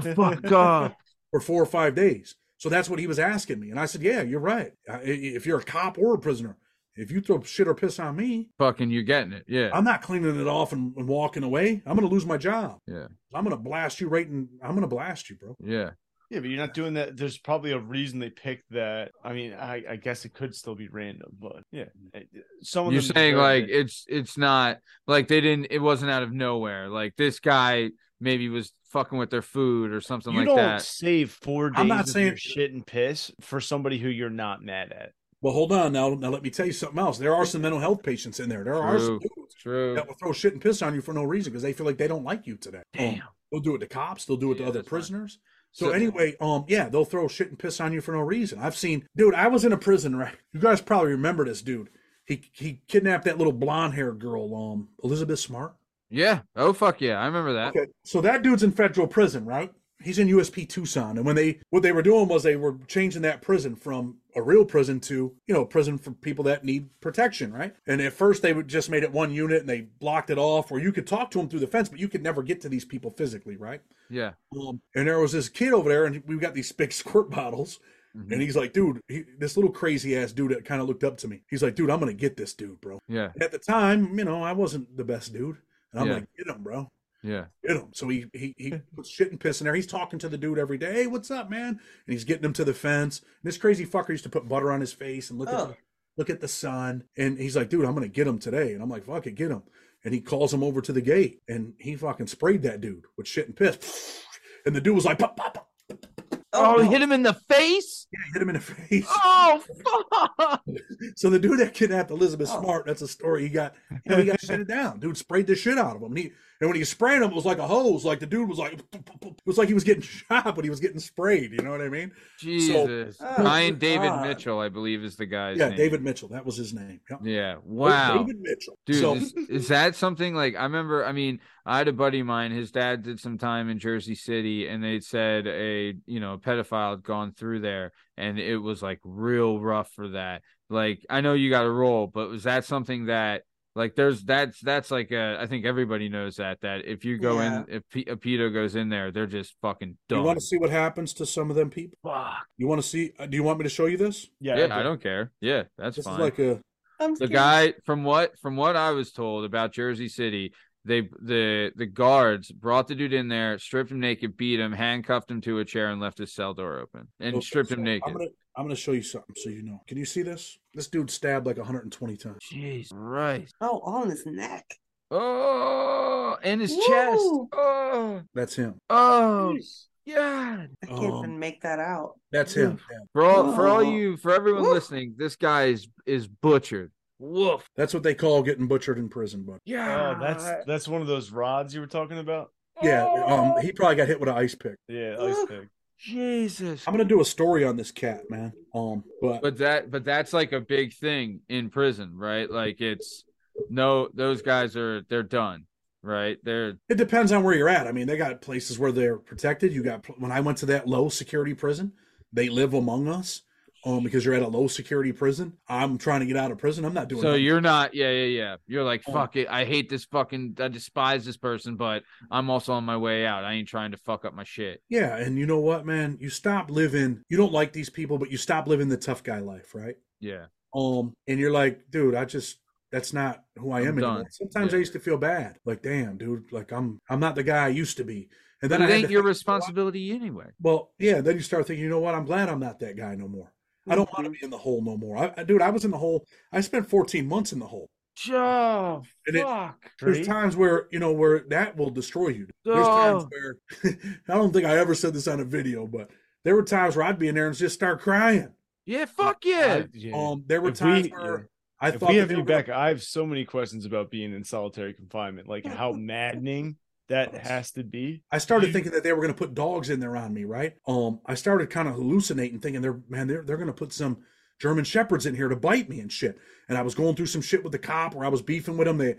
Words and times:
fuck 0.00 0.50
up. 0.50 0.96
for 1.30 1.40
four 1.40 1.62
or 1.62 1.66
five 1.66 1.94
days. 1.94 2.34
So 2.58 2.68
that's 2.68 2.88
what 2.88 2.98
he 2.98 3.06
was 3.06 3.18
asking 3.18 3.60
me. 3.60 3.70
And 3.70 3.78
I 3.78 3.86
said, 3.86 4.02
Yeah, 4.02 4.22
you're 4.22 4.40
right. 4.40 4.72
If 4.86 5.46
you're 5.46 5.58
a 5.58 5.64
cop 5.64 5.98
or 5.98 6.14
a 6.14 6.18
prisoner, 6.18 6.56
if 6.96 7.10
you 7.10 7.20
throw 7.20 7.42
shit 7.42 7.68
or 7.68 7.74
piss 7.74 7.98
on 7.98 8.16
me, 8.16 8.50
Fucking, 8.58 8.90
you're 8.90 9.02
getting 9.02 9.32
it. 9.32 9.44
Yeah. 9.48 9.70
I'm 9.72 9.84
not 9.84 10.02
cleaning 10.02 10.40
it 10.40 10.46
off 10.46 10.72
and, 10.72 10.94
and 10.96 11.08
walking 11.08 11.42
away. 11.42 11.82
I'm 11.84 11.96
going 11.96 12.08
to 12.08 12.12
lose 12.14 12.24
my 12.24 12.36
job. 12.36 12.78
Yeah. 12.86 13.08
I'm 13.34 13.44
going 13.44 13.56
to 13.56 13.62
blast 13.62 14.00
you 14.00 14.08
right 14.08 14.26
in. 14.26 14.48
I'm 14.62 14.70
going 14.70 14.82
to 14.82 14.86
blast 14.86 15.28
you, 15.28 15.36
bro. 15.36 15.56
Yeah. 15.60 15.90
Yeah, 16.34 16.40
but 16.40 16.48
you're 16.50 16.58
not 16.58 16.74
doing 16.74 16.94
that. 16.94 17.16
There's 17.16 17.38
probably 17.38 17.70
a 17.70 17.78
reason 17.78 18.18
they 18.18 18.30
picked 18.30 18.68
that. 18.72 19.12
I 19.22 19.32
mean, 19.32 19.52
I, 19.54 19.84
I 19.90 19.96
guess 19.96 20.24
it 20.24 20.34
could 20.34 20.52
still 20.54 20.74
be 20.74 20.88
random, 20.88 21.30
but 21.40 21.62
yeah, 21.70 21.84
some 22.62 22.88
of 22.88 22.92
You're 22.92 23.02
them 23.02 23.12
saying 23.14 23.36
like 23.36 23.64
it. 23.64 23.70
it's 23.70 24.04
it's 24.08 24.36
not 24.36 24.78
like 25.06 25.28
they 25.28 25.40
didn't 25.40 25.68
it 25.70 25.78
wasn't 25.78 26.10
out 26.10 26.24
of 26.24 26.32
nowhere. 26.32 26.88
Like 26.88 27.14
this 27.16 27.38
guy 27.38 27.90
maybe 28.20 28.48
was 28.48 28.72
fucking 28.90 29.16
with 29.16 29.30
their 29.30 29.42
food 29.42 29.92
or 29.92 30.00
something 30.00 30.32
you 30.32 30.40
like 30.40 30.48
don't 30.48 30.56
that. 30.56 30.82
save 30.82 31.30
four 31.30 31.70
days 31.70 31.78
I'm 31.80 31.88
not 31.88 32.00
of 32.00 32.08
saying- 32.08 32.26
your 32.26 32.36
shit 32.36 32.72
and 32.72 32.84
piss 32.84 33.30
for 33.40 33.60
somebody 33.60 33.98
who 33.98 34.08
you're 34.08 34.28
not 34.30 34.60
mad 34.62 34.92
at. 34.92 35.12
Well, 35.40 35.52
hold 35.52 35.72
on 35.72 35.92
now. 35.92 36.08
Now 36.14 36.30
let 36.30 36.42
me 36.42 36.48
tell 36.50 36.64
you 36.64 36.72
something 36.72 36.98
else. 36.98 37.18
There 37.18 37.34
are 37.34 37.44
some 37.44 37.60
mental 37.60 37.78
health 37.78 38.02
patients 38.02 38.40
in 38.40 38.48
there. 38.48 38.64
There 38.64 38.74
are 38.82 38.98
some 38.98 39.20
True. 39.20 39.28
dudes 39.36 39.54
True. 39.60 39.94
that 39.94 40.08
will 40.08 40.14
throw 40.14 40.32
shit 40.32 40.54
and 40.54 40.62
piss 40.62 40.80
on 40.80 40.94
you 40.94 41.02
for 41.02 41.12
no 41.12 41.22
reason 41.22 41.52
because 41.52 41.62
they 41.62 41.74
feel 41.74 41.84
like 41.84 41.98
they 41.98 42.08
don't 42.08 42.24
like 42.24 42.46
you 42.46 42.56
today. 42.56 42.80
Damn. 42.94 43.20
They'll 43.54 43.62
do 43.62 43.74
it 43.74 43.78
to 43.78 43.86
cops. 43.86 44.24
They'll 44.24 44.36
do 44.36 44.52
it 44.52 44.56
to 44.56 44.66
other 44.66 44.82
fine. 44.82 44.88
prisoners. 44.88 45.38
So, 45.72 45.86
So- 45.86 45.92
anyway, 45.92 46.36
um, 46.40 46.64
yeah, 46.68 46.88
they'll 46.88 47.04
throw 47.04 47.26
shit 47.28 47.48
and 47.48 47.58
piss 47.58 47.80
on 47.80 47.92
you 47.92 48.00
for 48.00 48.12
no 48.12 48.20
reason. 48.20 48.58
I've 48.60 48.76
seen, 48.76 49.06
dude. 49.16 49.34
I 49.34 49.48
was 49.48 49.64
in 49.64 49.72
a 49.72 49.76
prison, 49.76 50.16
right? 50.16 50.34
You 50.52 50.60
guys 50.60 50.80
probably 50.80 51.10
remember 51.12 51.44
this 51.44 51.62
dude. 51.62 51.88
He 52.26 52.42
he 52.52 52.80
kidnapped 52.88 53.24
that 53.26 53.38
little 53.38 53.52
blonde 53.52 53.94
haired 53.94 54.18
girl, 54.18 54.54
um, 54.54 54.88
Elizabeth 55.02 55.38
Smart. 55.40 55.74
Yeah. 56.10 56.40
Oh 56.56 56.72
fuck 56.72 57.00
yeah. 57.00 57.20
I 57.20 57.26
remember 57.26 57.52
that. 57.54 57.68
Okay, 57.76 57.90
so 58.04 58.20
that 58.20 58.42
dude's 58.42 58.62
in 58.62 58.72
federal 58.72 59.06
prison, 59.06 59.44
right? 59.44 59.72
He's 60.04 60.18
in 60.18 60.28
USP 60.28 60.68
Tucson, 60.68 61.16
and 61.16 61.24
when 61.24 61.34
they 61.34 61.60
what 61.70 61.82
they 61.82 61.92
were 61.92 62.02
doing 62.02 62.28
was 62.28 62.42
they 62.42 62.56
were 62.56 62.76
changing 62.86 63.22
that 63.22 63.40
prison 63.42 63.74
from 63.74 64.18
a 64.36 64.42
real 64.42 64.64
prison 64.64 65.00
to 65.00 65.34
you 65.46 65.54
know 65.54 65.62
a 65.62 65.66
prison 65.66 65.96
for 65.98 66.10
people 66.12 66.44
that 66.44 66.64
need 66.64 66.88
protection, 67.00 67.52
right? 67.52 67.74
And 67.86 68.00
at 68.02 68.12
first 68.12 68.42
they 68.42 68.52
would 68.52 68.68
just 68.68 68.90
made 68.90 69.02
it 69.02 69.12
one 69.12 69.32
unit 69.32 69.60
and 69.60 69.68
they 69.68 69.82
blocked 69.82 70.30
it 70.30 70.38
off, 70.38 70.70
where 70.70 70.80
you 70.80 70.92
could 70.92 71.06
talk 71.06 71.30
to 71.32 71.38
them 71.38 71.48
through 71.48 71.60
the 71.60 71.66
fence, 71.66 71.88
but 71.88 71.98
you 71.98 72.08
could 72.08 72.22
never 72.22 72.42
get 72.42 72.60
to 72.60 72.68
these 72.68 72.84
people 72.84 73.10
physically, 73.10 73.56
right? 73.56 73.80
Yeah. 74.10 74.32
Um, 74.56 74.80
and 74.94 75.08
there 75.08 75.18
was 75.20 75.32
this 75.32 75.48
kid 75.48 75.72
over 75.72 75.88
there, 75.88 76.04
and 76.04 76.22
we 76.26 76.36
got 76.36 76.54
these 76.54 76.70
big 76.72 76.92
squirt 77.02 77.30
bottles. 77.30 77.80
Mhm. 78.16 78.30
And 78.32 78.42
he's 78.42 78.56
like, 78.56 78.72
dude, 78.72 79.00
he, 79.08 79.24
this 79.38 79.56
little 79.56 79.72
crazy 79.72 80.16
ass 80.16 80.30
dude 80.32 80.52
that 80.52 80.64
kind 80.64 80.80
of 80.80 80.86
looked 80.86 81.02
up 81.02 81.16
to 81.18 81.28
me. 81.28 81.40
He's 81.48 81.62
like, 81.64 81.74
dude, 81.74 81.90
I'm 81.90 81.98
gonna 81.98 82.12
get 82.12 82.36
this 82.36 82.54
dude, 82.54 82.80
bro. 82.80 83.00
Yeah. 83.08 83.32
At 83.40 83.50
the 83.50 83.58
time, 83.58 84.16
you 84.18 84.24
know, 84.24 84.42
I 84.42 84.52
wasn't 84.52 84.96
the 84.96 85.02
best 85.04 85.32
dude, 85.32 85.56
and 85.92 86.00
I'm 86.02 86.06
Yeah. 86.06 86.14
like, 86.14 86.26
get 86.36 86.54
him, 86.54 86.62
bro 86.62 86.88
Yeah. 87.24 87.46
get 87.66 87.76
him. 87.78 87.88
So 87.92 88.06
he 88.08 88.26
he 88.34 88.54
he 88.58 88.74
puts 88.94 89.08
shit 89.08 89.30
and 89.30 89.40
piss 89.40 89.60
in 89.60 89.64
there. 89.64 89.74
He's 89.74 89.86
talking 89.86 90.18
to 90.20 90.28
the 90.28 90.36
dude 90.38 90.58
every 90.58 90.76
day. 90.78 90.92
Hey, 90.92 91.06
what's 91.06 91.30
up, 91.30 91.48
man? 91.50 91.68
And 91.68 91.78
he's 92.06 92.24
getting 92.24 92.44
him 92.44 92.52
to 92.52 92.64
the 92.64 92.74
fence. 92.74 93.20
And 93.20 93.28
this 93.42 93.56
crazy 93.56 93.86
fucker 93.86 94.10
used 94.10 94.24
to 94.24 94.30
put 94.30 94.46
butter 94.48 94.70
on 94.70 94.80
his 94.80 94.92
face 94.92 95.30
and 95.30 95.38
look 95.38 95.48
at 95.48 95.54
Oh. 95.54 95.66
the, 95.68 95.76
look 96.18 96.28
at 96.30 96.40
the 96.40 96.48
sun. 96.48 97.04
And 97.16 97.38
he's 97.38 97.56
like, 97.56 97.70
dude, 97.70 97.84
I'm 97.86 97.94
gonna 97.94 98.08
get 98.08 98.26
him 98.26 98.38
today. 98.38 98.74
And 98.74 98.82
I'm 98.82 98.90
like, 98.90 99.06
fuck 99.06 99.26
it, 99.26 99.36
get 99.36 99.50
him. 99.50 99.62
And 100.04 100.12
he 100.12 100.20
calls 100.20 100.52
him 100.52 100.62
over 100.62 100.82
to 100.82 100.92
the 100.92 101.00
gate, 101.00 101.40
and 101.48 101.72
he 101.78 101.96
fucking 101.96 102.26
sprayed 102.26 102.60
that 102.64 102.82
dude 102.82 103.06
with 103.16 103.26
shit 103.26 103.46
and 103.46 103.56
piss. 103.56 104.22
And 104.66 104.76
the 104.76 104.80
dude 104.82 104.94
was 104.94 105.06
like, 105.06 105.18
pop, 105.18 105.34
pop, 105.34 105.54
pop. 105.54 105.70
Oh, 106.56 106.76
oh 106.76 106.82
no. 106.82 106.90
hit 106.90 107.00
him 107.02 107.10
in 107.10 107.22
the 107.22 107.32
face. 107.32 108.06
Yeah, 108.12 108.20
hit 108.34 108.42
him 108.42 108.48
in 108.50 108.54
the 108.56 108.60
face. 108.60 109.06
Oh 109.08 109.62
fuck. 110.38 110.62
So 111.16 111.28
the 111.30 111.38
dude 111.38 111.58
that 111.60 111.74
kidnapped 111.74 112.10
Elizabeth 112.10 112.48
Oh. 112.52 112.60
Smart, 112.62 112.86
that's 112.86 113.02
a 113.02 113.08
story. 113.08 113.42
He 113.42 113.48
got, 113.48 113.74
you 113.90 113.98
know, 114.06 114.16
he 114.18 114.24
got 114.24 114.40
shit 114.44 114.60
it 114.60 114.68
down. 114.68 115.00
Dude 115.00 115.16
sprayed 115.16 115.46
the 115.46 115.54
shit 115.56 115.78
out 115.78 115.96
of 115.96 116.02
him. 116.02 116.08
And, 116.08 116.18
he, 116.18 116.32
and 116.60 116.70
when 116.70 116.76
he 116.76 116.84
sprayed 116.84 117.20
him, 117.20 117.30
it 117.30 117.34
was 117.34 117.44
like 117.44 117.58
a 117.58 117.66
hose. 117.66 118.04
Like 118.04 118.20
the 118.20 118.26
dude 118.26 118.48
was 118.48 118.58
like, 118.58 118.80
It 118.92 119.34
was 119.44 119.58
like 119.58 119.68
he 119.68 119.74
was 119.74 119.84
getting 119.84 120.02
shot, 120.02 120.54
but 120.54 120.64
he 120.64 120.70
was 120.70 120.80
getting 120.80 121.00
sprayed. 121.00 121.52
You 121.52 121.58
know 121.58 121.70
what 121.70 121.80
I 121.80 121.88
mean? 121.88 122.12
Jesus. 122.38 123.16
Oh, 123.20 123.34
Brian 123.36 123.78
David 123.78 124.08
God. 124.08 124.26
Mitchell, 124.26 124.60
I 124.60 124.68
believe, 124.68 125.02
is 125.02 125.16
the 125.16 125.26
guy's 125.26 125.58
yeah, 125.58 125.68
name. 125.68 125.78
David 125.78 126.02
Mitchell. 126.02 126.28
That 126.28 126.46
was 126.46 126.56
his 126.56 126.72
name. 126.72 127.00
Yep. 127.10 127.20
Yeah. 127.24 127.56
Wow. 127.64 128.18
David 128.18 128.40
Mitchell. 128.40 128.78
Dude, 128.86 129.00
so 129.00 129.14
is, 129.14 129.34
is 129.48 129.68
that 129.68 129.96
something 129.96 130.34
like 130.34 130.54
I 130.54 130.62
remember? 130.62 131.04
I 131.04 131.12
mean, 131.12 131.40
I 131.66 131.78
had 131.78 131.88
a 131.88 131.92
buddy 131.92 132.20
of 132.20 132.26
mine. 132.26 132.52
His 132.52 132.70
dad 132.70 133.02
did 133.02 133.18
some 133.18 133.36
time 133.36 133.68
in 133.68 133.78
Jersey 133.78 134.14
City, 134.14 134.68
and 134.68 134.82
they 134.82 135.00
said 135.00 135.46
a 135.46 135.94
you 136.06 136.20
know 136.20 136.38
pedophile 136.38 136.92
had 136.92 137.02
gone 137.02 137.32
through 137.32 137.60
there, 137.60 137.92
and 138.16 138.38
it 138.38 138.58
was 138.58 138.80
like 138.82 139.00
real 139.02 139.58
rough 139.58 139.90
for 139.90 140.10
that. 140.10 140.42
Like 140.70 141.04
I 141.10 141.20
know 141.20 141.34
you 141.34 141.50
got 141.50 141.62
to 141.62 141.70
roll, 141.70 142.06
but 142.06 142.30
was 142.30 142.44
that 142.44 142.64
something 142.64 143.06
that 143.06 143.42
like 143.76 143.94
there's 143.96 144.22
that's 144.22 144.60
that's 144.60 144.90
like 144.90 145.10
a, 145.10 145.38
I 145.40 145.46
think 145.46 145.64
everybody 145.64 146.08
knows 146.08 146.36
that 146.36 146.60
that 146.60 146.84
if 146.86 147.04
you 147.04 147.18
go 147.18 147.40
Yeah. 147.40 147.58
in 147.58 147.66
if 147.68 147.82
P- 147.90 148.06
a 148.08 148.16
pedo 148.16 148.52
goes 148.52 148.76
in 148.76 148.88
there, 148.88 149.10
they're 149.10 149.26
just 149.26 149.54
fucking 149.62 149.96
dumb. 150.08 150.18
you 150.20 150.24
want 150.24 150.38
to 150.38 150.44
see 150.44 150.58
what 150.58 150.70
happens 150.70 151.12
to 151.14 151.26
some 151.26 151.50
of 151.50 151.56
them 151.56 151.70
people? 151.70 151.98
Fuck. 152.04 152.46
You 152.56 152.66
want 152.68 152.80
to 152.82 152.86
see? 152.88 153.12
uh, 153.18 153.26
Do 153.26 153.36
you 153.36 153.42
want 153.42 153.58
me 153.58 153.64
to 153.64 153.68
show 153.70 153.86
you 153.86 153.96
this? 153.96 154.28
Yeah, 154.40 154.58
Yeah, 154.58 154.76
I 154.76 154.82
don't 154.82 155.02
care. 155.02 155.32
Yeah, 155.40 155.64
that's 155.76 155.96
This 155.96 156.04
fine. 156.04 156.14
is 156.14 156.20
like 156.20 156.38
a 156.38 156.60
I'm 157.00 157.10
the 157.12 157.16
scared. 157.26 157.32
guy 157.32 157.74
from 157.84 158.04
what 158.04 158.38
from 158.38 158.56
what 158.56 158.76
I 158.76 158.92
was 158.92 159.10
told 159.10 159.44
about 159.44 159.72
Jersey 159.72 160.08
City, 160.08 160.52
they 160.84 161.00
the 161.20 161.72
the 161.74 161.86
guards 161.86 162.52
brought 162.52 162.86
the 162.86 162.94
dude 162.94 163.12
in 163.12 163.26
there, 163.26 163.58
stripped 163.58 163.90
him 163.90 163.98
naked, 163.98 164.36
beat 164.36 164.60
him, 164.60 164.70
handcuffed 164.70 165.30
him 165.30 165.40
to 165.40 165.58
a 165.58 165.64
chair, 165.64 165.88
and 165.90 166.00
left 166.00 166.18
his 166.18 166.32
cell 166.32 166.54
door 166.54 166.78
open 166.78 167.08
and 167.18 167.34
Okay, 167.36 167.44
stripped 167.44 167.70
so 167.70 167.74
him 167.74 167.82
naked. 167.82 168.04
I'm 168.06 168.12
gonna 168.12 168.26
I'm 168.56 168.64
gonna 168.64 168.76
show 168.76 168.92
you 168.92 169.02
something 169.02 169.34
so 169.36 169.50
you 169.50 169.62
know. 169.62 169.80
Can 169.88 169.98
you 169.98 170.04
see 170.04 170.22
this? 170.22 170.58
This 170.74 170.88
dude 170.88 171.10
stabbed 171.10 171.46
like 171.46 171.56
120 171.58 172.16
times. 172.16 172.38
Jeez, 172.52 172.88
right. 172.92 173.48
Oh, 173.60 173.80
on 173.80 174.10
his 174.10 174.24
neck. 174.26 174.64
Oh, 175.10 176.36
and 176.42 176.60
his 176.60 176.76
chest. 176.76 177.20
Oh, 177.52 178.22
That's 178.34 178.54
him. 178.54 178.74
oh, 178.90 179.56
yeah. 180.04 180.66
I 180.82 180.86
can't 180.86 181.00
Um, 181.00 181.18
even 181.24 181.38
make 181.38 181.62
that 181.62 181.78
out. 181.78 182.18
That's 182.32 182.54
him. 182.54 182.78
Yeah. 182.90 182.98
For 183.12 183.24
all 183.24 183.54
for 183.54 183.66
all 183.68 183.82
you 183.82 184.16
for 184.16 184.32
everyone 184.34 184.62
Woo. 184.62 184.72
listening, 184.72 185.14
this 185.16 185.36
guy 185.36 185.64
is 185.66 185.88
is 186.06 186.26
butchered. 186.28 186.90
Woof. 187.18 187.64
That's 187.76 187.94
what 187.94 188.02
they 188.02 188.14
call 188.14 188.42
getting 188.42 188.66
butchered 188.66 188.98
in 188.98 189.08
prison, 189.08 189.44
but 189.46 189.58
Yeah. 189.64 190.14
Oh, 190.16 190.20
that's 190.20 190.44
that's 190.66 190.88
one 190.88 191.00
of 191.00 191.06
those 191.06 191.30
rods 191.30 191.74
you 191.74 191.80
were 191.80 191.86
talking 191.86 192.18
about. 192.18 192.50
yeah, 192.82 193.04
um, 193.26 193.54
he 193.62 193.72
probably 193.72 193.96
got 193.96 194.08
hit 194.08 194.18
with 194.20 194.28
an 194.28 194.36
ice 194.36 194.54
pick. 194.54 194.76
Yeah, 194.88 195.16
ice 195.20 195.44
pick. 195.48 195.68
Jesus. 196.04 196.86
I'm 196.86 196.92
gonna 196.92 197.04
do 197.04 197.22
a 197.22 197.24
story 197.24 197.64
on 197.64 197.76
this 197.76 197.90
cat, 197.90 198.28
man. 198.30 198.52
Um, 198.74 199.04
but 199.22 199.40
but 199.40 199.58
that 199.58 199.90
but 199.90 200.04
that's 200.04 200.32
like 200.32 200.52
a 200.52 200.60
big 200.60 200.92
thing 200.92 201.40
in 201.48 201.70
prison 201.70 202.16
right 202.16 202.50
like 202.50 202.80
it's 202.80 203.24
no 203.70 204.08
those 204.12 204.42
guys 204.42 204.76
are 204.76 205.02
they're 205.08 205.22
done 205.22 205.64
right 206.02 206.38
they're 206.42 206.74
it 206.88 206.98
depends 206.98 207.32
on 207.32 207.42
where 207.42 207.54
you're 207.54 207.68
at. 207.68 207.86
I 207.86 207.92
mean, 207.92 208.06
they 208.06 208.18
got 208.18 208.42
places 208.42 208.78
where 208.78 208.92
they're 208.92 209.16
protected. 209.16 209.72
You 209.72 209.82
got 209.82 210.04
when 210.20 210.30
I 210.30 210.40
went 210.40 210.58
to 210.58 210.66
that 210.66 210.86
low 210.86 211.08
security 211.08 211.54
prison, 211.54 211.92
they 212.32 212.48
live 212.50 212.74
among 212.74 213.08
us. 213.08 213.42
Um, 213.86 214.02
because 214.02 214.24
you're 214.24 214.32
at 214.34 214.40
a 214.42 214.48
low 214.48 214.66
security 214.66 215.12
prison. 215.12 215.52
I'm 215.68 215.98
trying 215.98 216.20
to 216.20 216.26
get 216.26 216.36
out 216.38 216.50
of 216.50 216.56
prison. 216.56 216.84
I'm 216.86 216.94
not 216.94 217.08
doing. 217.08 217.20
so 217.20 217.34
you're 217.34 217.60
not 217.60 217.92
yeah 217.94 218.10
yeah 218.10 218.24
yeah 218.24 218.56
you're 218.66 218.82
like 218.82 219.02
Oh. 219.06 219.12
fuck 219.12 219.36
it 219.36 219.46
i 219.50 219.64
hate 219.66 219.90
this 219.90 220.06
fucking 220.06 220.56
i 220.58 220.68
despise 220.68 221.24
this 221.24 221.36
person 221.36 221.76
but 221.76 222.02
i'm 222.30 222.48
also 222.48 222.72
on 222.72 222.84
my 222.84 222.96
way 222.96 223.26
out 223.26 223.44
i 223.44 223.52
ain't 223.52 223.68
trying 223.68 223.90
to 223.90 223.98
fuck 223.98 224.24
up 224.24 224.32
my 224.34 224.44
shit 224.44 224.80
Yeah, 224.88 225.16
and 225.18 225.36
you 225.38 225.44
know 225.46 225.60
what, 225.60 225.84
man? 225.84 226.16
You 226.20 226.30
stop 226.30 226.70
living. 226.70 227.22
You 227.28 227.36
don't 227.36 227.52
like 227.52 227.72
these 227.74 227.90
people, 227.90 228.16
but 228.16 228.30
you 228.30 228.38
stop 228.38 228.66
living 228.68 228.88
the 228.88 228.96
tough 228.96 229.22
guy 229.22 229.40
life, 229.40 229.74
right? 229.74 229.96
yeah 230.20 230.46
Um, 230.74 231.12
and 231.28 231.38
you're 231.38 231.52
like, 231.52 231.90
dude, 231.90 232.14
I 232.14 232.24
just 232.24 232.58
that's 232.90 233.12
not 233.12 233.42
who 233.58 233.70
I 233.72 233.80
am 233.82 233.98
anymore. 233.98 234.26
Sometimes 234.30 234.70
Yeah. 234.72 234.76
I 234.76 234.78
used 234.80 234.92
to 234.94 235.00
feel 235.00 235.18
bad, 235.18 235.58
like, 235.66 235.82
damn, 235.82 236.16
dude, 236.16 236.50
like 236.52 236.72
I'm 236.72 237.00
I'm 237.10 237.20
not 237.20 237.34
the 237.34 237.42
guy 237.42 237.64
I 237.66 237.68
used 237.68 237.96
to 237.98 238.04
be. 238.04 238.28
And 238.62 238.70
then 238.70 238.80
it 238.80 238.86
I 238.88 238.92
ain't 238.92 239.10
your 239.10 239.20
think, 239.22 239.28
responsibility 239.28 240.12
anyway 240.12 240.46
Well, 240.60 240.92
yeah, 240.98 241.20
then 241.20 241.34
you 241.36 241.42
start 241.42 241.66
thinking, 241.66 241.82
you 241.82 241.90
know 241.90 242.00
what? 242.00 242.14
I'm 242.14 242.24
glad 242.24 242.48
I'm 242.48 242.60
not 242.60 242.78
that 242.80 242.96
guy 242.96 243.14
no 243.14 243.28
more. 243.28 243.52
I 243.88 243.94
don't 243.94 244.10
want 244.12 244.24
to 244.24 244.30
be 244.30 244.38
in 244.42 244.50
the 244.50 244.58
hole 244.58 244.82
no 244.82 244.96
more. 244.96 245.16
I, 245.16 245.32
I, 245.36 245.44
dude, 245.44 245.60
I 245.62 245.70
was 245.70 245.84
in 245.84 245.90
the 245.90 245.98
hole. 245.98 246.26
I 246.52 246.60
spent 246.60 246.88
14 246.88 247.26
months 247.26 247.52
in 247.52 247.58
the 247.58 247.66
hole. 247.66 247.90
oh 248.30 249.02
And 249.26 249.36
it- 249.36 249.42
fuck 249.42 249.90
There's 250.00 250.18
Great. 250.18 250.26
times 250.26 250.56
where 250.56 250.88
you 250.90 250.98
know 250.98 251.12
where 251.12 251.40
that 251.50 251.76
will 251.76 251.90
destroy 251.90 252.28
you. 252.28 252.46
There's 252.64 252.86
times 252.86 253.24
where 253.28 253.56
I 254.28 254.34
don't 254.34 254.52
think 254.52 254.64
I 254.66 254.78
ever 254.78 254.94
said 254.94 255.12
this 255.14 255.28
on 255.28 255.40
a 255.40 255.44
video, 255.44 255.86
but 255.86 256.10
there 256.44 256.54
were 256.54 256.62
times 256.62 256.96
where 256.96 257.04
I'd 257.06 257.18
be 257.18 257.28
in 257.28 257.34
there 257.34 257.46
and 257.46 257.56
just 257.56 257.74
start 257.74 258.00
crying. 258.00 258.48
yeah 258.86 259.04
fuck 259.06 259.44
yeah 259.44 259.82
I- 259.84 259.88
yeah. 259.92 260.14
Um, 260.16 260.44
there 260.46 260.60
were 260.60 260.70
If 260.70 260.76
times 260.78 261.04
we- 261.04 261.10
where 261.10 261.38
yeah. 261.38 261.44
I 261.80 261.88
if 261.88 261.96
thought 262.00 262.08
we 262.10 262.16
have 262.16 262.28
they 262.28 262.34
you 262.36 262.40
were 262.40 262.46
gonna- 262.46 262.72
I 262.78 262.88
have 262.88 263.02
so 263.02 263.26
many 263.26 263.44
questions 263.44 263.84
about 263.84 264.10
being 264.10 264.32
in 264.32 264.44
solitary 264.44 264.94
confinement, 264.94 265.48
like 265.48 265.66
how 265.66 265.92
maddening 266.14 266.76
that 267.08 267.34
has 267.34 267.70
to 267.72 267.84
be. 267.84 268.22
I 268.30 268.38
started 268.38 268.72
thinking 268.72 268.92
that 268.92 269.02
they 269.02 269.12
were 269.12 269.20
going 269.20 269.32
to 269.32 269.38
put 269.38 269.54
dogs 269.54 269.90
in 269.90 270.00
there 270.00 270.16
on 270.16 270.32
me, 270.32 270.44
right? 270.44 270.74
Um, 270.86 271.20
I 271.26 271.34
started 271.34 271.70
kind 271.70 271.88
of 271.88 271.94
hallucinating, 271.94 272.60
thinking 272.60 272.82
they're 272.82 273.00
man, 273.08 273.26
they're 273.26 273.42
they're 273.42 273.56
going 273.56 273.66
to 273.68 273.72
put 273.72 273.92
some 273.92 274.18
German 274.60 274.84
shepherds 274.84 275.26
in 275.26 275.34
here 275.34 275.48
to 275.48 275.56
bite 275.56 275.88
me 275.88 276.00
and 276.00 276.10
shit. 276.10 276.38
And 276.68 276.78
I 276.78 276.82
was 276.82 276.94
going 276.94 277.14
through 277.16 277.26
some 277.26 277.42
shit 277.42 277.62
with 277.62 277.72
the 277.72 277.78
cop 277.78 278.14
where 278.14 278.24
I 278.24 278.30
was 278.30 278.42
beefing 278.42 278.76
with 278.76 278.86
them. 278.86 278.98
They, 278.98 279.16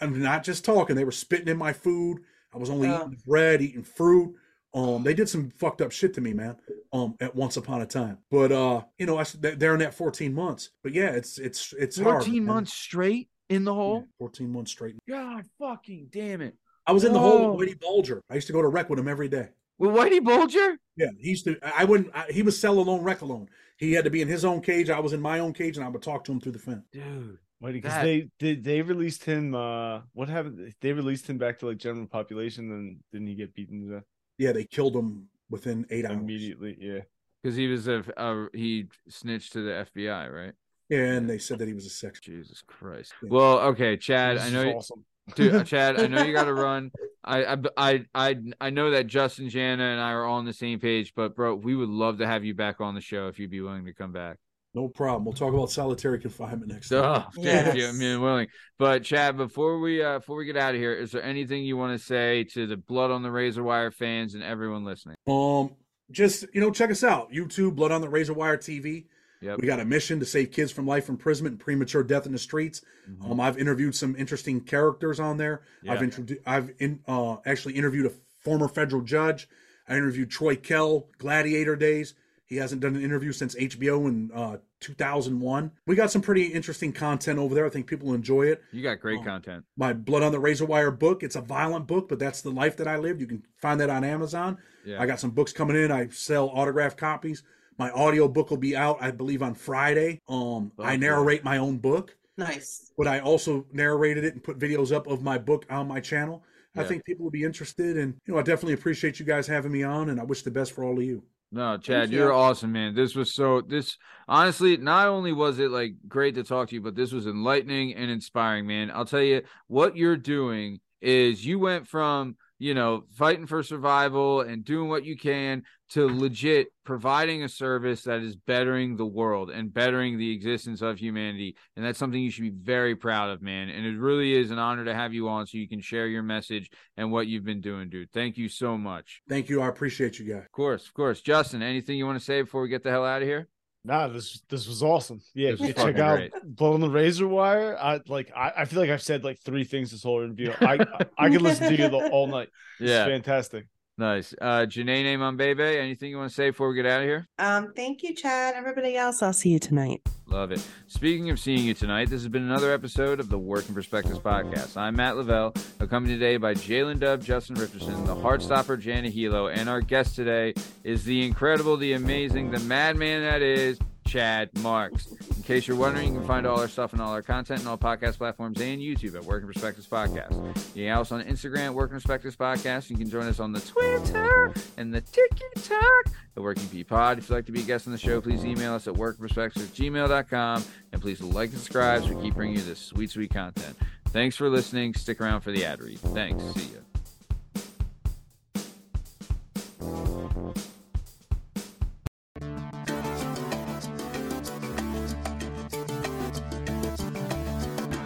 I'm 0.00 0.20
not 0.22 0.44
just 0.44 0.64
talking; 0.64 0.96
they 0.96 1.04
were 1.04 1.12
spitting 1.12 1.48
in 1.48 1.56
my 1.56 1.72
food. 1.72 2.18
I 2.54 2.58
was 2.58 2.70
only 2.70 2.88
eating 2.88 3.16
bread, 3.26 3.62
eating 3.62 3.82
fruit. 3.82 4.34
Um, 4.74 5.02
they 5.02 5.12
did 5.14 5.28
some 5.28 5.50
fucked 5.50 5.82
up 5.82 5.92
shit 5.92 6.14
to 6.14 6.20
me, 6.20 6.32
man. 6.32 6.56
Um, 6.92 7.14
at 7.20 7.34
once 7.34 7.56
upon 7.56 7.80
a 7.82 7.86
time, 7.86 8.18
but 8.30 8.52
uh, 8.52 8.82
you 8.98 9.06
know, 9.06 9.18
I 9.18 9.24
they're 9.40 9.72
in 9.74 9.80
that 9.80 9.94
14 9.94 10.34
months. 10.34 10.70
But 10.82 10.92
yeah, 10.92 11.10
it's 11.10 11.38
it's 11.38 11.72
it's 11.78 11.98
hard, 11.98 12.16
14 12.24 12.44
man. 12.44 12.54
months 12.54 12.72
straight 12.74 13.28
in 13.48 13.64
the 13.64 13.72
Yeah, 13.72 13.76
hole 13.76 14.04
14 14.18 14.50
months 14.50 14.70
straight. 14.70 14.96
god 15.08 15.44
fucking 15.58 16.08
damn 16.10 16.40
it 16.40 16.56
I 16.86 16.92
was 16.92 17.04
in 17.04 17.12
the 17.12 17.18
hole 17.18 17.56
with 17.56 17.68
Whitey 17.68 17.80
Bulger. 17.80 18.22
I 18.30 18.34
used 18.34 18.46
to 18.48 18.52
go 18.52 18.62
to 18.62 18.68
rec 18.68 18.90
with 18.90 18.98
him 18.98 19.08
every 19.08 19.28
day. 19.28 19.48
with 19.78 19.90
whitey 19.90 20.22
bulger 20.22 20.76
Yeah, 20.96 21.08
he 21.18 21.30
used 21.30 21.44
to. 21.44 21.56
I 21.62 21.82
I 21.82 21.84
wouldn't. 21.84 22.10
I, 22.14 22.26
he 22.30 22.42
was 22.42 22.58
cell 22.58 22.78
alone, 22.78 23.02
rec 23.02 23.22
alone. 23.22 23.48
He 23.78 23.92
had 23.92 24.04
to 24.04 24.10
be 24.10 24.20
in 24.20 24.28
his 24.28 24.44
own 24.44 24.60
cage. 24.60 24.90
I 24.90 25.00
was 25.00 25.12
in 25.12 25.20
my 25.20 25.38
own 25.40 25.52
cage, 25.52 25.76
and 25.76 25.84
I 25.84 25.88
would 25.88 26.02
talk 26.02 26.24
to 26.24 26.32
him 26.32 26.40
through 26.40 26.52
the 26.52 26.58
fence. 26.58 26.84
dude 26.92 27.38
Wait, 27.60 27.72
because 27.72 27.92
That- 27.92 28.02
they 28.04 28.28
did 28.38 28.64
they 28.64 28.82
released 28.82 29.24
him. 29.24 29.54
uh 29.54 30.00
What 30.12 30.28
happened? 30.28 30.74
They 30.80 30.92
released 30.92 31.28
him 31.30 31.38
back 31.38 31.58
to 31.60 31.66
like 31.68 31.78
general 31.78 32.06
population, 32.06 32.70
and 32.72 32.98
didn't 33.12 33.28
he 33.28 33.34
get 33.34 33.54
beaten 33.54 33.86
to 33.88 33.94
death 33.94 34.04
Yeah, 34.38 34.52
they 34.52 34.64
killed 34.64 34.96
him 34.96 35.28
within 35.50 35.86
eight 35.90 36.04
hours. 36.04 36.16
immediately? 36.16 36.76
Yeah. 36.80 37.00
because 37.42 37.56
he 37.56 37.66
was 37.68 37.88
a, 37.88 38.04
a 38.16 38.48
he 38.56 38.86
snitched 39.08 39.52
to 39.54 39.62
the 39.62 39.86
FBI, 39.86 40.28
right? 40.32 40.54
Yeah, 40.88 41.04
and 41.14 41.28
they 41.30 41.38
said 41.38 41.58
that 41.60 41.68
he 41.68 41.74
was 41.74 41.86
a 41.86 41.90
sex. 41.90 42.20
Jesus 42.20 42.62
Christ. 42.66 43.14
Yeah. 43.22 43.28
Well, 43.30 43.58
okay, 43.70 43.96
Chad. 43.96 44.36
This 44.36 44.42
I 44.44 44.46
is 44.48 44.52
know, 44.52 44.72
awesome. 44.76 45.04
Dude, 45.34 45.54
uh, 45.54 45.64
Chad. 45.64 46.00
I 46.00 46.06
know 46.06 46.22
you 46.22 46.32
got 46.32 46.44
to 46.44 46.54
run. 46.54 46.90
I, 47.24 47.44
I, 47.44 47.56
I, 47.76 48.04
I, 48.14 48.36
I 48.60 48.70
know 48.70 48.90
that 48.90 49.06
Justin, 49.06 49.48
Jana, 49.48 49.84
and 49.84 50.00
I 50.00 50.12
are 50.12 50.24
all 50.24 50.38
on 50.38 50.44
the 50.44 50.52
same 50.52 50.80
page. 50.80 51.12
But 51.14 51.36
bro, 51.36 51.54
we 51.54 51.74
would 51.74 51.88
love 51.88 52.18
to 52.18 52.26
have 52.26 52.44
you 52.44 52.54
back 52.54 52.80
on 52.80 52.94
the 52.94 53.00
show 53.00 53.28
if 53.28 53.38
you'd 53.38 53.50
be 53.50 53.60
willing 53.60 53.84
to 53.86 53.94
come 53.94 54.12
back. 54.12 54.38
No 54.74 54.88
problem. 54.88 55.26
We'll 55.26 55.34
talk 55.34 55.52
about 55.52 55.70
solitary 55.70 56.18
confinement 56.18 56.72
next 56.72 56.88
time. 56.88 57.04
Oh, 57.04 57.26
yeah, 57.36 57.74
I 57.76 57.92
mean, 57.92 58.22
willing. 58.22 58.48
But 58.78 59.04
Chad, 59.04 59.36
before 59.36 59.80
we, 59.80 60.02
uh, 60.02 60.20
before 60.20 60.36
we 60.36 60.46
get 60.46 60.56
out 60.56 60.74
of 60.74 60.80
here, 60.80 60.94
is 60.94 61.12
there 61.12 61.22
anything 61.22 61.62
you 61.62 61.76
want 61.76 61.98
to 61.98 62.02
say 62.02 62.44
to 62.54 62.66
the 62.66 62.78
Blood 62.78 63.10
on 63.10 63.22
the 63.22 63.30
Razor 63.30 63.62
Wire 63.62 63.90
fans 63.90 64.34
and 64.34 64.42
everyone 64.42 64.84
listening? 64.84 65.16
Um, 65.26 65.76
just 66.10 66.46
you 66.54 66.60
know, 66.62 66.70
check 66.70 66.90
us 66.90 67.04
out. 67.04 67.32
YouTube, 67.32 67.74
Blood 67.74 67.92
on 67.92 68.00
the 68.00 68.08
Razor 68.08 68.32
Wire 68.32 68.56
TV. 68.56 69.04
Yep. 69.42 69.58
We 69.60 69.66
got 69.66 69.80
a 69.80 69.84
mission 69.84 70.20
to 70.20 70.24
save 70.24 70.52
kids 70.52 70.70
from 70.72 70.86
life 70.86 71.08
imprisonment 71.08 71.54
and 71.54 71.60
premature 71.60 72.02
death 72.04 72.26
in 72.26 72.32
the 72.32 72.38
streets. 72.38 72.80
Mhm. 73.10 73.30
Um, 73.32 73.40
I've 73.40 73.58
interviewed 73.58 73.94
some 73.94 74.14
interesting 74.16 74.60
characters 74.60 75.18
on 75.20 75.36
there. 75.36 75.62
I've 75.88 75.98
Yeah. 75.98 76.04
introduced. 76.04 76.40
I've 76.46 76.72
in, 76.78 77.00
uh, 77.08 77.36
actually 77.44 77.74
interviewed 77.74 78.06
a 78.06 78.12
former 78.44 78.68
federal 78.68 79.02
judge. 79.02 79.48
I 79.88 79.96
interviewed 79.96 80.30
Troy 80.30 80.54
Kell, 80.56 81.08
Gladiator 81.18 81.74
days. 81.76 82.14
He 82.46 82.56
hasn't 82.58 82.82
done 82.82 82.94
an 82.94 83.02
interview 83.02 83.32
since 83.32 83.56
HBO 83.56 84.06
in 84.06 84.30
uh, 84.32 84.58
2001. 84.78 85.72
We 85.86 85.96
got 85.96 86.10
some 86.10 86.22
pretty 86.22 86.44
interesting 86.46 86.92
content 86.92 87.38
over 87.38 87.54
there. 87.54 87.64
I 87.66 87.70
think 87.70 87.86
people 87.86 88.12
enjoy 88.14 88.46
it. 88.48 88.62
You 88.72 88.82
got 88.82 89.00
great 89.00 89.20
Oh. 89.20 89.24
content. 89.24 89.64
My 89.76 89.92
Blood 89.92 90.22
on 90.22 90.32
the 90.32 90.38
Razor 90.38 90.66
Wire 90.66 90.90
book. 90.90 91.22
It's 91.22 91.34
a 91.36 91.40
violent 91.40 91.86
book, 91.86 92.08
but 92.08 92.18
that's 92.18 92.42
the 92.42 92.50
life 92.50 92.76
that 92.76 92.86
I 92.86 92.96
lived. 92.98 93.20
You 93.20 93.26
can 93.26 93.42
find 93.60 93.80
that 93.80 93.90
on 93.90 94.04
Amazon. 94.04 94.58
Yeah. 94.84 95.00
I 95.00 95.06
got 95.06 95.18
some 95.18 95.30
books 95.30 95.52
coming 95.52 95.76
in. 95.76 95.90
I 95.90 96.08
sell 96.08 96.46
autographed 96.48 96.98
copies. 96.98 97.42
My 97.78 97.90
audio 97.90 98.28
book 98.28 98.50
will 98.50 98.58
be 98.58 98.76
out, 98.76 98.98
I 99.00 99.10
believe, 99.10 99.42
on 99.42 99.54
Friday. 99.54 100.20
Um, 100.28 100.72
I 100.78 100.96
narrate 100.96 101.44
my 101.44 101.58
own 101.58 101.78
book 101.78 102.16
Nice. 102.36 102.92
but 102.96 103.06
I 103.06 103.20
also 103.20 103.66
narrated 103.72 104.24
it 104.24 104.34
and 104.34 104.42
put 104.42 104.58
videos 104.58 104.92
up 104.92 105.06
of 105.06 105.22
my 105.22 105.38
book 105.38 105.66
on 105.70 105.88
my 105.88 106.00
channel. 106.00 106.44
I 106.74 106.84
think 106.84 107.04
people 107.04 107.24
will 107.24 107.30
be 107.30 107.44
interested, 107.44 107.98
and 107.98 108.14
you 108.26 108.32
know, 108.32 108.40
I 108.40 108.42
definitely 108.42 108.72
appreciate 108.72 109.20
you 109.20 109.26
guys 109.26 109.46
having 109.46 109.70
me 109.72 109.82
on, 109.82 110.08
and 110.08 110.18
I 110.18 110.24
wish 110.24 110.42
the 110.42 110.50
best 110.50 110.72
for 110.72 110.84
all 110.84 110.96
of 110.96 111.04
you. 111.04 111.22
No, 111.54 111.76
Chad, 111.76 112.10
you. 112.10 112.18
you're 112.18 112.32
awesome, 112.32 112.72
man. 112.72 112.94
This 112.94 113.14
was 113.14 113.34
so 113.34 113.60
this 113.60 113.98
honestly, 114.26 114.78
not 114.78 115.08
only 115.08 115.34
was 115.34 115.58
it 115.58 115.70
like 115.70 115.96
great 116.08 116.34
to 116.36 116.44
talk 116.44 116.70
to 116.70 116.74
you, 116.74 116.80
but 116.80 116.94
this 116.94 117.12
was 117.12 117.26
enlightening 117.26 117.94
and 117.94 118.10
inspiring, 118.10 118.66
man. 118.66 118.90
I'll 118.90 119.04
tell 119.04 119.20
you 119.20 119.42
what 119.66 119.98
you're 119.98 120.16
doing 120.16 120.80
is 121.02 121.44
you 121.44 121.58
went 121.58 121.88
from 121.88 122.36
you 122.62 122.74
know, 122.74 123.02
fighting 123.16 123.44
for 123.44 123.60
survival 123.64 124.42
and 124.42 124.64
doing 124.64 124.88
what 124.88 125.04
you 125.04 125.16
can 125.16 125.64
to 125.90 126.06
legit 126.06 126.68
providing 126.84 127.42
a 127.42 127.48
service 127.48 128.04
that 128.04 128.20
is 128.20 128.36
bettering 128.36 128.96
the 128.96 129.04
world 129.04 129.50
and 129.50 129.74
bettering 129.74 130.16
the 130.16 130.30
existence 130.30 130.80
of 130.80 130.96
humanity. 130.96 131.56
And 131.74 131.84
that's 131.84 131.98
something 131.98 132.22
you 132.22 132.30
should 132.30 132.44
be 132.44 132.50
very 132.50 132.94
proud 132.94 133.30
of, 133.30 133.42
man. 133.42 133.68
And 133.68 133.84
it 133.84 133.98
really 133.98 134.34
is 134.34 134.52
an 134.52 134.60
honor 134.60 134.84
to 134.84 134.94
have 134.94 135.12
you 135.12 135.28
on 135.28 135.44
so 135.44 135.58
you 135.58 135.68
can 135.68 135.80
share 135.80 136.06
your 136.06 136.22
message 136.22 136.70
and 136.96 137.10
what 137.10 137.26
you've 137.26 137.44
been 137.44 137.60
doing, 137.60 137.88
dude. 137.88 138.12
Thank 138.12 138.38
you 138.38 138.48
so 138.48 138.78
much. 138.78 139.22
Thank 139.28 139.48
you. 139.48 139.60
I 139.60 139.66
appreciate 139.66 140.20
you 140.20 140.32
guys. 140.32 140.44
Of 140.44 140.52
course, 140.52 140.86
of 140.86 140.94
course. 140.94 141.20
Justin, 141.20 141.62
anything 141.62 141.98
you 141.98 142.06
want 142.06 142.20
to 142.20 142.24
say 142.24 142.42
before 142.42 142.62
we 142.62 142.68
get 142.68 142.84
the 142.84 142.90
hell 142.90 143.04
out 143.04 143.22
of 143.22 143.28
here? 143.28 143.48
Nah, 143.84 144.06
this 144.08 144.40
this 144.48 144.68
was 144.68 144.82
awesome. 144.82 145.20
Yeah, 145.34 145.50
was 145.52 145.74
check 145.74 145.98
out 145.98 146.16
great. 146.18 146.32
Blow 146.44 146.76
the 146.78 146.88
Razor 146.88 147.26
Wire. 147.26 147.76
I 147.76 148.00
like. 148.06 148.30
I, 148.34 148.52
I 148.58 148.64
feel 148.64 148.80
like 148.80 148.90
I've 148.90 149.02
said 149.02 149.24
like 149.24 149.40
three 149.40 149.64
things 149.64 149.90
this 149.90 150.04
whole 150.04 150.22
interview. 150.22 150.52
I 150.60 150.74
I, 150.74 151.04
I 151.18 151.30
could 151.30 151.42
listen 151.42 151.68
to 151.68 151.76
you 151.76 151.88
the, 151.88 152.10
all 152.10 152.28
night. 152.28 152.48
It's 152.78 152.90
Yeah. 152.90 153.06
fantastic. 153.06 153.66
Nice. 154.02 154.34
Uh 154.40 154.66
Janae 154.66 155.04
name 155.04 155.22
on 155.22 155.36
Bebe. 155.36 155.62
Anything 155.78 156.10
you 156.10 156.18
want 156.18 156.28
to 156.28 156.34
say 156.34 156.50
before 156.50 156.68
we 156.68 156.74
get 156.74 156.86
out 156.86 157.02
of 157.02 157.06
here? 157.06 157.28
Um, 157.38 157.72
thank 157.76 158.02
you, 158.02 158.16
Chad. 158.16 158.56
Everybody 158.56 158.96
else, 158.96 159.22
I'll 159.22 159.32
see 159.32 159.50
you 159.50 159.60
tonight. 159.60 160.02
Love 160.26 160.50
it. 160.50 160.66
Speaking 160.88 161.30
of 161.30 161.38
seeing 161.38 161.64
you 161.64 161.72
tonight, 161.72 162.10
this 162.10 162.20
has 162.22 162.28
been 162.28 162.42
another 162.42 162.72
episode 162.72 163.20
of 163.20 163.28
the 163.28 163.38
Working 163.38 163.76
Perspectives 163.76 164.18
podcast. 164.18 164.76
I'm 164.76 164.96
Matt 164.96 165.16
Lavelle, 165.16 165.54
accompanied 165.78 166.14
today 166.14 166.36
by 166.36 166.52
Jalen 166.54 166.98
Dub, 166.98 167.22
Justin 167.22 167.54
Richardson, 167.54 168.04
the 168.04 168.16
Heartstopper, 168.16 168.80
Jana 168.80 169.08
Hilo, 169.08 169.46
and 169.46 169.68
our 169.68 169.80
guest 169.80 170.16
today 170.16 170.54
is 170.82 171.04
the 171.04 171.24
incredible, 171.24 171.76
the 171.76 171.92
amazing, 171.92 172.50
the 172.50 172.58
madman 172.58 173.22
that 173.22 173.40
is 173.40 173.78
Chad 174.06 174.50
Marks. 174.58 175.06
In 175.06 175.42
case 175.42 175.66
you're 175.66 175.76
wondering, 175.76 176.12
you 176.12 176.18
can 176.18 176.26
find 176.26 176.46
all 176.46 176.60
our 176.60 176.68
stuff 176.68 176.92
and 176.92 177.00
all 177.00 177.12
our 177.12 177.22
content 177.22 177.60
and 177.60 177.68
all 177.68 177.78
podcast 177.78 178.18
platforms 178.18 178.60
and 178.60 178.80
YouTube 178.80 179.14
at 179.14 179.24
Working 179.24 179.46
Perspectives 179.46 179.86
Podcast. 179.86 180.32
You 180.76 180.86
can 180.86 180.96
also 180.96 181.16
on 181.16 181.24
Instagram, 181.24 181.74
Working 181.74 181.96
Perspectives 181.96 182.36
Podcast. 182.36 182.90
You 182.90 182.96
can 182.96 183.08
join 183.08 183.26
us 183.26 183.40
on 183.40 183.52
the 183.52 183.60
Twitter 183.60 184.52
and 184.76 184.92
the 184.92 185.00
TikTok 185.00 186.06
at 186.36 186.42
Working 186.42 186.68
P 186.68 186.84
Pod. 186.84 187.18
If 187.18 187.28
you'd 187.28 187.34
like 187.36 187.46
to 187.46 187.52
be 187.52 187.60
a 187.60 187.64
guest 187.64 187.86
on 187.86 187.92
the 187.92 187.98
show, 187.98 188.20
please 188.20 188.44
email 188.44 188.74
us 188.74 188.86
at 188.86 188.94
workingperspectives@gmail.com 188.94 190.64
and 190.92 191.02
please 191.02 191.20
like 191.20 191.50
and 191.50 191.58
subscribe 191.58 192.02
so 192.02 192.14
we 192.14 192.22
keep 192.22 192.34
bringing 192.34 192.56
you 192.56 192.62
this 192.62 192.78
sweet, 192.78 193.10
sweet 193.10 193.30
content. 193.32 193.76
Thanks 194.08 194.36
for 194.36 194.48
listening. 194.50 194.94
Stick 194.94 195.20
around 195.20 195.40
for 195.40 195.52
the 195.52 195.64
ad 195.64 195.80
read. 195.80 195.98
Thanks. 196.00 196.44
See 196.54 196.70
ya. 196.74 196.78